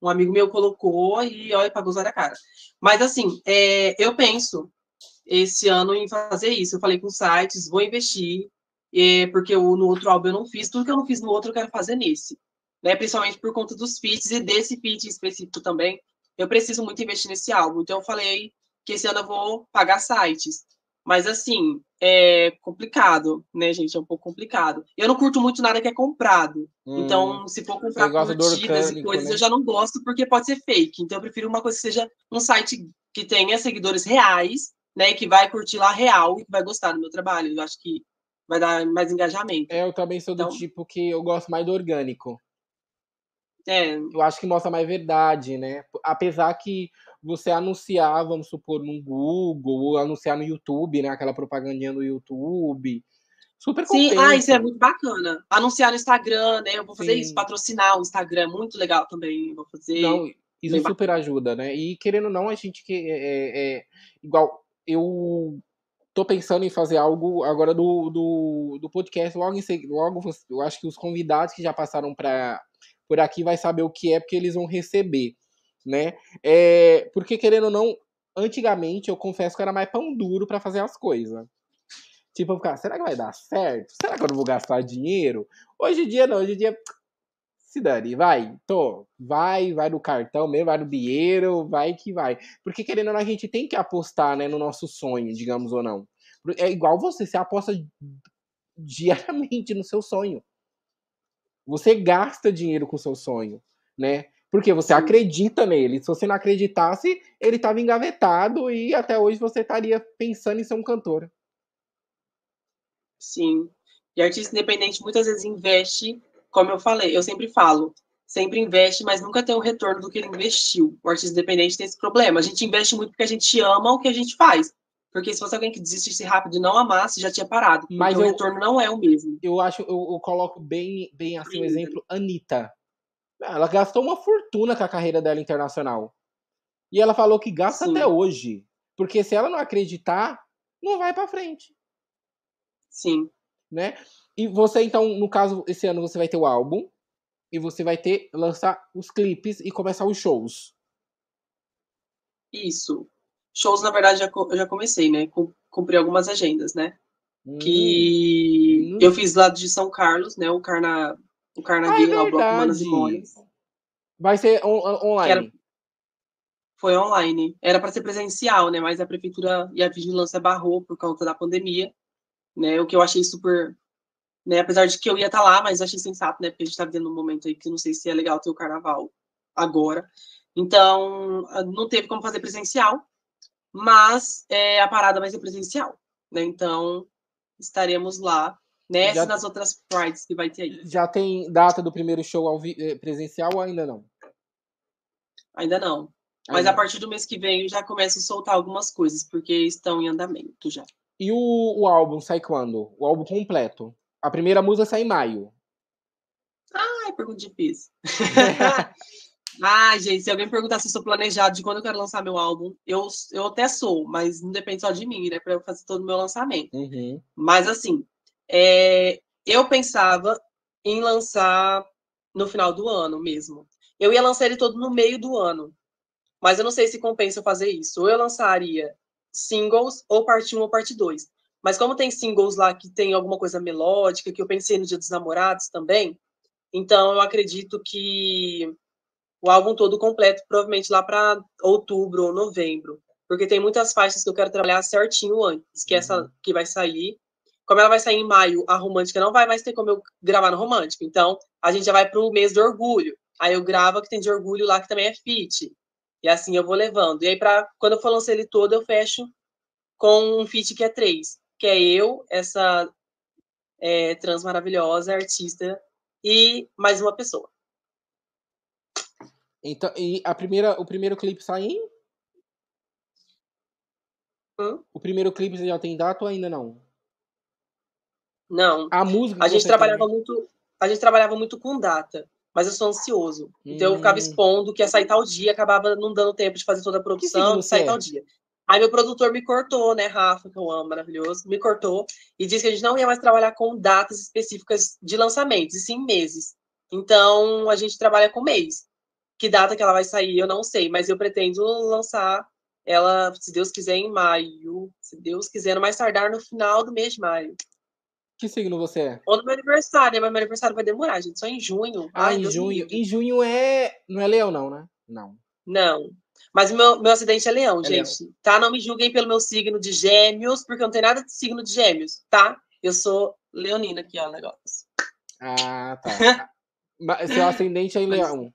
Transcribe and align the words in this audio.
Um 0.00 0.08
amigo 0.08 0.32
meu 0.32 0.48
colocou 0.48 1.22
e 1.22 1.52
olha, 1.54 1.70
pagou 1.70 1.90
usar 1.90 2.06
a 2.06 2.12
cara. 2.12 2.34
Mas 2.80 3.00
assim, 3.00 3.40
é, 3.46 3.96
eu 3.98 4.14
penso 4.14 4.70
esse 5.26 5.68
ano 5.68 5.94
em 5.94 6.08
fazer 6.08 6.50
isso. 6.50 6.76
Eu 6.76 6.80
falei 6.80 6.98
com 6.98 7.10
sites, 7.10 7.68
vou 7.68 7.82
investir, 7.82 8.48
é, 8.94 9.26
porque 9.26 9.54
eu, 9.54 9.76
no 9.76 9.86
outro 9.86 10.08
álbum 10.08 10.28
eu 10.28 10.34
não 10.34 10.46
fiz. 10.46 10.70
Tudo 10.70 10.84
que 10.84 10.90
eu 10.90 10.96
não 10.96 11.06
fiz 11.06 11.20
no 11.20 11.28
outro 11.28 11.50
eu 11.50 11.54
quero 11.54 11.68
fazer 11.68 11.96
nesse. 11.96 12.38
Né? 12.82 12.94
Principalmente 12.94 13.38
por 13.38 13.52
conta 13.52 13.74
dos 13.74 13.98
feats 13.98 14.30
e 14.30 14.40
desse 14.40 14.76
feat 14.80 15.08
específico 15.08 15.60
também 15.60 16.00
eu 16.38 16.46
preciso 16.46 16.84
muito 16.84 17.02
investir 17.02 17.30
nesse 17.30 17.52
álbum. 17.52 17.80
Então 17.80 17.98
eu 17.98 18.04
falei 18.04 18.52
que 18.84 18.92
esse 18.92 19.06
ano 19.06 19.20
eu 19.20 19.26
vou 19.26 19.66
pagar 19.72 19.98
sites. 19.98 20.64
Mas 21.04 21.26
assim, 21.26 21.80
é 22.00 22.52
complicado, 22.60 23.44
né, 23.54 23.72
gente? 23.72 23.96
É 23.96 24.00
um 24.00 24.04
pouco 24.04 24.24
complicado. 24.24 24.84
Eu 24.96 25.06
não 25.06 25.14
curto 25.14 25.40
muito 25.40 25.62
nada 25.62 25.80
que 25.80 25.86
é 25.86 25.94
comprado. 25.94 26.68
Hum, 26.84 27.04
então, 27.04 27.46
se 27.46 27.64
for 27.64 27.80
comprar 27.80 28.10
curtidas 28.10 28.90
e 28.90 29.02
coisas, 29.04 29.28
né? 29.28 29.34
eu 29.34 29.38
já 29.38 29.48
não 29.48 29.62
gosto 29.62 30.02
porque 30.02 30.26
pode 30.26 30.46
ser 30.46 30.56
fake. 30.56 31.02
Então, 31.02 31.18
eu 31.18 31.22
prefiro 31.22 31.48
uma 31.48 31.62
coisa 31.62 31.76
que 31.76 31.82
seja 31.82 32.10
um 32.30 32.40
site 32.40 32.90
que 33.14 33.24
tenha 33.24 33.56
seguidores 33.56 34.04
reais, 34.04 34.72
né? 34.96 35.12
Que 35.12 35.28
vai 35.28 35.50
curtir 35.50 35.76
lá 35.76 35.92
real 35.92 36.40
e 36.40 36.44
que 36.44 36.50
vai 36.50 36.62
gostar 36.62 36.92
do 36.92 37.00
meu 37.00 37.10
trabalho. 37.10 37.54
Eu 37.54 37.62
acho 37.62 37.78
que 37.80 38.02
vai 38.48 38.58
dar 38.58 38.86
mais 38.86 39.12
engajamento. 39.12 39.72
É, 39.72 39.82
eu 39.82 39.92
também 39.92 40.18
sou 40.20 40.34
do 40.34 40.44
então, 40.44 40.56
tipo 40.56 40.84
que 40.86 41.10
eu 41.10 41.22
gosto 41.22 41.50
mais 41.50 41.66
do 41.66 41.72
orgânico. 41.72 42.40
É. 43.68 43.96
Eu 43.96 44.22
acho 44.22 44.38
que 44.38 44.46
mostra 44.46 44.70
mais 44.70 44.86
verdade, 44.86 45.58
né? 45.58 45.84
Apesar 46.04 46.54
que 46.54 46.88
você 47.20 47.50
anunciar, 47.50 48.24
vamos 48.24 48.48
supor, 48.48 48.82
no 48.82 49.02
Google, 49.02 49.80
ou 49.82 49.98
anunciar 49.98 50.36
no 50.36 50.44
YouTube, 50.44 51.02
né? 51.02 51.08
Aquela 51.08 51.34
propagandinha 51.34 51.92
no 51.92 52.02
YouTube. 52.02 53.04
Super 53.58 53.86
Sim, 53.86 54.16
ah, 54.16 54.36
isso 54.36 54.52
é 54.52 54.58
muito 54.58 54.78
bacana. 54.78 55.44
Anunciar 55.50 55.90
no 55.90 55.96
Instagram, 55.96 56.60
né? 56.62 56.72
Eu 56.74 56.84
vou 56.84 56.94
fazer 56.94 57.14
Sim. 57.14 57.20
isso, 57.20 57.34
patrocinar 57.34 57.98
o 57.98 58.02
Instagram, 58.02 58.48
muito 58.48 58.78
legal 58.78 59.06
também. 59.08 59.52
Vou 59.54 59.66
fazer. 59.66 60.00
Não, 60.00 60.30
isso 60.62 60.76
super 60.76 61.08
bacana. 61.08 61.14
ajuda, 61.14 61.56
né? 61.56 61.74
E 61.74 61.96
querendo 61.96 62.26
ou 62.26 62.30
não, 62.30 62.48
a 62.48 62.54
gente 62.54 62.84
que 62.84 62.92
é, 62.92 63.08
é, 63.10 63.76
é, 63.78 63.84
igual 64.22 64.65
eu 64.86 65.58
tô 66.14 66.24
pensando 66.24 66.64
em 66.64 66.70
fazer 66.70 66.96
algo 66.96 67.44
agora 67.44 67.74
do, 67.74 68.10
do, 68.10 68.78
do 68.80 68.90
podcast 68.90 69.36
logo 69.36 69.56
em 69.56 69.86
logo 69.88 70.20
eu 70.50 70.62
acho 70.62 70.80
que 70.80 70.86
os 70.86 70.96
convidados 70.96 71.54
que 71.54 71.62
já 71.62 71.72
passaram 71.72 72.14
para 72.14 72.60
por 73.08 73.20
aqui 73.20 73.44
vai 73.44 73.56
saber 73.56 73.82
o 73.82 73.90
que 73.90 74.12
é 74.12 74.20
porque 74.20 74.36
eles 74.36 74.54
vão 74.54 74.66
receber 74.66 75.34
né? 75.86 76.14
É, 76.42 77.08
porque, 77.14 77.38
querendo 77.38 77.64
ou 77.64 77.70
não, 77.70 77.96
antigamente 78.36 79.08
eu 79.08 79.16
confesso 79.16 79.54
que 79.54 79.62
era 79.62 79.72
mais 79.72 79.88
pão 79.88 80.14
duro 80.14 80.46
para 80.46 80.60
fazer 80.60 80.80
as 80.80 80.96
coisas. 80.96 81.46
Tipo, 82.34 82.52
eu 82.52 82.56
ficava, 82.56 82.76
será 82.76 82.96
que 82.96 83.04
vai 83.04 83.16
dar 83.16 83.32
certo? 83.32 83.92
Será 84.02 84.16
que 84.16 84.22
eu 84.24 84.28
não 84.28 84.36
vou 84.36 84.44
gastar 84.44 84.82
dinheiro? 84.82 85.46
Hoje 85.78 86.02
em 86.02 86.08
dia 86.08 86.26
não, 86.26 86.38
hoje 86.38 86.52
em 86.54 86.56
dia. 86.56 86.76
Se 87.76 87.80
dane, 87.82 88.16
vai, 88.16 88.58
tô, 88.66 89.06
vai, 89.20 89.74
vai 89.74 89.90
no 89.90 90.00
cartão 90.00 90.48
mesmo, 90.48 90.64
vai 90.64 90.78
no 90.78 90.88
dinheiro, 90.88 91.68
vai 91.68 91.92
que 91.92 92.10
vai. 92.10 92.38
Porque 92.64 92.82
querendo 92.82 93.08
ou 93.08 93.12
não, 93.12 93.20
a 93.20 93.24
gente 93.24 93.46
tem 93.46 93.68
que 93.68 93.76
apostar, 93.76 94.34
né, 94.34 94.48
no 94.48 94.58
nosso 94.58 94.88
sonho, 94.88 95.34
digamos 95.34 95.74
ou 95.74 95.82
não. 95.82 96.08
É 96.56 96.70
igual 96.70 96.98
você, 96.98 97.26
você 97.26 97.36
aposta 97.36 97.74
diariamente 98.78 99.74
no 99.74 99.84
seu 99.84 100.00
sonho. 100.00 100.42
Você 101.66 101.94
gasta 101.96 102.50
dinheiro 102.50 102.86
com 102.86 102.96
o 102.96 102.98
seu 102.98 103.14
sonho, 103.14 103.62
né? 103.98 104.24
Porque 104.50 104.72
você 104.72 104.94
acredita 104.94 105.66
nele. 105.66 106.00
Se 106.00 106.06
você 106.06 106.26
não 106.26 106.34
acreditasse, 106.34 107.20
ele 107.38 107.56
estava 107.56 107.78
engavetado 107.78 108.70
e 108.70 108.94
até 108.94 109.18
hoje 109.18 109.38
você 109.38 109.60
estaria 109.60 110.00
pensando 110.16 110.62
em 110.62 110.64
ser 110.64 110.72
um 110.72 110.82
cantor. 110.82 111.30
Sim. 113.18 113.68
E 114.16 114.22
artista 114.22 114.56
independente 114.56 115.02
muitas 115.02 115.26
vezes 115.26 115.44
investe, 115.44 116.22
como 116.56 116.70
eu 116.70 116.80
falei, 116.80 117.14
eu 117.14 117.22
sempre 117.22 117.48
falo, 117.48 117.94
sempre 118.26 118.58
investe, 118.58 119.04
mas 119.04 119.20
nunca 119.20 119.42
tem 119.42 119.54
o 119.54 119.60
retorno 119.60 120.00
do 120.00 120.08
que 120.10 120.16
ele 120.16 120.28
investiu. 120.28 120.98
O 121.04 121.10
artista 121.10 121.32
independente 121.32 121.76
tem 121.76 121.84
esse 121.84 121.98
problema. 121.98 122.40
A 122.40 122.42
gente 122.42 122.64
investe 122.64 122.96
muito 122.96 123.10
porque 123.10 123.24
a 123.24 123.26
gente 123.26 123.60
ama 123.60 123.92
o 123.92 123.98
que 123.98 124.08
a 124.08 124.12
gente 124.12 124.34
faz. 124.36 124.72
Porque 125.12 125.34
se 125.34 125.38
fosse 125.38 125.54
alguém 125.54 125.70
que 125.70 125.78
desistisse 125.78 126.24
rápido 126.24 126.56
e 126.56 126.58
não 126.58 126.78
amasse, 126.78 127.20
já 127.20 127.30
tinha 127.30 127.46
parado. 127.46 127.86
Mas 127.90 128.16
o 128.16 128.22
retorno 128.22 128.58
não 128.58 128.80
é 128.80 128.88
o 128.88 128.96
mesmo. 128.96 129.38
Eu 129.42 129.60
acho, 129.60 129.82
eu, 129.82 130.08
eu 130.12 130.18
coloco 130.20 130.58
bem, 130.58 131.10
bem 131.12 131.36
assim 131.36 131.58
o 131.58 131.60
um 131.60 131.64
exemplo, 131.66 132.02
Anitta. 132.08 132.72
Ela 133.42 133.68
gastou 133.68 134.02
uma 134.02 134.16
fortuna 134.16 134.74
com 134.74 134.84
a 134.84 134.88
carreira 134.88 135.20
dela 135.20 135.38
internacional. 135.38 136.14
E 136.90 137.02
ela 137.02 137.12
falou 137.12 137.38
que 137.38 137.50
gasta 137.50 137.84
Sim. 137.84 137.90
até 137.90 138.06
hoje. 138.06 138.64
Porque 138.96 139.22
se 139.22 139.34
ela 139.34 139.50
não 139.50 139.58
acreditar, 139.58 140.42
não 140.82 140.98
vai 140.98 141.12
para 141.12 141.28
frente. 141.28 141.76
Sim. 142.88 143.28
Né? 143.70 143.94
E 144.36 144.46
você, 144.46 144.82
então, 144.82 145.08
no 145.18 145.28
caso, 145.28 145.64
esse 145.66 145.86
ano 145.86 146.00
você 146.00 146.18
vai 146.18 146.28
ter 146.28 146.36
o 146.36 146.46
álbum. 146.46 146.88
E 147.50 147.58
você 147.58 147.84
vai 147.84 147.96
ter, 147.96 148.28
lançar 148.34 148.82
os 148.92 149.10
clipes 149.10 149.60
e 149.60 149.70
começar 149.70 150.04
os 150.04 150.18
shows. 150.18 150.74
Isso. 152.52 153.08
Shows, 153.54 153.82
na 153.82 153.90
verdade, 153.90 154.18
já, 154.18 154.30
eu 154.34 154.56
já 154.56 154.66
comecei, 154.66 155.10
né? 155.10 155.28
Cumpri 155.70 155.96
algumas 155.96 156.28
agendas, 156.28 156.74
né? 156.74 156.98
Hum. 157.46 157.58
Que 157.58 158.92
hum. 158.94 158.98
eu 159.00 159.12
fiz 159.12 159.34
lá 159.34 159.48
de 159.48 159.68
São 159.68 159.90
Carlos, 159.90 160.36
né? 160.36 160.50
O 160.50 160.60
Carna 160.60 161.16
o 161.56 161.62
Carnegie, 161.62 162.12
ah, 162.12 162.14
é 162.14 162.20
o 162.20 162.30
Bloco 162.30 162.36
Manas 162.36 162.80
e 162.82 162.84
Mones. 162.84 163.34
Vai 164.18 164.36
ser 164.36 164.64
on 164.64 164.78
online. 165.02 165.32
Era... 165.32 165.52
Foi 166.78 166.96
online. 166.96 167.56
Era 167.62 167.80
para 167.80 167.90
ser 167.90 168.02
presencial, 168.02 168.70
né? 168.70 168.78
Mas 168.78 169.00
a 169.00 169.06
prefeitura 169.06 169.70
e 169.72 169.82
a 169.82 169.88
vigilância 169.88 170.38
barrou 170.38 170.82
por 170.82 170.98
conta 170.98 171.24
da 171.24 171.34
pandemia, 171.34 171.92
né? 172.54 172.78
O 172.80 172.86
que 172.86 172.94
eu 172.94 173.00
achei 173.00 173.24
super, 173.24 173.74
né? 174.46 174.60
Apesar 174.60 174.86
de 174.86 174.98
que 174.98 175.10
eu 175.10 175.18
ia 175.18 175.26
estar 175.26 175.38
tá 175.38 175.44
lá, 175.44 175.62
mas 175.62 175.82
achei 175.82 175.98
sensato, 175.98 176.40
né? 176.40 176.50
Porque 176.50 176.62
a 176.62 176.66
gente 176.66 176.72
está 176.72 176.84
vivendo 176.84 177.10
um 177.10 177.14
momento 177.14 177.48
aí 177.48 177.54
que 177.54 177.68
não 177.68 177.76
sei 177.76 177.92
se 177.92 178.08
é 178.08 178.14
legal 178.14 178.38
ter 178.38 178.48
o 178.48 178.54
carnaval 178.54 179.12
agora. 179.54 180.08
Então, 180.54 181.42
não 181.66 181.88
teve 181.88 182.06
como 182.06 182.22
fazer 182.22 182.40
presencial, 182.40 183.02
mas 183.72 184.46
é, 184.48 184.80
a 184.80 184.88
parada 184.88 185.20
vai 185.20 185.28
ser 185.28 185.40
presencial, 185.40 185.98
né? 186.30 186.42
Então, 186.44 187.06
estaremos 187.58 188.18
lá 188.18 188.56
Nessa 188.88 189.14
já, 189.14 189.26
nas 189.26 189.42
outras 189.42 189.82
Prides 189.88 190.24
que 190.24 190.34
vai 190.34 190.48
ter 190.48 190.62
aí. 190.62 190.80
Já 190.84 191.08
tem 191.08 191.50
data 191.52 191.82
do 191.82 191.90
primeiro 191.90 192.22
show 192.22 192.62
eh, 192.64 192.94
presencial 192.94 193.50
ou 193.54 193.60
ainda 193.60 193.84
não? 193.84 194.04
Ainda 195.56 195.78
não. 195.80 196.08
Mas 196.48 196.58
ainda. 196.58 196.70
a 196.70 196.74
partir 196.74 197.00
do 197.00 197.08
mês 197.08 197.26
que 197.26 197.36
vem 197.36 197.68
já 197.68 197.82
começo 197.82 198.20
a 198.20 198.22
soltar 198.22 198.54
algumas 198.54 198.92
coisas, 198.92 199.24
porque 199.24 199.52
estão 199.52 200.00
em 200.00 200.08
andamento 200.08 200.70
já. 200.70 200.84
E 201.18 201.32
o, 201.32 201.80
o 201.80 201.88
álbum 201.88 202.20
sai 202.20 202.40
quando? 202.40 202.94
O 202.96 203.04
álbum 203.04 203.24
completo? 203.24 203.92
A 204.22 204.30
primeira 204.30 204.62
música 204.62 204.86
sai 204.86 205.02
em 205.02 205.06
maio. 205.06 205.52
Ai, 206.74 207.12
pergunta 207.12 207.38
difícil. 207.38 207.90
Ai, 209.62 209.98
gente, 210.00 210.22
se 210.22 210.30
alguém 210.30 210.50
perguntar 210.50 210.78
se 210.78 210.88
eu 210.88 210.92
sou 210.92 211.02
planejado 211.02 211.56
de 211.56 211.62
quando 211.62 211.78
eu 211.78 211.82
quero 211.82 211.98
lançar 211.98 212.22
meu 212.22 212.36
álbum, 212.36 212.74
eu, 212.86 213.08
eu 213.32 213.46
até 213.46 213.66
sou, 213.68 214.06
mas 214.06 214.42
não 214.42 214.50
depende 214.50 214.82
só 214.82 214.90
de 214.90 215.06
mim, 215.06 215.30
né? 215.30 215.40
Pra 215.40 215.54
eu 215.54 215.60
fazer 215.60 215.84
todo 215.86 216.02
o 216.02 216.06
meu 216.06 216.16
lançamento. 216.16 216.74
Uhum. 216.74 217.20
Mas 217.34 217.66
assim, 217.66 218.04
é, 218.48 219.20
eu 219.46 219.66
pensava 219.68 220.38
em 220.84 221.00
lançar 221.00 221.84
no 222.34 222.46
final 222.46 222.72
do 222.72 222.88
ano 222.88 223.18
mesmo. 223.18 223.66
Eu 223.98 224.12
ia 224.12 224.20
lançar 224.20 224.46
ele 224.46 224.58
todo 224.58 224.78
no 224.78 224.90
meio 224.90 225.18
do 225.18 225.38
ano, 225.38 225.74
mas 226.40 226.58
eu 226.58 226.64
não 226.64 226.70
sei 226.70 226.86
se 226.86 226.98
compensa 226.98 227.42
fazer 227.42 227.70
isso. 227.70 228.02
Ou 228.02 228.10
eu 228.10 228.18
lançaria 228.18 228.94
singles, 229.32 230.04
ou 230.08 230.24
parte 230.24 230.54
1 230.54 230.60
ou 230.60 230.68
parte 230.68 230.94
2. 230.94 231.28
Mas 231.66 231.76
como 231.76 231.96
tem 231.96 232.12
singles 232.12 232.54
lá 232.54 232.72
que 232.72 232.88
tem 232.88 233.12
alguma 233.12 233.36
coisa 233.36 233.58
melódica, 233.58 234.30
que 234.30 234.40
eu 234.40 234.46
pensei 234.46 234.78
no 234.78 234.86
Dia 234.86 234.96
dos 234.96 235.10
Namorados 235.10 235.68
também, 235.68 236.16
então 236.72 237.14
eu 237.14 237.20
acredito 237.20 237.82
que 237.84 238.72
o 239.42 239.50
álbum 239.50 239.74
todo 239.74 239.98
completo, 239.98 240.44
provavelmente 240.48 240.92
lá 240.92 241.02
para 241.02 241.42
outubro 241.60 242.26
ou 242.26 242.32
novembro, 242.32 243.02
porque 243.28 243.48
tem 243.48 243.58
muitas 243.58 243.92
faixas 243.92 244.22
que 244.22 244.30
eu 244.30 244.34
quero 244.34 244.52
trabalhar 244.52 244.80
certinho 244.84 245.42
antes, 245.42 245.82
que 245.84 245.94
uhum. 245.94 245.98
essa 245.98 246.32
que 246.40 246.52
vai 246.52 246.64
sair 246.64 247.18
como 247.66 247.80
ela 247.80 247.88
vai 247.88 247.98
sair 247.98 248.18
em 248.18 248.24
maio, 248.24 248.64
a 248.68 248.76
romântica 248.76 249.18
não 249.18 249.32
vai 249.32 249.44
mais 249.44 249.60
ter 249.62 249.72
como 249.72 249.90
eu 249.90 250.00
gravar 250.22 250.52
no 250.52 250.56
romântico. 250.56 251.02
Então, 251.02 251.36
a 251.60 251.72
gente 251.72 251.84
já 251.84 251.90
vai 251.90 252.08
para 252.08 252.20
o 252.20 252.30
mês 252.30 252.52
do 252.52 252.60
orgulho. 252.60 253.18
Aí 253.40 253.54
eu 253.54 253.64
gravo 253.64 254.00
que 254.00 254.08
tem 254.08 254.20
de 254.20 254.30
orgulho 254.30 254.64
lá, 254.64 254.80
que 254.80 254.86
também 254.86 255.08
é 255.08 255.14
fit. 255.14 255.72
E 256.22 256.28
assim 256.28 256.56
eu 256.56 256.64
vou 256.64 256.76
levando. 256.76 257.24
E 257.24 257.26
aí, 257.26 257.36
pra, 257.36 257.68
quando 257.76 257.94
eu 257.94 258.00
for 258.00 258.10
lançar 258.10 258.34
ele 258.34 258.46
todo, 258.46 258.72
eu 258.72 258.84
fecho 258.84 259.28
com 259.98 260.40
um 260.40 260.46
fit 260.46 260.72
que 260.72 260.84
é 260.84 260.88
três. 260.88 261.44
Que 261.58 261.66
é 261.66 261.80
eu, 261.80 262.24
essa 262.30 262.92
é, 263.78 264.14
trans 264.16 264.44
maravilhosa, 264.44 265.14
artista, 265.14 265.80
e 266.22 266.68
mais 266.76 267.00
uma 267.00 267.14
pessoa. 267.14 267.48
Então, 269.62 269.92
e 269.96 270.22
a 270.24 270.34
primeira, 270.34 270.80
o 270.80 270.84
primeiro 270.84 271.16
clipe 271.16 271.42
sai 271.42 271.64
em? 271.64 271.90
Hum? 274.58 274.82
O 274.92 275.00
primeiro 275.00 275.32
clipe 275.32 275.56
já 275.56 275.78
tem 275.78 275.96
data 275.96 276.24
ou 276.24 276.28
ainda 276.28 276.48
não? 276.48 276.80
Não. 278.48 278.88
A 278.90 279.04
música. 279.04 279.44
A 279.44 279.48
gente 279.48 279.66
trabalhava 279.66 280.06
tem... 280.06 280.08
muito. 280.08 280.48
A 280.80 280.88
gente 280.88 281.00
trabalhava 281.00 281.36
muito 281.36 281.58
com 281.58 281.80
data, 281.80 282.28
mas 282.54 282.66
eu 282.66 282.72
sou 282.72 282.88
ansioso. 282.88 283.46
Hum. 283.46 283.72
Então 283.72 283.92
eu 283.92 283.96
ficava 283.96 284.16
hum. 284.16 284.18
expondo 284.18 284.72
que 284.72 284.82
ia 284.82 284.88
sair 284.88 285.06
tal 285.06 285.24
dia, 285.24 285.52
acabava 285.52 285.94
não 285.96 286.12
dando 286.12 286.34
tempo 286.34 286.56
de 286.56 286.64
fazer 286.64 286.82
toda 286.82 286.98
a 286.98 287.02
produção, 287.02 287.60
sair 287.60 287.82
é? 287.82 287.86
tal 287.86 287.98
dia. 287.98 288.24
Aí 288.68 288.80
meu 288.80 288.90
produtor 288.90 289.32
me 289.32 289.42
cortou, 289.42 289.94
né, 289.94 290.06
Rafa, 290.06 290.50
que 290.50 290.58
eu 290.58 290.70
amo, 290.70 290.88
maravilhoso, 290.88 291.48
me 291.48 291.58
cortou 291.58 292.04
e 292.38 292.46
disse 292.46 292.62
que 292.62 292.68
a 292.68 292.70
gente 292.72 292.82
não 292.82 292.98
ia 292.98 293.06
mais 293.06 293.18
trabalhar 293.18 293.52
com 293.52 293.78
datas 293.78 294.20
específicas 294.20 294.98
de 295.00 295.16
lançamentos, 295.16 295.76
e 295.76 295.80
sim 295.80 296.04
meses. 296.04 296.54
Então 296.90 297.70
a 297.70 297.76
gente 297.76 297.98
trabalha 297.98 298.28
com 298.28 298.42
mês. 298.42 298.86
Que 299.38 299.48
data 299.48 299.76
que 299.76 299.82
ela 299.82 299.92
vai 299.92 300.04
sair, 300.04 300.38
eu 300.38 300.46
não 300.46 300.62
sei, 300.62 300.88
mas 300.88 301.08
eu 301.08 301.16
pretendo 301.16 301.62
lançar 301.62 302.46
ela, 302.86 303.34
se 303.34 303.52
Deus 303.52 303.70
quiser, 303.70 303.96
em 303.96 304.10
maio. 304.10 304.90
Se 305.00 305.20
Deus 305.20 305.48
quiser, 305.48 305.74
no 305.74 305.80
mais 305.80 305.96
tardar 305.96 306.30
no 306.30 306.40
final 306.40 306.84
do 306.84 306.92
mês 306.92 307.14
de 307.14 307.20
maio. 307.20 307.54
Que 308.38 308.48
signo 308.48 308.78
você 308.78 309.00
é? 309.00 309.20
Ou 309.26 309.38
no 309.38 309.44
meu 309.44 309.54
aniversário, 309.54 310.20
mas 310.20 310.30
meu 310.30 310.38
aniversário 310.38 310.74
vai 310.74 310.84
demorar, 310.84 311.20
gente. 311.20 311.38
Só 311.38 311.46
em 311.46 311.58
junho. 311.58 312.08
Ah, 312.14 312.26
Ai, 312.26 312.36
em 312.36 312.50
junho. 312.50 312.86
Em 312.90 313.04
junho 313.04 313.42
é. 313.42 313.92
Não 314.08 314.20
é 314.20 314.26
leão, 314.26 314.50
não, 314.50 314.70
né? 314.70 314.86
Não. 315.08 315.36
Não. 315.66 316.10
Mas 316.54 316.70
meu, 316.70 317.00
meu 317.00 317.12
acidente 317.12 317.48
é 317.48 317.52
leão, 317.52 317.80
é 317.80 317.84
gente. 317.84 318.22
Leão. 318.22 318.34
Tá? 318.42 318.58
Não 318.58 318.70
me 318.70 318.80
julguem 318.80 319.12
pelo 319.12 319.28
meu 319.28 319.40
signo 319.40 319.78
de 319.78 319.92
gêmeos, 319.92 320.64
porque 320.64 320.82
eu 320.82 320.86
não 320.86 320.92
tenho 320.92 321.02
nada 321.02 321.22
de 321.22 321.32
signo 321.32 321.62
de 321.62 321.72
gêmeos, 321.72 322.22
tá? 322.30 322.56
Eu 322.82 322.92
sou 322.92 323.34
leonina 323.52 324.00
aqui, 324.00 324.18
ó, 324.18 324.28
o 324.28 324.32
negócio. 324.32 324.86
Ah, 325.40 325.98
tá. 326.02 326.10
Mas 327.00 327.30
seu 327.30 327.46
ascendente 327.46 327.98
é 327.98 328.02
em 328.02 328.06
leão. 328.06 328.52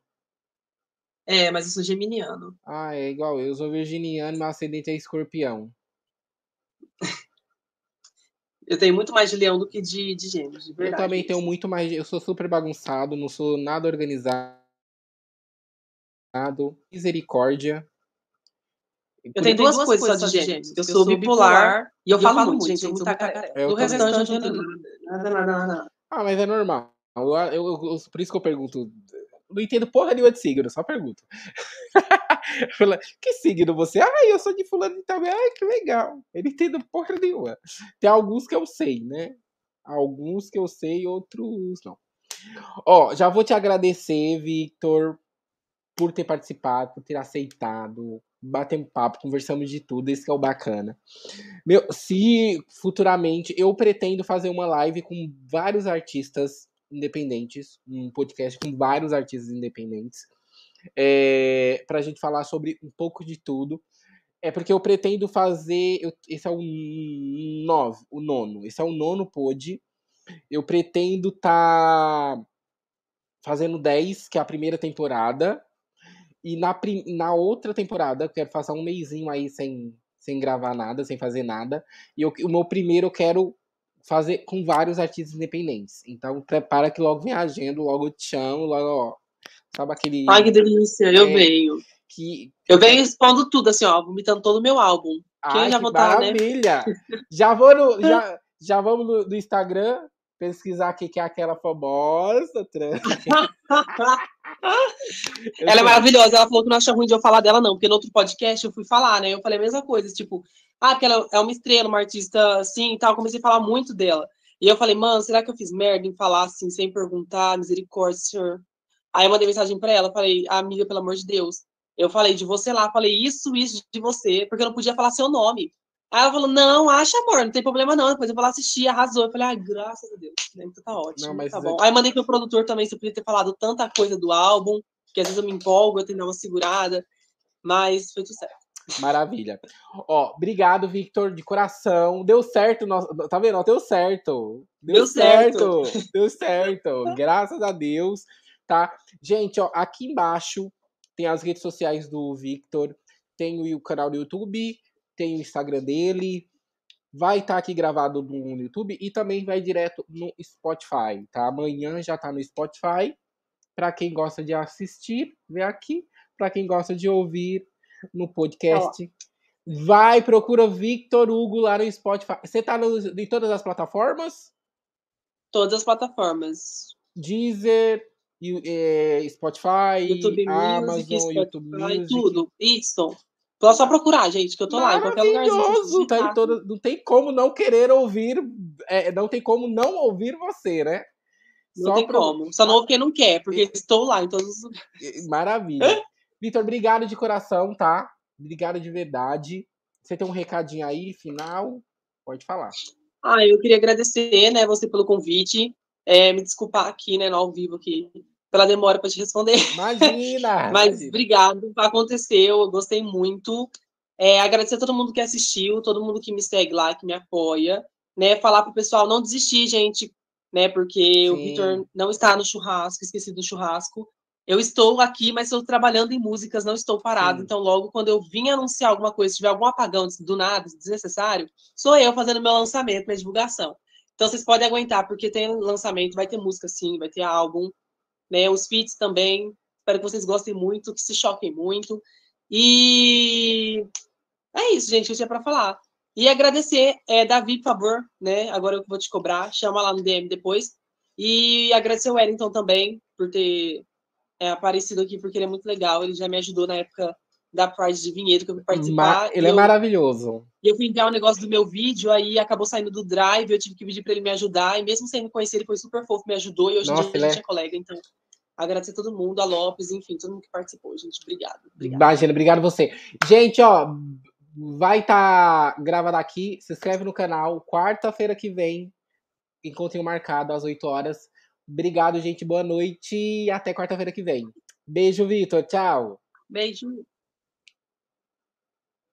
É, 1.27 1.51
mas 1.51 1.65
eu 1.65 1.71
sou 1.71 1.83
geminiano. 1.83 2.57
Ah, 2.65 2.95
é 2.95 3.09
igual. 3.09 3.39
Eu 3.39 3.53
sou 3.53 3.71
virginiano, 3.71 4.37
meu 4.37 4.47
ascendente 4.47 4.89
é 4.89 4.95
escorpião. 4.95 5.71
eu 8.67 8.77
tenho 8.77 8.93
muito 8.93 9.13
mais 9.13 9.29
de 9.29 9.37
leão 9.37 9.59
do 9.59 9.67
que 9.67 9.79
de, 9.81 10.15
de 10.15 10.27
gêmeos, 10.27 10.65
de 10.65 10.73
verdade. 10.73 11.03
Eu 11.03 11.05
também 11.07 11.23
tenho 11.23 11.41
muito 11.41 11.67
mais. 11.67 11.91
Eu 11.91 12.03
sou 12.03 12.19
super 12.19 12.47
bagunçado, 12.47 13.15
não 13.15 13.29
sou 13.29 13.57
nada 13.57 13.87
organizado. 13.87 14.60
Misericórdia. 16.91 17.87
Eu 19.23 19.43
tenho 19.43 19.55
duas, 19.55 19.75
duas 19.75 19.85
coisas, 19.85 20.07
coisas 20.07 20.31
só 20.31 20.37
de 20.37 20.43
gêmeos. 20.43 20.73
Eu, 20.75 20.83
sou 20.83 21.05
bipolar, 21.05 21.91
e 22.05 22.11
eu, 22.11 22.17
eu 22.17 22.21
falo, 22.21 22.39
falo 22.39 22.49
muito, 22.51 22.67
gente, 22.67 22.83
eu 22.83 22.95
sou 22.95 23.05
tacaré. 23.05 23.51
É, 23.55 23.67
o 23.67 23.75
restante 23.75 24.31
eu 24.31 24.39
não 24.39 24.41
tenho 24.41 24.63
nada, 25.05 25.29
nada, 25.29 25.67
nada. 25.67 25.91
Ah, 26.09 26.23
mas 26.23 26.39
é 26.39 26.45
normal. 26.45 26.93
Eu, 27.15 27.35
eu, 27.51 27.97
por 28.11 28.21
isso 28.21 28.31
que 28.31 28.37
eu 28.37 28.41
pergunto. 28.41 28.91
Não 29.49 29.61
entendo 29.61 29.85
porra 29.85 30.13
nenhuma 30.13 30.31
de 30.31 30.39
signo, 30.39 30.69
só 30.69 30.81
pergunto. 30.81 31.21
que 33.21 33.33
signo 33.33 33.75
você? 33.75 33.99
Ah, 33.99 34.25
eu 34.27 34.39
sou 34.39 34.55
de 34.55 34.65
fulano 34.65 34.95
de 34.95 35.03
também. 35.03 35.29
Ai, 35.29 35.51
que 35.51 35.65
legal. 35.65 36.17
Eu 36.33 36.43
não 36.43 36.51
entendo 36.51 36.83
porra 36.91 37.15
nenhuma. 37.21 37.57
Tem 37.99 38.09
alguns 38.09 38.47
que 38.47 38.55
eu 38.55 38.65
sei, 38.65 39.01
né? 39.03 39.35
Alguns 39.83 40.49
que 40.49 40.57
eu 40.57 40.67
sei, 40.67 41.05
outros 41.05 41.79
não. 41.85 41.97
Ó, 42.87 43.13
já 43.13 43.29
vou 43.29 43.43
te 43.43 43.53
agradecer, 43.53 44.39
Victor, 44.41 45.19
por 45.95 46.11
ter 46.11 46.23
participado, 46.23 46.93
por 46.93 47.03
ter 47.03 47.15
aceitado 47.15 48.21
batemos 48.41 48.89
papo, 48.91 49.19
conversamos 49.21 49.69
de 49.69 49.79
tudo, 49.79 50.09
esse 50.09 50.29
é 50.29 50.33
o 50.33 50.39
bacana. 50.39 50.97
Meu, 51.65 51.85
se 51.91 52.57
futuramente 52.81 53.53
eu 53.55 53.73
pretendo 53.75 54.23
fazer 54.23 54.49
uma 54.49 54.65
live 54.65 55.03
com 55.03 55.31
vários 55.49 55.85
artistas 55.85 56.67
independentes, 56.91 57.79
um 57.87 58.11
podcast 58.11 58.57
com 58.59 58.75
vários 58.75 59.13
artistas 59.13 59.49
independentes, 59.49 60.21
é, 60.97 61.83
para 61.87 61.99
a 61.99 62.01
gente 62.01 62.19
falar 62.19 62.43
sobre 62.43 62.77
um 62.81 62.89
pouco 62.97 63.23
de 63.23 63.39
tudo. 63.39 63.81
É 64.43 64.49
porque 64.49 64.73
eu 64.73 64.79
pretendo 64.79 65.27
fazer. 65.27 65.99
Eu, 66.01 66.11
esse 66.27 66.47
é 66.47 66.49
o 66.49 66.59
nove, 67.63 68.03
o 68.09 68.19
nono. 68.19 68.65
Esse 68.65 68.81
é 68.81 68.83
o 68.83 68.91
nono 68.91 69.29
pod. 69.29 69.79
Eu 70.49 70.63
pretendo 70.63 71.31
tá 71.31 72.43
fazendo 73.45 73.77
10, 73.77 74.27
que 74.29 74.39
é 74.39 74.41
a 74.41 74.45
primeira 74.45 74.79
temporada. 74.79 75.63
E 76.43 76.55
na, 76.55 76.79
na 77.07 77.33
outra 77.33 77.73
temporada, 77.73 78.25
eu 78.25 78.29
quero 78.29 78.49
passar 78.49 78.73
um 78.73 78.83
mêsinho 78.83 79.29
aí 79.29 79.49
sem, 79.49 79.95
sem 80.19 80.39
gravar 80.39 80.73
nada, 80.73 81.03
sem 81.03 81.17
fazer 81.17 81.43
nada. 81.43 81.83
E 82.17 82.21
eu, 82.21 82.33
o 82.43 82.49
meu 82.49 82.65
primeiro 82.65 83.07
eu 83.07 83.11
quero 83.11 83.55
fazer 84.03 84.39
com 84.39 84.65
vários 84.65 84.99
artistas 84.99 85.35
independentes. 85.35 86.01
Então 86.07 86.41
prepara 86.41 86.89
que 86.89 87.01
logo 87.01 87.21
vem 87.21 87.33
a 87.33 87.41
agenda, 87.41 87.81
logo 87.81 88.09
te 88.09 88.29
chamo, 88.29 88.65
logo, 88.65 88.85
ó. 88.85 89.15
Sabe 89.75 89.93
aquele. 89.93 90.25
Ai, 90.29 90.43
que 90.43 90.51
delícia, 90.51 91.05
é, 91.05 91.17
eu 91.17 91.27
venho. 91.27 91.77
Que, 92.09 92.51
eu 92.67 92.77
venho 92.77 93.01
expondo 93.01 93.49
tudo, 93.49 93.69
assim, 93.69 93.85
ó, 93.85 94.03
vomitando 94.03 94.41
todo 94.41 94.59
o 94.59 94.61
meu 94.61 94.79
álbum. 94.79 95.21
Quem 95.51 95.61
Ai, 95.61 95.71
já 95.71 95.77
que 95.77 95.83
votar, 95.83 96.19
né? 96.19 96.31
maravilha! 96.31 96.83
Né? 96.85 96.95
Já 97.31 97.53
vou 97.53 97.75
no. 97.75 98.01
Já, 98.01 98.39
já 98.61 98.79
vamos 98.79 99.07
no, 99.07 99.23
no 99.23 99.35
Instagram, 99.35 100.07
pesquisar 100.37 100.93
o 100.93 100.95
que 100.95 101.19
é 101.19 101.23
aquela 101.23 101.55
famosa 101.55 102.63
trans. 102.71 103.01
ela 105.59 105.81
é 105.81 105.83
maravilhosa. 105.83 106.35
Ela 106.35 106.47
falou 106.47 106.63
que 106.63 106.69
não 106.69 106.77
acha 106.77 106.91
ruim 106.91 107.07
de 107.07 107.13
eu 107.13 107.21
falar 107.21 107.41
dela, 107.41 107.59
não, 107.59 107.71
porque 107.73 107.87
no 107.87 107.95
outro 107.95 108.11
podcast 108.11 108.65
eu 108.65 108.71
fui 108.71 108.85
falar, 108.85 109.21
né? 109.21 109.29
Eu 109.29 109.41
falei 109.41 109.57
a 109.57 109.61
mesma 109.61 109.81
coisa, 109.81 110.07
tipo, 110.13 110.43
ah, 110.79 110.91
porque 110.91 111.05
ela 111.05 111.27
é 111.31 111.39
uma 111.39 111.51
estrela, 111.51 111.87
uma 111.89 111.99
artista 111.99 112.59
assim 112.59 112.93
e 112.93 112.99
tal. 112.99 113.15
comecei 113.15 113.39
a 113.39 113.41
falar 113.41 113.59
muito 113.59 113.93
dela. 113.93 114.27
E 114.59 114.67
eu 114.67 114.77
falei, 114.77 114.95
mano, 114.95 115.21
será 115.21 115.43
que 115.43 115.49
eu 115.49 115.57
fiz 115.57 115.71
merda 115.71 116.07
em 116.07 116.13
falar 116.13 116.43
assim, 116.43 116.69
sem 116.69 116.91
perguntar? 116.91 117.57
Misericórdia, 117.57 118.19
senhor. 118.19 118.61
Aí 119.13 119.25
eu 119.25 119.29
mandei 119.29 119.47
mensagem 119.47 119.79
pra 119.79 119.91
ela, 119.91 120.11
falei, 120.11 120.45
amiga, 120.49 120.85
pelo 120.85 120.99
amor 120.99 121.15
de 121.15 121.25
Deus. 121.25 121.63
Eu 121.97 122.09
falei 122.09 122.33
de 122.33 122.45
você 122.45 122.71
lá, 122.71 122.91
falei 122.91 123.13
isso, 123.13 123.55
isso 123.55 123.83
de 123.91 123.99
você, 123.99 124.45
porque 124.47 124.63
eu 124.63 124.67
não 124.67 124.73
podia 124.73 124.95
falar 124.95 125.11
seu 125.11 125.29
nome. 125.29 125.73
Aí 126.11 126.21
ela 126.21 126.31
falou, 126.31 126.47
não, 126.47 126.89
acha, 126.89 127.17
amor, 127.19 127.45
não 127.45 127.51
tem 127.51 127.63
problema 127.63 127.95
não. 127.95 128.09
Depois 128.09 128.29
eu 128.29 128.35
vou 128.35 128.43
lá 128.43 128.49
assistir, 128.49 128.87
arrasou. 128.87 129.25
Eu 129.25 129.31
falei, 129.31 129.47
ai, 129.47 129.55
graças 129.55 130.11
a 130.11 130.15
Deus. 130.17 130.33
Então 130.55 130.83
tá 130.83 130.93
ótimo, 130.93 131.27
não, 131.27 131.35
mas 131.35 131.51
tá 131.51 131.61
bom. 131.61 131.77
É... 131.79 131.85
Aí 131.85 131.91
mandei 131.91 132.11
pro 132.11 132.25
produtor 132.25 132.65
também, 132.65 132.85
se 132.85 132.93
eu 132.93 132.99
podia 132.99 133.13
ter 133.13 133.23
falado 133.23 133.55
tanta 133.57 133.89
coisa 133.95 134.17
do 134.17 134.31
álbum, 134.31 134.81
que 135.13 135.21
às 135.21 135.27
vezes 135.27 135.41
eu 135.41 135.47
me 135.47 135.53
empolgo, 135.53 135.99
eu 135.99 136.05
tenho 136.05 136.17
que 136.17 136.19
dar 136.19 136.27
uma 136.27 136.33
segurada, 136.33 137.05
mas 137.63 138.11
foi 138.11 138.23
tudo 138.23 138.35
certo. 138.35 138.61
Maravilha. 138.99 139.59
Ó, 140.07 140.33
obrigado, 140.35 140.89
Victor, 140.89 141.33
de 141.33 141.43
coração. 141.43 142.25
Deu 142.25 142.43
certo, 142.43 142.85
nosso... 142.85 143.07
tá 143.29 143.39
vendo? 143.39 143.63
Deu 143.63 143.79
certo. 143.79 144.65
Deu, 144.81 144.95
Deu 144.95 145.07
certo. 145.07 145.85
certo. 145.85 146.09
Deu 146.13 146.29
certo. 146.29 147.03
Graças 147.15 147.61
a 147.61 147.71
Deus, 147.71 148.25
tá? 148.67 148.93
Gente, 149.21 149.61
ó, 149.61 149.71
aqui 149.73 150.07
embaixo 150.07 150.71
tem 151.15 151.27
as 151.27 151.41
redes 151.41 151.61
sociais 151.61 152.09
do 152.09 152.35
Victor, 152.35 152.95
tem 153.37 153.73
o 153.73 153.79
canal 153.79 154.09
do 154.09 154.17
YouTube, 154.17 154.77
tem 155.21 155.35
o 155.35 155.39
Instagram 155.41 155.83
dele, 155.83 156.49
vai 157.13 157.37
estar 157.37 157.53
tá 157.53 157.59
aqui 157.59 157.75
gravado 157.75 158.23
no 158.23 158.57
YouTube 158.57 158.97
e 158.99 159.11
também 159.11 159.45
vai 159.45 159.61
direto 159.61 160.03
no 160.09 160.33
Spotify, 160.41 161.27
tá? 161.31 161.47
Amanhã 161.47 162.01
já 162.01 162.17
tá 162.17 162.31
no 162.31 162.43
Spotify. 162.43 163.15
Para 163.75 163.91
quem 163.91 164.11
gosta 164.11 164.43
de 164.43 164.51
assistir, 164.51 165.37
vem 165.47 165.63
aqui. 165.63 166.07
Para 166.35 166.49
quem 166.49 166.65
gosta 166.65 166.95
de 166.95 167.07
ouvir 167.07 167.67
no 168.11 168.27
podcast, 168.27 169.11
vai 169.85 170.23
procura 170.23 170.67
Victor 170.67 171.29
Hugo 171.29 171.59
lá 171.59 171.77
no 171.77 171.91
Spotify. 171.91 172.39
Você 172.43 172.63
tá 172.63 172.79
no, 172.79 172.97
em 172.97 173.27
todas 173.27 173.51
as 173.51 173.61
plataformas? 173.61 174.51
Todas 175.51 175.75
as 175.75 175.83
plataformas. 175.83 176.95
Deezer, 177.15 178.03
é, 178.65 179.23
Spotify, 179.29 180.01
YouTube 180.07 180.47
Amazon, 180.47 180.95
Music, 180.95 181.19
Spotify, 181.19 181.37
YouTube 181.37 181.77
Music. 181.77 182.07
tudo. 182.07 182.51
Isso. 182.59 183.15
Só, 183.61 183.73
só 183.73 183.87
procurar, 183.87 184.27
gente, 184.31 184.57
que 184.57 184.63
eu 184.63 184.67
tô 184.67 184.79
lá, 184.79 184.97
em 184.97 185.01
qualquer 185.01 185.21
lugarzinho. 185.21 186.07
Tá 186.07 186.33
toda, 186.33 186.63
não 186.63 186.79
tem 186.79 187.01
como 187.03 187.31
não 187.31 187.53
querer 187.53 187.91
ouvir, 187.91 188.43
é, 188.87 189.11
não 189.11 189.27
tem 189.27 189.39
como 189.39 189.67
não 189.67 189.95
ouvir 189.97 190.35
você, 190.35 190.83
né? 190.83 191.03
Não 191.77 191.91
só 191.91 191.95
tem 191.95 192.07
pro... 192.07 192.17
como. 192.17 192.51
Só 192.51 192.65
não 192.65 192.73
ouve 192.73 192.87
quem 192.87 192.97
não 192.97 193.11
quer, 193.11 193.43
porque 193.43 193.61
e... 193.61 193.69
estou 193.71 194.03
lá 194.03 194.23
em 194.23 194.27
todos 194.27 194.47
os 194.47 194.71
Maravilha. 195.29 196.03
Vitor, 196.41 196.63
obrigado 196.63 197.05
de 197.05 197.15
coração, 197.15 197.75
tá? 197.75 198.09
Obrigado 198.39 198.79
de 198.79 198.89
verdade. 198.89 199.67
Você 200.01 200.17
tem 200.17 200.27
um 200.27 200.31
recadinho 200.31 200.87
aí, 200.87 201.13
final? 201.13 201.83
Pode 202.25 202.43
falar. 202.43 202.71
Ah, 203.23 203.45
eu 203.45 203.59
queria 203.59 203.77
agradecer, 203.77 204.51
né, 204.51 204.65
você 204.65 204.87
pelo 204.87 205.05
convite. 205.05 205.75
É, 206.03 206.33
me 206.33 206.41
desculpar 206.41 206.87
aqui, 206.87 207.19
né, 207.19 207.29
no 207.29 207.37
ao 207.37 207.51
vivo 207.51 207.75
aqui, 207.75 208.09
pela 208.51 208.65
demora 208.65 208.99
para 208.99 209.09
te 209.09 209.19
responder. 209.19 209.57
Imagina! 209.73 210.69
Mas 210.73 210.87
imagina. 210.87 211.09
obrigado, 211.09 211.73
aconteceu, 211.77 212.59
eu 212.59 212.69
gostei 212.69 213.01
muito. 213.01 213.69
É, 214.17 214.39
agradecer 214.41 214.75
a 214.75 214.79
todo 214.79 214.93
mundo 214.93 215.13
que 215.13 215.21
assistiu, 215.21 215.81
todo 215.81 216.03
mundo 216.03 216.19
que 216.19 216.33
me 216.33 216.43
segue 216.43 216.73
lá, 216.73 216.93
que 216.93 217.05
me 217.05 217.13
apoia, 217.13 217.83
né? 218.15 218.35
Falar 218.35 218.61
pro 218.61 218.73
pessoal 218.73 219.07
não 219.07 219.21
desistir, 219.21 219.65
gente, 219.67 220.13
né? 220.53 220.67
Porque 220.67 221.01
Sim. 221.01 221.29
o 221.29 221.35
Vitor 221.37 221.87
não 221.95 222.11
está 222.11 222.35
no 222.35 222.45
churrasco, 222.45 223.03
esqueci 223.03 223.33
do 223.33 223.41
churrasco. 223.41 224.07
Eu 224.45 224.59
estou 224.59 224.99
aqui, 224.99 225.31
mas 225.31 225.45
estou 225.45 225.63
trabalhando 225.63 226.11
em 226.11 226.19
músicas, 226.19 226.65
não 226.65 226.73
estou 226.73 226.99
parado. 226.99 227.39
Sim. 227.39 227.45
Então, 227.45 227.59
logo 227.59 227.91
quando 227.91 228.09
eu 228.09 228.21
vim 228.21 228.49
anunciar 228.49 228.91
alguma 228.91 229.11
coisa, 229.11 229.31
se 229.31 229.37
tiver 229.37 229.49
algum 229.49 229.65
apagão 229.65 230.07
do 230.19 230.35
nada, 230.35 230.65
desnecessário, 230.65 231.49
sou 231.75 231.95
eu 231.95 232.13
fazendo 232.13 232.41
meu 232.41 232.51
lançamento, 232.51 233.05
minha 233.07 233.17
divulgação. 233.17 233.75
Então, 234.13 234.27
vocês 234.27 234.43
podem 234.43 234.67
aguentar, 234.67 235.07
porque 235.07 235.31
tem 235.31 235.47
lançamento, 235.47 236.13
vai 236.13 236.27
ter 236.27 236.37
música 236.37 236.67
sim, 236.67 236.99
vai 236.99 237.09
ter 237.09 237.21
álbum, 237.21 237.71
né? 238.31 238.49
Os 238.49 238.65
feats 238.65 238.95
também. 238.95 239.53
Espero 239.79 239.99
que 239.99 240.09
vocês 240.09 240.25
gostem 240.25 240.53
muito, 240.53 240.93
que 240.93 241.01
se 241.01 241.13
choquem 241.13 241.53
muito. 241.53 242.01
E 242.49 243.85
é 244.55 244.73
isso, 244.73 244.89
gente, 244.89 245.07
que 245.07 245.11
eu 245.11 245.15
tinha 245.15 245.27
para 245.27 245.43
falar. 245.43 245.77
E 246.15 246.27
agradecer, 246.27 246.95
é, 247.07 247.25
Davi, 247.25 247.57
por 247.57 247.71
favor, 247.71 248.03
né? 248.19 248.49
Agora 248.49 248.77
eu 248.77 248.85
vou 248.87 248.97
te 248.97 249.09
cobrar, 249.09 249.53
chama 249.53 249.81
lá 249.81 249.93
no 249.93 250.03
DM 250.03 250.27
depois. 250.27 250.71
E 251.17 251.71
agradecer 251.73 252.09
o 252.09 252.15
Wellington 252.15 252.51
também 252.51 253.01
por 253.17 253.29
ter 253.29 253.83
é, 254.39 254.49
aparecido 254.49 255.01
aqui, 255.01 255.19
porque 255.19 255.37
ele 255.37 255.45
é 255.45 255.49
muito 255.49 255.65
legal. 255.65 256.03
Ele 256.03 256.13
já 256.13 256.27
me 256.27 256.37
ajudou 256.37 256.67
na 256.67 256.75
época 256.75 257.15
da 257.53 257.67
Pride 257.67 258.01
de 258.01 258.11
Vinhedo 258.11 258.45
que 258.45 258.51
eu 258.51 258.55
fui 258.55 258.63
participar. 258.63 259.29
ele 259.33 259.47
é 259.47 259.51
eu, 259.51 259.55
maravilhoso. 259.55 260.45
E 260.63 260.69
eu 260.69 260.75
fui 260.75 260.87
enviar 260.87 261.07
um 261.07 261.11
negócio 261.11 261.41
do 261.41 261.49
meu 261.49 261.65
vídeo, 261.65 262.09
aí 262.09 262.39
acabou 262.39 262.65
saindo 262.65 262.89
do 262.89 263.03
drive, 263.03 263.51
eu 263.51 263.59
tive 263.59 263.75
que 263.75 263.85
pedir 263.85 264.03
para 264.03 264.13
ele 264.13 264.21
me 264.21 264.29
ajudar, 264.29 264.79
e 264.79 264.83
mesmo 264.83 265.07
sem 265.07 265.23
me 265.23 265.29
conhecer, 265.29 265.57
ele 265.57 265.65
foi 265.65 265.75
super 265.75 266.05
fofo, 266.05 266.23
me 266.25 266.35
ajudou, 266.35 266.71
e 266.71 266.77
hoje 266.77 266.91
em 266.91 266.93
dia 266.93 267.03
a 267.03 267.19
gente 267.27 267.37
é... 267.37 267.39
é 267.39 267.43
colega, 267.43 267.75
então 267.75 267.97
agradecer 268.63 268.91
a 268.91 268.95
todo 268.95 269.15
mundo, 269.15 269.41
a 269.41 269.45
Lopes, 269.45 269.91
enfim, 269.91 270.17
todo 270.17 270.31
mundo 270.31 270.43
que 270.43 270.51
participou, 270.51 270.97
gente. 270.97 271.19
Obrigado. 271.23 271.59
obrigado. 271.75 272.01
Imagina, 272.01 272.31
obrigado 272.31 272.61
você. 272.61 272.91
Gente, 273.27 273.61
ó, 273.61 273.95
vai 274.55 274.99
estar 274.99 275.75
tá 275.75 275.81
gravado 275.81 276.17
aqui. 276.17 276.59
Se 276.61 276.73
inscreve 276.73 277.03
no 277.03 277.13
canal. 277.13 277.61
Quarta-feira 277.61 278.35
que 278.35 278.49
vem, 278.49 278.93
encontrem 279.63 280.03
marcado 280.03 280.53
às 280.53 280.63
8 280.63 280.85
horas. 280.85 281.29
Obrigado, 281.67 282.19
gente. 282.19 282.45
Boa 282.45 282.63
noite 282.63 283.15
e 283.15 283.51
até 283.51 283.73
quarta-feira 283.73 284.11
que 284.11 284.23
vem. 284.23 284.45
Beijo, 284.85 285.27
Vitor. 285.27 285.63
Tchau. 285.63 286.19
Beijo. 286.49 286.87